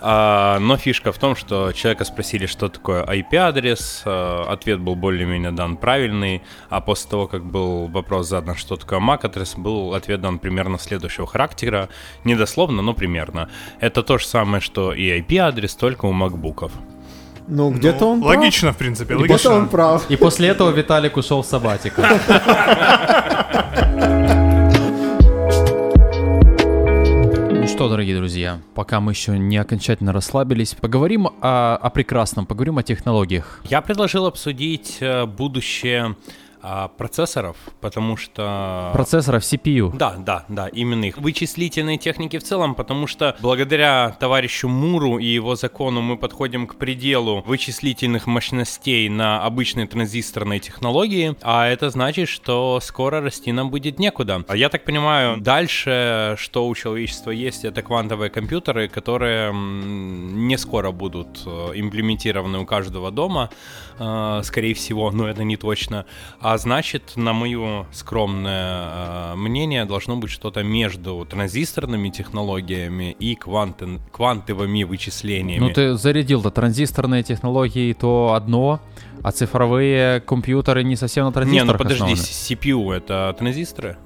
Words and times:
А, 0.03 0.57
Но 0.59 0.77
фишка 0.77 1.11
в 1.11 1.17
том, 1.19 1.35
что 1.35 1.71
человека 1.73 2.05
спросили, 2.05 2.47
что 2.47 2.69
такое 2.69 3.03
IP-адрес, 3.05 4.01
э, 4.05 4.43
ответ 4.47 4.79
был 4.79 4.95
более-менее 4.95 5.51
дан 5.51 5.77
правильный, 5.77 6.41
а 6.69 6.81
после 6.81 7.09
того, 7.09 7.27
как 7.27 7.45
был 7.45 7.87
вопрос 7.87 8.27
задан, 8.27 8.55
что 8.55 8.77
такое 8.77 8.99
MAC-адрес, 8.99 9.55
был 9.57 9.93
ответ 9.93 10.21
дан 10.21 10.39
примерно 10.39 10.79
следующего 10.79 11.27
характера, 11.27 11.87
не 12.23 12.35
дословно, 12.35 12.81
но 12.81 12.93
примерно. 12.93 13.49
Это 13.79 14.01
то 14.01 14.17
же 14.17 14.25
самое, 14.25 14.59
что 14.61 14.91
и 14.91 15.21
IP-адрес, 15.21 15.75
только 15.75 16.05
у 16.05 16.11
макбуков. 16.13 16.71
Ну, 17.47 17.69
где-то 17.71 18.05
Ну, 18.05 18.11
он 18.11 18.21
прав. 18.21 18.37
Логично, 18.37 18.71
в 18.71 18.77
принципе, 18.77 19.15
Где-то 19.15 19.31
логично. 19.33 19.53
он 19.55 19.67
прав. 19.67 20.09
И 20.09 20.15
после 20.15 20.47
этого 20.47 20.71
Виталик 20.71 21.17
ушел 21.17 21.41
в 21.41 21.45
сабатику. 21.45 22.01
дорогие 28.01 28.17
друзья, 28.17 28.59
пока 28.73 28.99
мы 28.99 29.11
еще 29.11 29.37
не 29.37 29.57
окончательно 29.57 30.11
расслабились, 30.11 30.73
поговорим 30.73 31.27
о, 31.39 31.75
о 31.75 31.89
прекрасном, 31.91 32.47
поговорим 32.47 32.79
о 32.79 32.83
технологиях. 32.83 33.61
Я 33.69 33.81
предложил 33.81 34.25
обсудить 34.25 34.97
э, 35.01 35.27
будущее 35.27 36.15
а, 36.61 36.87
процессоров, 36.89 37.57
потому 37.79 38.17
что... 38.17 38.91
Процессоров 38.93 39.43
CPU. 39.43 39.95
Да, 39.95 40.15
да, 40.17 40.45
да, 40.47 40.67
именно 40.67 41.05
их. 41.05 41.17
Вычислительные 41.17 41.97
техники 41.97 42.37
в 42.37 42.43
целом, 42.43 42.75
потому 42.75 43.07
что 43.07 43.35
благодаря 43.41 44.15
товарищу 44.19 44.67
Муру 44.67 45.17
и 45.17 45.25
его 45.25 45.55
закону 45.55 46.01
мы 46.01 46.17
подходим 46.17 46.67
к 46.67 46.75
пределу 46.75 47.43
вычислительных 47.45 48.27
мощностей 48.27 49.09
на 49.09 49.43
обычной 49.43 49.87
транзисторной 49.87 50.59
технологии, 50.59 51.35
а 51.41 51.67
это 51.67 51.89
значит, 51.89 52.29
что 52.29 52.79
скоро 52.81 53.21
расти 53.21 53.51
нам 53.51 53.69
будет 53.69 53.99
некуда. 53.99 54.43
А 54.47 54.55
Я 54.55 54.69
так 54.69 54.85
понимаю, 54.85 55.37
дальше, 55.41 56.35
что 56.37 56.67
у 56.67 56.75
человечества 56.75 57.31
есть, 57.31 57.65
это 57.65 57.81
квантовые 57.81 58.29
компьютеры, 58.29 58.87
которые 58.87 59.53
не 59.53 60.57
скоро 60.57 60.91
будут 60.91 61.41
э, 61.45 61.71
имплементированы 61.75 62.59
у 62.59 62.65
каждого 62.65 63.11
дома, 63.11 63.49
скорее 64.43 64.73
всего, 64.73 65.11
но 65.11 65.27
это 65.27 65.43
не 65.43 65.57
точно. 65.57 66.05
А 66.39 66.57
значит, 66.57 67.13
на 67.15 67.33
мое 67.33 67.85
скромное 67.91 69.33
э, 69.33 69.35
мнение, 69.35 69.85
должно 69.85 70.17
быть 70.17 70.31
что-то 70.31 70.63
между 70.63 71.25
транзисторными 71.29 72.09
технологиями 72.09 73.15
и 73.19 73.35
кванты- 73.35 73.99
квантовыми 74.11 74.83
вычислениями. 74.83 75.59
Ну 75.59 75.69
ты 75.69 75.93
зарядил-то 75.95 76.51
транзисторные 76.51 77.23
технологии, 77.23 77.93
то 77.93 78.33
одно, 78.35 78.79
а 79.23 79.31
цифровые 79.31 80.21
компьютеры 80.21 80.83
не 80.83 80.95
совсем 80.95 81.25
на 81.25 81.29
не, 81.29 81.33
транзисторах 81.33 81.71
ну 81.73 81.77
подожди, 81.77 82.13
основаны. 82.13 82.21
CPU 82.21 82.93
это 82.93 83.35
транзисторы? 83.37 83.97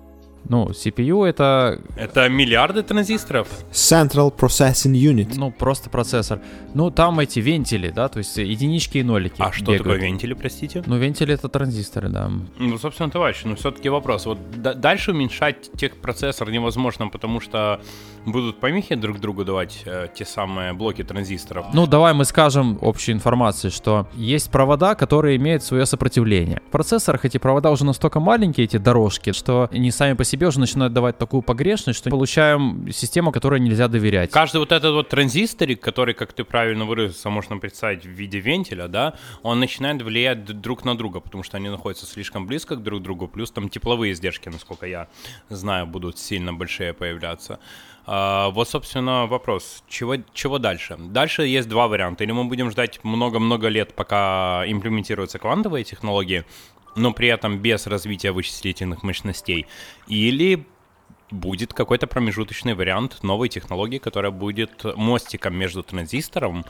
Ну, 0.47 0.67
CPU 0.67 1.23
это, 1.25 1.81
Это 1.97 2.29
миллиарды 2.29 2.83
транзисторов? 2.83 3.47
Central 3.71 4.31
Processing 4.35 4.93
Unit. 4.93 5.33
ну, 5.35 5.51
просто 5.51 5.89
процессор. 5.89 6.39
Ну, 6.73 6.91
там 6.91 7.19
эти 7.19 7.39
вентили, 7.39 7.89
да, 7.89 8.07
то 8.09 8.19
есть 8.19 8.37
единички 8.37 8.99
и 8.99 9.03
нолики 9.03 9.35
А 9.39 9.51
что 9.51 9.63
бегают. 9.65 9.83
такое 9.83 9.97
вентили, 9.99 10.33
простите? 10.33 10.83
Ну, 10.85 10.97
вентили 10.97 11.33
это 11.33 11.49
транзисторы, 11.49 12.09
да. 12.09 12.31
Ну, 12.59 12.77
собственно, 12.77 13.09
товарищ, 13.09 13.41
но 13.43 13.55
все-таки 13.55 13.89
вопрос. 13.89 14.25
Вот 14.25 14.37
да- 14.61 14.73
дальше 14.73 15.11
уменьшать 15.11 15.71
техпроцессор 15.77 16.51
невозможно, 16.51 17.07
потому 17.07 17.39
что 17.39 17.81
будут 18.25 18.59
помехи 18.59 18.95
друг 18.95 19.19
другу 19.19 19.45
давать 19.45 19.83
э, 19.85 20.07
те 20.13 20.25
самые 20.25 20.73
блоки 20.73 21.03
транзисторов. 21.03 21.67
Ну, 21.73 21.87
давай 21.87 22.13
мы 22.13 22.25
скажем 22.25 22.77
общей 22.81 23.11
информации, 23.11 23.69
что 23.69 24.07
есть 24.13 24.51
провода, 24.51 24.95
которые 24.95 25.37
имеют 25.37 25.63
свое 25.63 25.85
сопротивление. 25.85 26.61
В 26.67 26.71
процессорах 26.71 27.25
эти 27.25 27.37
провода 27.37 27.71
уже 27.71 27.85
настолько 27.85 28.19
маленькие, 28.19 28.65
эти 28.65 28.77
дорожки, 28.77 29.31
что 29.31 29.69
они 29.71 29.91
сами 29.91 30.13
по 30.13 30.23
себе 30.23 30.47
уже 30.47 30.59
начинают 30.59 30.93
давать 30.93 31.17
такую 31.17 31.41
погрешность, 31.41 31.99
что 31.99 32.09
получаем 32.09 32.91
систему, 32.91 33.31
которой 33.31 33.59
нельзя 33.59 33.87
доверять. 33.87 34.31
Каждый 34.31 34.57
вот 34.57 34.71
этот 34.71 34.93
вот 34.93 35.09
транзисторик, 35.09 35.79
который, 35.79 36.13
как 36.13 36.33
ты 36.33 36.43
правильно 36.43 36.85
выразился, 36.85 37.29
можно 37.29 37.57
представить 37.57 38.05
в 38.05 38.09
виде 38.09 38.39
вентиля, 38.39 38.87
да, 38.87 39.13
он 39.43 39.59
начинает 39.59 40.01
влиять 40.01 40.45
друг 40.45 40.85
на 40.85 40.97
друга, 40.97 41.19
потому 41.19 41.43
что 41.43 41.57
они 41.57 41.69
находятся 41.69 42.05
слишком 42.05 42.47
близко 42.47 42.75
к 42.75 42.83
друг 42.83 43.01
другу, 43.01 43.27
плюс 43.27 43.51
там 43.51 43.69
тепловые 43.69 44.13
издержки, 44.13 44.49
насколько 44.49 44.85
я 44.85 45.07
знаю, 45.49 45.87
будут 45.87 46.17
сильно 46.17 46.53
большие 46.53 46.93
появляться. 46.93 47.59
А, 48.07 48.49
вот, 48.49 48.69
собственно, 48.69 49.25
вопрос, 49.25 49.83
чего, 49.87 50.17
чего 50.33 50.59
дальше? 50.59 50.95
Дальше 50.97 51.43
есть 51.43 51.67
два 51.67 51.87
варианта. 51.87 52.23
Или 52.23 52.31
мы 52.31 52.45
будем 52.45 52.69
ждать 52.71 53.03
много-много 53.03 53.67
лет, 53.67 53.93
пока 53.93 54.63
имплементируются 54.67 55.39
квантовые 55.39 55.83
технологии, 55.83 56.45
но 56.95 57.13
при 57.13 57.27
этом 57.27 57.57
без 57.57 57.87
развития 57.87 58.31
вычислительных 58.31 59.03
мощностей, 59.03 59.65
или 60.07 60.65
будет 61.31 61.73
какой-то 61.73 62.07
промежуточный 62.07 62.75
вариант 62.75 63.23
новой 63.23 63.49
технологии, 63.49 63.97
которая 63.97 64.31
будет 64.31 64.83
мостиком 64.95 65.55
между 65.55 65.81
транзистором 65.81 66.65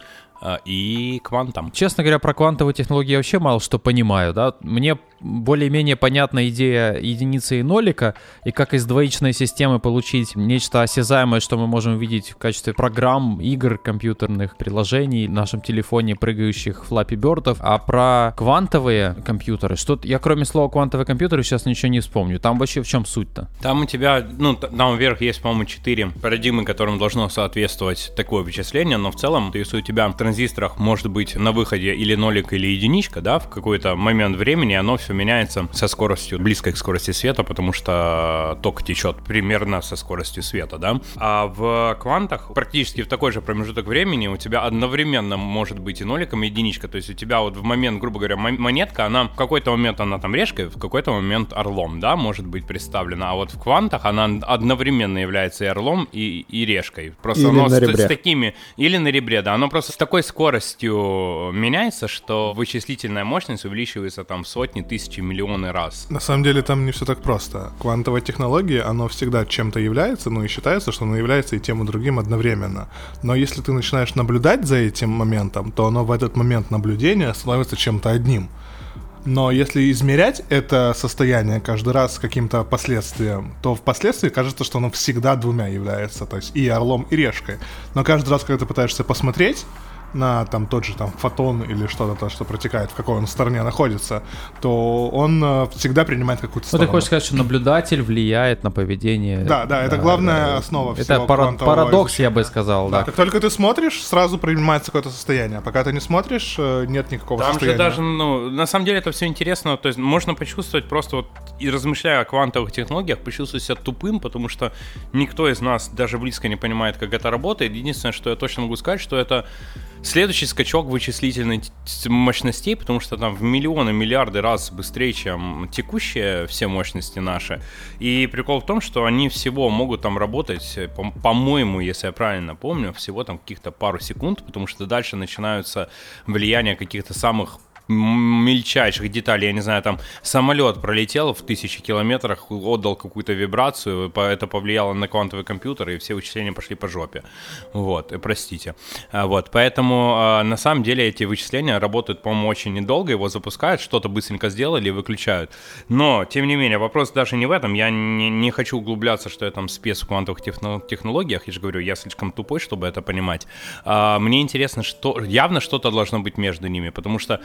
и 0.65 1.19
квантом. 1.23 1.71
Честно 1.71 2.03
говоря, 2.03 2.19
про 2.19 2.33
квантовые 2.33 2.73
технологии 2.73 3.11
я 3.11 3.17
вообще 3.17 3.39
мало 3.39 3.59
что 3.59 3.79
понимаю, 3.79 4.33
да. 4.33 4.55
Мне 4.61 4.97
более-менее 5.21 5.95
понятна 5.95 6.49
идея 6.49 6.99
единицы 6.99 7.59
и 7.59 7.63
нолика, 7.63 8.15
и 8.43 8.51
как 8.51 8.73
из 8.73 8.85
двоичной 8.85 9.33
системы 9.33 9.79
получить 9.79 10.35
нечто 10.35 10.81
осязаемое, 10.81 11.39
что 11.39 11.57
мы 11.57 11.67
можем 11.67 11.97
видеть 11.97 12.31
в 12.31 12.37
качестве 12.37 12.73
программ, 12.73 13.39
игр, 13.41 13.77
компьютерных 13.77 14.57
приложений 14.57 15.27
в 15.27 15.31
нашем 15.31 15.61
телефоне, 15.61 16.15
прыгающих 16.15 16.85
Bird'ов. 16.89 17.57
А 17.59 17.77
про 17.77 18.33
квантовые 18.37 19.15
компьютеры, 19.25 19.75
что 19.75 19.99
я 20.03 20.19
кроме 20.19 20.45
слова 20.45 20.69
квантовые 20.69 21.05
компьютеры 21.05 21.43
сейчас 21.43 21.65
ничего 21.65 21.89
не 21.89 22.01
вспомню. 22.01 22.39
Там 22.39 22.59
вообще 22.59 22.81
в 22.81 22.87
чем 22.87 23.05
суть-то? 23.05 23.49
Там 23.61 23.81
у 23.81 23.85
тебя, 23.85 24.25
ну, 24.37 24.55
там 24.55 24.97
вверх 24.97 25.21
есть, 25.21 25.41
по-моему, 25.41 25.65
четыре 25.65 26.07
парадигмы, 26.07 26.65
которым 26.65 26.99
должно 26.99 27.29
соответствовать 27.29 28.11
такое 28.15 28.43
вычисление, 28.43 28.97
но 28.97 29.11
в 29.11 29.15
целом, 29.15 29.51
если 29.53 29.77
у 29.77 29.81
тебя 29.81 30.05
транзисторах 30.25 30.79
может 30.79 31.07
быть 31.07 31.35
на 31.35 31.51
выходе 31.51 31.93
или 31.93 32.15
нолик, 32.15 32.51
или 32.51 32.65
единичка, 32.65 33.21
да, 33.21 33.37
в 33.37 33.47
какой-то 33.47 33.95
момент 33.95 34.37
времени 34.37 34.73
оно 34.73 34.97
все 34.97 35.13
меняется 35.13 35.67
со 35.71 35.87
скоростью 35.87 36.39
близкой 36.39 36.73
к 36.73 36.77
скорости 36.77 37.11
света, 37.11 37.43
потому 37.43 37.73
что 37.73 38.57
ток 38.63 38.83
течет 38.83 39.17
примерно 39.17 39.81
со 39.81 39.95
скоростью 39.95 40.41
света, 40.41 40.79
да. 40.79 40.99
А 41.17 41.45
в 41.45 41.95
квантах 41.99 42.51
практически 42.55 43.03
в 43.03 43.07
такой 43.07 43.31
же 43.31 43.41
промежуток 43.41 43.85
времени 43.85 44.27
у 44.27 44.37
тебя 44.37 44.61
одновременно 44.61 45.37
может 45.37 45.77
быть 45.77 46.01
и 46.01 46.03
ноликом, 46.03 46.41
и 46.43 46.47
единичка. 46.47 46.87
То 46.87 46.97
есть 46.97 47.11
у 47.11 47.13
тебя 47.13 47.41
вот 47.41 47.55
в 47.55 47.63
момент, 47.63 47.99
грубо 47.99 48.17
говоря, 48.17 48.35
монетка, 48.35 49.05
она 49.05 49.25
в 49.25 49.35
какой-то 49.35 49.71
момент 49.71 49.99
она 49.99 50.17
там 50.17 50.33
решкой, 50.33 50.65
в 50.65 50.79
какой-то 50.79 51.11
момент 51.11 51.53
орлом, 51.53 51.99
да, 51.99 52.15
может 52.15 52.47
быть 52.47 52.65
представлена. 52.65 53.29
А 53.29 53.35
вот 53.35 53.51
в 53.51 53.61
квантах 53.61 54.05
она 54.05 54.25
одновременно 54.41 55.19
является 55.19 55.65
и 55.65 55.67
орлом, 55.67 56.07
и, 56.11 56.45
и 56.49 56.65
решкой. 56.65 57.13
Просто 57.21 57.43
или 57.43 57.49
оно 57.49 57.69
с, 57.69 57.77
с 57.77 58.07
такими... 58.07 58.55
Или 58.77 58.97
на 58.97 59.09
ребре, 59.09 59.43
да. 59.43 59.53
Оно 59.53 59.69
просто 59.69 59.91
с 59.91 59.97
такой 59.97 60.14
скоростью 60.23 61.51
меняется, 61.53 62.07
что 62.07 62.53
вычислительная 62.53 63.23
мощность 63.23 63.65
увеличивается 63.65 64.23
там 64.23 64.45
сотни, 64.45 64.81
тысячи, 64.81 65.19
миллионы 65.19 65.71
раз. 65.71 66.07
На 66.09 66.19
самом 66.19 66.43
деле 66.43 66.61
там 66.61 66.85
не 66.85 66.91
все 66.91 67.05
так 67.05 67.21
просто. 67.21 67.71
Квантовая 67.79 68.21
технология, 68.21 68.81
оно 68.81 69.07
всегда 69.07 69.45
чем-то 69.45 69.79
является, 69.79 70.29
ну 70.29 70.43
и 70.43 70.47
считается, 70.47 70.91
что 70.91 71.05
оно 71.05 71.17
является 71.17 71.55
и 71.55 71.59
тем, 71.59 71.83
и 71.83 71.85
другим 71.85 72.19
одновременно. 72.19 72.89
Но 73.23 73.35
если 73.35 73.61
ты 73.61 73.71
начинаешь 73.71 74.15
наблюдать 74.15 74.65
за 74.65 74.77
этим 74.77 75.09
моментом, 75.09 75.71
то 75.71 75.87
оно 75.87 76.05
в 76.05 76.11
этот 76.11 76.35
момент 76.35 76.71
наблюдения 76.71 77.33
становится 77.33 77.75
чем-то 77.75 78.09
одним. 78.09 78.49
Но 79.25 79.49
если 79.49 79.91
измерять 79.91 80.43
это 80.49 80.93
состояние 80.95 81.59
каждый 81.59 81.93
раз 81.93 82.15
с 82.15 82.19
каким-то 82.19 82.63
последствием, 82.63 83.55
то 83.63 83.73
впоследствии 83.73 84.29
кажется, 84.29 84.63
что 84.63 84.77
оно 84.77 84.91
всегда 84.91 85.35
двумя 85.35 85.67
является, 85.67 86.27
то 86.27 86.35
есть 86.35 86.55
и 86.55 86.67
орлом, 86.69 87.07
и 87.09 87.15
решкой. 87.15 87.57
Но 87.95 88.03
каждый 88.03 88.29
раз, 88.29 88.43
когда 88.43 88.59
ты 88.59 88.65
пытаешься 88.67 89.03
посмотреть, 89.03 89.65
на 90.15 90.45
там 90.45 90.65
тот 90.67 90.85
же 90.85 90.95
там 90.95 91.11
фотон 91.11 91.61
или 91.63 91.87
что-то, 91.87 92.15
то, 92.19 92.29
что 92.29 92.45
протекает, 92.45 92.89
в 92.91 92.93
какой 92.95 93.17
он 93.17 93.27
стороне 93.27 93.61
находится, 93.63 94.23
то 94.61 95.09
он 95.09 95.43
э, 95.43 95.67
всегда 95.75 96.05
принимает 96.05 96.39
какую-то 96.41 96.65
Ну, 96.65 96.69
сторону. 96.69 96.87
ты 96.87 96.91
хочешь 96.91 97.07
сказать, 97.07 97.23
что 97.25 97.35
наблюдатель 97.35 98.01
влияет 98.01 98.63
на 98.63 98.71
поведение. 98.71 99.43
Да, 99.43 99.65
да, 99.65 99.83
это 99.83 99.97
главная 99.97 100.57
основа 100.57 100.93
Это 100.93 101.03
всего 101.03 101.25
пара- 101.25 101.43
квантового 101.43 101.75
парадокс, 101.75 102.17
я 102.19 102.29
бы 102.29 102.41
изучения. 102.41 102.51
сказал, 102.51 102.89
Да, 102.89 102.99
да. 102.99 103.03
как 103.05 103.15
только 103.15 103.39
ты 103.39 103.49
смотришь, 103.49 104.01
сразу 104.03 104.37
принимается 104.37 104.87
какое-то 104.91 105.09
состояние. 105.09 105.61
Пока 105.61 105.83
ты 105.83 105.91
не 105.93 105.99
смотришь, 105.99 106.55
э, 106.57 106.85
нет 106.87 107.11
никакого 107.11 107.41
Там 107.41 107.49
же 107.53 107.59
состояния. 107.59 107.77
даже, 107.77 108.01
ну, 108.01 108.49
на 108.49 108.65
самом 108.65 108.85
деле 108.85 108.99
это 108.99 109.11
все 109.11 109.25
интересно, 109.25 109.77
то 109.77 109.87
есть 109.87 109.99
можно 109.99 110.33
почувствовать 110.33 110.87
просто 110.87 111.17
вот, 111.17 111.27
и 111.59 111.69
размышляя 111.69 112.21
о 112.21 112.25
квантовых 112.25 112.71
технологиях, 112.71 113.19
почувствовать 113.19 113.63
себя 113.63 113.75
тупым, 113.75 114.19
потому 114.19 114.47
что 114.49 114.71
никто 115.13 115.49
из 115.49 115.61
нас 115.61 115.89
даже 115.89 116.17
близко 116.17 116.47
не 116.47 116.55
понимает, 116.55 116.97
как 116.97 117.13
это 117.13 117.29
работает. 117.29 117.73
Единственное, 117.73 118.13
что 118.13 118.29
я 118.29 118.35
точно 118.35 118.63
могу 118.63 118.75
сказать, 118.75 119.01
что 119.01 119.17
это 119.17 119.45
следующий 120.05 120.45
скачок 120.45 120.85
вычислительной 120.85 121.61
мощностей, 122.07 122.75
потому 122.75 122.99
что 122.99 123.17
там 123.17 123.35
в 123.35 123.41
миллионы, 123.41 123.91
миллиарды 123.91 124.41
раз 124.41 124.71
быстрее, 124.71 125.13
чем 125.13 125.67
текущие 125.71 126.47
все 126.47 126.67
мощности 126.67 127.19
наши. 127.19 127.61
И 127.99 128.27
прикол 128.31 128.61
в 128.61 128.65
том, 128.65 128.81
что 128.81 129.05
они 129.05 129.29
всего 129.29 129.69
могут 129.69 130.01
там 130.01 130.17
работать, 130.17 130.77
по- 130.95 131.11
по-моему, 131.11 131.79
если 131.79 132.07
я 132.07 132.13
правильно 132.13 132.55
помню, 132.55 132.93
всего 132.93 133.23
там 133.23 133.37
каких-то 133.37 133.71
пару 133.71 133.99
секунд, 133.99 134.45
потому 134.45 134.67
что 134.67 134.85
дальше 134.85 135.15
начинаются 135.15 135.89
влияния 136.27 136.75
каких-то 136.75 137.13
самых 137.13 137.59
мельчайших 137.87 139.09
деталей, 139.11 139.47
я 139.47 139.53
не 139.53 139.61
знаю, 139.61 139.81
там 139.81 139.99
самолет 140.21 140.81
пролетел 140.81 141.33
в 141.33 141.41
тысячи 141.41 141.81
километрах, 141.81 142.51
отдал 142.51 142.95
какую-то 142.95 143.33
вибрацию, 143.33 144.11
это 144.15 144.47
повлияло 144.47 144.93
на 144.93 145.07
квантовый 145.07 145.45
компьютер, 145.45 145.89
и 145.89 145.97
все 145.97 146.15
вычисления 146.15 146.51
пошли 146.53 146.75
по 146.75 146.87
жопе. 146.87 147.23
Вот, 147.73 148.11
э, 148.11 148.17
простите. 148.17 148.75
А, 149.11 149.25
Вот, 149.27 149.51
поэтому 149.51 150.13
а, 150.17 150.43
на 150.43 150.57
самом 150.57 150.83
деле 150.83 151.07
эти 151.07 151.23
вычисления 151.25 151.77
работают, 151.77 152.21
по-моему, 152.21 152.47
очень 152.47 152.73
недолго, 152.73 153.11
его 153.11 153.29
запускают, 153.29 153.81
что-то 153.81 154.09
быстренько 154.09 154.49
сделали 154.49 154.87
и 154.87 154.91
выключают. 154.91 155.51
Но, 155.89 156.25
тем 156.25 156.47
не 156.47 156.55
менее, 156.55 156.77
вопрос 156.77 157.11
даже 157.11 157.35
не 157.35 157.45
в 157.45 157.51
этом, 157.51 157.73
я 157.73 157.89
не, 157.89 158.29
не 158.29 158.51
хочу 158.51 158.77
углубляться, 158.77 159.29
что 159.29 159.45
я 159.45 159.51
там 159.51 159.67
спец 159.69 160.01
в 160.01 160.07
квантовых 160.07 160.41
техно- 160.41 160.81
технологиях, 160.87 161.47
я 161.47 161.53
же 161.53 161.59
говорю, 161.59 161.79
я 161.79 161.95
слишком 161.95 162.31
тупой, 162.31 162.59
чтобы 162.59 162.87
это 162.87 163.01
понимать. 163.01 163.47
А, 163.83 164.19
Мне 164.19 164.41
интересно, 164.41 164.83
что 164.83 165.19
явно 165.23 165.59
что-то 165.59 165.91
должно 165.91 166.19
быть 166.19 166.37
между 166.37 166.67
ними, 166.67 166.89
потому 166.89 167.19
что 167.19 167.41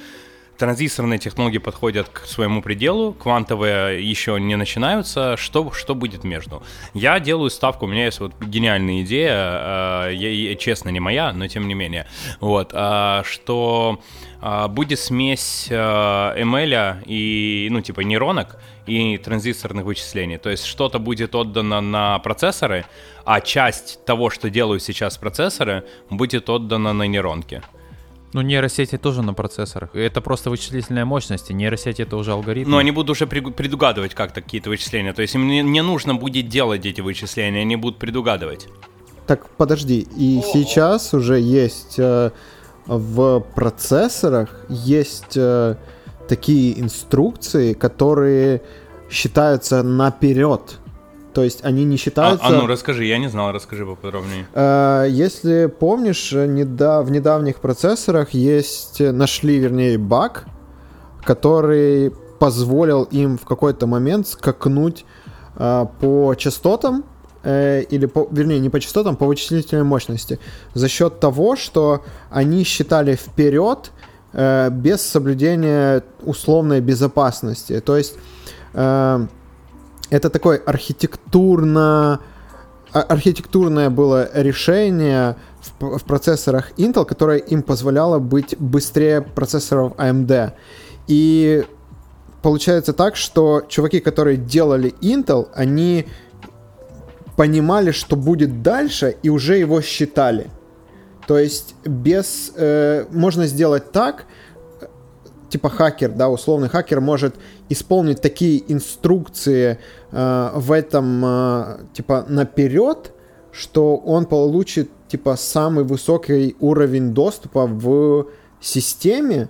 Транзисторные 0.60 1.18
технологии 1.18 1.56
подходят 1.56 2.10
к 2.10 2.26
своему 2.26 2.60
пределу, 2.60 3.14
квантовые 3.14 4.06
еще 4.06 4.38
не 4.38 4.56
начинаются. 4.56 5.38
Что, 5.38 5.72
что 5.72 5.94
будет 5.94 6.22
между? 6.22 6.62
Я 6.92 7.18
делаю 7.18 7.48
ставку, 7.48 7.86
у 7.86 7.88
меня 7.88 8.04
есть 8.04 8.20
вот 8.20 8.34
гениальная 8.42 9.00
идея, 9.00 10.08
э, 10.08 10.14
я- 10.14 10.54
честно, 10.56 10.90
не 10.90 11.00
моя, 11.00 11.32
но 11.32 11.48
тем 11.48 11.66
не 11.66 11.72
менее, 11.72 12.06
вот, 12.40 12.72
э, 12.74 13.22
что 13.24 14.00
э, 14.42 14.68
будет 14.68 14.98
смесь 15.00 15.68
ML 15.70 17.04
и, 17.06 17.68
ну, 17.70 17.80
типа, 17.80 18.00
нейронок 18.00 18.58
и 18.86 19.16
транзисторных 19.16 19.86
вычислений. 19.86 20.36
То 20.36 20.50
есть 20.50 20.66
что-то 20.66 20.98
будет 20.98 21.34
отдано 21.34 21.80
на 21.80 22.18
процессоры, 22.18 22.84
а 23.24 23.40
часть 23.40 24.04
того, 24.04 24.28
что 24.28 24.50
делают 24.50 24.82
сейчас 24.82 25.16
процессоры, 25.16 25.84
будет 26.10 26.50
отдана 26.50 26.92
на 26.92 27.04
нейронки. 27.04 27.62
Ну, 28.32 28.42
нейросети 28.42 28.96
тоже 28.96 29.22
на 29.22 29.34
процессорах. 29.34 29.90
Это 29.94 30.20
просто 30.20 30.50
вычислительная 30.50 31.04
мощность, 31.04 31.50
и 31.50 31.54
нейросети 31.54 32.02
это 32.02 32.16
уже 32.16 32.32
алгоритм. 32.32 32.70
Но 32.70 32.78
они 32.78 32.92
будут 32.92 33.10
уже 33.10 33.26
предугадывать 33.26 34.14
как-то 34.14 34.40
какие-то 34.40 34.70
вычисления. 34.70 35.12
То 35.12 35.22
есть 35.22 35.34
им 35.34 35.48
не, 35.48 35.62
не 35.62 35.82
нужно 35.82 36.14
будет 36.14 36.48
делать 36.48 36.86
эти 36.86 37.00
вычисления, 37.00 37.62
они 37.62 37.76
будут 37.76 37.98
предугадывать. 37.98 38.68
Так, 39.26 39.48
подожди, 39.50 40.06
и 40.16 40.42
сейчас 40.52 41.14
уже 41.14 41.40
есть 41.40 41.98
э, 41.98 42.30
в 42.86 43.40
процессорах 43.54 44.64
есть 44.68 45.36
э, 45.36 45.76
такие 46.28 46.80
инструкции, 46.80 47.72
которые 47.74 48.62
считаются 49.10 49.82
наперед. 49.82 50.78
То 51.32 51.42
есть 51.44 51.64
они 51.64 51.84
не 51.84 51.94
А, 51.94 51.98
считаются... 51.98 52.46
а 52.46 52.50
ну 52.50 52.66
расскажи, 52.66 53.04
я 53.04 53.18
не 53.18 53.28
знал, 53.28 53.52
расскажи 53.52 53.86
поподробнее. 53.86 54.46
Э, 54.54 55.06
Если 55.08 55.66
помнишь, 55.66 56.32
в 56.32 56.46
недавних 57.10 57.56
процессорах 57.56 58.30
есть, 58.30 59.00
э, 59.00 59.12
нашли, 59.12 59.58
вернее, 59.58 59.98
баг, 59.98 60.46
который 61.22 62.10
позволил 62.38 63.04
им 63.04 63.38
в 63.38 63.44
какой-то 63.44 63.86
момент 63.86 64.26
скакнуть 64.28 65.04
э, 65.56 65.86
по 66.00 66.34
частотам, 66.34 67.04
или, 67.42 68.04
по, 68.04 68.28
вернее, 68.30 68.58
не 68.60 68.68
по 68.68 68.78
частотам, 68.80 69.16
по 69.16 69.24
вычислительной 69.24 69.82
мощности, 69.84 70.38
за 70.74 70.88
счет 70.88 71.20
того, 71.20 71.56
что 71.56 72.02
они 72.28 72.64
считали 72.64 73.14
вперед 73.14 73.92
э, 74.34 74.68
без 74.70 75.00
соблюдения 75.00 76.02
условной 76.22 76.82
безопасности. 76.82 77.80
То 77.80 77.96
есть 77.96 78.16
э, 78.74 79.26
это 80.10 80.30
такой 80.30 80.56
архитектурно 80.56 82.20
а- 82.92 83.02
архитектурное 83.02 83.88
было 83.90 84.28
решение 84.34 85.36
в, 85.78 85.98
в 85.98 86.04
процессорах 86.04 86.72
Intel, 86.76 87.04
которое 87.04 87.38
им 87.38 87.62
позволяло 87.62 88.18
быть 88.18 88.56
быстрее 88.58 89.20
процессоров 89.20 89.92
AMD. 89.96 90.52
И 91.06 91.64
получается 92.42 92.92
так, 92.92 93.16
что 93.16 93.62
чуваки, 93.68 94.00
которые 94.00 94.36
делали 94.36 94.94
Intel, 95.00 95.48
они 95.54 96.06
понимали, 97.36 97.92
что 97.92 98.16
будет 98.16 98.62
дальше, 98.62 99.16
и 99.22 99.30
уже 99.30 99.56
его 99.56 99.80
считали. 99.80 100.50
То 101.26 101.38
есть 101.38 101.74
без... 101.84 102.52
э, 102.56 103.06
можно 103.12 103.46
сделать 103.46 103.92
так, 103.92 104.26
типа 105.50 105.68
хакер, 105.68 106.10
да, 106.12 106.30
условный 106.30 106.68
хакер 106.68 107.00
может 107.00 107.34
исполнить 107.68 108.20
такие 108.20 108.62
инструкции 108.72 109.78
э, 110.12 110.50
в 110.54 110.72
этом, 110.72 111.22
э, 111.24 111.78
типа, 111.92 112.24
наперед, 112.28 113.12
что 113.52 113.96
он 113.96 114.26
получит, 114.26 114.90
типа, 115.08 115.36
самый 115.36 115.84
высокий 115.84 116.56
уровень 116.60 117.12
доступа 117.12 117.66
в 117.66 118.26
системе 118.60 119.48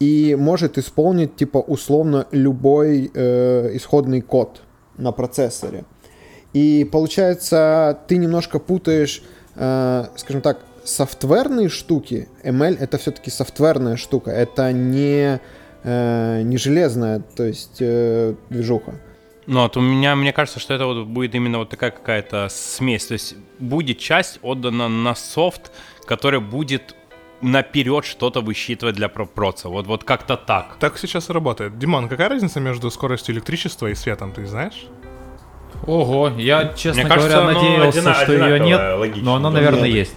и 0.00 0.34
может 0.38 0.78
исполнить, 0.78 1.36
типа, 1.36 1.58
условно 1.58 2.26
любой 2.30 3.10
э, 3.14 3.76
исходный 3.76 4.22
код 4.22 4.62
на 4.96 5.12
процессоре. 5.12 5.84
И 6.54 6.88
получается, 6.90 7.98
ты 8.08 8.16
немножко 8.16 8.58
путаешь, 8.58 9.22
э, 9.56 10.06
скажем 10.16 10.40
так, 10.40 10.58
софтверные 10.84 11.68
штуки. 11.68 12.28
ML 12.42 12.76
это 12.78 12.98
все-таки 12.98 13.30
софтверная 13.30 13.96
штука, 13.96 14.30
это 14.30 14.72
не, 14.72 15.40
э, 15.82 16.42
не 16.42 16.56
железная, 16.58 17.20
то 17.36 17.44
есть 17.44 17.78
э, 17.80 18.34
движуха. 18.50 18.94
Ну, 19.46 19.60
вот 19.62 19.76
у 19.76 19.80
меня, 19.80 20.16
мне 20.16 20.32
кажется, 20.32 20.58
что 20.58 20.72
это 20.74 20.86
вот 20.86 21.06
будет 21.06 21.34
именно 21.34 21.58
вот 21.58 21.68
такая 21.68 21.90
какая-то 21.90 22.48
смесь. 22.50 23.06
То 23.06 23.12
есть 23.12 23.36
будет 23.58 23.98
часть 23.98 24.38
отдана 24.42 24.88
на 24.88 25.14
софт, 25.14 25.70
который 26.06 26.40
будет 26.40 26.94
наперед 27.42 28.06
что-то 28.06 28.40
высчитывать 28.40 28.94
для 28.96 29.08
про- 29.10 29.26
проца. 29.26 29.68
Вот, 29.68 29.86
вот 29.86 30.02
как-то 30.04 30.38
так. 30.38 30.76
Так 30.80 30.96
сейчас 30.96 31.28
и 31.28 31.32
работает. 31.34 31.78
Димон, 31.78 32.08
какая 32.08 32.30
разница 32.30 32.58
между 32.58 32.90
скоростью 32.90 33.34
электричества 33.34 33.88
и 33.88 33.94
светом, 33.94 34.32
ты 34.32 34.46
знаешь? 34.46 34.86
Ого, 35.86 36.30
я, 36.38 36.72
честно 36.74 37.02
Мне 37.02 37.10
кажется, 37.10 37.40
говоря, 37.42 37.54
надеялся, 37.60 37.98
одина- 38.00 38.14
что 38.14 38.32
ее 38.32 38.60
нет, 38.60 38.80
логично. 38.98 39.24
но 39.24 39.34
она, 39.34 39.50
наверное, 39.50 39.82
нет. 39.82 39.94
есть. 39.94 40.14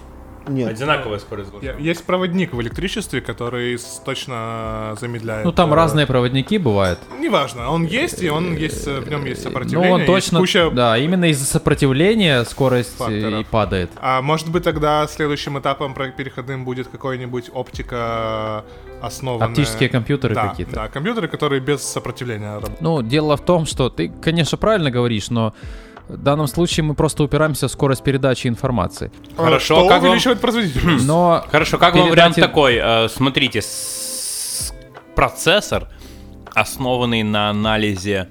Нет. 0.48 0.68
Одинаковая 0.70 1.18
скорость. 1.18 1.50
Я- 1.62 1.76
Есть 1.76 2.04
проводник 2.04 2.52
в 2.52 2.60
электричестве, 2.60 3.20
который 3.20 3.78
точно 4.04 4.96
замедляет. 5.00 5.44
Ну, 5.44 5.52
там 5.52 5.72
э, 5.72 5.76
разные 5.76 6.06
проводники 6.06 6.58
бывают. 6.58 6.98
Неважно, 7.18 7.70
он 7.70 7.84
есть, 7.84 8.22
и 8.22 8.28
он 8.30 8.56
есть, 8.56 8.86
э, 8.86 9.00
в 9.00 9.08
нем 9.08 9.24
есть 9.24 9.44
Ну, 9.44 9.50
сопротивление. 9.50 9.92
он 9.92 10.00
есть 10.00 10.06
точно, 10.12 10.38
куча 10.40 10.70
да, 10.70 10.98
именно 10.98 11.26
из-за 11.30 11.44
сопротивления 11.44 12.44
скорость 12.44 12.94
э, 12.94 12.98
Факторов. 12.98 13.40
и 13.40 13.44
падает. 13.44 13.90
А 14.00 14.22
может 14.22 14.50
быть 14.50 14.64
тогда 14.64 15.06
следующим 15.06 15.58
этапом 15.58 15.94
переходным 15.94 16.64
будет 16.64 16.88
какой-нибудь 16.88 17.50
оптика 17.52 18.64
основанная... 19.00 19.48
Оптические 19.48 19.88
компьютеры 19.88 20.34
да, 20.34 20.48
какие-то. 20.48 20.74
Да, 20.74 20.88
компьютеры, 20.88 21.28
которые 21.28 21.60
без 21.60 21.82
сопротивления 21.82 22.54
работают. 22.54 22.80
Ну, 22.80 23.02
дело 23.02 23.36
в 23.36 23.44
том, 23.44 23.66
что 23.66 23.90
ты, 23.90 24.08
конечно, 24.08 24.58
правильно 24.58 24.90
говоришь, 24.90 25.30
но 25.30 25.54
в 26.08 26.16
данном 26.16 26.46
случае 26.46 26.84
мы 26.84 26.94
просто 26.94 27.22
упираемся 27.22 27.68
в 27.68 27.70
скорость 27.70 28.02
передачи 28.02 28.46
информации. 28.48 29.10
Хорошо, 29.36 29.76
Что 29.80 29.88
как 29.88 30.00
вам- 30.02 30.10
увеличивает 30.10 30.40
производительность? 30.40 31.06
Но 31.06 31.44
Хорошо, 31.52 31.78
как 31.78 31.94
вам 31.94 32.08
вариант 32.10 32.34
передать- 32.36 32.50
такой? 32.50 32.76
Э, 32.82 33.08
Смотрите, 33.08 33.60
с- 33.62 34.72
процессор, 35.14 35.88
основанный 36.54 37.22
на 37.22 37.50
анализе 37.50 38.28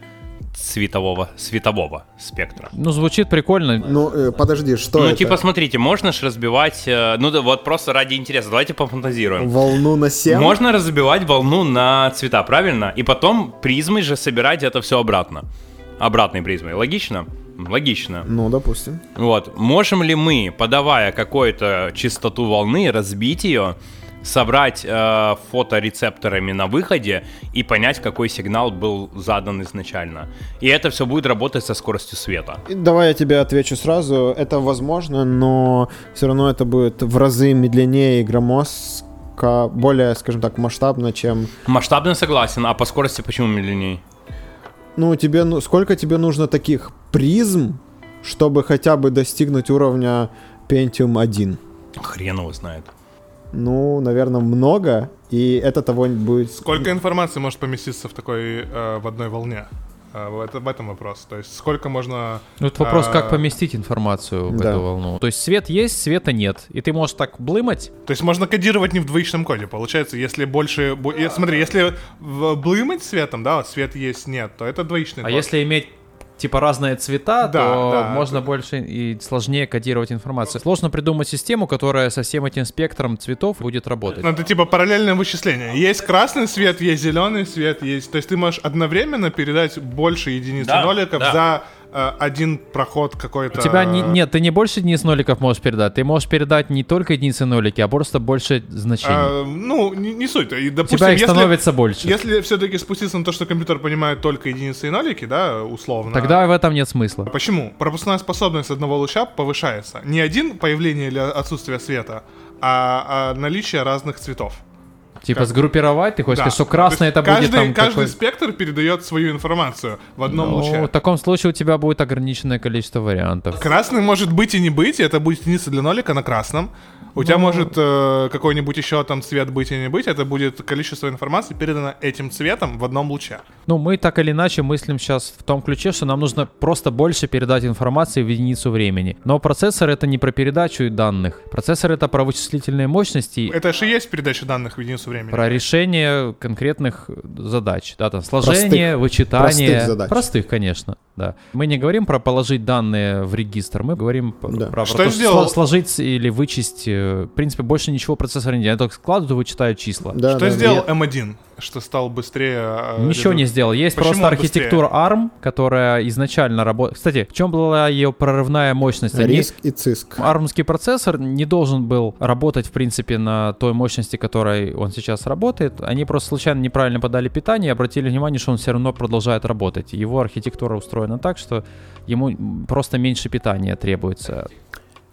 светового, 0.55 1.29
светового 1.37 2.05
спектра. 2.19 2.69
Ну, 2.73 2.91
звучит 2.91 3.29
прикольно. 3.29 3.77
Ну, 3.77 4.09
э, 4.09 4.31
подожди, 4.31 4.75
что 4.75 4.99
ну, 4.99 5.05
это? 5.05 5.17
типа, 5.17 5.37
смотрите, 5.37 5.77
можно 5.77 6.11
ж 6.11 6.23
разбивать, 6.23 6.83
э, 6.87 7.15
ну, 7.19 7.29
да, 7.31 7.41
вот 7.41 7.63
просто 7.63 7.93
ради 7.93 8.15
интереса, 8.15 8.49
давайте 8.49 8.73
пофантазируем. 8.73 9.49
Волну 9.49 9.95
на 9.95 10.09
7? 10.09 10.39
Можно 10.39 10.71
разбивать 10.71 11.25
волну 11.25 11.63
на 11.63 12.09
цвета, 12.15 12.41
правильно? 12.43 12.91
И 12.97 13.03
потом 13.03 13.53
призмой 13.61 14.01
же 14.01 14.15
собирать 14.15 14.63
это 14.63 14.81
все 14.81 14.99
обратно. 14.99 15.43
Обратной 15.99 16.41
призмой. 16.41 16.73
Логично? 16.73 17.25
Логично. 17.57 18.23
Ну, 18.27 18.49
допустим. 18.49 18.99
Вот. 19.15 19.57
Можем 19.57 20.03
ли 20.03 20.15
мы, 20.15 20.53
подавая 20.55 21.11
какую-то 21.11 21.91
частоту 21.93 22.45
волны, 22.45 22.91
разбить 22.91 23.43
ее, 23.43 23.75
собрать 24.23 24.85
э, 24.87 25.35
фоторецепторами 25.51 26.51
на 26.51 26.67
выходе 26.67 27.23
и 27.53 27.63
понять, 27.63 28.01
какой 28.01 28.29
сигнал 28.29 28.71
был 28.71 29.09
задан 29.15 29.61
изначально? 29.63 30.27
И 30.61 30.67
это 30.67 30.89
все 30.89 31.05
будет 31.05 31.25
работать 31.25 31.65
со 31.65 31.73
скоростью 31.73 32.17
света. 32.17 32.59
И 32.69 32.75
Давай 32.75 33.09
я 33.09 33.13
тебе 33.13 33.39
отвечу 33.39 33.75
сразу. 33.75 34.33
Это 34.37 34.59
возможно, 34.59 35.25
но 35.25 35.89
все 36.13 36.27
равно 36.27 36.49
это 36.49 36.65
будет 36.65 37.01
в 37.01 37.17
разы 37.17 37.53
медленнее 37.53 38.21
и 38.21 38.23
громоздко, 38.23 39.69
более, 39.73 40.13
скажем 40.15 40.41
так, 40.41 40.57
масштабно, 40.57 41.11
чем... 41.11 41.47
Масштабно 41.65 42.13
согласен, 42.13 42.65
а 42.65 42.73
по 42.73 42.85
скорости 42.85 43.21
почему 43.21 43.47
медленнее? 43.47 43.99
Ну, 44.97 45.15
тебе, 45.15 45.43
ну, 45.43 45.61
сколько 45.61 45.95
тебе 45.95 46.17
нужно 46.17 46.47
таких 46.47 46.91
призм, 47.11 47.77
чтобы 48.23 48.63
хотя 48.63 48.97
бы 48.97 49.11
достигнуть 49.11 49.69
уровня 49.69 50.29
Pentium 50.67 51.21
1? 51.21 51.57
Хрен 52.01 52.39
его 52.39 52.51
знает. 52.51 52.83
Ну, 53.53 54.01
наверное, 54.01 54.41
много, 54.41 55.09
и 55.29 55.61
это 55.63 55.81
того 55.83 56.07
не 56.07 56.15
будет... 56.15 56.51
Сколько 56.51 56.91
информации 56.91 57.39
может 57.39 57.59
поместиться 57.59 58.09
в 58.09 58.13
такой, 58.13 58.65
э, 58.65 58.99
в 58.99 59.07
одной 59.07 59.29
волне? 59.29 59.67
В, 60.29 60.41
это- 60.41 60.59
в 60.59 60.67
этом 60.67 60.87
вопрос. 60.87 61.25
То 61.29 61.37
есть 61.37 61.55
сколько 61.55 61.89
можно... 61.89 62.41
Ну, 62.59 62.67
Вот 62.67 62.79
вопрос, 62.79 63.07
а, 63.07 63.11
как 63.11 63.29
поместить 63.29 63.75
информацию 63.75 64.49
в 64.49 64.57
Да. 64.57 64.71
эту 64.71 64.81
волну. 64.81 65.19
То 65.19 65.27
есть 65.27 65.41
свет 65.41 65.69
есть, 65.69 66.01
света 66.01 66.31
нет. 66.33 66.65
И 66.69 66.81
ты 66.81 66.91
можешь 66.93 67.15
так 67.15 67.35
блымать. 67.39 67.91
То 68.05 68.11
есть 68.11 68.23
можно 68.23 68.47
кодировать 68.47 68.93
не 68.93 68.99
в 68.99 69.05
двоичном 69.05 69.45
коде. 69.45 69.67
Получается, 69.67 70.17
если 70.17 70.45
больше... 70.45 70.97
Смотри, 71.31 71.59
если 71.59 71.93
блымать 72.19 73.03
светом, 73.03 73.43
да, 73.43 73.57
вот 73.57 73.67
свет 73.67 73.95
есть, 73.95 74.27
нет, 74.27 74.51
то 74.57 74.65
это 74.65 74.83
двоичный 74.83 75.23
А 75.23 75.27
код. 75.27 75.33
если 75.35 75.63
иметь 75.63 75.87
типа 76.37 76.59
разные 76.59 76.95
цвета, 76.95 77.47
Да, 77.47 77.73
то 77.73 77.91
да. 77.91 78.09
можно 78.09 78.41
больше 78.41 78.79
и 78.79 79.17
сложнее 79.21 79.67
кодировать 79.67 80.11
информацию. 80.11 80.61
Сложно 80.61 80.89
придумать 80.89 81.27
систему, 81.27 81.67
которая 81.67 82.09
со 82.09 82.21
всем 82.21 82.45
этим 82.45 82.65
спектром 82.65 83.17
цветов 83.17 83.57
будет 83.59 83.87
работать. 83.87 84.23
Ну, 84.23 84.29
это 84.29 84.43
типа 84.43 84.65
параллельное 84.65 85.15
вычисление. 85.15 85.79
Есть 85.79 86.01
красный 86.01 86.47
свет, 86.47 86.81
есть 86.81 87.01
зеленый 87.03 87.45
свет, 87.45 87.81
есть... 87.83 88.11
То 88.11 88.17
есть 88.17 88.29
ты 88.29 88.37
можешь 88.37 88.59
одновременно 88.63 89.29
передать 89.31 89.77
больше 89.79 90.31
единиц 90.31 90.67
Да, 90.67 90.81
и 90.81 90.85
ноликов 90.85 91.19
да. 91.19 91.31
за 91.31 91.63
один 91.91 92.57
проход 92.57 93.15
какой-то... 93.15 93.59
У 93.59 93.63
тебя 93.63 93.85
не- 93.85 94.01
нет, 94.01 94.31
ты 94.31 94.39
не 94.39 94.49
больше 94.49 94.79
единиц 94.79 95.03
ноликов 95.03 95.39
можешь 95.39 95.61
передать. 95.61 95.93
Ты 95.95 96.03
можешь 96.03 96.27
передать 96.27 96.69
не 96.69 96.83
только 96.83 97.13
единицы 97.13 97.45
нолики, 97.45 97.81
а 97.81 97.87
просто 97.87 98.19
больше 98.19 98.63
значений. 98.69 99.15
А, 99.15 99.43
ну, 99.45 99.93
не, 99.93 100.13
не 100.13 100.27
суть. 100.27 100.51
И, 100.51 100.69
допустим, 100.69 100.97
тебя 100.97 101.11
их 101.11 101.19
если, 101.19 101.31
становится 101.31 101.73
больше. 101.73 102.07
если 102.07 102.41
все-таки 102.41 102.77
спуститься 102.77 103.17
на 103.17 103.25
то, 103.25 103.31
что 103.31 103.45
компьютер 103.45 103.79
понимает 103.79 104.21
только 104.21 104.49
единицы 104.49 104.87
и 104.87 104.89
нолики, 104.89 105.25
да, 105.25 105.63
условно. 105.63 106.13
Тогда 106.13 106.45
в 106.47 106.51
этом 106.51 106.73
нет 106.73 106.87
смысла. 106.89 107.25
Почему? 107.25 107.73
Пропускная 107.77 108.17
способность 108.17 108.69
одного 108.69 108.97
луча 108.97 109.25
повышается. 109.25 110.01
Не 110.03 110.19
один 110.19 110.57
появление 110.57 111.07
или 111.07 111.19
отсутствие 111.19 111.79
света, 111.79 112.23
а, 112.61 113.31
а 113.31 113.33
наличие 113.35 113.83
разных 113.83 114.19
цветов. 114.19 114.53
Типа 115.23 115.41
как- 115.41 115.49
сгруппировать, 115.49 116.15
ты 116.15 116.23
хочешь 116.23 116.37
Да. 116.37 116.43
сказать, 116.43 116.53
что 116.53 116.65
красный 116.65 117.11
То 117.11 117.19
это 117.19 117.31
есть 117.31 117.41
будет 117.41 117.51
каждый, 117.51 117.65
там 117.65 117.73
каждый 117.73 117.89
какой- 117.91 118.07
спектр 118.07 118.51
передает 118.53 119.05
свою 119.05 119.31
информацию 119.31 119.99
в 120.15 120.23
одном 120.23 120.49
Ну, 120.51 120.55
луче. 120.57 120.81
в 120.83 120.87
таком 120.87 121.17
случае 121.17 121.49
у 121.49 121.53
тебя 121.53 121.77
будет 121.77 122.01
ограниченное 122.01 122.59
количество 122.59 122.99
вариантов. 123.01 123.59
Красный 123.59 124.01
может 124.01 124.31
быть 124.31 124.55
и 124.55 124.59
не 124.59 124.69
быть, 124.69 124.99
это 124.99 125.19
будет 125.19 125.41
единица 125.41 125.69
для 125.71 125.81
нолика 125.81 126.13
на 126.13 126.23
красном. 126.23 126.71
У 127.17 127.21
Ну. 127.21 127.23
тебя 127.25 127.37
может 127.39 127.73
э, 127.75 128.29
какой-нибудь 128.31 128.77
еще 128.77 129.03
там 129.03 129.23
цвет 129.23 129.49
быть 129.51 129.71
и 129.71 129.77
не 129.77 129.89
быть, 129.89 130.05
это 130.05 130.23
будет 130.23 130.61
количество 130.61 131.07
информации 131.09 131.55
передано 131.55 131.95
этим 131.99 132.29
цветом 132.29 132.77
в 132.77 132.85
одном 132.85 133.09
луче. 133.09 133.39
Ну, 133.65 133.79
мы 133.79 133.97
так 133.97 134.19
или 134.19 134.29
иначе 134.31 134.61
мыслим 134.61 134.99
сейчас 134.99 135.33
в 135.35 135.41
том 135.41 135.63
ключе, 135.63 135.91
что 135.91 136.05
нам 136.05 136.19
нужно 136.19 136.45
просто 136.45 136.91
больше 136.91 137.27
передать 137.27 137.65
информации 137.65 138.21
в 138.21 138.27
единицу 138.27 138.69
времени. 138.69 139.17
Но 139.25 139.39
процессор 139.39 139.89
это 139.89 140.05
не 140.05 140.19
про 140.19 140.31
передачу 140.31 140.91
данных. 140.91 141.41
Процессор 141.51 141.91
это 141.91 142.07
про 142.07 142.23
вычислительные 142.23 142.87
мощности, 142.87 143.49
Это 143.51 143.73
же 143.73 143.87
и 143.87 143.89
есть 143.89 144.09
передача 144.11 144.45
данных 144.45 144.77
в 144.77 144.81
единицу 144.81 145.09
времени. 145.09 145.31
про 145.31 145.49
решение 145.49 146.35
конкретных 146.35 147.09
задач. 147.37 147.95
Да, 147.97 148.11
там 148.11 148.21
сложение, 148.21 148.91
Простых. 148.95 148.99
вычитание. 148.99 149.69
Простых 149.71 149.87
задач. 149.87 150.09
Простых, 150.09 150.47
конечно, 150.47 150.97
да. 151.15 151.33
Мы 151.53 151.65
не 151.65 151.79
говорим 151.79 152.05
про 152.05 152.19
положить 152.19 152.63
данные 152.63 153.23
в 153.23 153.33
регистр, 153.33 153.81
мы 153.81 153.95
говорим 153.95 154.35
Да. 154.43 154.67
про, 154.67 154.85
Что 154.85 154.97
про 154.97 155.05
то, 155.05 155.09
сделал- 155.09 155.45
сло- 155.45 155.49
сложить 155.49 155.99
или 155.99 156.29
вычесть. 156.29 156.87
Э, 157.07 157.23
В 157.25 157.27
принципе, 157.35 157.63
больше 157.63 157.91
ничего 157.91 158.15
процессор 158.15 158.53
не 158.55 158.61
делает. 158.63 158.79
Они 158.81 158.87
только 158.87 158.95
складывают 158.95 159.31
и 159.31 159.33
вычитают 159.35 159.77
числа. 159.79 160.13
Да, 160.13 160.31
Что 160.31 160.39
да, 160.39 160.49
сделал 160.49 160.83
я- 160.87 160.93
M1, 160.93 161.35
что 161.59 161.79
стал 161.81 162.09
быстрее? 162.09 162.59
э, 162.97 163.05
Ничего 163.05 163.33
не 163.33 163.45
сделал. 163.45 163.73
Есть 163.73 163.95
Почему 163.95 164.11
просто 164.13 164.25
он 164.25 164.31
быстрее? 164.31 164.47
архитектура 164.47 164.87
ARM, 164.91 165.29
которая 165.41 166.07
изначально 166.07 166.63
работает. 166.63 166.97
Кстати, 166.97 167.27
в 167.29 167.33
чем 167.33 167.51
была 167.51 167.87
ее 167.87 168.13
прорывная 168.13 168.73
мощность? 168.73 169.15
Они- 169.15 169.35
Риск 169.37 169.55
и 169.63 169.71
циск. 169.71 170.15
Армский 170.19 170.63
процессор 170.63 171.19
не 171.19 171.45
должен 171.45 171.85
был 171.87 172.15
работать, 172.19 172.67
в 172.67 172.71
принципе, 172.71 173.17
на 173.17 173.53
той 173.53 173.73
мощности, 173.73 174.17
которой 174.17 174.73
он 174.73 174.91
сейчас 174.91 175.25
работает. 175.25 175.81
Они 175.81 176.05
просто 176.05 176.29
случайно 176.29 176.59
неправильно 176.59 176.99
подали 176.99 177.29
питание 177.29 177.69
и 177.69 177.71
обратили 177.71 178.09
внимание, 178.09 178.39
что 178.39 178.51
он 178.51 178.57
все 178.57 178.71
равно 178.71 178.93
продолжает 178.93 179.45
работать. 179.45 179.93
Его 179.93 180.19
архитектура 180.19 180.75
устроена 180.75 181.17
так, 181.19 181.37
что 181.37 181.63
ему 182.07 182.35
просто 182.67 182.97
меньше 182.97 183.29
питания 183.29 183.75
требуется. 183.75 184.47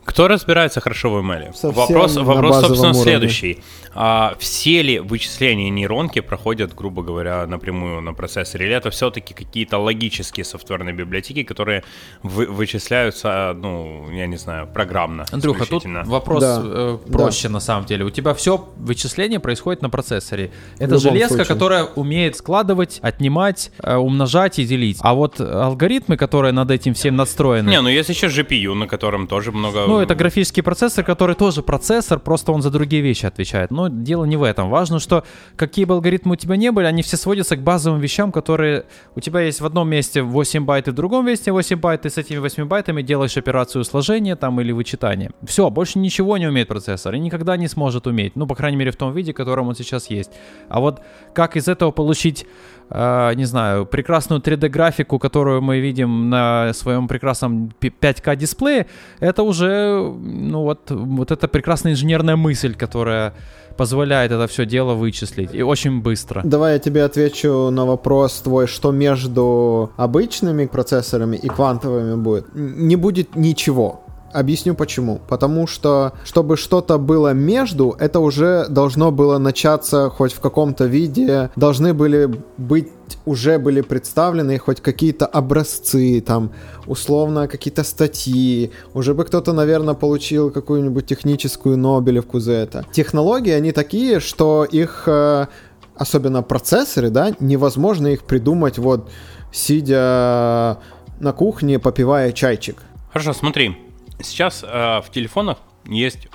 Кто 0.04 0.28
разбирается 0.28 0.80
хорошо 0.80 1.10
в 1.10 1.16
ML? 1.24 1.54
Совсем 1.54 1.72
вопрос, 1.72 2.16
вопрос 2.16 2.60
собственно, 2.60 2.90
уровне. 2.90 3.02
следующий. 3.02 3.58
А, 3.96 4.34
все 4.38 4.82
ли 4.82 4.98
вычисления 4.98 5.70
нейронки 5.70 6.20
проходят, 6.20 6.74
грубо 6.74 7.02
говоря, 7.02 7.46
напрямую 7.46 8.00
на 8.02 8.12
процессоре? 8.12 8.66
Или 8.66 8.74
это 8.74 8.90
все-таки 8.90 9.34
какие-то 9.34 9.78
логические 9.78 10.44
софтверные 10.44 10.94
библиотеки, 10.94 11.42
которые 11.44 11.84
вы- 12.22 12.46
вычисляются, 12.46 13.54
ну, 13.56 14.10
я 14.10 14.26
не 14.26 14.36
знаю, 14.36 14.66
программно? 14.66 15.24
Андрюха, 15.30 15.64
тут 15.64 15.84
вопрос 15.84 16.42
Да, 16.42 16.62
э, 16.64 16.98
да. 17.06 17.12
проще 17.12 17.48
на 17.48 17.60
самом 17.60 17.86
деле. 17.86 18.04
У 18.04 18.10
тебя 18.10 18.34
все 18.34 18.68
вычисление 18.76 19.40
происходит 19.40 19.80
на 19.82 19.90
процессоре. 19.90 20.50
Это 20.78 20.98
железка, 20.98 21.28
случае. 21.36 21.46
которая 21.46 21.84
умеет 21.84 22.36
складывать, 22.36 22.98
отнимать, 23.00 23.70
э, 23.82 23.94
умножать 23.96 24.58
и 24.58 24.64
делить. 24.64 24.98
А 25.00 25.14
вот 25.14 25.40
алгоритмы, 25.40 26.16
которые 26.16 26.52
над 26.52 26.70
этим 26.70 26.94
всем 26.94 27.16
настроены. 27.16 27.70
Не, 27.70 27.80
ну 27.80 27.88
есть 27.88 28.08
еще 28.08 28.26
GPU, 28.26 28.74
на 28.74 28.86
котором 28.86 29.26
тоже 29.26 29.52
много... 29.52 29.86
Ну, 29.86 29.93
это 30.00 30.14
графический 30.14 30.62
процессор, 30.62 31.04
который 31.04 31.34
тоже 31.34 31.62
процессор, 31.62 32.18
просто 32.18 32.52
он 32.52 32.62
за 32.62 32.70
другие 32.70 33.02
вещи 33.02 33.26
отвечает. 33.26 33.70
Ну, 33.70 33.84
Но 33.84 33.88
дело 33.88 34.24
не 34.24 34.36
в 34.36 34.42
этом. 34.42 34.70
Важно, 34.70 34.98
что 34.98 35.24
какие 35.56 35.84
бы 35.84 35.94
алгоритмы 35.94 36.32
у 36.32 36.36
тебя 36.36 36.56
не 36.56 36.70
были, 36.70 36.86
они 36.86 37.02
все 37.02 37.16
сводятся 37.16 37.56
к 37.56 37.62
базовым 37.62 38.00
вещам, 38.00 38.32
которые 38.32 38.84
у 39.14 39.20
тебя 39.20 39.40
есть 39.40 39.60
в 39.60 39.66
одном 39.66 39.88
месте 39.88 40.22
8 40.22 40.64
байт 40.64 40.88
и 40.88 40.90
в 40.90 40.94
другом 40.94 41.26
месте 41.26 41.52
8 41.52 41.76
байт, 41.78 42.06
и 42.06 42.10
с 42.10 42.18
этими 42.18 42.38
8 42.38 42.66
байтами 42.66 43.02
делаешь 43.02 43.36
операцию 43.36 43.84
сложения 43.84 44.36
там 44.36 44.60
или 44.60 44.72
вычитания. 44.72 45.30
Все, 45.44 45.70
больше 45.70 45.98
ничего 45.98 46.36
не 46.38 46.46
умеет 46.46 46.68
процессор 46.68 47.14
и 47.14 47.18
никогда 47.18 47.56
не 47.56 47.68
сможет 47.68 48.06
уметь. 48.06 48.36
Ну, 48.36 48.46
по 48.46 48.54
крайней 48.54 48.76
мере, 48.76 48.90
в 48.90 48.96
том 48.96 49.12
виде, 49.12 49.32
в 49.32 49.36
котором 49.36 49.68
он 49.68 49.74
сейчас 49.74 50.10
есть. 50.10 50.30
А 50.68 50.80
вот 50.80 51.00
как 51.34 51.56
из 51.56 51.68
этого 51.68 51.90
получить 51.90 52.46
не 52.90 53.44
знаю, 53.44 53.86
прекрасную 53.86 54.40
3D-графику, 54.40 55.18
которую 55.18 55.62
мы 55.62 55.80
видим 55.80 56.30
на 56.30 56.72
своем 56.72 57.08
прекрасном 57.08 57.72
5К 57.80 58.36
дисплее, 58.36 58.86
это 59.20 59.42
уже, 59.42 60.12
ну 60.20 60.62
вот, 60.62 60.90
вот 60.90 61.30
эта 61.30 61.48
прекрасная 61.48 61.92
инженерная 61.92 62.36
мысль, 62.36 62.74
которая 62.74 63.34
позволяет 63.76 64.30
это 64.30 64.46
все 64.46 64.66
дело 64.66 64.94
вычислить 64.94 65.52
и 65.52 65.62
очень 65.62 66.00
быстро. 66.00 66.42
Давай 66.44 66.74
я 66.74 66.78
тебе 66.78 67.02
отвечу 67.02 67.70
на 67.70 67.84
вопрос 67.84 68.40
твой, 68.40 68.66
что 68.66 68.92
между 68.92 69.90
обычными 69.96 70.66
процессорами 70.66 71.36
и 71.36 71.48
квантовыми 71.48 72.14
будет. 72.14 72.46
Не 72.54 72.96
будет 72.96 73.34
ничего. 73.34 74.03
Объясню 74.34 74.74
почему. 74.74 75.20
Потому 75.28 75.68
что, 75.68 76.12
чтобы 76.24 76.56
что-то 76.56 76.98
было 76.98 77.32
между, 77.32 77.94
это 78.00 78.18
уже 78.18 78.66
должно 78.68 79.12
было 79.12 79.38
начаться 79.38 80.10
хоть 80.10 80.32
в 80.32 80.40
каком-то 80.40 80.86
виде, 80.86 81.50
должны 81.54 81.94
были 81.94 82.28
быть, 82.56 82.88
уже 83.26 83.60
были 83.60 83.80
представлены 83.80 84.58
хоть 84.58 84.80
какие-то 84.80 85.26
образцы, 85.26 86.20
там, 86.20 86.50
условно, 86.86 87.46
какие-то 87.46 87.84
статьи, 87.84 88.72
уже 88.92 89.14
бы 89.14 89.24
кто-то, 89.24 89.52
наверное, 89.52 89.94
получил 89.94 90.50
какую-нибудь 90.50 91.06
техническую 91.06 91.78
Нобелевку 91.78 92.40
за 92.40 92.54
это. 92.54 92.84
Технологии, 92.90 93.52
они 93.52 93.70
такие, 93.70 94.18
что 94.18 94.64
их, 94.64 95.04
э, 95.06 95.46
особенно 95.94 96.42
процессоры, 96.42 97.10
да, 97.10 97.36
невозможно 97.38 98.08
их 98.08 98.24
придумать 98.24 98.78
вот 98.78 99.10
сидя 99.52 100.78
на 101.20 101.32
кухне, 101.32 101.78
попивая 101.78 102.32
чайчик. 102.32 102.82
Хорошо, 103.12 103.32
смотри, 103.32 103.83
Сейчас 104.20 104.64
э, 104.64 105.00
в 105.00 105.10
телефонах 105.10 105.58
есть 105.86 106.28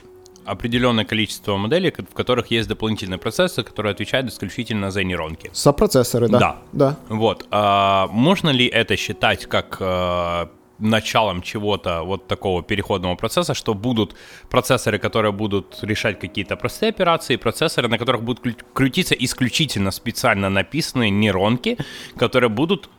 определенное 0.46 1.06
количество 1.06 1.58
моделей, 1.58 1.92
в 1.92 2.14
которых 2.14 2.52
есть 2.52 2.68
дополнительные 2.68 3.20
процессы, 3.20 3.64
которые 3.64 3.92
отвечают 3.92 4.28
исключительно 4.28 4.92
за 4.92 5.04
нейронки. 5.04 5.50
Сопроцессоры, 5.54 6.28
да. 6.28 6.40
Да. 6.40 6.58
да. 6.72 6.98
Вот. 7.10 7.46
А 7.52 8.08
можно 8.08 8.50
ли 8.50 8.66
это 8.66 8.96
считать 8.98 9.46
как 9.46 9.78
э, 9.80 10.48
началом 10.80 11.42
чего-то 11.42 12.04
вот 12.04 12.28
такого 12.28 12.64
переходного 12.64 13.16
процесса, 13.16 13.54
что 13.54 13.74
будут 13.74 14.16
процессоры, 14.50 14.98
которые 14.98 15.32
будут 15.32 15.78
решать 15.82 16.20
какие-то 16.20 16.56
простые 16.56 16.90
операции, 16.90 17.36
процессоры, 17.36 17.88
на 17.88 17.98
которых 17.98 18.24
будут 18.24 18.64
крутиться 18.74 19.16
исключительно 19.16 19.92
специально 19.92 20.50
написанные 20.50 21.12
нейронки, 21.12 21.78
которые 22.18 22.50
будут 22.50 22.90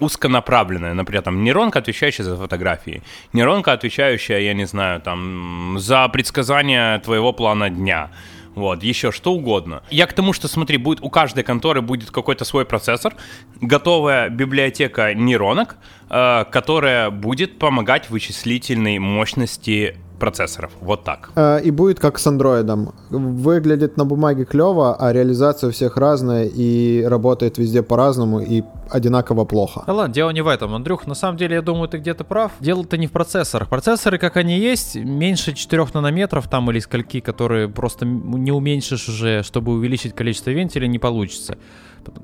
узконаправленная, 0.00 0.94
например, 0.94 1.22
там 1.22 1.44
нейронка, 1.44 1.78
отвечающая 1.78 2.24
за 2.24 2.36
фотографии, 2.36 3.02
нейронка, 3.32 3.72
отвечающая, 3.72 4.38
я 4.38 4.54
не 4.54 4.66
знаю, 4.66 5.00
там, 5.00 5.76
за 5.78 6.08
предсказание 6.08 6.98
твоего 6.98 7.32
плана 7.32 7.70
дня, 7.70 8.10
вот, 8.54 8.82
еще 8.82 9.12
что 9.12 9.32
угодно. 9.32 9.82
Я 9.90 10.06
к 10.06 10.12
тому, 10.12 10.32
что, 10.32 10.48
смотри, 10.48 10.76
будет 10.76 11.02
у 11.02 11.10
каждой 11.10 11.44
конторы 11.44 11.82
будет 11.82 12.10
какой-то 12.10 12.44
свой 12.44 12.64
процессор, 12.64 13.14
готовая 13.60 14.28
библиотека 14.28 15.14
нейронок, 15.14 15.76
э, 16.08 16.44
которая 16.50 17.10
будет 17.10 17.58
помогать 17.58 18.10
вычислительной 18.10 18.98
мощности 18.98 19.96
процессоров. 20.20 20.70
Вот 20.80 21.02
так. 21.02 21.30
Э, 21.34 21.60
и 21.60 21.70
будет 21.72 21.98
как 21.98 22.18
с 22.18 22.26
андроидом. 22.26 22.92
Выглядит 23.10 23.96
на 23.96 24.04
бумаге 24.04 24.44
клево, 24.44 24.94
а 24.94 25.12
реализация 25.12 25.68
у 25.68 25.72
всех 25.72 25.96
разная 25.96 26.44
и 26.44 27.02
работает 27.02 27.58
везде 27.58 27.82
по-разному 27.82 28.40
и 28.40 28.62
одинаково 28.88 29.44
плохо. 29.44 29.82
Да 29.86 29.92
ладно, 29.92 30.14
дело 30.14 30.30
не 30.30 30.42
в 30.42 30.48
этом. 30.48 30.74
Андрюх, 30.74 31.06
на 31.06 31.14
самом 31.14 31.36
деле, 31.36 31.56
я 31.56 31.62
думаю, 31.62 31.88
ты 31.88 31.98
где-то 31.98 32.24
прав. 32.24 32.52
Дело-то 32.60 32.96
не 32.96 33.06
в 33.06 33.12
процессорах. 33.12 33.68
Процессоры, 33.68 34.18
как 34.18 34.36
они 34.36 34.58
есть, 34.58 34.96
меньше 34.96 35.54
4 35.54 35.86
нанометров 35.94 36.48
там 36.48 36.70
или 36.70 36.78
скольки, 36.78 37.20
которые 37.20 37.68
просто 37.68 38.06
не 38.06 38.52
уменьшишь 38.52 39.08
уже, 39.08 39.42
чтобы 39.42 39.72
увеличить 39.72 40.14
количество 40.14 40.50
вентилей, 40.50 40.88
не 40.88 40.98
получится 40.98 41.56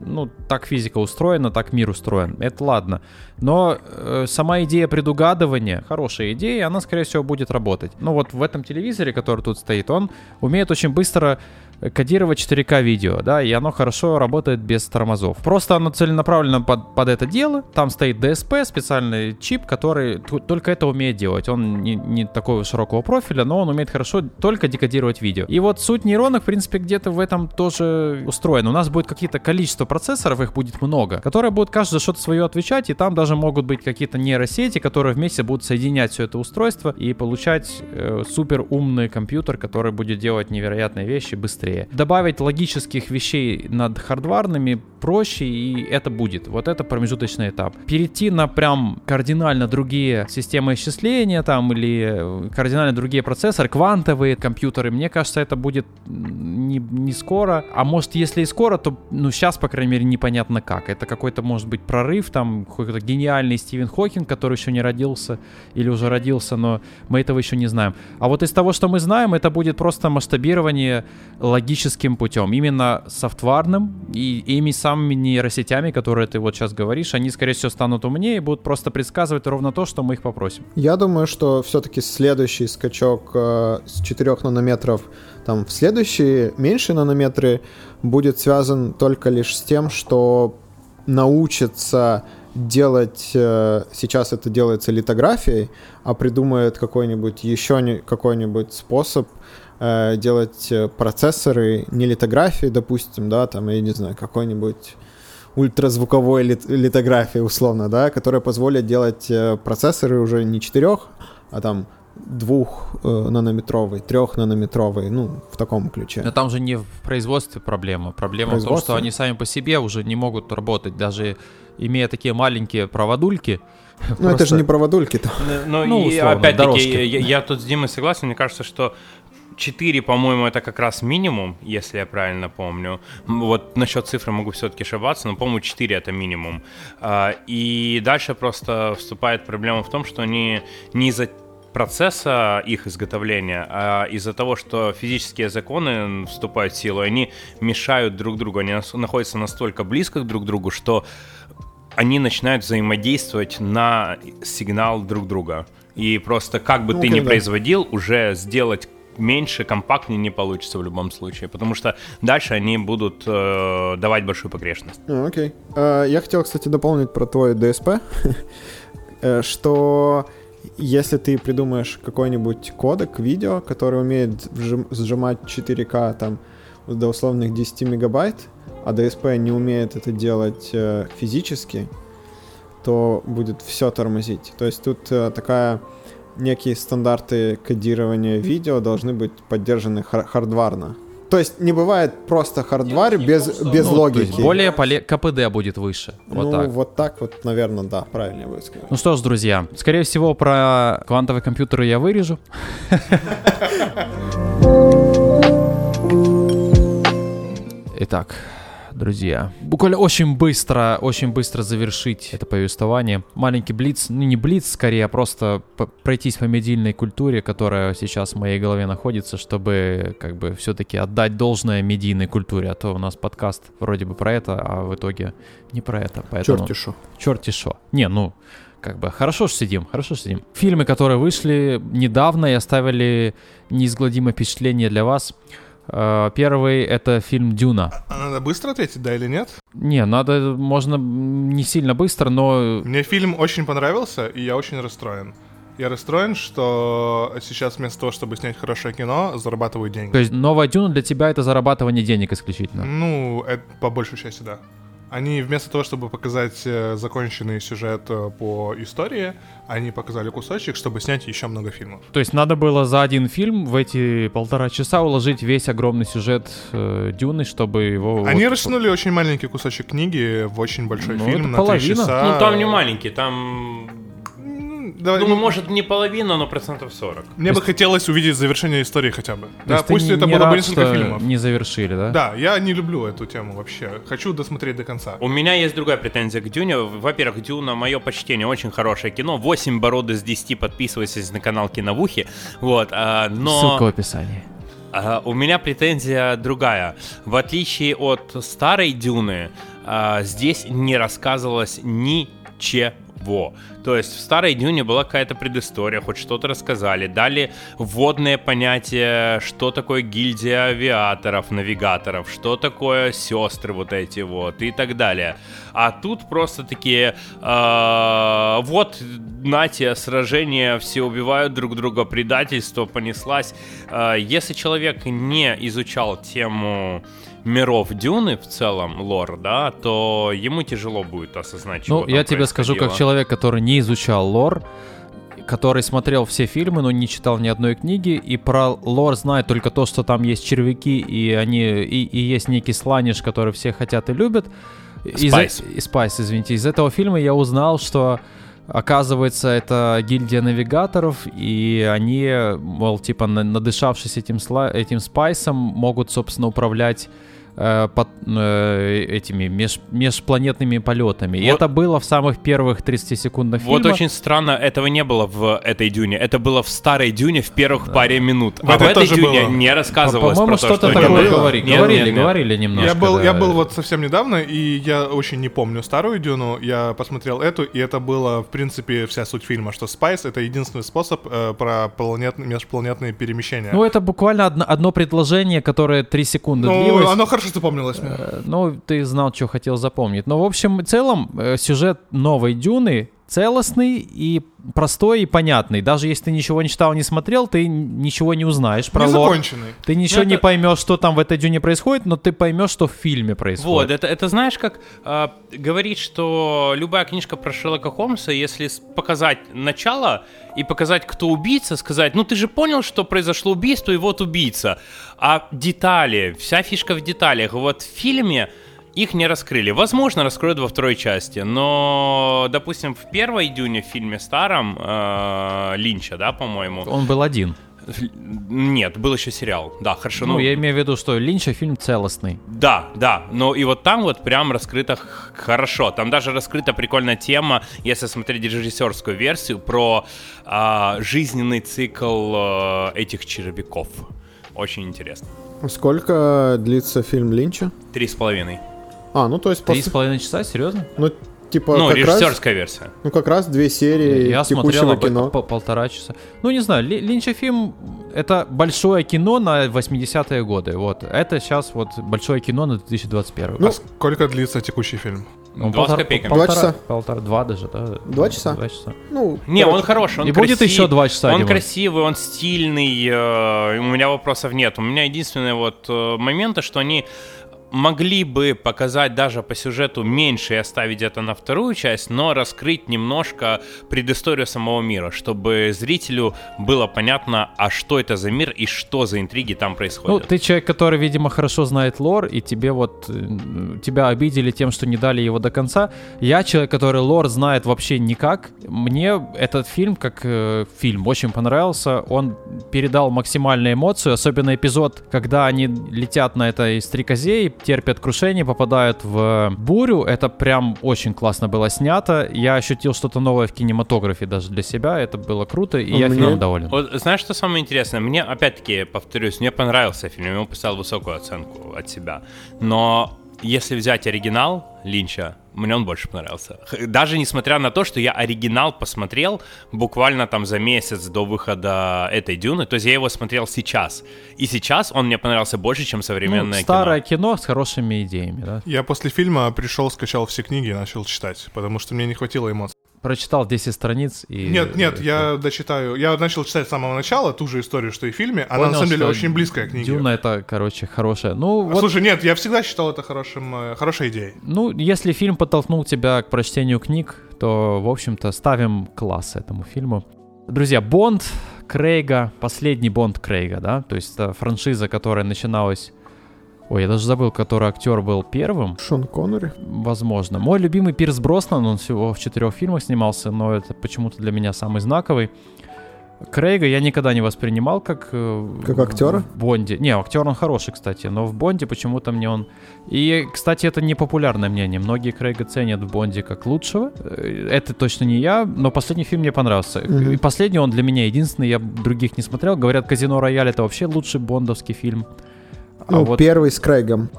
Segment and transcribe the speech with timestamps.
[0.01, 2.37] ну, так физика устроена, так мир устроен.
[2.41, 3.01] Это ладно.
[3.39, 7.93] Но э, сама идея предугадывания, хорошая идея, она, скорее всего, будет работать.
[8.01, 11.39] Ну вот в этом телевизоре, который тут стоит, он умеет очень быстро
[11.81, 15.39] кодировать 4К видео, да, и оно хорошо работает без тормозов.
[15.39, 17.63] Просто оно целенаправленно под, под это дело.
[17.63, 21.49] Там стоит DSP, специальный чип, который только это умеет делать.
[21.49, 25.45] Он не, не такого широкого профиля, но он умеет хорошо только декодировать видео.
[25.49, 28.71] И вот суть нейронок, в принципе, где-то в этом тоже устроена.
[28.71, 32.45] У нас будет какие-то количество процессоров, их будет много, которые будут каждый за что-то свое
[32.45, 36.91] отвечать, и там даже могут быть какие-то нейросети, которые вместе будут соединять все это устройство
[36.91, 41.89] и получать э, супер умный компьютер, который будет делать невероятные вещи быстрее быстрее.
[41.93, 46.49] Добавить логических вещей над хардварными проще, и это будет.
[46.49, 47.77] Вот это промежуточный этап.
[47.87, 54.91] Перейти на прям кардинально другие системы исчисления там или э, кардинально другие процессоры, квантовые компьютеры,
[54.91, 57.65] мне кажется, это будет не, не скоро.
[57.75, 60.89] А может, если и скоро, то, ну, сейчас, по крайней мере, непонятно как.
[60.89, 65.39] Это какой-то, может быть, прорыв, там, какой-то гениальный Стивен Хокинг, который еще не родился
[65.75, 67.95] или уже родился, но мы этого еще не знаем.
[68.19, 71.05] А вот из того, что мы знаем, это будет просто масштабирование
[71.57, 77.53] логическим путем, именно софтварным и ими самыми нейросетями, которые ты вот сейчас говоришь, они, скорее
[77.53, 80.65] всего, станут умнее и будут просто предсказывать ровно то, что мы их попросим.
[80.75, 85.01] Я думаю, что все-таки следующий скачок э, с 4 нанометров
[85.47, 87.61] там в следующие меньшие нанометры
[88.03, 90.59] будет связан только лишь с тем, что
[91.07, 92.23] научится
[92.55, 95.71] делать, э, сейчас это делается литографией,
[96.05, 99.27] а придумает какой-нибудь еще какой-нибудь способ
[99.81, 104.97] э, делать э, процессоры не литографии, допустим, да, там, я не знаю, какой-нибудь
[105.57, 111.09] ультразвуковой лит литографии, условно, да, которая позволит делать э, процессоры уже не четырех,
[111.51, 116.23] а там двух э, нанометровый, трех нанометровый, ну, в таком ключе.
[116.23, 118.13] Но там же не в производстве проблема.
[118.13, 121.37] Проблема в том, что они сами по себе уже не могут работать, даже
[121.79, 123.61] имея такие маленькие проводульки.
[124.09, 124.31] Ну, просто...
[124.31, 125.31] это же не проводульки-то.
[125.67, 128.95] Ну, ну и опять-таки, я, я тут с Димой согласен, мне кажется, что
[129.57, 133.01] 4, по-моему, это как раз минимум, если я правильно помню.
[133.27, 136.63] Вот насчет цифры могу все-таки ошибаться, но, по-моему, 4 это минимум.
[137.01, 140.61] А, и дальше просто вступает проблема в том, что они
[140.93, 141.31] не из-за
[141.73, 148.39] процесса их изготовления, а из-за того, что физические законы вступают в силу, они мешают друг
[148.39, 151.05] другу, они находятся настолько близко друг к другу, что
[151.95, 155.67] они начинают взаимодействовать на сигнал друг друга.
[155.95, 160.83] И просто как бы ну, ты ни производил, уже сделать меньше, компактнее не получится в
[160.83, 165.01] любом случае, потому что дальше они будут э, давать большую погрешность.
[165.07, 165.53] Ну, окей.
[165.75, 168.01] Э, Я хотел, кстати, дополнить про твой DSP,
[169.23, 170.27] э, что
[170.79, 174.49] если ты придумаешь какой-нибудь кодек видео, который умеет
[174.91, 176.39] сжимать 4К там
[176.87, 178.37] до условных 10 мегабайт,
[178.85, 181.89] а DSP не умеет это делать э, физически,
[182.85, 184.53] то будет все тормозить.
[184.59, 185.81] То есть тут э, такая
[186.39, 190.97] некие стандарты кодирования видео должны быть поддержаны хар- хардварно.
[191.31, 194.27] То есть не бывает просто хардвар без, без Ну, то логики.
[194.27, 195.01] есть более поле...
[195.01, 196.15] КПД будет выше.
[196.29, 196.69] Вот ну, так.
[196.69, 198.89] вот так вот, наверное, да, правильнее будет сказать.
[198.91, 202.39] Ну что ж, друзья, скорее всего, про квантовые компьютеры я вырежу.
[207.99, 208.35] Итак,
[208.97, 213.23] друзья, буквально очень быстро, очень быстро завершить это повествование.
[213.35, 215.63] Маленький блиц, ну не блиц, скорее, а просто
[216.03, 221.37] пройтись по медийной культуре, которая сейчас в моей голове находится, чтобы как бы все-таки отдать
[221.37, 225.35] должное медийной культуре, а то у нас подкаст вроде бы про это, а в итоге
[225.73, 226.25] не про это.
[226.31, 226.59] Поэтому...
[226.59, 226.95] Черти шо.
[227.19, 227.77] черти шо.
[227.93, 228.33] Не, ну,
[228.81, 230.43] как бы, хорошо ж сидим, хорошо ж сидим.
[230.55, 233.35] Фильмы, которые вышли недавно и оставили
[233.69, 235.35] неизгладимое впечатление для вас.
[235.89, 237.91] Э, Первый— это фильм «Дюна».
[238.09, 239.49] А надо быстро ответить, да или нет?
[239.75, 242.81] Не, надо, можно не сильно быстро, но...
[242.85, 245.35] Мне фильм очень понравился, и я очень расстроен.
[245.79, 250.17] Я расстроен, что сейчас вместо того, чтобы снять хорошее кино, зарабатываю То деньги.
[250.17, 252.85] есть новая «Дюна» для тебя— это зарабатывание денег исключительно.
[252.85, 254.59] Ну, это по большей части, да.
[255.09, 259.35] Они вместо того, чтобы показать э, законченный сюжет э, по истории,
[259.69, 262.03] они показали кусочек, чтобы снять еще много фильмов.
[262.13, 266.51] То есть надо было за один фильм в эти полтора часа уложить весь огромный сюжет
[266.73, 268.25] э, «Дюны», чтобы его...
[268.27, 271.85] Они вот- растянули очень маленький кусочек книги в очень большой Ну, фильм это на половина.
[271.85, 272.33] три часа.
[272.33, 273.89] Ну, там не маленький, там,
[274.95, 277.25] давай, думаю, ну, может, не половина, но процентов 40.
[277.37, 279.47] Мне бы хотелось увидеть завершение истории хотя бы.
[279.47, 281.23] То Да, пусть это было бы несколько фильмов.
[281.23, 282.11] не завершили, да?
[282.11, 284.01] Да, я не люблю эту тему вообще.
[284.07, 285.17] Хочу досмотреть до конца.
[285.21, 286.79] У меня есть другая претензия к Дюне.
[286.79, 289.37] Во-первых, Дюна, мое почтение, очень хорошее кино.
[289.37, 292.27] 8 бород из 10 подписывайтесь на канал Киновухи.
[292.61, 293.61] Вот, а, но...
[293.61, 294.43] Ссылка в описании.
[294.93, 296.97] А, у меня претензия другая.
[297.25, 299.51] В отличие от старой Дюны,
[299.85, 302.93] а, здесь не рассказывалось ничего.
[303.85, 309.71] То есть в старой Дюне была какая-то предыстория, хоть что-то рассказали, дали вводное понятие, что
[309.71, 315.37] такое гильдия авиаторов, навигаторов, что такое сестры вот эти вот и так далее.
[315.73, 319.03] А тут просто такие, а, вот,
[319.45, 323.55] нате, сражение, все убивают друг друга, предательство понеслась.
[323.91, 327.03] А, если человек не изучал тему
[327.47, 332.47] миров Дюны в целом, лор, да, то ему тяжело будет осознать, чего Ну, я тебе
[332.47, 334.63] скажу, как человек, который не изучал лор,
[335.47, 339.71] который смотрел все фильмы, но не читал ни одной книги, и про лор знает только
[339.71, 344.11] то, что там есть червяки, и они и, и есть некий сланиш, который все хотят
[344.11, 344.47] и любят.
[345.05, 345.63] Из- Spice.
[345.77, 346.55] и Spice, извините.
[346.55, 348.21] Из этого фильма я узнал, что
[348.69, 352.29] Оказывается, это гильдия навигаторов, и они,
[352.59, 357.09] мол, типа, на- надышавшись этим, сла- этим spice ом, могут, собственно, управлять
[357.57, 361.39] э, под- э, этими меж- межпланетными полетами.
[361.39, 363.95] И Вот- это было в самых первых 30-секундных Вот фильмах.
[363.95, 366.17] очень странно, этого не было в этой дюне.
[366.17, 368.59] Это было в старой дюне в первых паре минут.
[368.63, 369.51] В а в этой дюне было.
[369.51, 371.39] не рассказывалось По-моему, про то, что-то что такое было.
[371.39, 372.17] говори- Нет, говорили, нет, нет.
[372.17, 372.89] говорили немножко.
[372.89, 373.23] Я был, да.
[373.25, 376.59] я был вот совсем недавно, и я очень не помню старую Дюну.
[376.61, 380.83] Я посмотрел эту, и это было, в принципе, вся суть фильма, что Спайс— это единственный
[380.85, 383.71] способ э, про планетные, межпланетные перемещения.
[383.73, 387.11] Ну, это буквально одно, одно предложение, которое 3 секунды Ну, длилось.
[387.13, 388.11] оно хорошо запомнилось мне.
[388.19, 390.27] Э, Ну, ты знал, что хотел запомнить.
[390.27, 394.41] Но, в общем и целом, э, сюжет новой Дюны целостный и
[394.75, 395.81] простой и понятный.
[395.83, 399.37] Даже если ты ничего не читал, не смотрел, ты ничего не узнаешь про lore.
[399.85, 402.71] Ты ничего Ну, не это- поймешь, что там в этой Дюне происходит, но ты поймешь,
[402.71, 403.91] что в фильме Вот, происходит.
[403.91, 410.25] это, это знаешь, как э, говорить, что любая книжка про Шерлока Холмса, если показать начало
[410.57, 414.79] и показать, кто убийца, сказать, ну ты же понял, что произошло убийство, и вот убийца.
[415.19, 417.53] А детали, вся фишка в деталях.
[417.53, 418.51] Вот в фильме
[418.97, 419.71] их не раскрыли.
[419.71, 426.17] Возможно, раскроют во второй части, но, допустим, в первой Дюне, в фильме старом, э, Линча,
[426.17, 427.55] да, по-моему, Он был один.
[428.49, 429.75] нет, был еще сериал.
[429.81, 430.27] Да, хорошо.
[430.27, 432.41] Ну, я имею в виду, что Линча фильм целостный.
[432.49, 434.99] Да, да, но и вот там вот прям раскрыто
[435.35, 435.91] хорошо.
[435.91, 440.07] Там даже раскрыта прикольная тема, если смотреть режиссерскую версию, про
[440.47, 443.89] а, жизненный цикл а, этих червяков.
[444.55, 445.29] Очень интересно.
[445.69, 447.71] Сколько длится фильм Линча?
[447.93, 448.59] Три с половиной.
[449.17, 450.85] А, ну то есть Три с половиной часа, серьезно?
[450.99, 451.11] Ну,
[451.51, 452.91] типа, Ну, как раз, режиссерская версия.
[453.05, 455.31] ну, как раз две серии Я смотрел кино.
[455.31, 456.15] по- полтора часа.
[456.43, 457.75] Ну, не знаю, Ли- Линча фильм
[458.15, 460.77] это большое кино на 80-е годы.
[460.77, 461.03] Вот.
[461.03, 463.65] Это сейчас вот большое кино на 2021.
[463.67, 465.25] А сколько длится текущий фильм?
[465.59, 466.29] Ну, Два с полтора- копейками.
[466.31, 466.75] полтора- Два часа.
[466.87, 467.87] Полтора, два даже, да?
[468.05, 468.53] Два часа?
[468.55, 468.93] Два часа.
[469.11, 472.15] Ну, Не, короче, он хороший, он И будет красив- еще два часа, Он красивый, он
[472.15, 474.79] стильный, э, у меня вопросов нет.
[474.79, 477.07] У меня единственное вот э, моменты, что они
[477.77, 482.89] могли бы показать даже по сюжету меньше и оставить это на вторую часть, но раскрыть
[482.89, 489.07] немножко предысторию самого мира, чтобы зрителю было понятно, а что это за мир и что
[489.07, 490.29] за интриги там Ну, происходят.
[490.29, 493.11] ты человек, который, видимо, хорошо знает лор, и тебе вот
[493.83, 495.91] тебя обидели тем, что не дали его до конца.
[496.21, 498.51] Я человек, который лор знает вообще никак.
[498.67, 502.01] Мне этот фильм, как э, фильм, очень понравился.
[502.01, 502.37] Он
[502.73, 509.03] передал максимальную эмоцию, особенно эпизод, когда они летят на этой стрекозе и терпят крушение, попадают
[509.03, 510.05] в бурю.
[510.05, 512.29] Это прям очень классно было снято.
[512.33, 514.99] Я ощутил что-то новое в кинематографе даже для себя.
[515.01, 516.69] Это было круто, и А я мне- фильмом доволен.
[516.69, 518.01] Вот знаешь, что самое интересное?
[518.01, 522.23] Мне, опять-таки, повторюсь, мне понравился фильм, я ему поставил высокую оценку от себя.
[522.61, 526.59] Но если взять оригинал Линча, мне он больше понравился.
[526.87, 529.41] Даже несмотря на то, что я оригинал посмотрел
[529.73, 534.05] буквально там за месяц до выхода этой Дюны, то есть я его смотрел сейчас.
[534.37, 537.33] И сейчас он мне понравился больше, чем Ну, современное старое кино.
[537.33, 538.63] кино с хорошими идеями, да.
[538.67, 542.51] Я после фильма пришел, скачал все книги и начал читать, потому что мне не хватило
[542.51, 542.76] эмоций.
[543.07, 544.49] Прочитал 10 страниц и...
[544.49, 545.95] Нет, нет, я дочитаю.
[545.95, 548.43] Я начал читать с самого начала ту же историю, что и в фильме.
[548.43, 549.87] Она Понял, на самом деле очень близкая к книге.
[549.87, 551.35] Дюна это, короче, хорошая.
[551.35, 554.33] Ну, А, вот, Слушай, нет, я всегда считал это хорошим, э, хорошей идеей.
[554.43, 560.05] ну, если фильм подтолкнул тебя к прочтению книг, то, в общем-то, ставим класс этому фильму.
[560.49, 561.33] Друзья, Бонд
[561.69, 565.93] Крейга, последний Бонд Крейга, да, то есть это франшиза, которая начиналась...
[566.69, 568.77] Ой, я даже забыл, который актер был первым.
[568.79, 569.53] Шон Коннери.
[569.59, 570.39] Возможно.
[570.39, 574.53] Мой любимый Пирс Броснан, он всего в четырех фильмах снимался, но это почему-то для меня
[574.53, 575.31] самый знаковый.
[576.33, 578.09] Крейга я никогда не воспринимал как...
[578.13, 579.19] э, Как актера?
[579.35, 579.77] В Бонде.
[579.77, 582.47] Не, актер он хороший, кстати, но в Бонде почему-то мне он...
[582.89, 584.81] И, кстати, это не популярное мнение.
[584.81, 586.91] Многие Крейга ценят в Бонде как лучшего.
[586.99, 589.81] Э, Это точно не я, но последний фильм мне понравился.
[589.81, 590.13] Мгм.
[590.13, 592.57] И последний он для меня единственный, я других не смотрел.
[592.57, 595.05] Говорят, «Казино Рояль»— это вообще лучший бондовский фильм.
[595.89, 597.11] А Ну, вот- первый с Крейгом.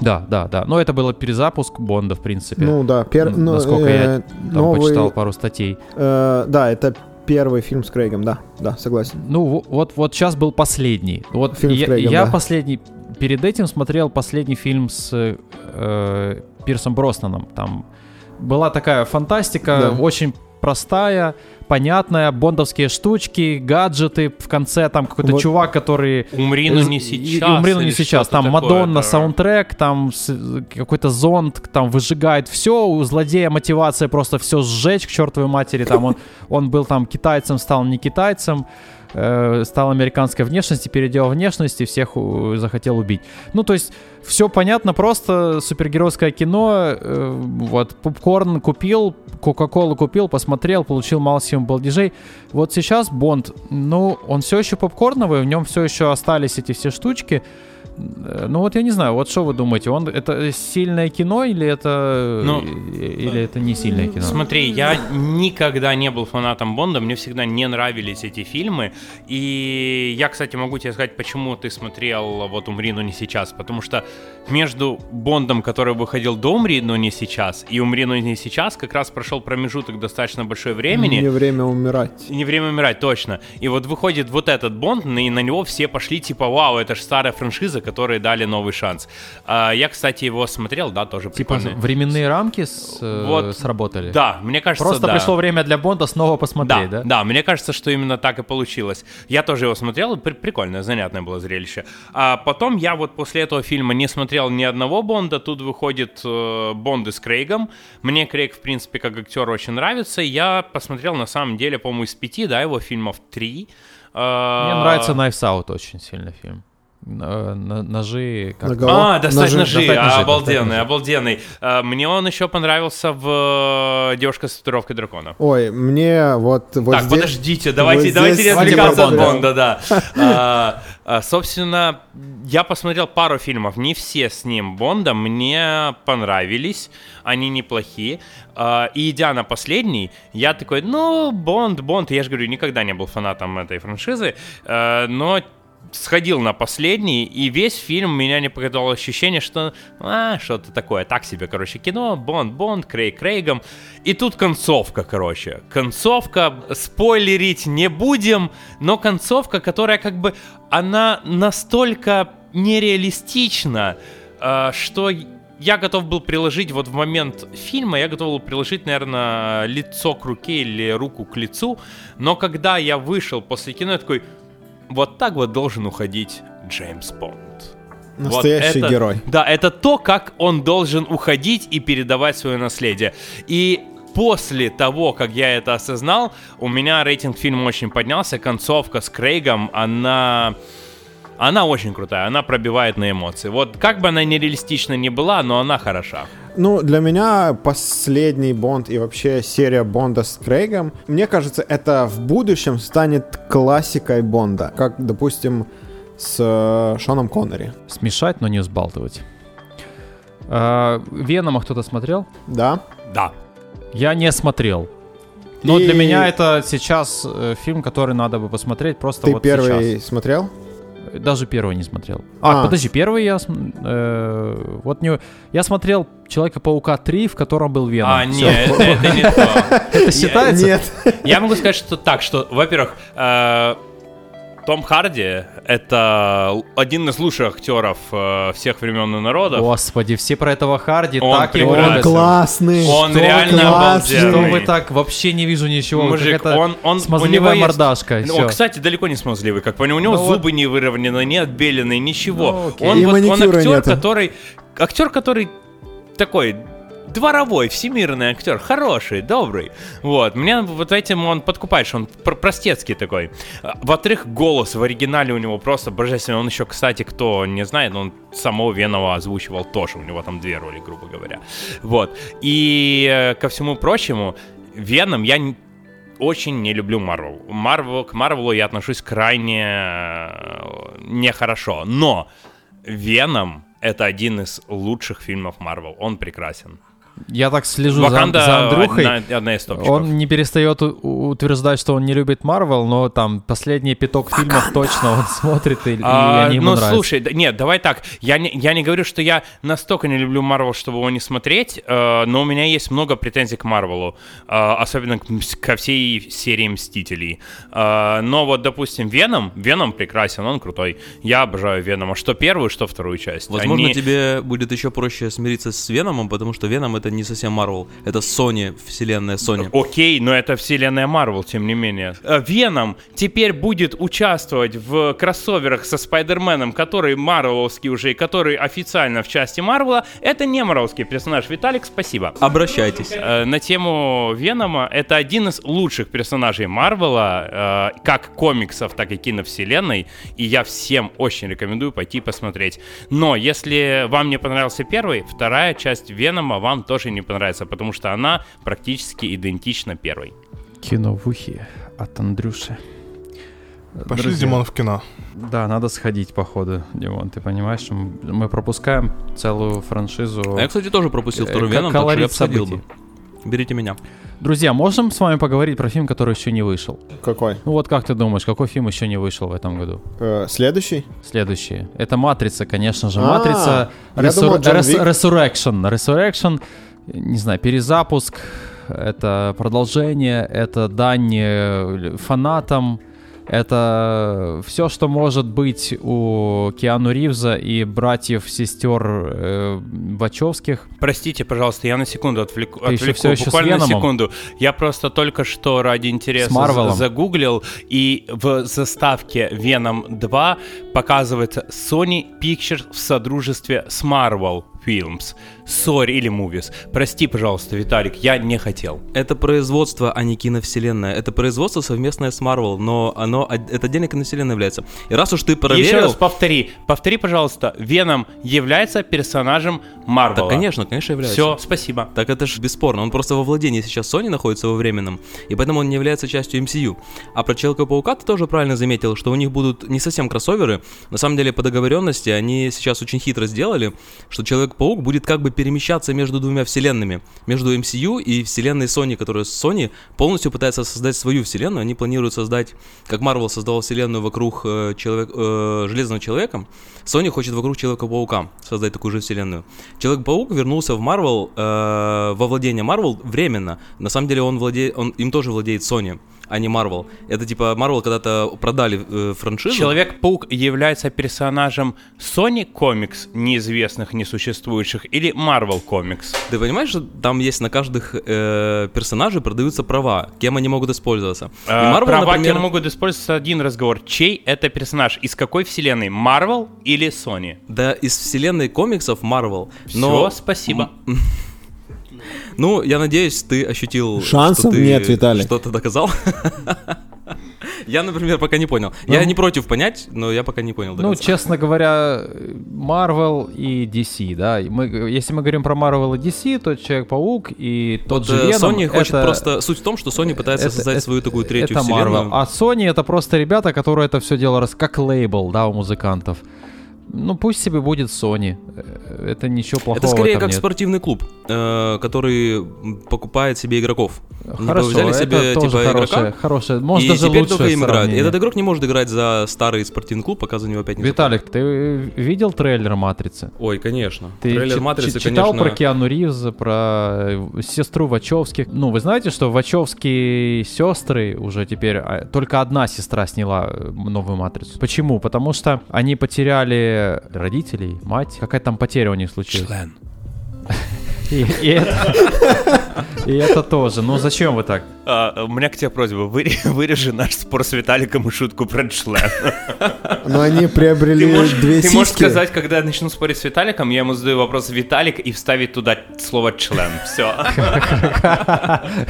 [0.00, 0.64] Да, да, да.
[0.64, 2.64] Но это был перезапуск Бонда, в принципе.
[2.64, 3.36] Ну да, пер...
[3.36, 4.20] Ну, Насколько э, я
[4.52, 5.76] там новый- почитал пару статей.
[5.96, 6.94] э, да, это
[7.26, 9.18] первый фильм с Крейгом, да, да, согласен.
[9.28, 11.24] Ну, во- вот, вот сейчас был последний.
[11.32, 12.30] Вот Фильм с я, Крейгом, я да.
[12.32, 12.80] последний...
[13.18, 15.10] Перед этим смотрел последний фильм с
[15.74, 17.48] э, Пирсом Броснаном.
[17.56, 17.84] Там
[18.38, 20.02] была такая фантастика, Да.
[20.02, 21.34] очень простая,
[21.68, 24.32] понятная, бондовские штучки, гаджеты.
[24.38, 25.42] В конце там какой-то Вот.
[25.42, 26.26] чувак, который...
[26.32, 27.48] Умри, но не сейчас.
[27.48, 28.28] И, умри, но не сейчас.
[28.28, 29.02] Там такое, Мадонна, да.
[29.02, 30.10] саундтрек, там
[30.74, 32.86] какой-то зонд, там выжигает все.
[32.86, 35.84] У злодея мотивация просто все сжечь к чертовой матери.
[35.84, 36.16] Там он,
[36.48, 38.66] он был там китайцем, стал не китайцем.
[39.14, 42.10] Э, стал американской внешности, переделал внешность и всех
[42.56, 43.20] захотел убить.
[43.52, 46.96] Ну, то есть, все понятно, просто супергеройское кино.
[47.00, 52.12] э, вот, попкорн купил, Кока-Колу купил, посмотрел, получил максимум балдежей.
[52.52, 56.90] Вот сейчас Бонд, ну, он все еще попкорновый, в нем все еще остались эти все
[56.90, 57.42] штучки.
[58.24, 61.66] Э, Ну вот я не знаю, вот что вы думаете, он это сильное кино или
[61.66, 62.62] это Ну,
[62.92, 64.22] или это не сильное кино?
[64.22, 68.92] Смотри, я никогда не был фанатом Бонда, мне всегда не нравились эти фильмы.
[69.26, 73.52] И я, кстати, могу тебе сказать, почему ты смотрел вот «Умри, но не сейчас».
[73.52, 74.04] Потому что
[74.50, 78.92] между Бондом, который выходил до «Умри, но не сейчас», и «Умри, но не сейчас» как
[78.92, 81.16] раз прошел промежуток достаточно большой времени.
[81.16, 82.30] Не время умирать.
[82.30, 83.40] Не время умирать, точно.
[83.60, 87.02] И вот выходит вот этот Бонд, и на него все пошли типа, вау, это же
[87.02, 89.08] старая франшиза, которой дали новый шанс.
[89.46, 91.80] А, я, кстати, его смотрел, да, тоже Типа прикольный.
[91.80, 94.10] временные рамки с, э, Вот, сработали?
[94.10, 95.12] Да, мне кажется, Просто да.
[95.14, 97.02] пришло время для Бонда снова Да, посмотреть, да?
[97.04, 99.04] да, мне кажется, что именно так и получилось.
[99.28, 101.84] Я тоже его смотрел, при- прикольное, занятное было зрелище.
[102.12, 105.40] А потом я вот после этого фильма не смотрел ни одного Бонда.
[105.40, 107.70] Тут выходит э, Бонды с Крейгом.
[108.02, 110.20] Мне Крейг, в принципе, как актер очень нравится.
[110.22, 113.68] Я посмотрел, на самом деле, по-моему, из пяти, да, его фильмов три.
[114.14, 116.62] А, Мне нравится Knives Out очень сильно фильм.
[117.06, 118.56] Э, Ножи...
[118.58, 121.40] как- Наголо- А, достать Ножи, ножи, достать ножи, обалденный, достать обалденный.
[121.60, 125.34] А, Мне он еще понравился в э, «Девушка с татуировкой дракона».
[125.38, 127.12] Ой, мне вот, вот так, здесь...
[127.20, 129.32] подождите, давайте, вот давайте не здесь отвлекаться от Бонда.
[129.32, 129.80] Бонда, да.
[130.20, 132.00] А, а, собственно,
[132.44, 136.90] я посмотрел пару фильмов, не все с ним Бонда, мне понравились,
[137.22, 138.20] они неплохие.
[138.54, 142.92] А, и идя на последний, я такой, ну, Бонд, Бонд, я же говорю, никогда не
[142.92, 144.34] был фанатом этой франшизы,
[144.64, 145.40] а, но
[145.92, 151.24] сходил на последний, и весь фильм меня не покидало ощущение, что а, что-то такое, так
[151.24, 153.62] себе, короче, кино, Бонд, Бонд, Крейг Крейгом.
[154.04, 155.62] И тут концовка, короче.
[155.70, 158.50] Концовка, спойлерить не будем,
[158.80, 160.34] но концовка, которая как бы,
[160.70, 163.96] она настолько нереалистична,
[164.40, 165.10] э, что
[165.60, 170.24] я готов был приложить вот в момент фильма, я готов был приложить, наверное, лицо к
[170.24, 171.78] руке или руку к лицу,
[172.16, 174.22] но когда я вышел после кино, я такой,
[174.90, 177.76] вот так вот должен уходить Джеймс Бонд.
[178.18, 179.20] Настоящий Вот это- герой.
[179.26, 183.14] Да, это то, как он должен уходить и передавать свое наследие.
[183.46, 183.84] И
[184.14, 188.38] после того, как я это осознал, у меня рейтинг фильма очень поднялся.
[188.38, 190.54] Концовка с Крейгом, она...
[191.38, 193.48] Она очень крутая, она пробивает на эмоции.
[193.48, 196.26] Вот как бы она нереалистична не была, но она хороша.
[196.56, 202.20] Ну, для меня последний Бонд и вообще серия Бонда с Крейгом, мне кажется, это в
[202.20, 204.72] будущем станет классикой Бонда.
[204.76, 205.66] Как, допустим,
[206.16, 207.72] с э, Шоном Коннери.
[207.86, 209.20] Смешать, но не взбалтывать.
[210.48, 212.26] А, Венома кто-то смотрел?
[212.48, 212.80] Да?
[213.14, 213.32] Да.
[213.92, 214.88] Я не смотрел.
[215.62, 219.42] Но И- для меня это сейчас э, фильм, который надо бы посмотреть просто Ты вот
[219.42, 220.06] первый сейчас.
[220.08, 220.50] смотрел?
[221.14, 222.24] Даже первый не смотрел.
[222.40, 222.64] А, А.
[222.64, 223.38] подожди, первый я...
[223.38, 225.18] э, вот не...
[225.52, 228.10] Я смотрел Человека-паука 3, в котором был Веном.
[228.12, 228.46] А, Всё.
[228.46, 229.48] нет, это, это не то.
[229.92, 230.66] Это считается?
[230.66, 230.92] Нет.
[231.24, 233.74] Я могу сказать, что так, что, во-первых, э,
[234.68, 239.60] Том Харди— это один из лучших актеров э, всех времен и народов.
[239.60, 241.90] Господи, все про этого Харди Он так его прекрасен.
[241.94, 242.02] любят.
[242.04, 242.86] классный.
[242.86, 244.18] Он Что реально классный.
[244.18, 244.90] Что вы так?
[244.90, 246.02] Вообще не вижу ничего.
[246.02, 248.22] Мужик, как это он, он, у смазливая него есть- мордашка.
[248.26, 248.42] Ну, всё.
[248.42, 249.96] Он, кстати, далеко не смазливый, как понял.
[249.96, 250.34] У него Ну вот.
[250.34, 252.52] зубы не выровнены, не отбелены, ничего.
[252.52, 252.88] Ну, окей.
[252.90, 253.90] он, И вот, он актер, нету.
[253.90, 254.32] который.
[254.78, 255.48] Актер, который
[256.18, 256.56] такой
[257.12, 259.70] дворовой, всемирный актер, хороший, добрый.
[260.02, 263.30] Вот, меня вот этим он подкупает, что он пр- простецкий такой.
[263.62, 266.38] А, Во-вторых, голос в оригинале у него просто божественный.
[266.38, 269.98] Он еще, кстати, кто не знает, он самого Венова озвучивал тоже.
[269.98, 271.40] У него там две роли, грубо говоря.
[271.82, 272.16] Вот.
[272.42, 274.36] И э, ко всему прочему,
[274.74, 275.38] Веном я
[276.18, 277.40] очень не люблю Марвел.
[277.48, 281.84] Марвел к Марвелу я отношусь крайне э, нехорошо.
[281.84, 282.28] Но
[282.84, 285.94] Веном это один из лучших фильмов Марвел.
[285.98, 286.78] Он прекрасен.
[287.28, 289.04] Я так слежу за, Ваканда за Андрюхой.
[289.06, 289.90] одна, одна из топчиков.
[289.90, 295.12] Он не перестает утверждать, что он не любит Марвел, но там последний пяток фильмов точно
[295.12, 296.94] он смотрит, и, и А, они ему ну, нравятся.
[296.94, 298.02] слушай, да- нет, давай так.
[298.20, 301.82] Я не, я не говорю, что я настолько не люблю Марвел, чтобы его не смотреть,
[301.86, 304.16] э, но у меня есть много претензий к Марвелу,
[304.46, 305.26] э, особенно к
[305.60, 307.40] ко всей серии Мстителей.
[307.72, 310.98] Э, но вот, допустим, Веном, Веном прекрасен, он крутой.
[311.22, 313.50] Я обожаю Венома, что первую, что вторую часть.
[313.50, 317.52] Возможно, Они- тебе будет еще проще смириться с Веномом, потому что Веном это не совсем
[317.52, 319.68] Марвел, это Sony, вселенная Sony.
[319.72, 322.14] Окей, но это вселенная Марвел, тем не менее.
[322.22, 329.22] Э, Веном теперь будет участвовать в кроссоверах со Спайдерменом, который марвеловский уже, и который официально
[329.22, 330.04] в части Марвела.
[330.20, 331.48] Это не марвеловский персонаж.
[331.48, 332.34] Виталик, спасибо.
[332.40, 333.10] Обращайтесь.
[333.12, 339.16] Э, На тему Венома это один из лучших персонажей Марвела, э, как комиксов, так и
[339.16, 340.06] киновселенной,
[340.36, 342.80] и я всем очень рекомендую пойти посмотреть.
[343.10, 348.12] Но если вам не понравился первый, вторая часть Венома вам тоже не понравится, потому что
[348.12, 350.32] она практически идентична первой.
[350.80, 351.66] Кино в ухе
[351.98, 352.78] от Андрюши.
[354.08, 355.02] Пошли, Друзья, Димон, в кино.
[355.34, 360.56] Да, надо сходить, походу, Димон, ты понимаешь, что мы пропускаем целую франшизу.
[360.56, 362.82] А я, кстати, тоже пропустил Э, второй Веном, так что я обсудил бы.
[363.44, 363.96] Берите меня.
[364.40, 367.00] Друзья, можем с вами поговорить про фильм, который еще не вышел?
[367.22, 367.56] Какой?
[367.64, 370.00] Ну вот как ты думаешь, какой фильм еще не вышел в этом году?
[370.20, 371.04] Э, следующий?
[371.24, 371.88] Следующий.
[371.96, 373.20] Это «Матрица», конечно же.
[373.20, 373.90] А, «Матрица».
[374.14, 375.90] Resurrection.
[375.90, 376.60] Resurrection,
[377.12, 378.40] не знаю, перезапуск,
[378.88, 383.00] это продолжение, это дань э, фанатам,
[383.48, 390.86] это все, что может быть у Киану Ривза и братьев-сестер э, Вачовских.
[391.00, 394.30] Простите, пожалуйста, я на секунду отвлеку, Ты отвлеку, всё еще буквально на секунду.
[394.60, 400.58] Я просто только что ради интереса загуглил, и в заставке Venom 2
[400.92, 405.34] показывается Sony Pictures в содружестве с Marvel Films.
[405.68, 406.72] Sorry, или Movies.
[406.92, 409.00] Прости, пожалуйста, Виталик, я не хотел.
[409.12, 411.14] Это производство, а не киновселенная.
[411.14, 414.84] Это производство совместное с Marvel, но оно это отдельная киновселенная является.
[415.10, 416.00] И раз уж ты Еще проверил...
[416.00, 416.70] раз повтори.
[416.86, 417.74] Повтори, пожалуйста.
[417.78, 420.48] Веном является персонажем Марвела.
[420.48, 421.34] Да, конечно, конечно является.
[421.34, 422.08] Все, спасибо.
[422.14, 423.02] Так это же бесспорно.
[423.02, 425.20] Он просто во владении сейчас Sony находится во временном,
[425.50, 426.96] и поэтому он не является частью MCU.
[427.34, 430.80] А про Человека-паука ты тоже правильно заметил, что у них будут не совсем кроссоверы.
[431.10, 433.92] На самом деле, по договоренности они сейчас очень хитро сделали,
[434.30, 439.42] что Человек-паук будет как бы перемещаться между двумя вселенными, между MCU и вселенной Sony, которая
[439.42, 441.80] Sony полностью пытается создать свою вселенную.
[441.80, 442.76] Они планируют создать,
[443.08, 446.64] как Marvel создавал вселенную вокруг э, человек, э, Железного Человека,
[447.04, 449.64] Sony хочет вокруг Человека-паука создать такую же вселенную.
[449.98, 453.80] Человек-паук вернулся в Marvel, э, во владение Marvel временно.
[453.98, 457.06] На самом деле он, владеет, он им тоже владеет Sony а не Marvel.
[457.28, 459.76] Это типа Marvel когда-то продали э, франшизу.
[459.76, 466.36] Человек-паук является персонажем Sony Comics, неизвестных, несуществующих, или Marvel Comics?
[466.50, 471.50] Ты понимаешь, что там есть на каждых э, персонажей продаются права, кем они могут использоваться.
[471.66, 472.54] А, Marvel, права например...
[472.54, 474.00] кем могут использоваться один разговор.
[474.04, 475.18] Чей это персонаж?
[475.22, 476.08] Из какой вселенной?
[476.08, 477.58] Marvel или Sony?
[477.68, 479.70] Да, из вселенной комиксов Marvel.
[479.94, 480.28] Но...
[480.28, 480.90] Все, спасибо.
[482.58, 485.42] Ну, я надеюсь, ты ощутил, Шансов что ты нет, Виталий.
[485.42, 486.10] что-то доказал.
[487.86, 488.92] Я, например, пока не понял.
[489.06, 490.94] Ну, я не против понять, но я пока не понял.
[490.94, 491.22] Ну, конца.
[491.22, 492.22] честно говоря,
[492.70, 494.60] Marvel и DC, да.
[494.68, 498.50] Мы, если мы говорим про Marvel и DC, то Человек-паук и тот вот, же э,
[498.50, 499.60] Venom, Sony это, хочет просто...
[499.60, 502.26] Суть в том, что Sony пытается это, создать это, свою такую третью это вселенную.
[502.26, 502.28] Marvel.
[502.32, 506.38] А Sony это просто ребята, которые это все дело раз как лейбл, да, у музыкантов.
[507.12, 508.56] Ну, пусть себе будет Sony.
[508.76, 510.56] Э, это ничего плохого Это скорее как нет.
[510.56, 512.64] спортивный клуб, э, который
[513.08, 514.20] покупает себе игроков.
[514.56, 516.80] Хорошо, взяли себе, это типа, тоже игрока, хорошее.
[516.80, 518.12] Может, и даже теперь лучше только им играют.
[518.12, 521.42] Этот игрок не может играть за старый спортивный клуб, пока за него опять не Виталик,
[521.42, 523.50] ты видел трейлер «Матрицы»?
[523.58, 524.30] Ой, конечно.
[524.40, 525.68] Ты трейлер «Матрицы», читал конечно...
[525.68, 528.66] про Киану Ривза, про э, сестру Вачовских?
[528.68, 531.98] Ну, вы знаете, что Вачовские сестры уже теперь...
[531.98, 534.78] А, только одна сестра сняла новую «Матрицу».
[534.78, 535.20] Почему?
[535.20, 536.97] Потому что они потеряли
[537.32, 538.36] родителей, родителей, мать.
[538.40, 539.68] Какая там потеря у них случилась?
[539.68, 539.94] Член.
[541.30, 544.00] И, и, это, и это тоже.
[544.00, 544.82] Ну зачем вы так?
[545.04, 546.22] А, у меня к тебе просьба.
[546.22, 549.30] Вы, вырежи наш спор с Виталиком и шутку про член.
[550.24, 551.96] Но они приобрели ты можешь, две Ты сиськи.
[551.96, 555.74] можешь сказать, когда я начну спорить с Виталиком, я ему задаю вопрос Виталик и вставить
[555.74, 556.92] туда слово член.
[557.04, 557.34] Все.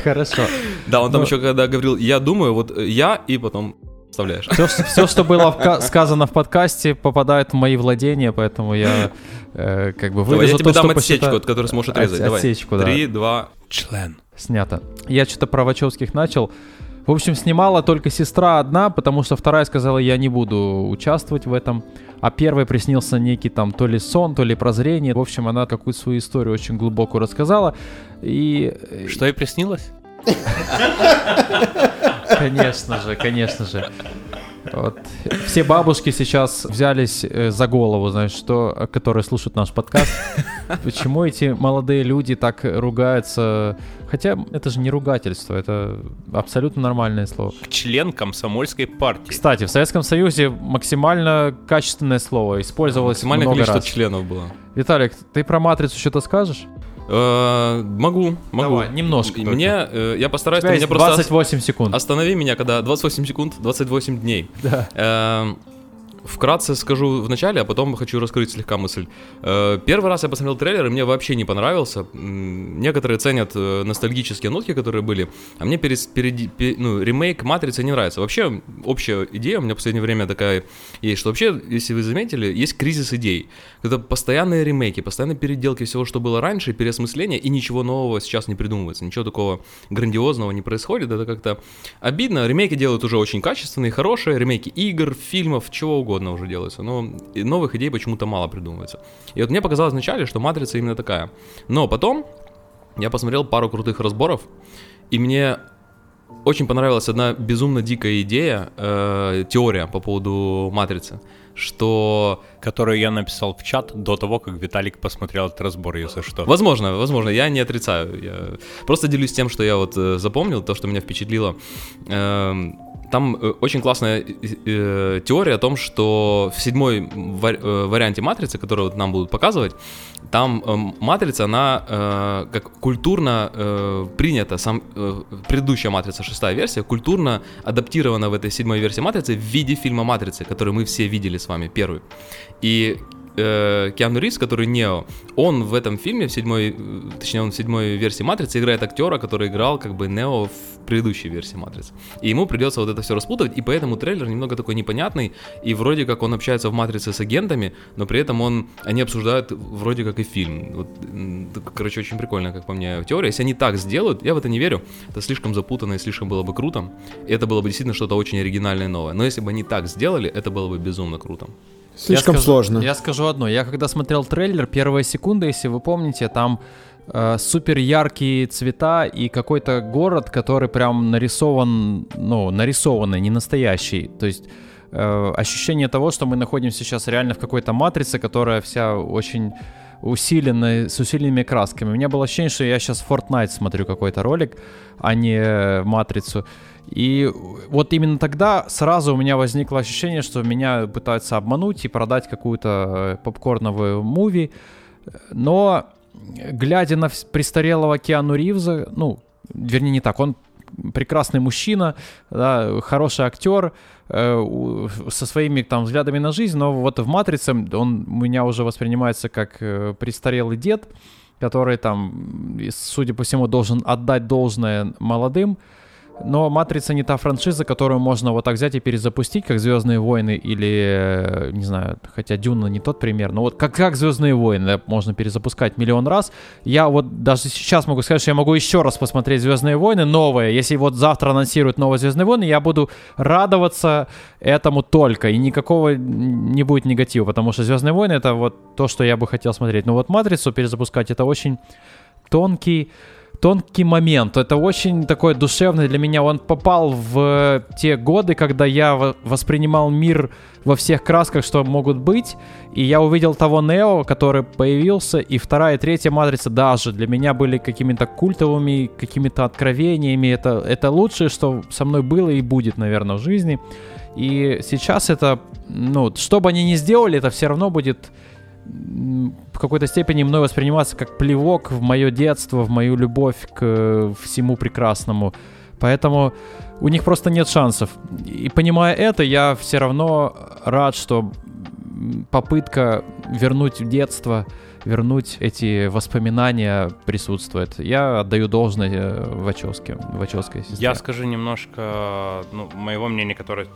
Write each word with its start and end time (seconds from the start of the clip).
Хорошо. 0.03 0.43
Да, 0.89 1.03
он 1.03 1.13
там 1.13 1.23
еще 1.23 1.39
когда 1.39 1.69
говорил, 1.69 1.97
я 1.97 2.19
думаю, 2.19 2.53
вот 2.53 2.77
я 2.77 3.23
и 3.29 3.39
потом 3.39 3.77
вставляешь. 4.19 4.49
Все, 4.49 4.67
все 4.67 5.07
что 5.07 5.25
было 5.25 5.53
в, 5.53 5.81
сказано 5.81 6.27
в 6.27 6.33
подкасте, 6.33 6.95
попадает 6.95 7.51
в 7.51 7.53
мои 7.55 7.77
владения, 7.77 8.33
поэтому 8.33 8.75
я 8.75 9.13
э, 9.55 9.93
как 9.93 10.13
бы 10.13 10.25
вырежу 10.25 10.31
Давай, 10.31 10.47
я 10.47 10.59
тебе 10.59 10.65
то, 10.65 10.73
дам 10.73 10.85
что 10.85 10.99
отсечку, 10.99 11.21
посчитаю. 11.21 11.37
от 11.37 11.47
которой 11.47 11.67
сможешь 11.69 11.91
отрезать. 11.91 12.21
От, 12.21 12.25
Давай. 12.25 12.39
Отсечку, 12.41 12.79
да. 12.79 12.85
Три, 12.85 13.07
два... 13.07 13.49
Член. 13.69 14.17
Снято. 14.37 14.83
Я 15.09 15.25
что-то 15.25 15.47
про 15.47 15.65
Вачовских 15.65 16.15
начал. 16.15 16.51
В 17.07 17.13
общем, 17.13 17.35
снимала 17.35 17.83
только 17.83 18.11
сестра 18.11 18.59
одна, 18.59 18.91
потому 18.91 19.23
что 19.23 19.37
вторая 19.37 19.65
сказала, 19.65 19.99
я 19.99 20.17
не 20.17 20.29
буду 20.29 20.89
участвовать 20.89 21.47
в 21.47 21.53
этом. 21.53 21.85
А 22.21 22.31
первой 22.31 22.67
приснился 22.67 23.19
некий 23.19 23.49
там 23.49 23.73
то 23.73 23.87
ли 23.87 23.99
сон, 23.99 24.35
то 24.35 24.43
ли 24.43 24.55
прозрение. 24.57 25.15
В 25.15 25.21
общем, 25.21 25.47
она 25.47 25.67
какую-то 25.67 26.01
свою 26.01 26.19
историю 26.19 26.53
очень 26.53 26.77
глубокую 26.77 27.21
рассказала. 27.21 27.77
И... 28.21 28.75
Что 29.09 29.27
ей 29.27 29.33
приснилось? 29.33 29.91
Конечно 32.37 33.01
же, 33.01 33.17
конечно 33.17 33.65
же. 33.65 33.91
Вот. 34.73 34.99
Все 35.47 35.65
бабушки 35.65 36.11
сейчас 36.11 36.65
взялись 36.65 37.25
э, 37.25 37.51
за 37.51 37.67
голову, 37.67 38.09
знаешь, 38.11 38.33
что, 38.33 38.89
которые 38.93 39.25
слушают 39.25 39.57
наш 39.57 39.73
подкаст. 39.73 40.13
Почему 40.85 41.25
эти 41.25 41.57
молодые 41.59 42.03
люди 42.03 42.35
так 42.35 42.61
ругаются? 42.65 43.79
Хотя 44.11 44.37
это 44.53 44.69
же 44.71 44.81
не 44.81 44.91
ругательство, 44.91 45.55
это 45.55 45.99
абсолютно 46.33 46.83
нормальное 46.83 47.27
слово. 47.27 47.53
Член 47.71 48.13
комсомольской 48.13 48.87
партии. 48.87 49.31
Кстати, 49.31 49.65
в 49.65 49.71
Советском 49.71 50.03
Союзе 50.03 50.51
максимально 50.51 51.55
качественное 51.67 52.19
слово 52.19 52.61
использовалось 52.61 53.19
Максимальное 53.19 53.47
много 53.47 53.65
количество 53.65 53.81
раз. 53.81 53.85
членов 53.87 54.25
было. 54.25 54.45
Виталик, 54.75 55.13
ты 55.33 55.45
про 55.45 55.61
матрицу 55.61 55.99
что-то 55.99 56.21
скажешь? 56.21 56.67
Э, 57.09 57.83
могу, 57.83 58.37
могу. 58.53 58.71
Давай, 58.71 58.91
немножко. 58.93 59.41
Мне, 59.41 59.89
э, 59.91 60.17
я 60.19 60.29
постараюсь, 60.29 60.63
ты 60.63 60.73
меня 60.75 60.87
просто 60.87 61.15
28 61.15 61.61
секунд. 61.61 61.95
останови 61.95 62.35
меня, 62.35 62.55
когда 62.55 62.83
28 62.83 63.25
секунд, 63.25 63.55
28 63.61 64.21
дней. 64.21 64.51
Да. 64.63 64.89
Эм, 64.95 65.59
Вкратце 66.29 66.75
скажу 66.77 67.23
в 67.23 67.29
начале, 67.31 67.63
а 67.63 67.65
потом 67.65 67.97
хочу 67.97 68.21
раскрыть 68.21 68.51
слегка 68.51 68.77
мысль. 68.77 69.07
Э, 69.43 69.79
Первый 69.87 70.09
раз 70.09 70.23
я 70.25 70.29
посмотрел 70.29 70.57
трейлер, 70.57 70.87
и 70.87 70.91
мне 70.91 71.05
вообще 71.07 71.35
не 71.35 71.47
понравился. 71.47 72.07
Некоторые 72.13 73.19
ценят 73.19 73.53
э, 73.55 73.83
ностальгические 73.85 74.51
нотки, 74.51 74.75
которые 74.75 75.01
были, 75.03 75.29
а 75.59 75.65
мне 75.65 75.77
перес- 75.79 76.07
переди- 76.15 76.51
пе- 76.55 76.75
ну, 76.77 77.03
ремейк 77.03 77.45
«Матрицы» 77.45 77.83
не 77.83 77.93
нравится. 77.93 78.21
Вообще, 78.21 78.61
общая 78.85 79.27
идея 79.33 79.59
у 79.59 79.63
меня 79.63 79.73
в 79.73 79.79
последнее 79.79 80.03
время 80.03 80.27
такая 80.27 80.65
есть, 81.01 81.19
что 81.21 81.31
вообще, 81.31 81.59
если 81.71 81.95
вы 81.95 82.03
заметили, 82.03 82.47
есть 82.53 82.77
кризис 82.77 83.15
идей. 83.15 83.49
Это 83.83 83.99
постоянные 83.99 84.65
ремейки, 84.65 85.01
постоянные 85.01 85.37
переделки 85.37 85.85
всего, 85.85 86.05
что 86.05 86.21
было 86.21 86.43
раньше, 86.43 86.75
переосмысление, 86.75 87.39
и 87.39 87.49
ничего 87.49 87.83
нового 87.83 88.21
сейчас 88.21 88.49
не 88.49 88.55
придумывается. 88.55 89.05
Ничего 89.05 89.25
такого 89.25 89.61
грандиозного 89.89 90.51
не 90.51 90.61
происходит. 90.63 91.11
Это 91.11 91.25
как-то 91.25 91.59
обидно. 92.01 92.47
Ремейки 92.47 92.75
делают 92.75 93.03
уже 93.03 93.17
очень 93.17 93.41
качественные, 93.41 93.91
хорошие. 93.93 94.39
Ремейки 94.39 94.69
игр, 94.69 95.15
фильмов, 95.15 95.71
чего 95.71 95.99
угодно 96.01 96.18
уже 96.27 96.47
делается. 96.47 96.83
Но 96.83 97.03
новых 97.35 97.75
идей 97.75 97.91
почему-то 97.91 98.27
мало 98.27 98.49
придумывается. 98.49 99.01
И 99.35 99.41
вот 99.41 99.51
мне 99.51 99.61
показалось 99.61 99.93
вначале, 99.93 100.27
что 100.27 100.41
«Матрица» 100.41 100.79
именно 100.79 100.95
такая. 100.95 101.31
Но 101.69 101.89
потом 101.89 102.27
я 102.97 103.11
посмотрел 103.11 103.45
пару 103.45 103.71
крутых 103.71 104.01
разборов, 104.01 104.43
и 105.11 105.19
мне 105.19 105.59
очень 106.45 106.67
понравилась 106.67 107.09
одна 107.09 107.33
безумно 107.33 107.83
дикая 107.83 108.21
идея, 108.23 108.71
э, 108.77 109.45
теория 109.49 109.87
по 109.87 110.01
поводу 110.01 110.71
«Матрицы», 110.73 111.21
что 111.55 112.43
Которую 112.61 112.99
я 112.99 113.11
написал 113.11 113.55
в 113.55 113.63
чат 113.63 113.93
до 113.95 114.17
того, 114.17 114.41
как 114.41 114.55
Виталик 114.55 114.99
посмотрел 114.99 115.47
этот 115.47 115.61
разбор, 115.61 115.97
если 115.97 116.23
что. 116.23 116.45
Возможно, 116.45 116.97
возможно, 116.97 117.29
я 117.29 117.49
не 117.49 117.61
отрицаю. 117.61 118.23
Я 118.23 118.59
просто 118.87 119.07
делюсь 119.07 119.33
тем, 119.33 119.49
что 119.49 119.63
я 119.63 119.77
вот 119.77 119.97
э, 119.97 120.19
запомнил, 120.19 120.63
то, 120.63 120.75
что 120.75 120.89
меня 120.89 121.01
впечатлило. 121.01 121.55
Эм, 122.09 122.79
Там 123.11 123.37
э, 123.37 123.53
очень 123.61 123.81
классная 123.81 124.21
э, 124.21 124.25
э, 124.67 125.21
теория 125.25 125.55
о 125.55 125.59
том, 125.59 125.77
что 125.77 126.53
в 126.55 126.61
седьмой 126.61 127.01
вари- 127.01 127.87
варианте 127.87 128.23
матрицы, 128.23 128.59
которую 128.59 128.95
нам 128.97 129.13
будут 129.13 129.31
показывать, 129.31 129.75
там 130.31 130.95
матрица, 131.01 131.45
она 131.45 132.47
как 132.53 132.71
культурно 132.81 134.09
принята, 134.17 134.59
сам, 134.59 134.83
предыдущая 135.49 135.91
матрица, 135.91 136.23
шестая 136.23 136.55
версия, 136.55 136.83
культурно 136.83 137.41
адаптирована 137.65 138.29
в 138.29 138.35
этой 138.35 138.51
седьмой 138.51 138.81
версии 138.81 139.01
матрицы 139.01 139.35
в 139.35 139.39
виде 139.39 139.75
фильма 139.75 140.05
«Матрицы», 140.05 140.45
который 140.45 140.73
мы 140.73 140.85
все 140.85 141.09
видели 141.09 141.39
с 141.39 141.49
вами, 141.49 141.71
первый. 141.73 142.01
И 142.61 142.99
э, 143.39 143.93
Киану 143.97 144.19
Ривз, 144.19 144.39
который 144.39 144.67
Нео, 144.67 145.07
он 145.37 145.65
в 145.65 145.75
этом 145.75 145.99
фильме, 145.99 146.27
в 146.27 146.33
седьмой, 146.33 146.75
э, 146.77 147.01
точнее, 147.19 147.43
он 147.43 147.51
в 147.51 147.55
седьмой 147.55 147.97
версии 147.97 148.23
Матрицы 148.23 148.59
играет 148.59 148.83
актера, 148.83 149.19
который 149.19 149.49
играл 149.49 149.79
как 149.79 149.95
бы 149.95 150.09
Нео 150.09 150.47
в 150.47 150.79
предыдущей 150.87 151.29
версии 151.29 151.57
Матрицы. 151.57 151.93
И 152.23 152.31
ему 152.31 152.47
придется 152.47 152.81
вот 152.81 152.89
это 152.89 153.03
все 153.03 153.15
распутывать, 153.15 153.57
и 153.57 153.63
поэтому 153.63 153.97
трейлер 153.97 154.27
немного 154.29 154.57
такой 154.57 154.75
непонятный, 154.75 155.33
и 155.63 155.75
вроде 155.75 156.07
как 156.07 156.23
он 156.23 156.35
общается 156.35 156.71
в 156.71 156.73
Матрице 156.73 157.13
с 157.13 157.21
агентами, 157.21 157.73
но 157.97 158.07
при 158.07 158.21
этом 158.21 158.41
он, 158.41 158.69
они 158.85 159.03
обсуждают 159.03 159.53
вроде 159.53 160.05
как 160.05 160.19
и 160.19 160.23
фильм. 160.23 160.73
Вот, 160.73 160.89
короче, 161.75 162.01
очень 162.01 162.19
прикольно, 162.19 162.53
как 162.53 162.67
по 162.67 162.73
мне, 162.73 163.05
теория. 163.05 163.29
Если 163.29 163.43
они 163.43 163.55
так 163.55 163.77
сделают, 163.77 164.25
я 164.25 164.35
в 164.35 164.39
это 164.39 164.49
не 164.49 164.59
верю, 164.59 164.83
это 165.11 165.21
слишком 165.21 165.55
запутанно 165.55 165.95
и 165.95 165.99
слишком 165.99 166.29
было 166.29 166.43
бы 166.43 166.55
круто, 166.55 166.91
это 167.29 167.47
было 167.47 167.61
бы 167.61 167.69
действительно 167.69 167.95
что-то 167.95 168.17
очень 168.17 168.41
оригинальное 168.41 168.87
и 168.87 168.91
новое. 168.91 169.13
Но 169.13 169.25
если 169.25 169.43
бы 169.43 169.51
они 169.51 169.63
так 169.63 169.89
сделали, 169.89 170.31
это 170.31 170.51
было 170.51 170.69
бы 170.69 170.79
безумно 170.79 171.19
круто. 171.19 171.49
Слишком 171.99 172.35
я 172.35 172.41
скажу, 172.41 172.53
сложно. 172.53 172.79
Я 172.79 172.95
скажу 172.95 173.27
одно. 173.27 173.49
Я 173.49 173.65
когда 173.65 173.89
смотрел 173.89 174.25
трейлер, 174.25 174.67
первые 174.67 175.05
секунды, 175.05 175.47
если 175.47 175.69
вы 175.69 175.81
помните, 175.81 176.29
там 176.29 176.61
э, 177.09 177.39
супер 177.39 177.79
яркие 177.79 178.47
цвета 178.47 179.05
и 179.05 179.29
какой-то 179.29 179.81
город, 179.81 180.31
который 180.31 180.69
прям 180.69 181.11
нарисован, 181.11 182.07
ну, 182.17 182.51
нарисованный, 182.51 183.21
не 183.21 183.31
настоящий. 183.31 184.11
То 184.19 184.27
есть 184.27 184.45
э, 184.93 185.33
ощущение 185.37 185.89
того, 185.89 186.13
что 186.13 186.27
мы 186.27 186.37
находимся 186.37 186.85
сейчас 186.85 187.09
реально 187.09 187.35
в 187.35 187.39
какой-то 187.39 187.73
матрице, 187.73 188.21
которая 188.21 188.61
вся 188.61 188.97
очень 188.97 189.53
усиленная, 190.01 190.89
с 190.89 191.01
усиленными 191.01 191.43
красками. 191.43 191.91
У 191.91 191.95
меня 191.95 192.09
было 192.09 192.25
ощущение, 192.25 192.51
что 192.51 192.65
я 192.65 192.79
сейчас 192.79 193.05
Fortnite 193.09 193.49
смотрю 193.49 193.85
какой-то 193.85 194.23
ролик, 194.23 194.57
а 194.99 195.15
не 195.15 195.83
Матрицу. 195.83 196.45
И 196.91 197.31
вот 197.69 197.93
именно 197.93 198.19
тогда 198.19 198.65
сразу 198.69 199.15
у 199.15 199.17
меня 199.17 199.37
возникло 199.37 199.81
ощущение, 199.81 200.23
что 200.23 200.43
меня 200.43 200.87
пытаются 200.87 201.37
обмануть 201.37 201.85
и 201.85 201.89
продать 201.89 202.29
какую-то 202.29 203.19
э, 203.21 203.25
попкорновую 203.25 204.03
муви. 204.03 204.51
Но 205.31 205.87
глядя 206.15 206.97
на 206.97 207.09
престарелого 207.33 207.99
Киану 207.99 208.35
Ривза, 208.35 208.89
ну, 208.95 209.21
вернее 209.53 209.91
не 209.91 210.01
так, 210.01 210.19
он 210.21 210.37
прекрасный 210.95 211.41
мужчина, 211.41 211.95
да, 212.31 212.81
хороший 212.81 213.27
актер, 213.27 213.73
э, 214.09 214.89
со 215.09 215.27
своими 215.27 215.63
там 215.63 215.85
взглядами 215.85 216.19
на 216.19 216.33
жизнь, 216.33 216.59
но 216.59 216.73
вот 216.73 216.99
в 216.99 217.07
«Матрице» 217.07 217.53
он 217.53 218.07
у 218.09 218.21
меня 218.21 218.45
уже 218.45 218.65
воспринимается 218.65 219.29
как 219.29 219.57
э, 219.61 219.95
престарелый 219.99 220.57
дед, 220.57 220.89
который 221.41 221.77
там, 221.77 222.59
судя 222.71 223.15
по 223.15 223.23
всему, 223.23 223.47
должен 223.47 223.83
отдать 223.85 224.27
должное 224.27 224.93
молодым, 224.99 225.59
но 226.25 226.51
«Матрица» 226.51 226.95
не 226.95 227.03
та 227.03 227.17
франшиза, 227.17 227.65
которую 227.65 228.01
можно 228.01 228.33
вот 228.33 228.45
так 228.45 228.55
взять 228.55 228.75
и 228.75 228.81
перезапустить, 228.81 229.45
как 229.45 229.59
«Звездные 229.59 229.99
войны» 229.99 230.37
или, 230.37 231.49
э, 231.49 231.51
не 231.53 231.65
знаю, 231.65 231.99
хотя 232.15 232.37
«Дюна» 232.37 232.67
не 232.67 232.81
тот 232.81 233.01
пример, 233.01 233.33
но 233.33 233.43
вот 233.43 233.57
как, 233.57 233.75
как 233.75 233.97
«Звездные 233.97 234.35
войны» 234.35 234.81
можно 234.87 235.15
перезапускать 235.15 235.79
миллион 235.79 236.07
раз. 236.07 236.33
Я 236.65 236.89
вот 236.89 237.23
даже 237.23 237.43
сейчас 237.43 237.87
могу 237.87 238.03
сказать, 238.03 238.23
что 238.23 238.31
я 238.31 238.35
могу 238.35 238.55
еще 238.55 238.83
раз 238.83 238.99
посмотреть 238.99 239.43
«Звездные 239.43 239.77
войны» 239.77 240.05
новые. 240.05 240.55
Если 240.55 240.77
вот 240.77 240.95
завтра 240.95 241.31
анонсируют 241.31 241.79
новые 241.79 241.99
«Звездные 241.99 242.25
войны», 242.25 242.45
я 242.45 242.61
буду 242.61 242.91
радоваться 243.17 244.09
этому 244.41 244.83
только, 244.83 245.31
и 245.31 245.39
никакого 245.39 245.95
не 245.95 246.63
будет 246.63 246.85
негатива, 246.85 247.25
потому 247.25 247.53
что 247.53 247.63
«Звездные 247.63 247.93
войны»— 247.93 248.13
это 248.15 248.35
вот 248.35 248.77
то, 248.77 248.89
что 248.89 249.05
я 249.05 249.17
бы 249.17 249.27
хотел 249.27 249.53
смотреть. 249.53 249.87
Но 249.87 249.95
вот 249.95 250.09
«Матрицу» 250.09 250.53
перезапускать— 250.53 251.11
это 251.13 251.25
очень 251.25 251.59
тонкий 252.29 252.91
тонкий 253.41 253.85
момент. 253.85 254.37
Это 254.37 254.57
очень 254.57 255.07
такой 255.07 255.35
душевный 255.35 255.89
для 255.89 255.99
меня. 255.99 256.23
Он 256.23 256.39
попал 256.39 256.91
в 256.91 257.65
те 257.81 257.97
годы, 257.97 258.35
когда 258.35 258.65
я 258.67 259.15
воспринимал 259.25 259.91
мир 259.91 260.31
во 260.65 260.75
всех 260.77 261.05
красках, 261.05 261.45
что 261.45 261.65
могут 261.65 261.99
быть. 261.99 262.37
И 262.75 262.83
я 262.83 263.01
увидел 263.01 263.35
того 263.35 263.63
Нео, 263.63 264.05
который 264.05 264.43
появился. 264.43 265.19
И 265.19 265.39
вторая 265.39 265.77
и 265.77 265.79
третья 265.79 266.11
матрица 266.11 266.51
даже 266.51 266.93
для 266.93 267.07
меня 267.07 267.33
были 267.33 267.59
какими-то 267.59 268.07
культовыми, 268.07 268.91
какими-то 268.99 269.45
откровениями. 269.45 270.29
Это, 270.29 270.59
это 270.67 270.91
лучшее, 270.91 271.29
что 271.29 271.63
со 271.71 271.85
мной 271.85 272.03
было 272.03 272.31
и 272.31 272.41
будет, 272.41 272.77
наверное, 272.77 273.17
в 273.17 273.21
жизни. 273.21 273.59
И 274.17 274.61
сейчас 274.63 275.11
это, 275.11 275.39
ну, 275.69 276.13
что 276.17 276.41
бы 276.41 276.49
они 276.49 276.65
ни 276.65 276.75
сделали, 276.75 277.19
это 277.19 277.31
все 277.31 277.47
равно 277.47 277.71
будет 277.71 278.11
в 278.69 279.59
какой-то 279.59 279.87
степени 279.87 280.23
мной 280.23 280.41
восприниматься 280.41 280.97
как 280.97 281.19
плевок 281.19 281.71
в 281.71 281.81
мое 281.81 282.11
детство, 282.11 282.63
в 282.63 282.71
мою 282.71 282.97
любовь 282.97 283.47
к 283.55 284.15
всему 284.23 284.57
прекрасному. 284.57 285.33
Поэтому 285.81 286.33
у 286.81 286.89
них 286.89 287.05
просто 287.05 287.31
нет 287.31 287.49
шансов. 287.49 287.91
И 288.25 288.49
понимая 288.49 288.95
это, 288.95 289.23
я 289.23 289.57
все 289.59 289.79
равно 289.79 290.35
рад, 290.65 290.95
что 290.95 291.33
попытка 292.31 293.05
вернуть 293.29 293.89
детство, 293.89 294.47
вернуть 294.85 295.37
эти 295.41 295.87
воспоминания 295.87 296.91
присутствует. 297.05 297.79
Я 297.79 298.21
отдаю 298.21 298.49
должное 298.49 298.91
э, 298.91 299.35
Вачовске, 299.35 299.97
Вачовской 300.13 300.63
сестре. 300.63 300.79
Я 300.81 300.95
скажу 300.95 301.25
немножко 301.25 302.45
ну, 302.53 302.69
моего 302.75 303.09
мнения, 303.09 303.35
которое 303.35 303.67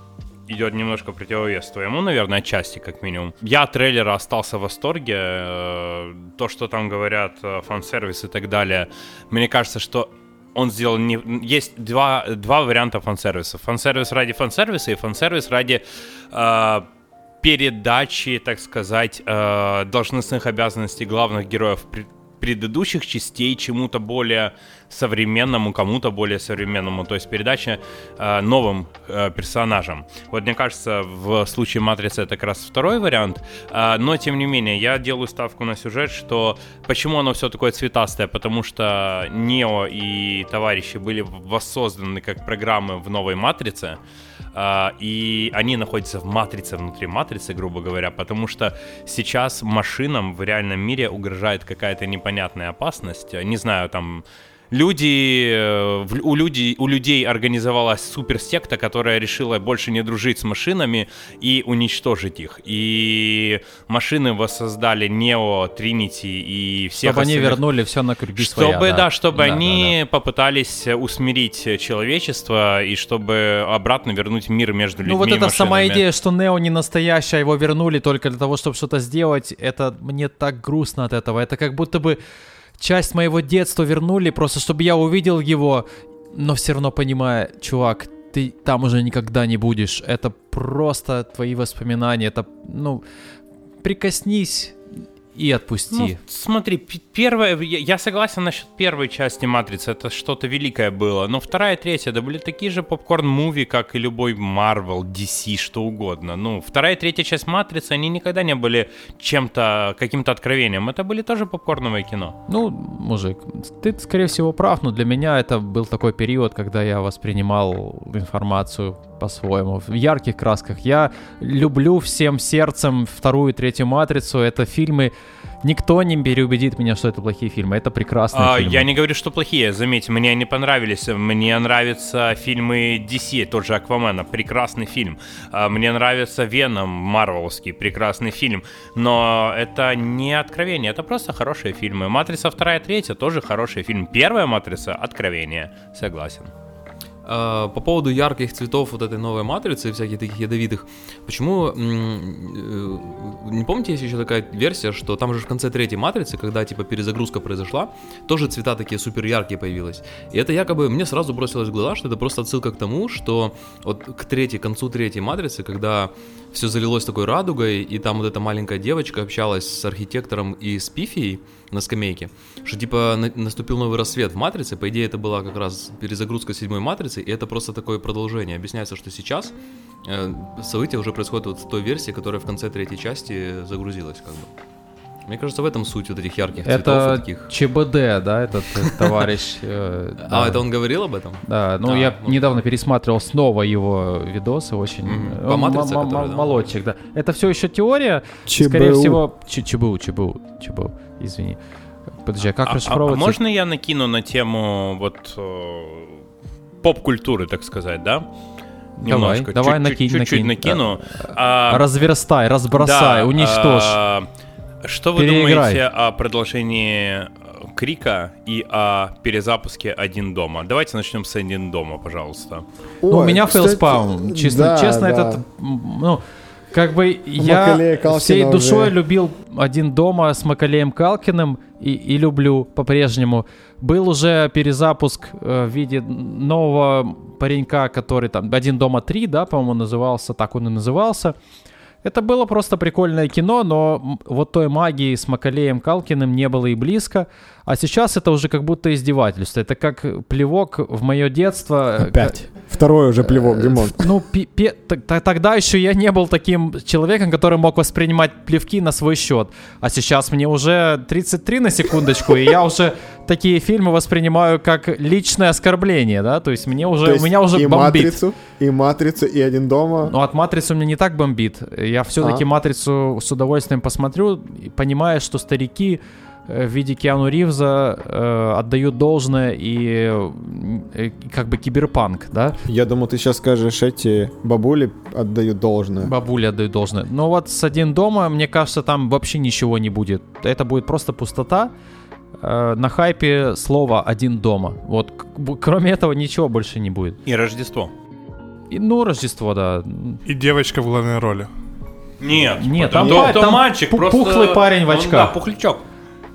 идет 0.53 0.75
немножко 0.75 1.13
противовес 1.13 1.71
твоему, 1.71 2.01
наверное, 2.01 2.39
отчасти 2.39 2.79
как 2.79 3.03
минимум. 3.03 3.35
Я 3.41 3.63
от 3.63 3.73
трейлера 3.73 4.15
остался 4.15 4.59
в 4.59 4.63
восторге. 4.63 5.17
Э, 5.17 6.15
то, 6.39 6.49
что 6.49 6.69
там 6.69 6.89
говорят, 6.89 7.39
э, 7.43 7.61
фан-сервис 7.63 8.25
и 8.25 8.29
так 8.29 8.49
далее, 8.49 8.89
мне 9.31 9.49
кажется, 9.49 9.79
что 9.79 10.11
он 10.55 10.71
сделал 10.71 10.99
не... 10.99 11.19
Есть 11.43 11.83
два, 11.83 12.25
два 12.27 12.63
варианта 12.63 13.01
фан-сервиса. 13.01 13.59
Фан-сервис 13.59 14.13
ради 14.13 14.33
фан-сервиса 14.33 14.93
и 14.93 14.95
фан-сервис 14.95 15.51
ради 15.51 15.83
э, 16.31 16.81
передачи, 17.43 18.39
так 18.39 18.59
сказать, 18.61 19.23
э, 19.25 19.85
должностных 19.87 20.47
обязанностей 20.47 21.05
главных 21.05 21.49
героев 21.49 21.85
предыдущих 22.43 23.07
частей 23.07 23.55
чему-то 23.55 24.01
более 24.01 24.53
современному, 24.89 25.73
кому-то 25.73 26.11
более 26.11 26.41
современному, 26.41 27.05
то 27.05 27.15
есть 27.15 27.31
передача 27.31 27.79
э, 28.19 28.41
новым 28.41 28.89
э, 29.07 29.31
персонажам. 29.31 30.05
Вот 30.33 30.43
мне 30.43 30.55
кажется, 30.55 31.03
в 31.05 31.47
случае 31.47 31.83
Матрицы 31.83 32.23
это 32.23 32.37
как 32.37 32.43
раз 32.43 32.59
второй 32.59 32.99
вариант, 32.99 33.43
э, 33.71 33.97
но 33.99 34.17
тем 34.17 34.39
не 34.39 34.47
менее, 34.47 34.77
я 34.77 34.99
делаю 34.99 35.29
ставку 35.29 35.65
на 35.65 35.77
сюжет, 35.77 36.11
что 36.11 36.59
почему 36.87 37.21
оно 37.21 37.33
все 37.33 37.49
такое 37.49 37.71
цветастое, 37.71 38.27
потому 38.27 38.65
что 38.65 39.29
Нео 39.31 39.87
и 39.87 40.45
товарищи 40.51 40.99
были 40.99 41.21
воссозданы 41.21 42.21
как 42.21 42.45
программы 42.45 42.99
в 42.99 43.09
новой 43.09 43.37
Матрице, 43.37 43.99
и 44.57 45.51
они 45.55 45.77
находятся 45.77 46.21
в 46.21 46.25
матрице 46.25 46.77
внутри 46.77 47.07
матрицы, 47.07 47.55
грубо 47.55 47.81
говоря, 47.81 48.11
потому 48.11 48.47
что 48.47 48.77
сейчас 49.07 49.63
машинам 49.63 50.35
в 50.35 50.43
реальном 50.43 50.81
мире 50.81 51.09
угрожает 51.09 51.65
какая-то 51.65 52.07
непонятная 52.07 52.69
опасность. 52.69 53.33
Не 53.33 53.57
знаю, 53.57 53.89
там 53.89 54.25
люди, 54.73 55.53
э, 55.55 56.07
у, 56.23 56.35
людей, 56.35 56.75
у 56.79 56.87
людей 56.87 57.25
организовалась 57.25 58.01
суперсекта, 58.01 58.77
которая 58.77 59.19
решила 59.19 59.59
больше 59.59 59.91
не 59.91 60.03
дружить 60.03 60.39
с 60.39 60.45
машинами 60.45 61.09
и 61.41 61.63
уничтожить 61.67 62.41
их. 62.41 62.59
И 62.65 63.61
машины 63.87 64.33
воссоздали 64.33 65.09
Нео, 65.09 65.69
Тринити 65.69 66.27
и 66.27 66.89
всех 66.89 67.11
Чтобы 67.13 67.23
остальных. 67.23 67.37
они 67.37 67.51
вернули 67.51 67.85
все 67.85 68.03
на 68.03 68.15
круги 68.15 68.43
чтобы, 68.43 68.73
своя, 68.73 68.81
да. 68.81 68.97
да, 68.97 69.11
чтобы 69.11 69.39
да, 69.39 69.45
они 69.45 69.99
да, 69.99 70.01
да. 70.01 70.07
попытались 70.07 70.87
усмирить 70.87 71.81
человечество 71.81 72.83
и 72.83 72.97
чтобы 72.97 73.67
обратно 73.69 74.13
вернуть 74.13 74.49
мир 74.49 74.73
между 74.73 75.03
людьми 75.03 75.13
Ну 75.13 75.19
вот 75.19 75.31
эта 75.31 75.51
сама 75.51 75.87
идея, 75.87 76.13
что 76.13 76.31
Нео 76.33 76.59
не 76.59 76.71
настоящий, 76.71 77.37
а 77.37 77.41
его 77.41 77.55
вернули 77.57 77.99
только 77.99 78.31
для 78.31 78.39
того, 78.39 78.57
чтобы 78.57 78.75
что-то 78.75 79.01
сделать, 79.01 79.53
это 79.53 79.95
мне 80.01 80.29
так 80.29 80.63
грустно 80.63 81.05
от 81.05 81.13
этого. 81.13 81.41
Это 81.41 81.59
как 81.59 81.75
будто 81.75 82.01
бы 82.01 82.19
часть 82.83 83.15
моего 83.15 83.41
детства 83.41 83.85
вернули, 83.85 84.31
просто 84.31 84.61
чтобы 84.61 84.83
я 84.83 84.97
увидел 84.97 85.41
его, 85.41 85.87
но 86.35 86.55
все 86.55 86.73
равно 86.73 86.91
понимая, 86.91 87.51
чувак, 87.61 88.09
ты 88.33 88.53
там 88.65 88.85
уже 88.85 89.03
никогда 89.03 89.47
не 89.47 89.57
будешь. 89.57 90.03
Это 90.07 90.31
просто 90.31 91.25
твои 91.25 91.55
воспоминания. 91.55 92.27
Это, 92.27 92.45
ну, 92.67 93.05
прикоснись 93.83 94.75
и 95.35 95.51
отпусти. 95.51 95.97
Ну, 95.99 96.19
смотри, 96.27 96.77
первая, 96.77 97.57
я, 97.57 97.79
я 97.79 97.99
согласен 97.99 98.45
насчет 98.45 98.67
первой 98.77 99.09
части 99.09 99.47
Матрицы, 99.47 99.93
это 99.93 100.11
что-то 100.11 100.47
великое 100.47 100.91
было, 100.91 101.27
но 101.27 101.41
вторая 101.41 101.77
и 101.77 101.81
третья, 101.81 102.13
да 102.13 102.21
были 102.21 102.39
такие 102.39 102.71
же 102.71 102.83
попкорн-муви, 102.83 103.65
как 103.65 103.95
и 103.95 103.99
любой 103.99 104.35
Marvel, 104.35 105.03
DC, 105.03 105.57
что 105.57 105.83
угодно. 105.83 106.37
Ну, 106.37 106.61
вторая 106.61 106.95
и 106.95 106.97
третья 106.97 107.25
часть 107.25 107.47
Матрицы, 107.47 107.93
они 107.93 108.09
никогда 108.09 108.43
не 108.43 108.55
были 108.55 108.91
чем-то, 109.19 109.97
каким-то 109.99 110.33
откровением, 110.33 110.89
это 110.89 111.05
были 111.05 111.23
тоже 111.23 111.47
попкорновое 111.47 112.03
кино. 112.03 112.47
Ну, 112.49 112.71
мужик, 112.71 113.39
ты, 113.83 113.99
скорее 113.99 114.27
всего, 114.27 114.53
прав, 114.53 114.83
но 114.83 114.91
для 114.91 115.05
меня 115.05 115.39
это 115.39 115.59
был 115.59 115.87
такой 115.87 116.13
период, 116.13 116.55
когда 116.55 116.83
я 116.83 117.01
воспринимал 117.01 118.03
информацию 118.15 118.97
по-своему, 119.23 119.79
в 119.79 119.93
ярких 119.93 120.37
красках. 120.37 120.81
Я 120.81 121.13
люблю 121.41 122.01
всем 122.01 122.41
сердцем 122.41 123.07
вторую 123.07 123.53
и 123.53 123.57
третью 123.57 123.87
«Матрицу». 123.87 124.39
Это 124.39 124.65
фильмы... 124.65 125.13
Никто 125.65 126.03
не 126.03 126.21
переубедит 126.21 126.77
меня, 126.81 126.97
что 126.97 127.09
это 127.09 127.23
плохие 127.23 127.49
фильмы. 127.49 127.77
Это 127.77 127.93
прекрасные 127.93 128.43
а, 128.43 128.57
фильмы. 128.59 128.73
Я 128.73 128.83
не 128.83 128.95
говорю, 128.95 129.15
что 129.15 129.31
плохие. 129.31 129.73
Заметьте, 129.73 130.11
мне 130.11 130.33
они 130.33 130.45
понравились. 130.45 131.07
Мне 131.07 131.57
нравятся 131.61 132.35
фильмы 132.35 133.07
DC, 133.09 133.47
тот 133.47 133.65
же 133.65 133.77
Аквамена. 133.77 134.25
Прекрасный 134.25 134.87
фильм. 134.87 135.19
А, 135.53 135.69
мне 135.69 135.93
нравится 135.93 136.43
Веном, 136.43 136.89
Марвеловский. 136.89 137.73
Прекрасный 137.73 138.33
фильм. 138.33 138.65
Но 138.97 139.55
это 139.57 139.95
не 139.95 140.35
откровение. 140.35 140.91
Это 140.91 141.05
просто 141.05 141.33
хорошие 141.33 141.75
фильмы. 141.75 142.09
«Матрица» 142.09 142.51
вторая 142.51 142.81
и 142.81 142.83
третья 142.83 143.15
тоже 143.15 143.41
хороший 143.41 143.85
фильм. 143.85 144.07
Первая 144.07 144.47
«Матрица»— 144.47 144.95
откровение. 145.05 145.71
Согласен. 145.95 146.43
А, 147.25 147.69
по 147.69 147.81
поводу 147.81 148.11
ярких 148.11 148.53
цветов 148.53 148.93
вот 148.93 149.03
этой 149.03 149.19
новой 149.19 149.43
матрицы 149.45 149.89
и 149.89 149.93
всяких 149.93 150.19
таких 150.19 150.41
ядовитых, 150.41 150.87
почему, 151.25 151.69
э, 151.69 151.73
не 153.51 153.65
помните, 153.65 153.93
есть 153.93 154.03
еще 154.03 154.17
такая 154.17 154.45
версия, 154.53 154.93
что 154.93 155.17
там 155.17 155.33
же 155.35 155.41
в 155.41 155.47
конце 155.47 155.71
третьей 155.71 155.99
матрицы, 155.99 156.37
когда 156.37 156.65
типа 156.65 156.83
перезагрузка 156.85 157.41
произошла, 157.41 157.91
тоже 158.27 158.49
цвета 158.49 158.75
такие 158.75 158.99
супер 158.99 159.25
яркие 159.25 159.59
появились. 159.59 160.03
И 160.33 160.39
это 160.39 160.53
якобы 160.53 160.91
мне 160.91 161.07
сразу 161.07 161.33
бросилось 161.33 161.69
в 161.69 161.73
глаза, 161.73 161.95
что 161.95 162.09
это 162.09 162.17
просто 162.17 162.43
отсылка 162.43 162.73
к 162.73 162.77
тому, 162.77 163.09
что 163.09 163.55
вот 163.85 164.03
к 164.05 164.25
третьей, 164.25 164.59
к 164.59 164.63
концу 164.63 164.89
третьей 164.89 165.21
матрицы, 165.21 165.63
когда 165.63 166.11
все 166.53 166.69
залилось 166.69 167.05
такой 167.05 167.25
радугой, 167.25 167.83
и 167.83 167.99
там 167.99 168.19
вот 168.19 168.27
эта 168.27 168.41
маленькая 168.41 168.79
девочка 168.79 169.23
общалась 169.23 169.67
с 169.69 169.85
архитектором 169.85 170.53
и 170.53 170.79
с 170.79 170.89
Пифией 170.89 171.41
на 171.71 171.81
скамейке, 171.81 172.31
что 172.65 172.79
типа 172.79 173.15
на- 173.17 173.33
наступил 173.43 173.79
новый 173.79 173.99
рассвет 173.99 174.33
в 174.33 174.37
Матрице, 174.37 174.77
по 174.77 174.89
идее 174.89 175.07
это 175.07 175.19
была 175.19 175.43
как 175.43 175.57
раз 175.57 175.91
перезагрузка 176.01 176.55
седьмой 176.55 176.81
Матрицы, 176.81 177.23
и 177.23 177.31
это 177.31 177.47
просто 177.47 177.73
такое 177.73 177.99
продолжение. 177.99 178.57
Объясняется, 178.57 178.97
что 178.97 179.11
сейчас 179.11 179.53
э, 180.07 180.35
события 180.63 180.99
уже 180.99 181.13
происходят 181.13 181.47
вот 181.47 181.59
в 181.59 181.69
той 181.69 181.83
версии, 181.83 182.13
которая 182.13 182.41
в 182.41 182.45
конце 182.45 182.71
третьей 182.71 182.99
части 182.99 183.65
загрузилась 183.65 184.19
как 184.19 184.33
бы. 184.33 184.82
Мне 185.33 185.39
кажется, 185.39 185.63
в 185.63 185.65
этом 185.65 185.87
суть 185.87 186.11
вот 186.11 186.19
этих 186.19 186.37
ярких 186.37 186.65
цветов 186.67 186.95
и 186.95 186.99
Это 187.07 187.17
таких... 187.17 187.47
ЧБД, 187.49 188.23
да, 188.23 188.43
этот 188.43 188.65
э, 188.77 188.81
товарищ. 188.99 189.57
э, 189.63 190.13
А, 190.25 190.43
да. 190.43 190.47
это 190.49 190.61
он 190.61 190.69
говорил 190.69 191.05
об 191.05 191.15
этом? 191.15 191.33
Да, 191.47 191.79
ну 191.81 191.87
Да, 191.89 191.97
я 191.97 192.15
недавно 192.27 192.61
пересматривал 192.61 193.19
снова 193.19 193.63
его 193.63 194.19
видосы, 194.27 194.77
очень... 194.77 195.09
Э, 195.41 195.49
По 195.49 195.57
да? 196.05 196.27
Молодчик, 196.27 196.85
да. 196.85 196.97
Это 197.15 197.33
все 197.33 197.49
еще 197.49 197.71
теория, 197.71 198.23
скорее 198.45 198.93
всего... 198.93 199.39
ЧБУ, 199.49 199.97
ЧБУ, 199.97 200.39
ЧБУ, 200.61 200.91
извини. 201.21 201.57
Подожди, 202.27 202.49
а 202.51 202.53
как 202.53 202.69
А- 202.69 202.73
а- 202.73 202.75
расшифровывается? 202.75 203.27
можно 203.27 203.47
я 203.47 203.65
накину 203.65 204.07
на 204.09 204.21
тему 204.21 204.99
вот 204.99 205.35
поп-культуры, 206.83 207.47
так 207.47 207.63
сказать, 207.63 208.03
да? 208.03 208.19
Давай, 208.99 209.39
Немножко, 209.39 209.53
давай, 209.55 209.75
чуть- 209.79 209.83
накинь, 209.89 210.09
чуть-чуть 210.11 210.45
накинь. 210.45 210.47
накину. 210.75 211.01
А, 211.35 211.77
Разверстай, 211.79 212.49
разбросай, 212.49 213.23
да, 213.23 213.27
уничтожь. 213.27 213.83
а, 213.87 214.25
Что 214.85 215.13
вы 215.13 215.21
Переиграй. 215.25 215.55
думаете 215.55 215.85
о 215.85 216.13
продолжении 216.13 217.23
э, 217.23 217.27
Крика 217.77 218.33
и 218.47 218.65
о 218.69 219.09
перезапуске 219.23 219.93
«Один 219.93 220.35
дома»? 220.35 220.65
Давайте 220.65 220.97
начнем 220.97 221.25
с 221.25 221.37
«Один 221.37 221.71
дома», 221.71 221.99
пожалуйста. 221.99 222.65
Ну, 223.01 223.09
у 223.09 223.17
Ой, 223.19 223.27
меня 223.27 223.47
кстати, 223.47 223.65
facepalm. 223.65 224.35
Честно, 224.35 224.65
да, 224.65 224.79
честно 224.79 225.01
да. 225.03 225.09
этот, 225.09 225.41
ну, 225.59 226.21
как 226.73 226.95
бы 226.95 227.21
Макалея 227.27 227.91
я 227.93 227.97
Калкина 227.97 228.19
всей 228.19 228.43
уже. 228.45 228.53
душой 228.53 228.91
любил 228.91 229.31
один 229.57 229.95
дома 229.95 230.33
с 230.33 230.45
Макалеем 230.45 230.91
Калкиным 230.91 231.59
и, 231.81 231.93
и 231.93 232.17
люблю 232.17 232.65
по-прежнему. 232.65 233.47
Был 233.81 234.09
уже 234.09 234.51
перезапуск 234.53 235.29
э, 235.33 235.67
в 235.67 235.71
виде 235.71 236.01
нового 236.01 237.15
паренька, 237.39 237.89
который 237.89 238.29
там 238.31 238.53
один 238.53 238.79
дома 238.79 239.01
3, 239.01 239.27
да, 239.27 239.45
по-моему, 239.45 239.75
назывался, 239.75 240.33
так 240.35 240.55
он 240.55 240.69
и 240.69 240.71
назывался. 240.71 241.35
Это 242.03 242.21
было 242.21 242.47
просто 242.47 242.77
прикольное 242.77 243.29
кино, 243.29 243.63
но 243.63 244.19
вот 244.25 244.53
той 244.53 244.69
магии 244.69 245.15
с 245.15 245.29
Макалеем 245.29 245.81
Калкиным 245.81 246.35
не 246.35 246.49
было 246.49 246.67
и 246.67 246.75
близко. 246.75 247.29
А 247.65 247.77
сейчас 247.77 248.17
это 248.17 248.31
уже 248.31 248.49
как 248.49 248.65
будто 248.65 248.93
издевательство. 248.93 249.61
Это 249.61 249.75
как 249.75 250.05
плевок 250.29 250.79
в 250.79 251.03
мое 251.03 251.29
детство. 251.29 251.97
э, 252.01 252.09
Опять. 252.09 252.49
Второй 252.69 253.11
уже 253.11 253.23
плевок, 253.23 253.61
Димон. 253.61 253.91
ну, 254.05 254.21
пи- 254.21 254.49
тогда 255.07 255.55
еще 255.55 255.79
я 255.79 255.93
не 255.95 256.11
был 256.11 256.27
таким 256.27 256.73
человеком, 256.85 257.31
который 257.31 257.59
мог 257.59 257.77
воспринимать 257.77 258.33
плевки 258.47 258.81
на 258.81 258.93
свой 258.93 259.15
счет. 259.15 259.49
А 259.81 259.91
сейчас 259.91 260.33
мне 260.33 260.49
уже 260.49 261.05
33 261.09 261.61
на 261.61 261.71
секундочку, 261.71 262.35
и 262.35 262.45
я 262.45 262.65
уже 262.65 262.95
такие 263.27 263.59
фильмы 263.61 263.93
воспринимаю 263.93 264.59
как 264.59 264.89
личное 264.99 265.51
оскорбление, 265.51 266.23
да? 266.23 266.41
То 266.41 266.51
есть 266.51 266.67
мне 266.67 266.89
уже, 266.89 267.13
есть 267.13 267.23
у 267.23 267.27
меня 267.27 267.43
уже 267.43 267.61
и 267.61 267.67
бомбит. 267.67 268.05
матрицу, 268.05 268.35
и 268.59 268.71
матрицу, 268.71 269.27
и 269.27 269.41
один 269.41 269.69
дома. 269.69 270.09
Ну, 270.11 270.21
от 270.21 270.33
матрицы 270.35 270.73
у 270.73 270.77
меня 270.77 270.87
не 270.87 270.97
так 270.97 271.15
бомбит. 271.17 271.59
Я 271.77 272.03
все-таки 272.05 272.45
А. 272.45 272.47
матрицу 272.47 273.21
с 273.23 273.31
удовольствием 273.31 273.81
посмотрю, 273.83 274.39
понимая, 274.77 275.21
что 275.21 275.37
старики 275.39 276.01
э, 276.01 276.32
в 276.49 276.67
виде 276.67 276.95
Киану 276.95 277.29
Ривза 277.29 277.99
э, 278.05 278.55
отдают 278.59 278.99
должное 278.99 279.53
и, 279.53 280.11
э, 280.11 280.31
и 280.95 281.13
как 281.31 281.49
бы 281.49 281.57
киберпанк, 281.57 282.29
да? 282.33 282.57
Я 282.67 282.85
думал, 282.85 283.07
ты 283.07 283.17
сейчас 283.17 283.37
скажешь, 283.37 283.83
эти 283.83 284.31
бабули 284.43 284.91
отдают 285.15 285.61
должное. 285.61 286.07
Бабуля 286.07 286.49
отдают 286.49 286.73
должное. 286.73 287.07
Но 287.09 287.29
вот 287.29 287.49
с 287.49 287.63
один 287.63 287.95
дома, 287.95 288.29
мне 288.29 288.49
кажется, 288.49 288.83
там 288.83 289.09
вообще 289.09 289.39
ничего 289.39 289.79
не 289.79 289.89
будет. 289.89 290.23
Это 290.43 290.65
будет 290.65 290.87
просто 290.87 291.13
пустота. 291.13 291.71
Э, 292.43 292.75
на 292.75 292.89
хайпе 292.89 293.55
слово 293.55 294.03
один 294.03 294.39
дома. 294.39 294.75
Вот 294.87 295.13
кроме 295.61 295.93
этого 295.93 296.13
ничего 296.13 296.49
больше 296.49 296.81
не 296.81 296.91
будет. 296.91 297.17
И 297.25 297.37
Рождество. 297.37 297.89
И, 298.69 298.79
ну, 298.79 299.05
Рождество, 299.05 299.55
да. 299.55 299.85
И 300.27 300.35
девочка 300.35 300.83
в 300.83 300.87
главной 300.87 301.19
роли. 301.19 301.47
Нет, 302.21 302.65
Нет, 302.65 302.91
там, 302.91 303.09
там 303.09 303.33
то 303.33 303.41
там 303.41 303.53
мальчик, 303.53 303.93
пу- 303.93 303.97
просто... 303.97 304.17
пухлый 304.17 304.49
парень 304.49 304.85
в 304.87 304.89
он, 304.89 304.97
очках. 304.97 305.11
Да, 305.11 305.27
пухлячок. 305.27 305.79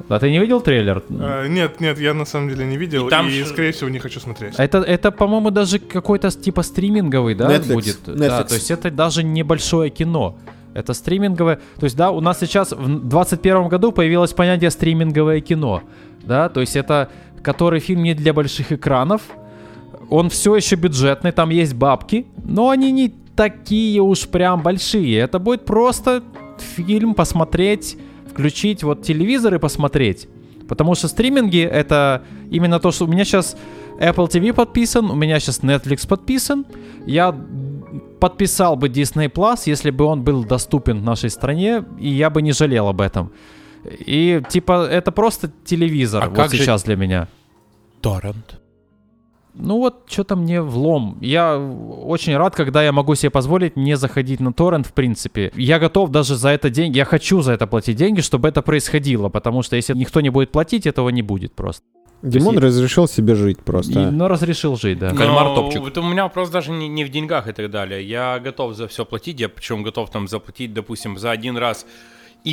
А 0.09 0.19
ты 0.19 0.31
не 0.31 0.39
видел 0.39 0.61
трейлер? 0.61 1.03
Э, 1.09 1.47
нет, 1.47 1.81
нет, 1.81 1.99
я 1.99 2.13
на 2.13 2.25
самом 2.25 2.49
деле 2.49 2.65
не 2.65 2.77
видел. 2.77 3.03
И 3.05 3.07
И, 3.07 3.09
там 3.09 3.29
ж- 3.29 3.45
скорее 3.45 3.71
всего, 3.71 3.89
не 3.89 3.99
хочу 3.99 4.19
смотреть. 4.19 4.55
Это, 4.57 4.77
это 4.79 5.11
по-моему, 5.11 5.51
даже 5.51 5.79
какой-то 5.79 6.29
типа 6.31 6.63
стриминговый, 6.63 7.35
да, 7.35 7.51
Netflix. 7.51 7.73
будет? 7.73 7.99
Да, 8.05 8.13
Netflix. 8.13 8.47
то 8.47 8.53
есть 8.55 8.71
это 8.71 8.91
даже 8.91 9.23
небольшое 9.23 9.89
кино. 9.89 10.35
Это 10.73 10.93
стриминговое. 10.93 11.59
То 11.79 11.85
есть, 11.85 11.97
да, 11.97 12.11
у 12.11 12.21
нас 12.21 12.39
сейчас 12.39 12.71
в 12.71 12.85
2021 12.85 13.67
году 13.67 13.91
появилось 13.91 14.34
понятие 14.34 14.71
стриминговое 14.71 15.41
кино. 15.41 15.81
Да, 16.23 16.49
то 16.49 16.61
есть 16.61 16.75
это 16.75 17.09
который 17.41 17.79
фильм 17.79 18.03
не 18.03 18.13
для 18.13 18.34
больших 18.34 18.71
экранов. 18.71 19.21
Он 20.09 20.29
все 20.29 20.55
еще 20.55 20.75
бюджетный, 20.75 21.31
там 21.31 21.49
есть 21.49 21.73
бабки, 21.73 22.25
но 22.43 22.69
они 22.69 22.91
не 22.91 23.13
такие 23.35 24.01
уж 24.01 24.27
прям 24.27 24.61
большие. 24.61 25.17
Это 25.19 25.39
будет 25.39 25.65
просто 25.65 26.23
фильм 26.75 27.13
посмотреть, 27.13 27.97
включить 28.38 28.84
вот 28.84 29.01
телевизор 29.01 29.55
и 29.55 29.57
посмотреть. 29.59 30.27
Потому 30.68 30.95
что 30.95 31.07
стриминги 31.07 31.61
это 31.64 32.22
именно 32.51 32.80
то, 32.80 32.91
что 32.91 33.05
у 33.05 33.07
меня 33.07 33.26
сейчас 33.26 33.57
Apple 33.99 34.27
TV 34.30 34.53
подписан, 34.53 35.09
у 35.09 35.15
меня 35.15 35.39
сейчас 35.39 35.61
Netflix 35.64 36.07
подписан. 36.07 36.65
Я 37.07 37.35
подписал 38.19 38.76
бы 38.76 38.89
Disney 38.89 39.31
Plus, 39.31 39.61
если 39.65 39.89
бы 39.91 40.05
он 40.05 40.23
был 40.23 40.43
доступен 40.43 40.99
в 40.99 41.03
нашей 41.03 41.30
стране, 41.30 41.84
и 41.99 42.09
я 42.09 42.30
бы 42.30 42.41
не 42.41 42.51
жалел 42.51 42.88
об 42.88 43.01
этом. 43.01 43.31
И 44.07 44.41
типа 44.49 44.85
это 44.85 45.11
просто 45.11 45.51
телевизор 45.65 46.23
А 46.23 46.27
вот 46.30 46.35
как 46.35 46.51
же- 46.51 46.57
сейчас 46.57 46.84
для 46.84 46.95
меня. 46.95 47.27
Торрент. 48.01 48.59
Ну 49.59 49.77
вот, 49.77 50.03
что-то 50.07 50.35
мне 50.35 50.61
влом. 50.61 51.17
Я 51.21 51.57
очень 51.57 52.38
рад, 52.38 52.55
когда 52.55 52.84
я 52.84 52.91
могу 52.91 53.15
себе 53.15 53.29
позволить 53.29 53.75
не 53.75 53.97
заходить 53.97 54.39
на 54.39 54.53
торрент, 54.53 54.85
в 54.88 54.93
принципе. 54.93 55.51
Я 55.55 55.79
готов 55.79 56.09
даже 56.11 56.35
за 56.35 56.49
это 56.49 56.69
деньги, 56.69 56.97
я 56.97 57.05
хочу 57.05 57.41
за 57.41 57.53
это 57.53 57.67
платить 57.67 57.97
деньги, 57.97 58.21
чтобы 58.21 58.47
это 58.47 58.61
происходило, 58.61 59.29
потому 59.29 59.63
что 59.63 59.75
если 59.75 59.93
никто 59.95 60.21
не 60.21 60.29
будет 60.29 60.51
платить, 60.51 60.85
этого 60.85 61.09
не 61.09 61.21
будет 61.21 61.53
просто. 61.55 61.84
Димон 62.23 62.53
есть- 62.55 62.63
разрешил 62.63 63.07
себе 63.07 63.35
жить 63.35 63.59
просто. 63.59 63.99
И, 63.99 64.05
но 64.05 64.27
разрешил 64.27 64.75
жить, 64.75 64.97
да. 64.99 65.09
Кальмар 65.13 65.45
Но 65.45 65.55
топчик. 65.55 65.88
Это 65.88 66.01
у 66.01 66.03
меня 66.03 66.23
вопрос 66.23 66.49
даже 66.49 66.71
не, 66.71 66.88
не 66.88 67.03
в 67.05 67.09
деньгах 67.09 67.47
и 67.47 67.51
так 67.51 67.69
далее. 67.69 68.07
Я 68.07 68.39
готов 68.39 68.75
за 68.75 68.88
все 68.88 69.05
платить, 69.05 69.39
я 69.39 69.49
причем 69.49 69.84
готов 69.84 70.09
там 70.09 70.27
заплатить, 70.27 70.73
допустим, 70.73 71.17
за 71.17 71.29
один 71.31 71.57
раз 71.57 71.85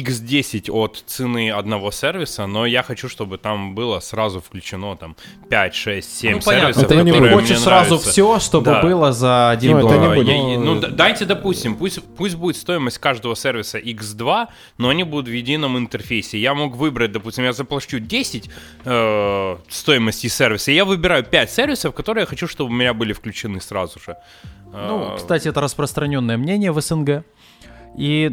x10 0.02 0.70
от 0.70 1.02
цены 1.06 1.50
одного 1.50 1.90
сервиса, 1.90 2.46
но 2.46 2.66
я 2.66 2.82
хочу, 2.82 3.08
чтобы 3.08 3.38
там 3.38 3.74
было 3.74 4.00
сразу 4.00 4.40
включено 4.40 4.96
там 4.96 5.16
5, 5.48 5.74
6, 5.74 6.18
7 6.18 6.32
Ну, 6.32 6.40
понятно. 6.40 6.72
сервисов, 6.72 6.82
Это 6.90 7.02
не 7.04 7.12
Ты 7.12 7.18
будет. 7.18 7.32
хочешь 7.32 7.50
мне 7.50 7.58
сразу 7.58 7.90
нравятся. 7.90 8.10
все, 8.10 8.38
чтобы 8.40 8.64
Да. 8.66 8.82
было 8.82 9.12
за 9.12 9.50
один 9.50 9.72
Ну, 9.72 9.78
это 9.78 9.88
доллар. 9.88 10.08
не 10.16 10.22
будет. 10.22 10.28
Я- 10.34 10.58
ну, 10.58 10.74
Ну, 10.74 10.80
дайте, 10.88 11.24
допустим, 11.24 11.76
пусть, 11.76 12.02
пусть 12.16 12.34
будет 12.36 12.56
стоимость 12.56 12.98
каждого 12.98 13.34
сервиса 13.36 13.78
X2, 13.78 14.46
но 14.78 14.88
они 14.88 15.04
будут 15.04 15.28
в 15.28 15.32
едином 15.32 15.76
интерфейсе. 15.78 16.38
Я 16.38 16.54
мог 16.54 16.76
выбрать, 16.76 17.12
допустим, 17.12 17.44
я 17.44 17.52
заплачу 17.52 17.98
10 18.00 18.50
э, 18.84 19.56
стоимости 19.68 20.26
сервиса, 20.28 20.70
и 20.70 20.74
я 20.74 20.84
выбираю 20.84 21.24
5 21.24 21.50
сервисов, 21.50 21.94
которые 21.94 22.22
я 22.22 22.26
хочу, 22.26 22.46
чтобы 22.48 22.70
у 22.70 22.74
меня 22.74 22.94
были 22.94 23.12
включены 23.12 23.60
сразу 23.60 23.98
же. 24.00 24.16
Ну, 24.72 25.12
Э, 25.12 25.16
кстати, 25.16 25.48
это 25.48 25.60
распространенное 25.60 26.36
мнение 26.36 26.72
в 26.72 26.80
СНГ. 26.80 27.22
И 27.96 28.32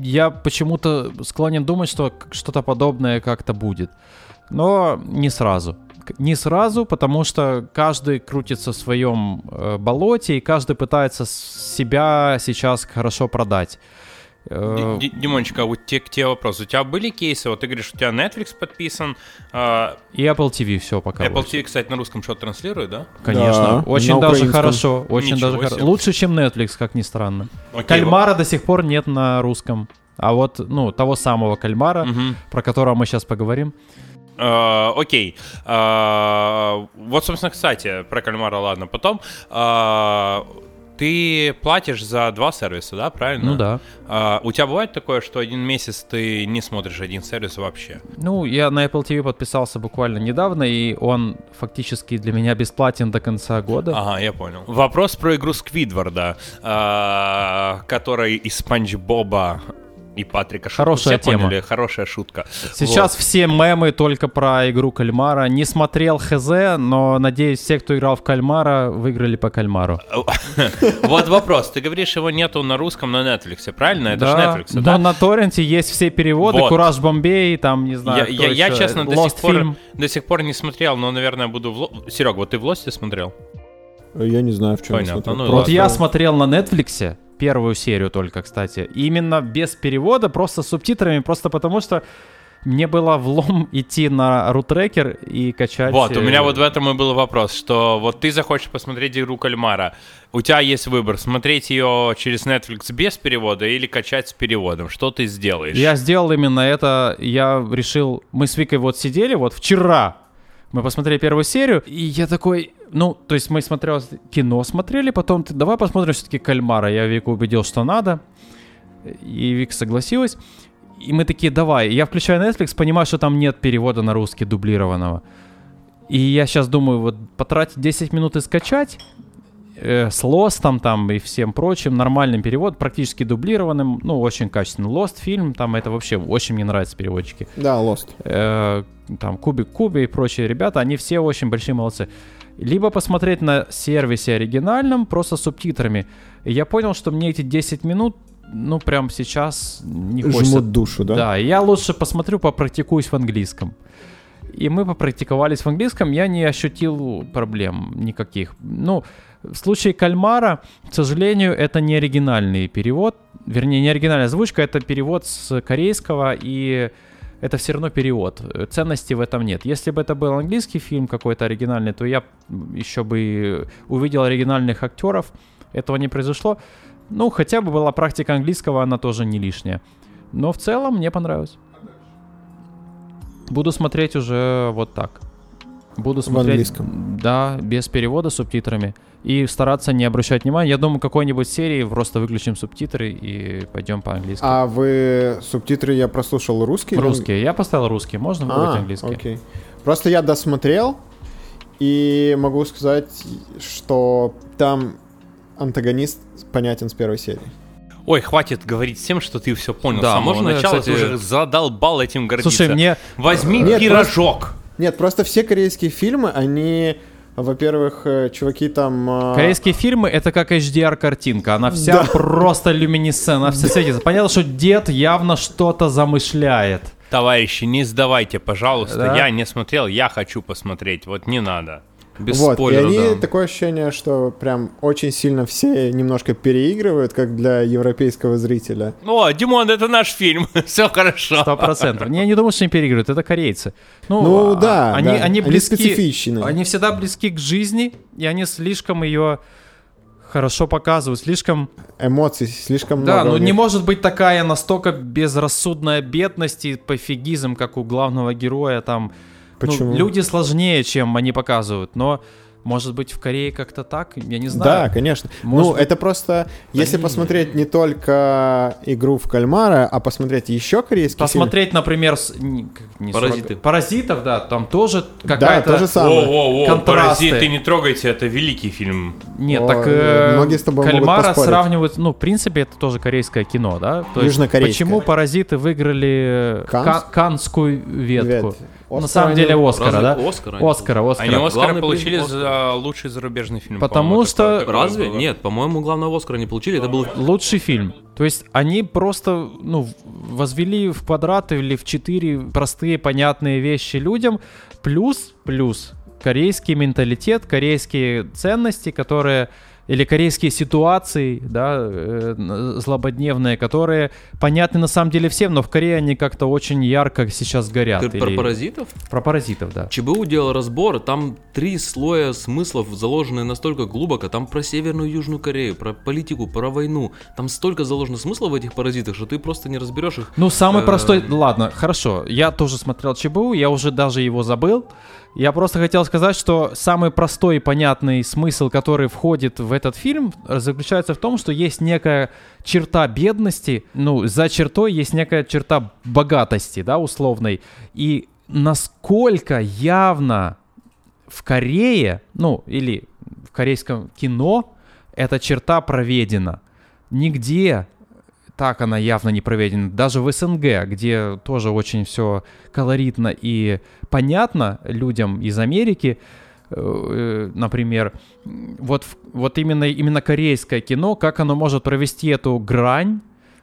я 0.00 0.30
почему-то 0.30 1.12
склонен 1.24 1.64
думать, 1.64 1.88
что 1.88 2.12
что-то 2.30 2.62
подобное 2.62 3.20
как-то 3.20 3.52
будет. 3.52 3.90
Но 4.50 5.00
не 5.06 5.30
сразу. 5.30 5.76
Не 6.18 6.36
сразу, 6.36 6.84
потому 6.84 7.24
что 7.24 7.66
каждый 7.72 8.20
крутится 8.20 8.72
в 8.72 8.76
своем 8.76 9.42
э, 9.50 9.78
болоте, 9.78 10.36
и 10.36 10.40
каждый 10.40 10.76
пытается 10.76 11.24
себя 11.24 12.36
сейчас 12.40 12.84
хорошо 12.84 13.26
продать. 13.28 13.78
Э, 14.50 14.96
Ди- 15.00 15.08
Ди- 15.10 15.20
Димончик, 15.20 15.58
а 15.58 15.64
вот 15.64 15.86
те, 15.86 16.00
к 16.00 16.08
тебе 16.10 16.26
вопрос. 16.26 16.60
У 16.60 16.64
тебя 16.66 16.84
были 16.84 17.08
кейсы? 17.10 17.48
Вот 17.48 17.60
ты 17.60 17.66
говоришь, 17.66 17.90
у 17.94 17.96
тебя 17.96 18.10
Netflix 18.10 18.54
подписан, 18.54 19.16
а, 19.52 19.96
И 20.12 20.22
Apple 20.24 20.50
TV 20.50 20.78
все 20.78 21.00
пока. 21.00 21.24
Apple 21.26 21.32
вот. 21.34 21.46
TV, 21.46 21.62
кстати, 21.62 21.88
на 21.90 21.96
русском 21.96 22.22
что 22.22 22.34
транслирует, 22.34 22.90
да? 22.90 23.06
Конечно, 23.24 23.82
Да, 23.84 23.90
очень 23.90 24.20
даже 24.20 24.46
хорошо, 24.48 25.06
очень 25.08 25.36
Ничего 25.36 25.52
даже 25.52 25.74
себе. 25.76 25.82
лучше, 25.84 26.12
чем 26.12 26.38
Netflix, 26.38 26.76
как 26.78 26.94
ни 26.94 27.02
странно. 27.02 27.48
Окей, 27.72 27.84
Кальмара 27.84 28.34
до 28.34 28.44
сих 28.44 28.62
пор 28.64 28.84
нет 28.84 29.06
на 29.06 29.40
русском, 29.40 29.88
а 30.18 30.32
вот 30.34 30.58
ну 30.58 30.92
того 30.92 31.16
самого 31.16 31.56
кальмара, 31.56 32.04
Мгм. 32.04 32.36
про 32.50 32.60
которого 32.62 32.94
мы 32.94 33.06
сейчас 33.06 33.24
поговорим. 33.24 33.72
Э, 34.36 34.90
Окей. 34.96 35.36
Э, 35.64 36.86
Вот, 36.96 37.24
собственно, 37.24 37.50
кстати, 37.50 38.02
про 38.10 38.20
кальмара, 38.20 38.58
ладно, 38.58 38.86
потом. 38.86 39.20
Э, 39.50 40.40
Ты 40.96 41.54
платишь 41.54 42.04
за 42.04 42.30
два 42.32 42.52
сервиса, 42.52 42.96
да, 42.96 43.10
правильно? 43.10 43.52
Ну 43.52 43.56
да. 43.56 43.80
А, 44.06 44.40
у 44.44 44.52
тебя 44.52 44.66
бывает 44.66 44.92
такое, 44.92 45.20
что 45.20 45.40
один 45.40 45.60
месяц 45.60 46.06
ты 46.08 46.46
не 46.46 46.60
смотришь 46.60 47.00
один 47.00 47.22
сервис 47.22 47.56
вообще? 47.56 48.00
Ну, 48.16 48.44
я 48.44 48.70
на 48.70 48.84
Apple 48.84 49.02
TV 49.02 49.22
подписался 49.22 49.78
буквально 49.78 50.18
недавно, 50.18 50.62
и 50.62 50.94
он 50.94 51.36
фактически 51.58 52.18
для 52.18 52.32
меня 52.32 52.54
бесплатен 52.54 53.10
до 53.10 53.20
конца 53.20 53.60
года. 53.60 53.92
Ага, 53.96 54.18
я 54.20 54.32
понял. 54.32 54.64
Вопрос 54.66 55.16
про 55.16 55.34
игру 55.36 55.52
Сквидварда, 55.52 56.36
а, 56.62 57.82
который 57.88 58.36
из 58.36 58.56
Спанч 58.56 58.94
Боба 58.94 59.62
и 60.16 60.24
Патрика 60.24 60.68
шутку 60.68 60.82
Хорошая 60.82 61.18
все 61.18 61.30
тема. 61.30 61.44
поняли? 61.44 61.60
Хорошая 61.60 62.06
шутка. 62.06 62.46
Сейчас 62.74 63.16
все 63.16 63.46
мемы 63.46 63.92
только 63.92 64.28
про 64.28 64.70
игру 64.70 64.92
Кальмара. 64.92 65.46
Не 65.46 65.64
смотрел 65.64 66.18
ХЗ, 66.18 66.78
но 66.78 67.18
надеюсь, 67.18 67.60
все, 67.60 67.78
кто 67.78 67.96
играл 67.96 68.16
в 68.16 68.22
Кальмара, 68.22 68.90
выиграли 68.90 69.36
по 69.36 69.50
Кальмару. 69.50 69.98
Вот. 70.14 70.30
Вот 71.04 71.28
вопрос. 71.28 71.70
Ты 71.70 71.80
говоришь, 71.80 72.16
его 72.16 72.30
нету 72.30 72.62
на 72.62 72.76
русском 72.76 73.12
на 73.12 73.22
Netflix, 73.22 73.72
правильно? 73.72 74.08
Это 74.08 74.26
же 74.26 74.32
Netflix, 74.32 74.66
но 74.74 74.80
да? 74.80 74.98
на 74.98 75.14
торренте 75.14 75.62
есть 75.62 75.90
все 75.90 76.10
переводы. 76.10 76.58
Вот. 76.60 76.68
Кураж 76.68 76.98
Бомбей, 76.98 77.56
там, 77.56 77.84
не 77.84 77.96
знаю, 77.96 78.26
Я, 78.30 78.70
честно, 78.70 79.04
до 79.04 79.28
сих, 79.28 79.40
пор, 79.40 79.76
до 79.94 80.08
сих 80.08 80.24
пор 80.24 80.42
не 80.42 80.52
смотрел, 80.52 80.96
но, 80.96 81.10
наверное, 81.10 81.48
буду 81.48 81.72
в... 81.72 82.10
Серег, 82.10 82.36
вот 82.36 82.50
ты 82.50 82.58
в 82.58 82.64
Лосте 82.64 82.90
смотрел? 82.90 83.32
Я 84.14 84.42
не 84.42 84.52
знаю, 84.52 84.76
в 84.76 84.82
чем 84.82 84.96
Понятно, 84.96 85.18
я 85.18 85.22
смотрю. 85.22 85.44
ну 85.44 85.52
Вот 85.52 85.68
я 85.68 85.88
смотрел 85.88 86.36
на 86.36 86.44
Netflix 86.44 87.16
первую 87.38 87.74
серию 87.74 88.10
только, 88.10 88.42
кстати. 88.42 88.88
Именно 88.94 89.40
без 89.40 89.74
перевода, 89.76 90.28
просто 90.28 90.62
с 90.62 90.68
субтитрами, 90.68 91.20
просто 91.20 91.50
потому 91.50 91.80
что 91.80 92.02
мне 92.64 92.86
было 92.86 93.16
влом 93.16 93.68
идти 93.72 94.08
на 94.08 94.52
рутрекер 94.52 95.18
и 95.26 95.52
качать... 95.52 95.92
Вот, 95.92 96.16
у 96.16 96.20
э, 96.20 96.24
меня 96.24 96.42
вот 96.42 96.58
в 96.58 96.62
этом 96.62 96.88
и 96.88 96.94
был 96.94 97.14
вопрос, 97.14 97.54
что 97.54 97.98
вот 98.00 98.20
ты 98.20 98.32
захочешь 98.32 98.68
посмотреть 98.68 99.18
игру 99.18 99.36
Кальмара, 99.36 99.94
у 100.32 100.40
тебя 100.40 100.60
есть 100.60 100.86
выбор, 100.86 101.18
смотреть 101.18 101.70
ее 101.70 102.14
через 102.18 102.46
Netflix 102.46 102.92
без 102.92 103.18
перевода 103.18 103.66
или 103.66 103.86
качать 103.86 104.28
с 104.28 104.32
переводом. 104.32 104.88
Что 104.88 105.10
ты 105.10 105.26
сделаешь? 105.26 105.76
Я 105.76 105.94
сделал 105.96 106.32
именно 106.32 106.60
это. 106.60 107.16
Я 107.18 107.64
решил... 107.70 108.24
Мы 108.32 108.46
с 108.46 108.56
Викой 108.56 108.78
вот 108.78 108.98
сидели, 108.98 109.34
вот 109.34 109.52
вчера 109.52 110.23
мы 110.74 110.82
посмотрели 110.82 111.18
первую 111.18 111.44
серию, 111.44 111.84
и 111.86 112.02
я 112.02 112.26
такой... 112.26 112.74
Ну, 112.90 113.14
то 113.14 113.36
есть 113.36 113.48
мы 113.48 113.62
смотрел 113.62 114.02
кино, 114.32 114.64
смотрели, 114.64 115.10
потом 115.10 115.44
ты, 115.44 115.54
давай 115.54 115.76
посмотрим 115.76 116.12
все-таки 116.14 116.38
Кальмара. 116.38 116.90
Я 116.90 117.06
Вику 117.06 117.30
убедил, 117.30 117.62
что 117.62 117.84
надо, 117.84 118.18
и 119.04 119.52
Вика 119.52 119.72
согласилась. 119.72 120.36
И 121.00 121.12
мы 121.12 121.24
такие, 121.24 121.52
давай. 121.52 121.90
Я 121.90 122.06
включаю 122.06 122.42
Netflix, 122.42 122.74
понимаю, 122.74 123.06
что 123.06 123.18
там 123.18 123.38
нет 123.38 123.60
перевода 123.60 124.02
на 124.02 124.14
русский 124.14 124.44
дублированного. 124.44 125.22
И 126.08 126.18
я 126.18 126.44
сейчас 126.44 126.66
думаю, 126.66 126.98
вот 126.98 127.16
потратить 127.36 127.80
10 127.80 128.12
минут 128.12 128.34
и 128.34 128.40
скачать 128.40 128.98
э, 129.76 130.10
с 130.10 130.24
Лостом 130.24 130.80
там 130.80 131.10
и 131.10 131.18
всем 131.18 131.52
прочим, 131.52 131.96
нормальным 131.96 132.42
перевод, 132.42 132.78
практически 132.78 133.24
дублированным, 133.24 134.00
ну, 134.02 134.20
очень 134.20 134.48
качественный. 134.48 134.90
Lost 134.90 135.20
фильм, 135.20 135.54
там 135.54 135.74
это 135.76 135.90
вообще 135.90 136.16
очень 136.16 136.54
мне 136.54 136.64
нравятся 136.64 136.96
переводчики. 136.96 137.48
Да, 137.56 137.76
Lost. 137.76 138.08
Э, 138.24 138.84
там 139.18 139.36
Кубик 139.36 139.68
Куби 139.68 140.04
и 140.04 140.06
прочие 140.06 140.48
ребята, 140.48 140.80
они 140.80 140.96
все 140.96 141.20
очень 141.20 141.50
большие 141.50 141.74
молодцы. 141.74 142.08
Либо 142.56 142.90
посмотреть 142.90 143.42
на 143.42 143.66
сервисе 143.70 144.34
оригинальном, 144.34 145.06
просто 145.06 145.36
с 145.36 145.42
субтитрами. 145.42 146.06
И 146.44 146.52
я 146.52 146.64
понял, 146.64 146.94
что 146.94 147.10
мне 147.10 147.30
эти 147.30 147.42
10 147.42 147.84
минут, 147.84 148.16
ну, 148.52 148.78
прям 148.78 149.10
сейчас 149.10 149.80
не 149.84 150.22
хочется. 150.22 150.44
Жмут 150.44 150.70
душу, 150.70 151.04
да? 151.04 151.14
Да, 151.14 151.36
я 151.36 151.60
лучше 151.60 151.94
посмотрю, 151.94 152.38
попрактикуюсь 152.38 153.06
в 153.06 153.14
английском. 153.14 153.74
И 154.52 154.68
мы 154.68 154.86
попрактиковались 154.86 155.62
в 155.62 155.66
английском, 155.66 156.12
я 156.12 156.28
не 156.28 156.44
ощутил 156.44 157.26
проблем 157.32 157.92
никаких. 157.96 158.54
Ну, 158.60 159.02
в 159.44 159.54
случае 159.54 159.92
кальмара, 159.92 160.60
к 160.90 160.94
сожалению, 160.94 161.52
это 161.52 161.80
не 161.80 161.96
оригинальный 161.96 162.68
перевод, 162.68 163.16
вернее, 163.46 163.80
не 163.80 163.88
оригинальная 163.88 164.26
озвучка, 164.26 164.62
это 164.62 164.80
перевод 164.80 165.26
с 165.26 165.60
корейского, 165.60 166.34
и 166.40 166.90
это 167.40 167.56
все 167.58 167.72
равно 167.72 167.90
перевод. 167.90 168.42
Ценности 168.70 169.12
в 169.14 169.20
этом 169.20 169.42
нет. 169.44 169.66
Если 169.66 169.90
бы 169.90 170.00
это 170.00 170.14
был 170.14 170.32
английский 170.32 170.78
фильм 170.78 171.06
какой-то 171.06 171.44
оригинальный, 171.44 171.92
то 171.92 172.06
я 172.06 172.22
еще 172.74 173.04
бы 173.04 173.68
увидел 173.88 174.22
оригинальных 174.22 174.82
актеров. 174.82 175.30
Этого 175.74 175.96
не 175.96 176.08
произошло. 176.08 176.58
Ну, 177.10 177.28
хотя 177.30 177.60
бы 177.60 177.70
была 177.70 177.92
практика 177.92 178.34
английского, 178.34 178.82
она 178.82 178.96
тоже 178.96 179.26
не 179.26 179.38
лишняя. 179.38 179.82
Но 180.32 180.52
в 180.52 180.56
целом 180.56 180.96
мне 180.96 181.10
понравилось. 181.10 181.58
Буду 183.50 183.72
смотреть 183.72 184.16
уже 184.16 184.70
вот 184.72 184.94
так. 184.94 185.20
Буду 185.96 186.22
смотреть, 186.22 186.50
английском. 186.70 187.18
да, 187.22 187.56
без 187.60 187.88
перевода 187.88 188.30
с 188.30 188.34
субтитрами. 188.34 188.94
И 189.22 189.46
стараться 189.46 189.92
не 189.92 190.04
обращать 190.04 190.44
внимания. 190.44 190.68
Я 190.70 190.76
думаю, 190.78 191.00
какой-нибудь 191.00 191.48
серии 191.48 191.82
просто 191.84 192.20
выключим 192.20 192.56
субтитры 192.56 193.10
и 193.10 193.64
пойдем 193.72 194.02
по-английски. 194.02 194.44
А 194.46 194.66
вы 194.66 195.38
субтитры 195.40 195.94
я 195.94 196.08
прослушал 196.08 196.64
русские? 196.66 197.00
Русские. 197.00 197.40
Я 197.40 197.54
поставил 197.54 197.88
русский. 197.88 198.18
Можно 198.18 198.44
выбрать 198.46 198.76
А, 198.76 198.78
английский? 198.80 199.14
окей. 199.14 199.38
Просто 199.84 200.10
я 200.10 200.20
досмотрел, 200.20 200.98
и 201.78 202.36
могу 202.38 202.64
сказать, 202.64 203.10
что 203.60 204.34
там 204.58 204.96
антагонист 205.58 206.20
понятен 206.52 206.88
с 206.88 206.94
первой 206.94 207.18
серии. 207.18 207.40
Ой, 208.06 208.20
хватит 208.20 208.66
говорить 208.66 208.98
всем, 208.98 209.20
что 209.20 209.40
ты 209.40 209.54
все 209.54 209.72
понял 209.72 210.02
Да, 210.02 210.10
с 210.10 210.14
самого 210.16 210.34
можно 210.34 210.48
я, 210.50 210.54
начала. 210.56 210.78
кстати- 210.80 210.96
Ты 210.98 211.04
уже 211.06 211.16
задолбал 211.16 212.00
этим 212.02 212.28
гордиться. 212.28 212.54
Слушай, 212.54 212.74
мне 212.74 212.96
Возьми 213.16 213.60
Нет, 213.62 213.80
пирожок. 213.80 214.54
Нет, 214.78 214.96
просто 214.96 215.24
все 215.24 215.42
корейские 215.44 215.90
фильмы, 215.90 216.30
они, 216.30 216.96
во-первых, 217.36 218.02
э, 218.06 218.30
чуваки 218.30 218.68
там... 218.68 219.08
э, 219.08 219.34
Корейские 219.34 219.74
фильмы 219.74 220.08
это 220.08 220.32
как 220.32 220.50
HDR 220.52 220.96
картинка, 220.96 221.54
она 221.54 221.70
вся 221.70 222.02
Да. 222.02 222.04
просто 222.12 222.72
люминесцентна, 222.72 223.48
она 223.48 223.50
вся 223.52 223.68
светится. 223.68 224.00
Понятно, 224.00 224.28
что 224.28 224.42
дед 224.42 224.88
явно 224.88 225.36
что-то 225.36 225.88
замышляет. 225.88 226.82
Товарищи, 227.10 227.64
не 227.64 227.84
сдавайте, 227.84 228.38
пожалуйста. 228.40 228.98
Да. 228.98 229.16
Я 229.16 229.30
не 229.30 229.46
смотрел, 229.46 229.86
я 229.86 230.08
хочу 230.08 230.42
посмотреть. 230.42 231.06
Вот 231.06 231.26
не 231.28 231.40
надо. 231.40 231.82
Без 232.18 232.38
вот, 232.38 232.54
спойлеров, 232.54 232.92
и 232.92 232.96
они 232.96 233.14
да. 233.16 233.20
такое 233.20 233.44
ощущение, 233.46 233.90
что 233.90 234.30
прям 234.30 234.70
очень 234.80 235.10
сильно 235.10 235.46
все 235.46 235.90
немножко 235.90 236.32
переигрывают, 236.32 237.12
как 237.12 237.34
для 237.34 237.62
европейского 237.62 238.38
зрителя. 238.38 238.94
О, 239.04 239.30
Димон, 239.32 239.68
это 239.68 239.88
наш 239.88 240.12
фильм. 240.12 240.46
Все 240.66 240.88
хорошо. 240.88 241.42
Сто 241.42 241.56
процентов. 241.56 242.08
Не, 242.08 242.20
я 242.20 242.26
не 242.26 242.34
думаю, 242.36 242.52
что 242.52 242.64
они 242.64 242.70
переигрывают, 242.70 243.08
это 243.08 243.22
корейцы. 243.24 243.74
Ну, 244.08 244.22
Ну 244.22 244.52
а- 244.52 244.54
да, 244.54 244.94
они, 244.94 245.08
да. 245.08 245.12
они 245.14 245.22
Они 245.22 245.40
близки. 245.40 245.74
специфичны. 245.74 246.42
Они 246.44 246.62
всегда 246.62 246.92
близки 246.92 247.30
к 247.30 247.38
жизни, 247.38 247.94
и 248.16 248.26
они 248.26 248.44
слишком 248.46 249.02
ее 249.02 249.40
хорошо 250.30 250.66
показывают, 250.66 251.20
слишком... 251.20 251.68
Эмоций 251.98 252.46
слишком 252.48 253.04
Да, 253.04 253.22
много. 253.22 253.30
ну 253.30 253.34
у 253.36 253.38
не 253.38 253.52
может 253.52 253.84
быть 253.84 254.00
такая 254.00 254.42
настолько 254.42 254.90
безрассудная 254.90 256.00
бедность 256.00 256.64
и 256.64 256.74
пофигизм, 256.76 257.54
как 257.56 257.76
у 257.76 257.84
главного 257.84 258.34
героя 258.34 258.80
там. 258.80 259.12
Ну, 259.66 259.72
Почему? 259.72 259.94
люди 259.94 260.20
сложнее, 260.20 260.82
чем 260.84 261.16
они 261.16 261.32
показывают, 261.32 261.96
но 261.96 262.20
может 262.62 262.94
быть 262.94 263.12
в 263.12 263.18
Корее 263.20 263.52
как-то 263.52 263.84
так, 263.84 264.12
я 264.16 264.38
не 264.38 264.46
Да, 264.46 264.50
знаю. 264.52 264.90
конечно. 264.90 265.28
Может 265.42 265.66
ну, 265.66 265.72
быть- 265.74 265.82
это 265.82 265.96
просто, 265.96 266.48
если 266.72 266.96
посмотреть 266.96 267.54
не 267.54 267.66
только 267.66 268.78
игру 268.86 269.18
в 269.18 269.28
кальмара, 269.28 269.86
а 269.86 270.00
посмотреть 270.00 270.48
еще 270.48 270.82
корейский 270.82 271.18
Посмотреть, 271.18 271.74
например, 271.74 272.16
с- 272.16 272.34
не- 272.38 273.12
Паразиты. 273.12 273.48
суррогат- 273.54 273.60
Паразитов, 273.60 274.22
да, 274.24 274.40
там 274.40 274.66
тоже 274.66 275.02
фильм... 275.02 275.28
какая-то... 275.28 275.66
Да, 275.72 275.72
то 275.74 275.78
же 275.78 275.86
самое. 275.86 276.20
О-о-о, 276.26 276.66
контрасты. 276.66 277.28
паразиты, 277.30 277.48
не 277.48 277.58
трогайте, 277.58 278.08
это 278.08 278.24
великий 278.24 278.70
фильм. 278.70 279.16
Нет, 279.38 279.60
О, 279.60 279.66
так 279.66 279.84
э, 279.86 280.32
многие 280.32 280.56
с 280.56 280.62
тобой 280.62 280.86
Кальмара 280.86 281.34
сравнивают, 281.34 281.98
ну, 281.98 282.14
в 282.14 282.16
принципе, 282.16 282.62
это 282.62 282.78
тоже 282.78 282.98
корейское 282.98 283.44
кино, 283.44 283.78
да? 283.78 284.06
То 284.14 284.22
Южнокорейское. 284.22 284.72
Почему 284.86 285.02
«Паразиты» 285.02 285.58
выиграли 285.58 286.64
Канс- 286.68 286.84
Ка- 286.84 287.04
канскую 287.12 287.82
ветку? 287.86 288.54
Вет. 288.90 289.00
На 289.00 289.04
Оскара 289.06 289.08
самом 289.08 289.34
деле 289.36 289.54
Оскара, 289.68 289.90
Разве 289.90 290.00
да? 290.02 290.28
Оскара 290.28 290.56
они 290.58 290.66
Оскара, 290.68 291.10
Оскара. 291.10 291.26
Они 291.28 291.34
Оскара 291.46 291.64
Главный 291.64 291.80
получили 291.80 292.16
приз 292.18 292.28
за 292.28 292.72
лучший 292.74 293.10
зарубежный 293.10 293.60
фильм. 293.60 293.80
Потому 293.80 294.24
что- 294.24 294.60
такое 294.60 294.72
Разве? 294.74 295.08
было. 295.08 295.16
Нет, 295.18 295.40
по-моему, 295.40 295.80
главного 295.80 296.16
Оскара 296.16 296.36
не 296.36 296.46
получили. 296.46 296.78
Это 296.78 296.88
был 296.88 297.06
Лучший 297.16 297.58
фильм. 297.58 297.94
То 298.16 298.24
есть 298.24 298.44
они 298.52 298.82
просто, 298.82 299.48
ну, 299.60 299.88
возвели 300.04 300.90
в 300.90 301.02
квадрат 301.04 301.52
или 301.52 301.76
в 301.76 301.84
четыре 301.84 302.38
простые, 302.40 302.98
понятные 302.98 303.60
вещи 303.60 303.96
людям, 303.96 304.40
плюс, 304.82 305.32
плюс 305.44 305.92
корейский 306.22 306.74
менталитет, 306.74 307.44
корейские 307.46 308.24
ценности, 308.24 308.90
которые 308.90 309.48
или 309.86 310.04
корейские 310.04 310.50
ситуации, 310.50 311.40
да, 311.40 311.76
э, 311.78 312.74
злободневные, 312.78 313.56
которые 313.56 314.10
понятны 314.40 314.80
на 314.80 314.86
самом 314.86 315.10
деле 315.10 315.28
всем, 315.28 315.52
но 315.54 315.62
в 315.62 315.68
Корее 315.68 315.96
они 315.96 316.16
как-то 316.16 316.46
очень 316.46 316.84
ярко 316.84 317.28
сейчас 317.28 317.68
горят. 317.70 318.00
Ты 318.02 318.18
про 318.18 318.28
или- 318.28 318.36
паразитов? 318.36 318.88
Про 319.10 319.20
паразитов, 319.20 319.72
да. 319.74 319.86
ЧБУ 319.88 320.24
делал 320.24 320.52
разбор, 320.52 321.00
там 321.00 321.36
три 321.52 321.78
слоя 321.78 322.32
смыслов 322.32 322.88
заложены 322.94 323.44
настолько 323.44 323.86
глубоко. 323.86 324.28
Там 324.28 324.46
про 324.46 324.62
Северную 324.62 325.08
и 325.08 325.12
Южную 325.12 325.38
Корею, 325.38 325.74
про 325.74 325.92
политику, 325.92 326.46
про 326.46 326.70
войну. 326.70 327.12
Там 327.36 327.48
столько 327.48 327.84
заложено 327.84 328.16
смысла 328.16 328.48
в 328.48 328.54
этих 328.54 328.72
паразитах, 328.74 329.14
что 329.14 329.26
ты 329.26 329.38
просто 329.38 329.68
не 329.68 329.78
разберешь 329.78 330.18
их. 330.18 330.32
Ну, 330.36 330.50
самый 330.50 330.82
Э, 330.82 330.86
простой... 330.86 331.22
Ладно, 331.28 331.70
хорошо. 331.74 332.24
Я 332.26 332.50
тоже 332.50 332.78
смотрел 332.78 333.14
ЧБУ, 333.14 333.52
я 333.52 333.70
уже 333.70 333.90
даже 333.90 334.20
его 334.22 334.42
забыл. 334.42 334.86
Я 335.34 335.50
просто 335.50 335.80
хотел 335.80 336.04
сказать, 336.04 336.36
что 336.36 336.72
самый 336.74 337.10
простой 337.10 337.56
и 337.56 337.60
понятный 337.60 338.22
смысл, 338.22 338.70
который 338.70 339.08
входит 339.08 339.58
в 339.58 339.72
этот 339.72 339.96
фильм 339.96 340.32
заключается 340.46 341.14
в 341.14 341.16
том, 341.16 341.38
что 341.38 341.50
есть 341.50 341.80
некая 341.80 342.30
черта 342.62 343.08
бедности, 343.08 343.84
ну, 343.94 344.26
за 344.26 344.48
чертой 344.48 344.92
есть 344.92 345.12
некая 345.12 345.42
черта 345.42 345.92
богатости, 346.04 346.82
да, 346.82 346.98
условной. 346.98 347.60
И 347.94 348.28
насколько 348.46 349.58
явно 349.58 350.56
в 351.26 351.42
Корее, 351.42 352.22
ну, 352.34 352.62
или 352.66 353.08
в 353.44 353.50
корейском 353.50 354.10
кино 354.16 354.76
эта 355.14 355.40
черта 355.40 355.80
проведена. 355.80 356.60
Нигде 357.10 357.88
так 358.56 358.80
она 358.80 358.98
явно 358.98 359.30
не 359.30 359.40
проведена. 359.40 359.90
Даже 359.90 360.20
в 360.20 360.30
СНГ, 360.30 360.86
где 360.86 361.38
тоже 361.44 361.70
очень 361.70 362.04
все 362.04 362.44
колоритно 362.72 363.34
и 363.40 363.80
понятно 364.10 364.80
людям 364.84 365.40
из 365.40 365.58
Америки, 365.58 366.18
э, 366.70 367.50
например, 367.54 368.12
вот, 368.44 369.06
вот 369.32 369.58
именно, 369.58 369.84
именно 369.84 370.20
корейское 370.20 370.80
кино, 370.80 371.16
как 371.16 371.40
оно 371.40 371.54
может 371.56 371.82
провести 371.82 372.28
эту 372.28 372.58
грань, 372.58 373.20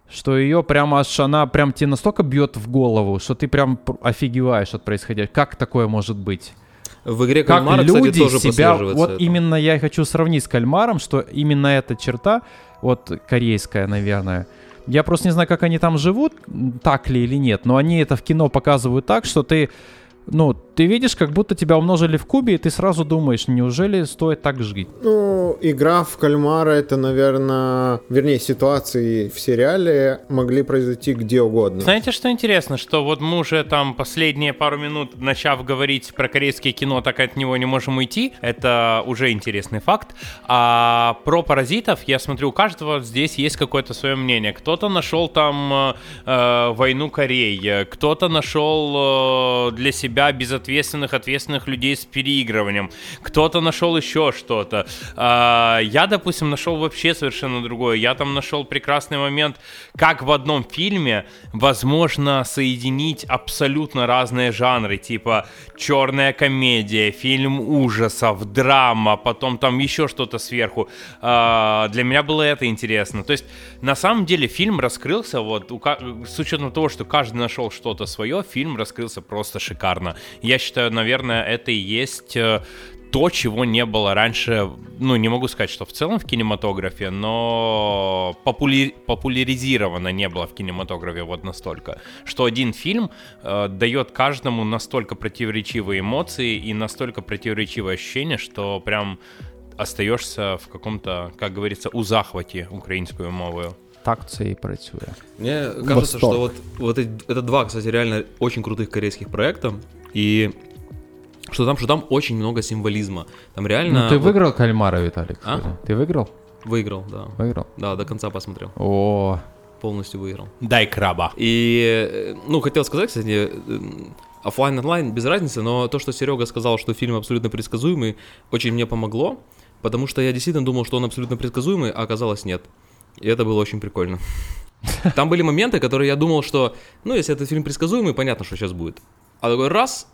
что 0.09 0.37
ее 0.37 0.61
прямо 0.61 0.99
аж 0.99 1.19
она 1.19 1.45
прям 1.47 1.71
тебе 1.71 1.87
настолько 1.87 2.21
бьет 2.23 2.57
в 2.57 2.69
голову, 2.69 3.19
что 3.19 3.33
ты 3.33 3.47
прям 3.47 3.79
офигеваешь 4.01 4.73
от 4.73 4.83
происходящего. 4.83 5.33
Как 5.33 5.55
такое 5.55 5.87
может 5.87 6.17
быть? 6.17 6.53
В 7.05 7.25
игре 7.25 7.43
как 7.43 7.57
Кальмара, 7.57 7.81
люди 7.81 8.11
кстати, 8.11 8.19
тоже 8.19 8.39
себя... 8.39 8.75
Вот 8.75 9.11
это. 9.11 9.23
именно 9.23 9.55
я 9.55 9.75
и 9.77 9.79
хочу 9.79 10.05
сравнить 10.05 10.43
с 10.43 10.47
Кальмаром, 10.47 10.99
что 10.99 11.21
именно 11.21 11.67
эта 11.67 11.95
черта, 11.95 12.41
вот 12.81 13.11
корейская, 13.27 13.87
наверное, 13.87 14.47
я 14.87 15.03
просто 15.03 15.27
не 15.27 15.31
знаю, 15.31 15.47
как 15.47 15.63
они 15.63 15.79
там 15.79 15.97
живут, 15.97 16.33
так 16.81 17.09
ли 17.09 17.23
или 17.23 17.35
нет, 17.35 17.65
но 17.65 17.77
они 17.77 17.99
это 17.99 18.15
в 18.15 18.21
кино 18.21 18.49
показывают 18.49 19.05
так, 19.05 19.25
что 19.25 19.43
ты, 19.43 19.69
ну, 20.27 20.53
ты 20.75 20.85
видишь, 20.85 21.15
как 21.15 21.31
будто 21.31 21.55
тебя 21.55 21.77
умножили 21.77 22.17
в 22.17 22.25
кубе, 22.25 22.55
и 22.55 22.57
ты 22.57 22.69
сразу 22.69 23.03
думаешь, 23.03 23.47
неужели 23.47 24.03
стоит 24.03 24.41
так 24.41 24.61
жить? 24.61 24.87
Ну, 25.03 25.57
игра 25.61 26.03
в 26.03 26.17
кальмара 26.17 26.71
это, 26.71 26.97
наверное, 26.97 27.99
вернее, 28.09 28.39
ситуации 28.39 29.29
в 29.29 29.39
сериале 29.39 30.21
могли 30.29 30.63
произойти 30.63 31.13
где 31.13 31.41
угодно. 31.41 31.81
Знаете, 31.81 32.11
что 32.11 32.31
интересно? 32.31 32.77
Что 32.77 33.03
вот 33.03 33.19
мы 33.21 33.39
уже 33.39 33.63
там 33.63 33.93
последние 33.93 34.53
пару 34.53 34.77
минут, 34.77 35.19
начав 35.21 35.63
говорить 35.65 36.13
про 36.15 36.27
корейское 36.27 36.73
кино, 36.73 37.01
так 37.01 37.19
от 37.19 37.35
него 37.35 37.57
не 37.57 37.65
можем 37.65 37.97
уйти. 37.97 38.33
Это 38.41 39.03
уже 39.05 39.31
интересный 39.31 39.79
факт. 39.79 40.15
А 40.47 41.17
про 41.25 41.43
паразитов, 41.43 42.03
я 42.07 42.19
смотрю, 42.19 42.49
у 42.49 42.51
каждого 42.51 43.01
здесь 43.01 43.35
есть 43.35 43.57
какое-то 43.57 43.93
свое 43.93 44.15
мнение. 44.15 44.53
Кто-то 44.53 44.89
нашел 44.89 45.27
там 45.27 45.73
э, 45.73 45.93
э, 46.25 46.73
войну 46.73 47.09
Кореи, 47.09 47.85
кто-то 47.85 48.29
нашел 48.29 49.69
э, 49.69 49.75
для 49.75 49.91
себя 49.91 50.31
безответственных, 50.31 50.60
ответственных 50.61 51.67
людей 51.67 51.95
с 51.95 52.05
переигрыванием, 52.05 52.89
кто-то 53.21 53.61
нашел 53.61 53.97
еще 53.97 54.31
что-то. 54.31 54.87
А, 55.15 55.79
я, 55.79 56.07
допустим, 56.07 56.49
нашел 56.49 56.77
вообще 56.77 57.13
совершенно 57.13 57.61
другое. 57.61 57.97
Я 57.97 58.15
там 58.15 58.33
нашел 58.33 58.63
прекрасный 58.63 59.17
момент, 59.17 59.57
как 59.97 60.21
в 60.21 60.31
одном 60.31 60.63
фильме 60.63 61.25
возможно 61.53 62.43
соединить 62.43 63.23
абсолютно 63.25 64.07
разные 64.07 64.51
жанры, 64.51 64.97
типа 64.97 65.47
черная 65.77 66.33
комедия, 66.33 67.11
фильм 67.11 67.59
ужасов, 67.59 68.45
драма, 68.45 69.17
потом 69.17 69.57
там 69.57 69.79
еще 69.79 70.07
что-то 70.07 70.37
сверху. 70.37 70.89
А, 71.21 71.87
для 71.89 72.03
меня 72.03 72.23
было 72.23 72.41
это 72.43 72.65
интересно. 72.65 73.23
То 73.23 73.31
есть, 73.31 73.45
на 73.81 73.95
самом 73.95 74.25
деле, 74.25 74.47
фильм 74.47 74.79
раскрылся, 74.79 75.41
вот, 75.41 75.71
с 76.27 76.39
учетом 76.39 76.71
того, 76.71 76.89
что 76.89 77.05
каждый 77.05 77.37
нашел 77.37 77.71
что-то 77.71 78.05
свое, 78.05 78.43
фильм 78.43 78.77
раскрылся 78.77 79.21
просто 79.21 79.59
шикарно. 79.59 80.15
Я 80.41 80.50
считаю, 80.58 80.90
наверное, 80.90 81.42
это 81.42 81.70
и 81.70 81.74
есть 82.02 82.36
э, 82.36 82.60
то, 83.10 83.30
чего 83.30 83.64
не 83.64 83.84
было 83.86 84.14
раньше, 84.14 84.68
ну, 85.00 85.16
не 85.16 85.28
могу 85.28 85.48
сказать, 85.48 85.70
что 85.70 85.84
в 85.84 85.92
целом 85.92 86.18
в 86.18 86.24
кинематографе, 86.24 87.10
но 87.10 88.36
популяри- 88.44 88.94
популяризировано 89.06 90.12
не 90.12 90.28
было 90.28 90.46
в 90.46 90.54
кинематографе 90.54 91.22
вот 91.22 91.44
настолько, 91.44 92.00
что 92.24 92.44
один 92.44 92.72
фильм 92.72 93.10
э, 93.42 93.68
дает 93.68 94.10
каждому 94.10 94.64
настолько 94.64 95.14
противоречивые 95.14 96.00
эмоции 96.00 96.56
и 96.70 96.74
настолько 96.74 97.22
противоречивые 97.22 97.94
ощущения, 97.94 98.38
что 98.38 98.80
прям 98.80 99.18
остаешься 99.78 100.56
в 100.56 100.68
каком-то, 100.68 101.30
как 101.38 101.54
говорится, 101.54 101.88
у 101.92 102.02
захваті 102.04 102.66
українською 102.70 103.30
мовою. 103.30 103.74
Так 104.02 104.30
це 104.30 104.44
і 104.50 104.54
працює. 104.54 105.08
Мне 105.38 105.70
кажется, 105.74 105.94
Восток. 105.94 106.20
что 106.20 106.38
вот, 106.38 106.52
вот 106.78 106.98
эти- 106.98 107.26
это 107.28 107.42
два, 107.42 107.64
кстати, 107.64 107.90
реально 107.90 108.22
очень 108.38 108.62
крутых 108.62 108.86
корейских 108.86 109.28
проекта. 109.28 109.72
И 110.13 110.51
что 111.51 111.65
там, 111.65 111.77
что 111.77 111.87
там 111.87 112.05
очень 112.09 112.37
много 112.37 112.61
символизма. 112.61 113.27
Там 113.55 113.67
реально... 113.67 114.03
Ну, 114.03 114.09
ты 114.09 114.17
вот 114.17 114.25
выиграл 114.25 114.53
Кальмара, 114.53 114.97
Виталик? 114.99 115.39
А? 115.43 115.57
кстати? 115.57 115.75
Ты 115.85 115.95
выиграл? 115.95 116.29
Выиграл, 116.65 117.03
да. 117.09 117.25
Выиграл. 117.37 117.67
Да, 117.77 117.95
до 117.95 118.05
конца 118.05 118.29
посмотрел. 118.29 118.71
О, 118.75 119.39
Полностью 119.81 120.19
выиграл. 120.19 120.47
Дай 120.59 120.85
краба. 120.85 121.33
И, 121.35 122.07
э, 122.11 122.35
ну, 122.47 122.61
хотел 122.61 122.85
сказать, 122.85 123.07
кстати, 123.07 123.49
э, 123.51 123.79
оффлайн 124.43 124.77
онлайн 124.77 125.11
без 125.11 125.25
разницы, 125.25 125.63
но 125.63 125.87
то, 125.87 125.97
что 125.97 126.13
Серега 126.13 126.45
сказал, 126.45 126.77
что 126.77 126.93
фильм 126.93 127.15
абсолютно 127.15 127.49
предсказуемый, 127.49 128.15
очень 128.51 128.73
мне 128.73 128.85
помогло, 128.85 129.39
потому 129.81 130.05
что 130.05 130.21
я 130.21 130.31
действительно 130.31 130.63
думал, 130.63 130.85
что 130.85 130.97
он 130.97 131.05
абсолютно 131.05 131.35
предсказуемый, 131.35 131.89
а 131.89 132.03
оказалось 132.03 132.45
нет. 132.45 132.61
И 133.19 133.27
это 133.27 133.43
было 133.43 133.59
очень 133.59 133.79
прикольно. 133.79 134.19
Там 135.15 135.29
были 135.29 135.41
моменты, 135.41 135.79
которые 135.79 136.07
я 136.07 136.15
думал, 136.15 136.43
что, 136.43 136.75
ну, 137.03 137.15
если 137.15 137.33
этот 137.33 137.49
фильм 137.49 137.63
предсказуемый, 137.63 138.13
понятно, 138.13 138.45
что 138.45 138.55
сейчас 138.55 138.73
будет. 138.73 138.99
А 139.41 139.49
такой 139.49 139.67
раз, 139.67 140.07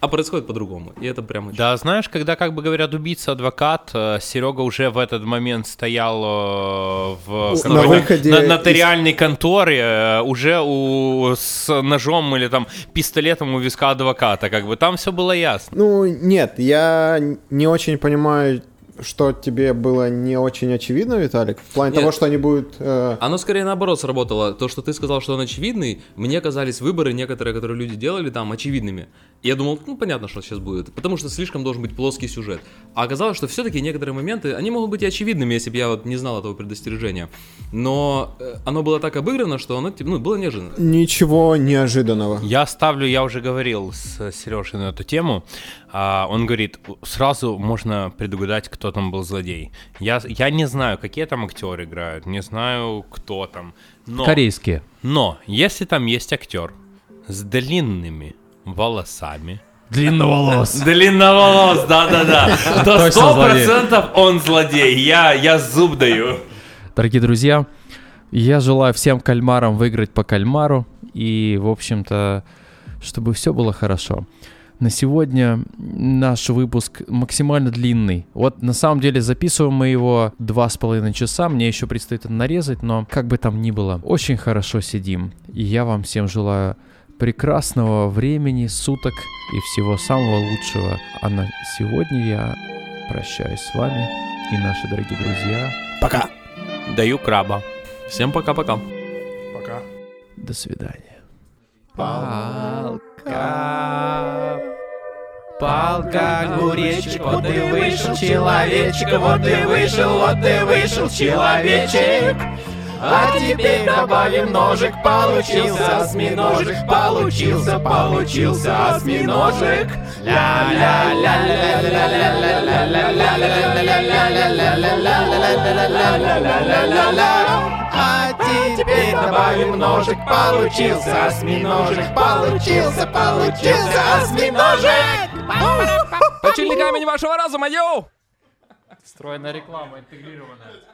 а 0.00 0.08
происходит 0.08 0.46
по-другому. 0.48 0.92
И 1.00 1.06
это 1.06 1.22
прям 1.22 1.48
очень... 1.48 1.56
Да, 1.56 1.76
знаешь, 1.76 2.08
когда, 2.08 2.34
как 2.36 2.54
бы 2.54 2.62
говорят, 2.62 2.92
убийца-адвокат, 2.94 3.90
э, 3.94 4.18
Серега 4.20 4.60
уже 4.62 4.90
в 4.90 4.98
этот 4.98 5.22
момент 5.24 5.66
стоял 5.68 6.22
э, 6.24 7.16
в 7.26 7.68
На 7.68 7.82
выходе 7.82 8.30
на- 8.30 8.42
из- 8.42 8.48
нотариальной 8.48 9.12
конторе, 9.12 9.78
э, 9.80 10.20
уже 10.22 10.60
у, 10.60 11.34
с 11.36 11.68
ножом 11.82 12.34
или 12.36 12.48
там 12.48 12.66
пистолетом 12.92 13.54
у 13.54 13.58
виска 13.60 13.90
адвоката, 13.90 14.50
как 14.50 14.66
бы 14.66 14.76
там 14.76 14.96
все 14.96 15.12
было 15.12 15.32
ясно. 15.32 15.76
Ну, 15.78 16.04
нет, 16.06 16.54
я 16.58 17.20
не 17.50 17.66
очень 17.68 17.96
понимаю, 17.98 18.62
что 19.02 19.32
тебе 19.32 19.72
было 19.72 20.08
не 20.10 20.36
очень 20.38 20.72
очевидно, 20.72 21.14
Виталик, 21.14 21.58
в 21.58 21.74
плане 21.74 21.92
Нет. 21.92 22.00
того, 22.00 22.12
что 22.12 22.26
они 22.26 22.36
будут... 22.36 22.74
э, 22.78 23.16
Оно 23.20 23.38
скорее 23.38 23.64
наоборот 23.64 24.00
сработало. 24.00 24.54
То, 24.54 24.68
что 24.68 24.82
ты 24.82 24.92
сказал, 24.92 25.20
что 25.20 25.34
он 25.34 25.40
очевидный, 25.40 26.00
мне 26.16 26.40
казались 26.40 26.80
выборы 26.80 27.12
некоторые, 27.12 27.54
которые 27.54 27.76
люди 27.78 27.96
делали 27.96 28.30
там, 28.30 28.50
очевидными. 28.52 29.08
Я 29.42 29.56
думал, 29.56 29.78
ну 29.86 29.96
понятно, 29.96 30.28
что 30.28 30.40
сейчас 30.40 30.60
будет, 30.60 30.92
потому 30.92 31.16
что 31.16 31.28
слишком 31.28 31.64
должен 31.64 31.82
быть 31.82 31.96
плоский 31.96 32.28
сюжет. 32.28 32.60
А 32.94 33.02
оказалось, 33.02 33.36
что 33.36 33.48
все-таки 33.48 33.80
некоторые 33.80 34.14
моменты, 34.14 34.54
они 34.54 34.70
могут 34.70 34.90
быть 34.90 35.02
и 35.02 35.06
очевидными, 35.06 35.54
если 35.54 35.70
бы 35.70 35.76
я 35.78 35.88
вот 35.88 36.04
не 36.04 36.16
знал 36.16 36.38
этого 36.38 36.54
предостережения. 36.54 37.28
Но 37.72 38.36
э, 38.38 38.58
оно 38.64 38.84
было 38.84 39.00
так 39.00 39.16
обыграно, 39.16 39.58
что 39.58 39.76
оно 39.76 39.90
типа, 39.90 40.10
ну, 40.10 40.18
было 40.20 40.36
неожиданно. 40.36 40.74
Ничего 40.78 41.56
неожиданного. 41.56 42.38
Я 42.42 42.66
ставлю, 42.66 43.04
я 43.04 43.24
уже 43.24 43.40
говорил 43.40 43.92
с 43.92 44.30
Сережей 44.30 44.78
на 44.78 44.90
эту 44.90 45.02
тему. 45.02 45.44
а, 45.92 46.28
он 46.30 46.46
говорит, 46.46 46.78
сразу 47.02 47.58
можно 47.58 48.12
предугадать, 48.16 48.68
кто 48.68 48.92
там 48.92 49.10
был 49.10 49.24
злодей. 49.24 49.72
Я, 49.98 50.22
я 50.24 50.50
не 50.50 50.66
знаю, 50.66 50.98
какие 50.98 51.24
там 51.24 51.44
актеры 51.44 51.84
играют, 51.84 52.26
не 52.26 52.42
знаю, 52.42 53.04
кто 53.10 53.46
там. 53.46 53.74
Но, 54.06 54.24
корейские. 54.24 54.84
но 55.02 55.38
если 55.46 55.84
там 55.84 56.06
есть 56.06 56.32
актер 56.32 56.72
с 57.26 57.42
длинными 57.42 58.36
волосами, 58.64 59.60
Длинноволос. 59.92 60.80
Длинноволос, 60.80 61.84
да-да-да. 61.86 62.56
Точно 62.84 63.10
сто 63.10 63.34
процентов 63.34 64.06
он 64.14 64.40
злодей. 64.40 64.98
Я, 64.98 65.34
я 65.34 65.58
зуб 65.58 65.98
даю. 65.98 66.38
Дорогие 66.96 67.20
друзья, 67.20 67.66
я 68.30 68.60
желаю 68.60 68.94
всем 68.94 69.20
кальмарам 69.20 69.76
выиграть 69.76 70.10
по 70.10 70.24
кальмару. 70.24 70.86
И, 71.12 71.58
в 71.60 71.68
общем-то, 71.68 72.42
чтобы 73.02 73.34
все 73.34 73.52
было 73.52 73.74
хорошо. 73.74 74.26
На 74.80 74.88
сегодня 74.88 75.60
наш 75.76 76.48
выпуск 76.48 77.02
максимально 77.06 77.70
длинный. 77.70 78.26
Вот 78.32 78.62
на 78.62 78.72
самом 78.72 79.00
деле 79.00 79.20
записываем 79.20 79.74
мы 79.74 79.88
его 79.88 80.32
два 80.38 80.70
с 80.70 80.78
половиной 80.78 81.12
часа. 81.12 81.50
Мне 81.50 81.68
еще 81.68 81.86
предстоит 81.86 82.24
нарезать, 82.24 82.82
но 82.82 83.06
как 83.08 83.26
бы 83.26 83.36
там 83.36 83.60
ни 83.60 83.70
было, 83.70 84.00
очень 84.02 84.38
хорошо 84.38 84.80
сидим. 84.80 85.32
И 85.52 85.62
я 85.62 85.84
вам 85.84 86.02
всем 86.02 86.28
желаю 86.28 86.76
прекрасного 87.18 88.08
времени, 88.08 88.66
суток 88.66 89.14
и 89.52 89.60
всего 89.60 89.96
самого 89.96 90.38
лучшего. 90.38 90.98
А 91.20 91.28
на 91.28 91.48
сегодня 91.78 92.26
я 92.26 92.54
прощаюсь 93.08 93.60
с 93.60 93.74
вами 93.74 94.08
и 94.52 94.58
наши 94.58 94.88
дорогие 94.88 95.18
друзья. 95.18 95.70
Даю 96.96 97.18
краба. 97.18 97.62
Всем 98.08 98.32
пока-пока. 98.32 98.78
Пока. 99.54 99.80
До 100.36 100.52
свидания. 100.52 101.22
Палка, 101.94 103.00
палка, 105.60 106.40
огуречек, 106.40 107.22
вот 107.22 107.44
и 107.44 107.60
вышел 107.70 108.16
человечек, 108.16 109.18
вот 109.18 109.46
и 109.46 109.64
вышел, 109.66 110.18
вот 110.18 110.38
и 110.38 110.64
вышел 110.64 111.08
человечек. 111.08 112.36
А 113.04 113.36
теперь 113.36 113.84
добавим 113.84 114.52
ножик, 114.52 114.94
получился 115.02 116.02
осьминожек, 116.02 116.86
получился, 116.86 117.80
получился 117.80 118.94
осьминожек. 118.94 119.88
А 127.94 128.32
теперь 128.76 129.12
добавим 129.12 129.78
ножик, 129.78 130.18
получился 130.24 131.26
осьминожек, 131.26 132.14
получился, 132.14 133.06
получился 133.08 134.14
осьминожек. 134.14 134.92
Точильный 136.42 136.76
камень 136.76 137.04
вашего 137.04 137.36
разума, 137.36 137.68
йоу! 137.68 138.08
Стройная 139.04 139.50
реклама, 139.50 139.98
интегрированная. 139.98 140.91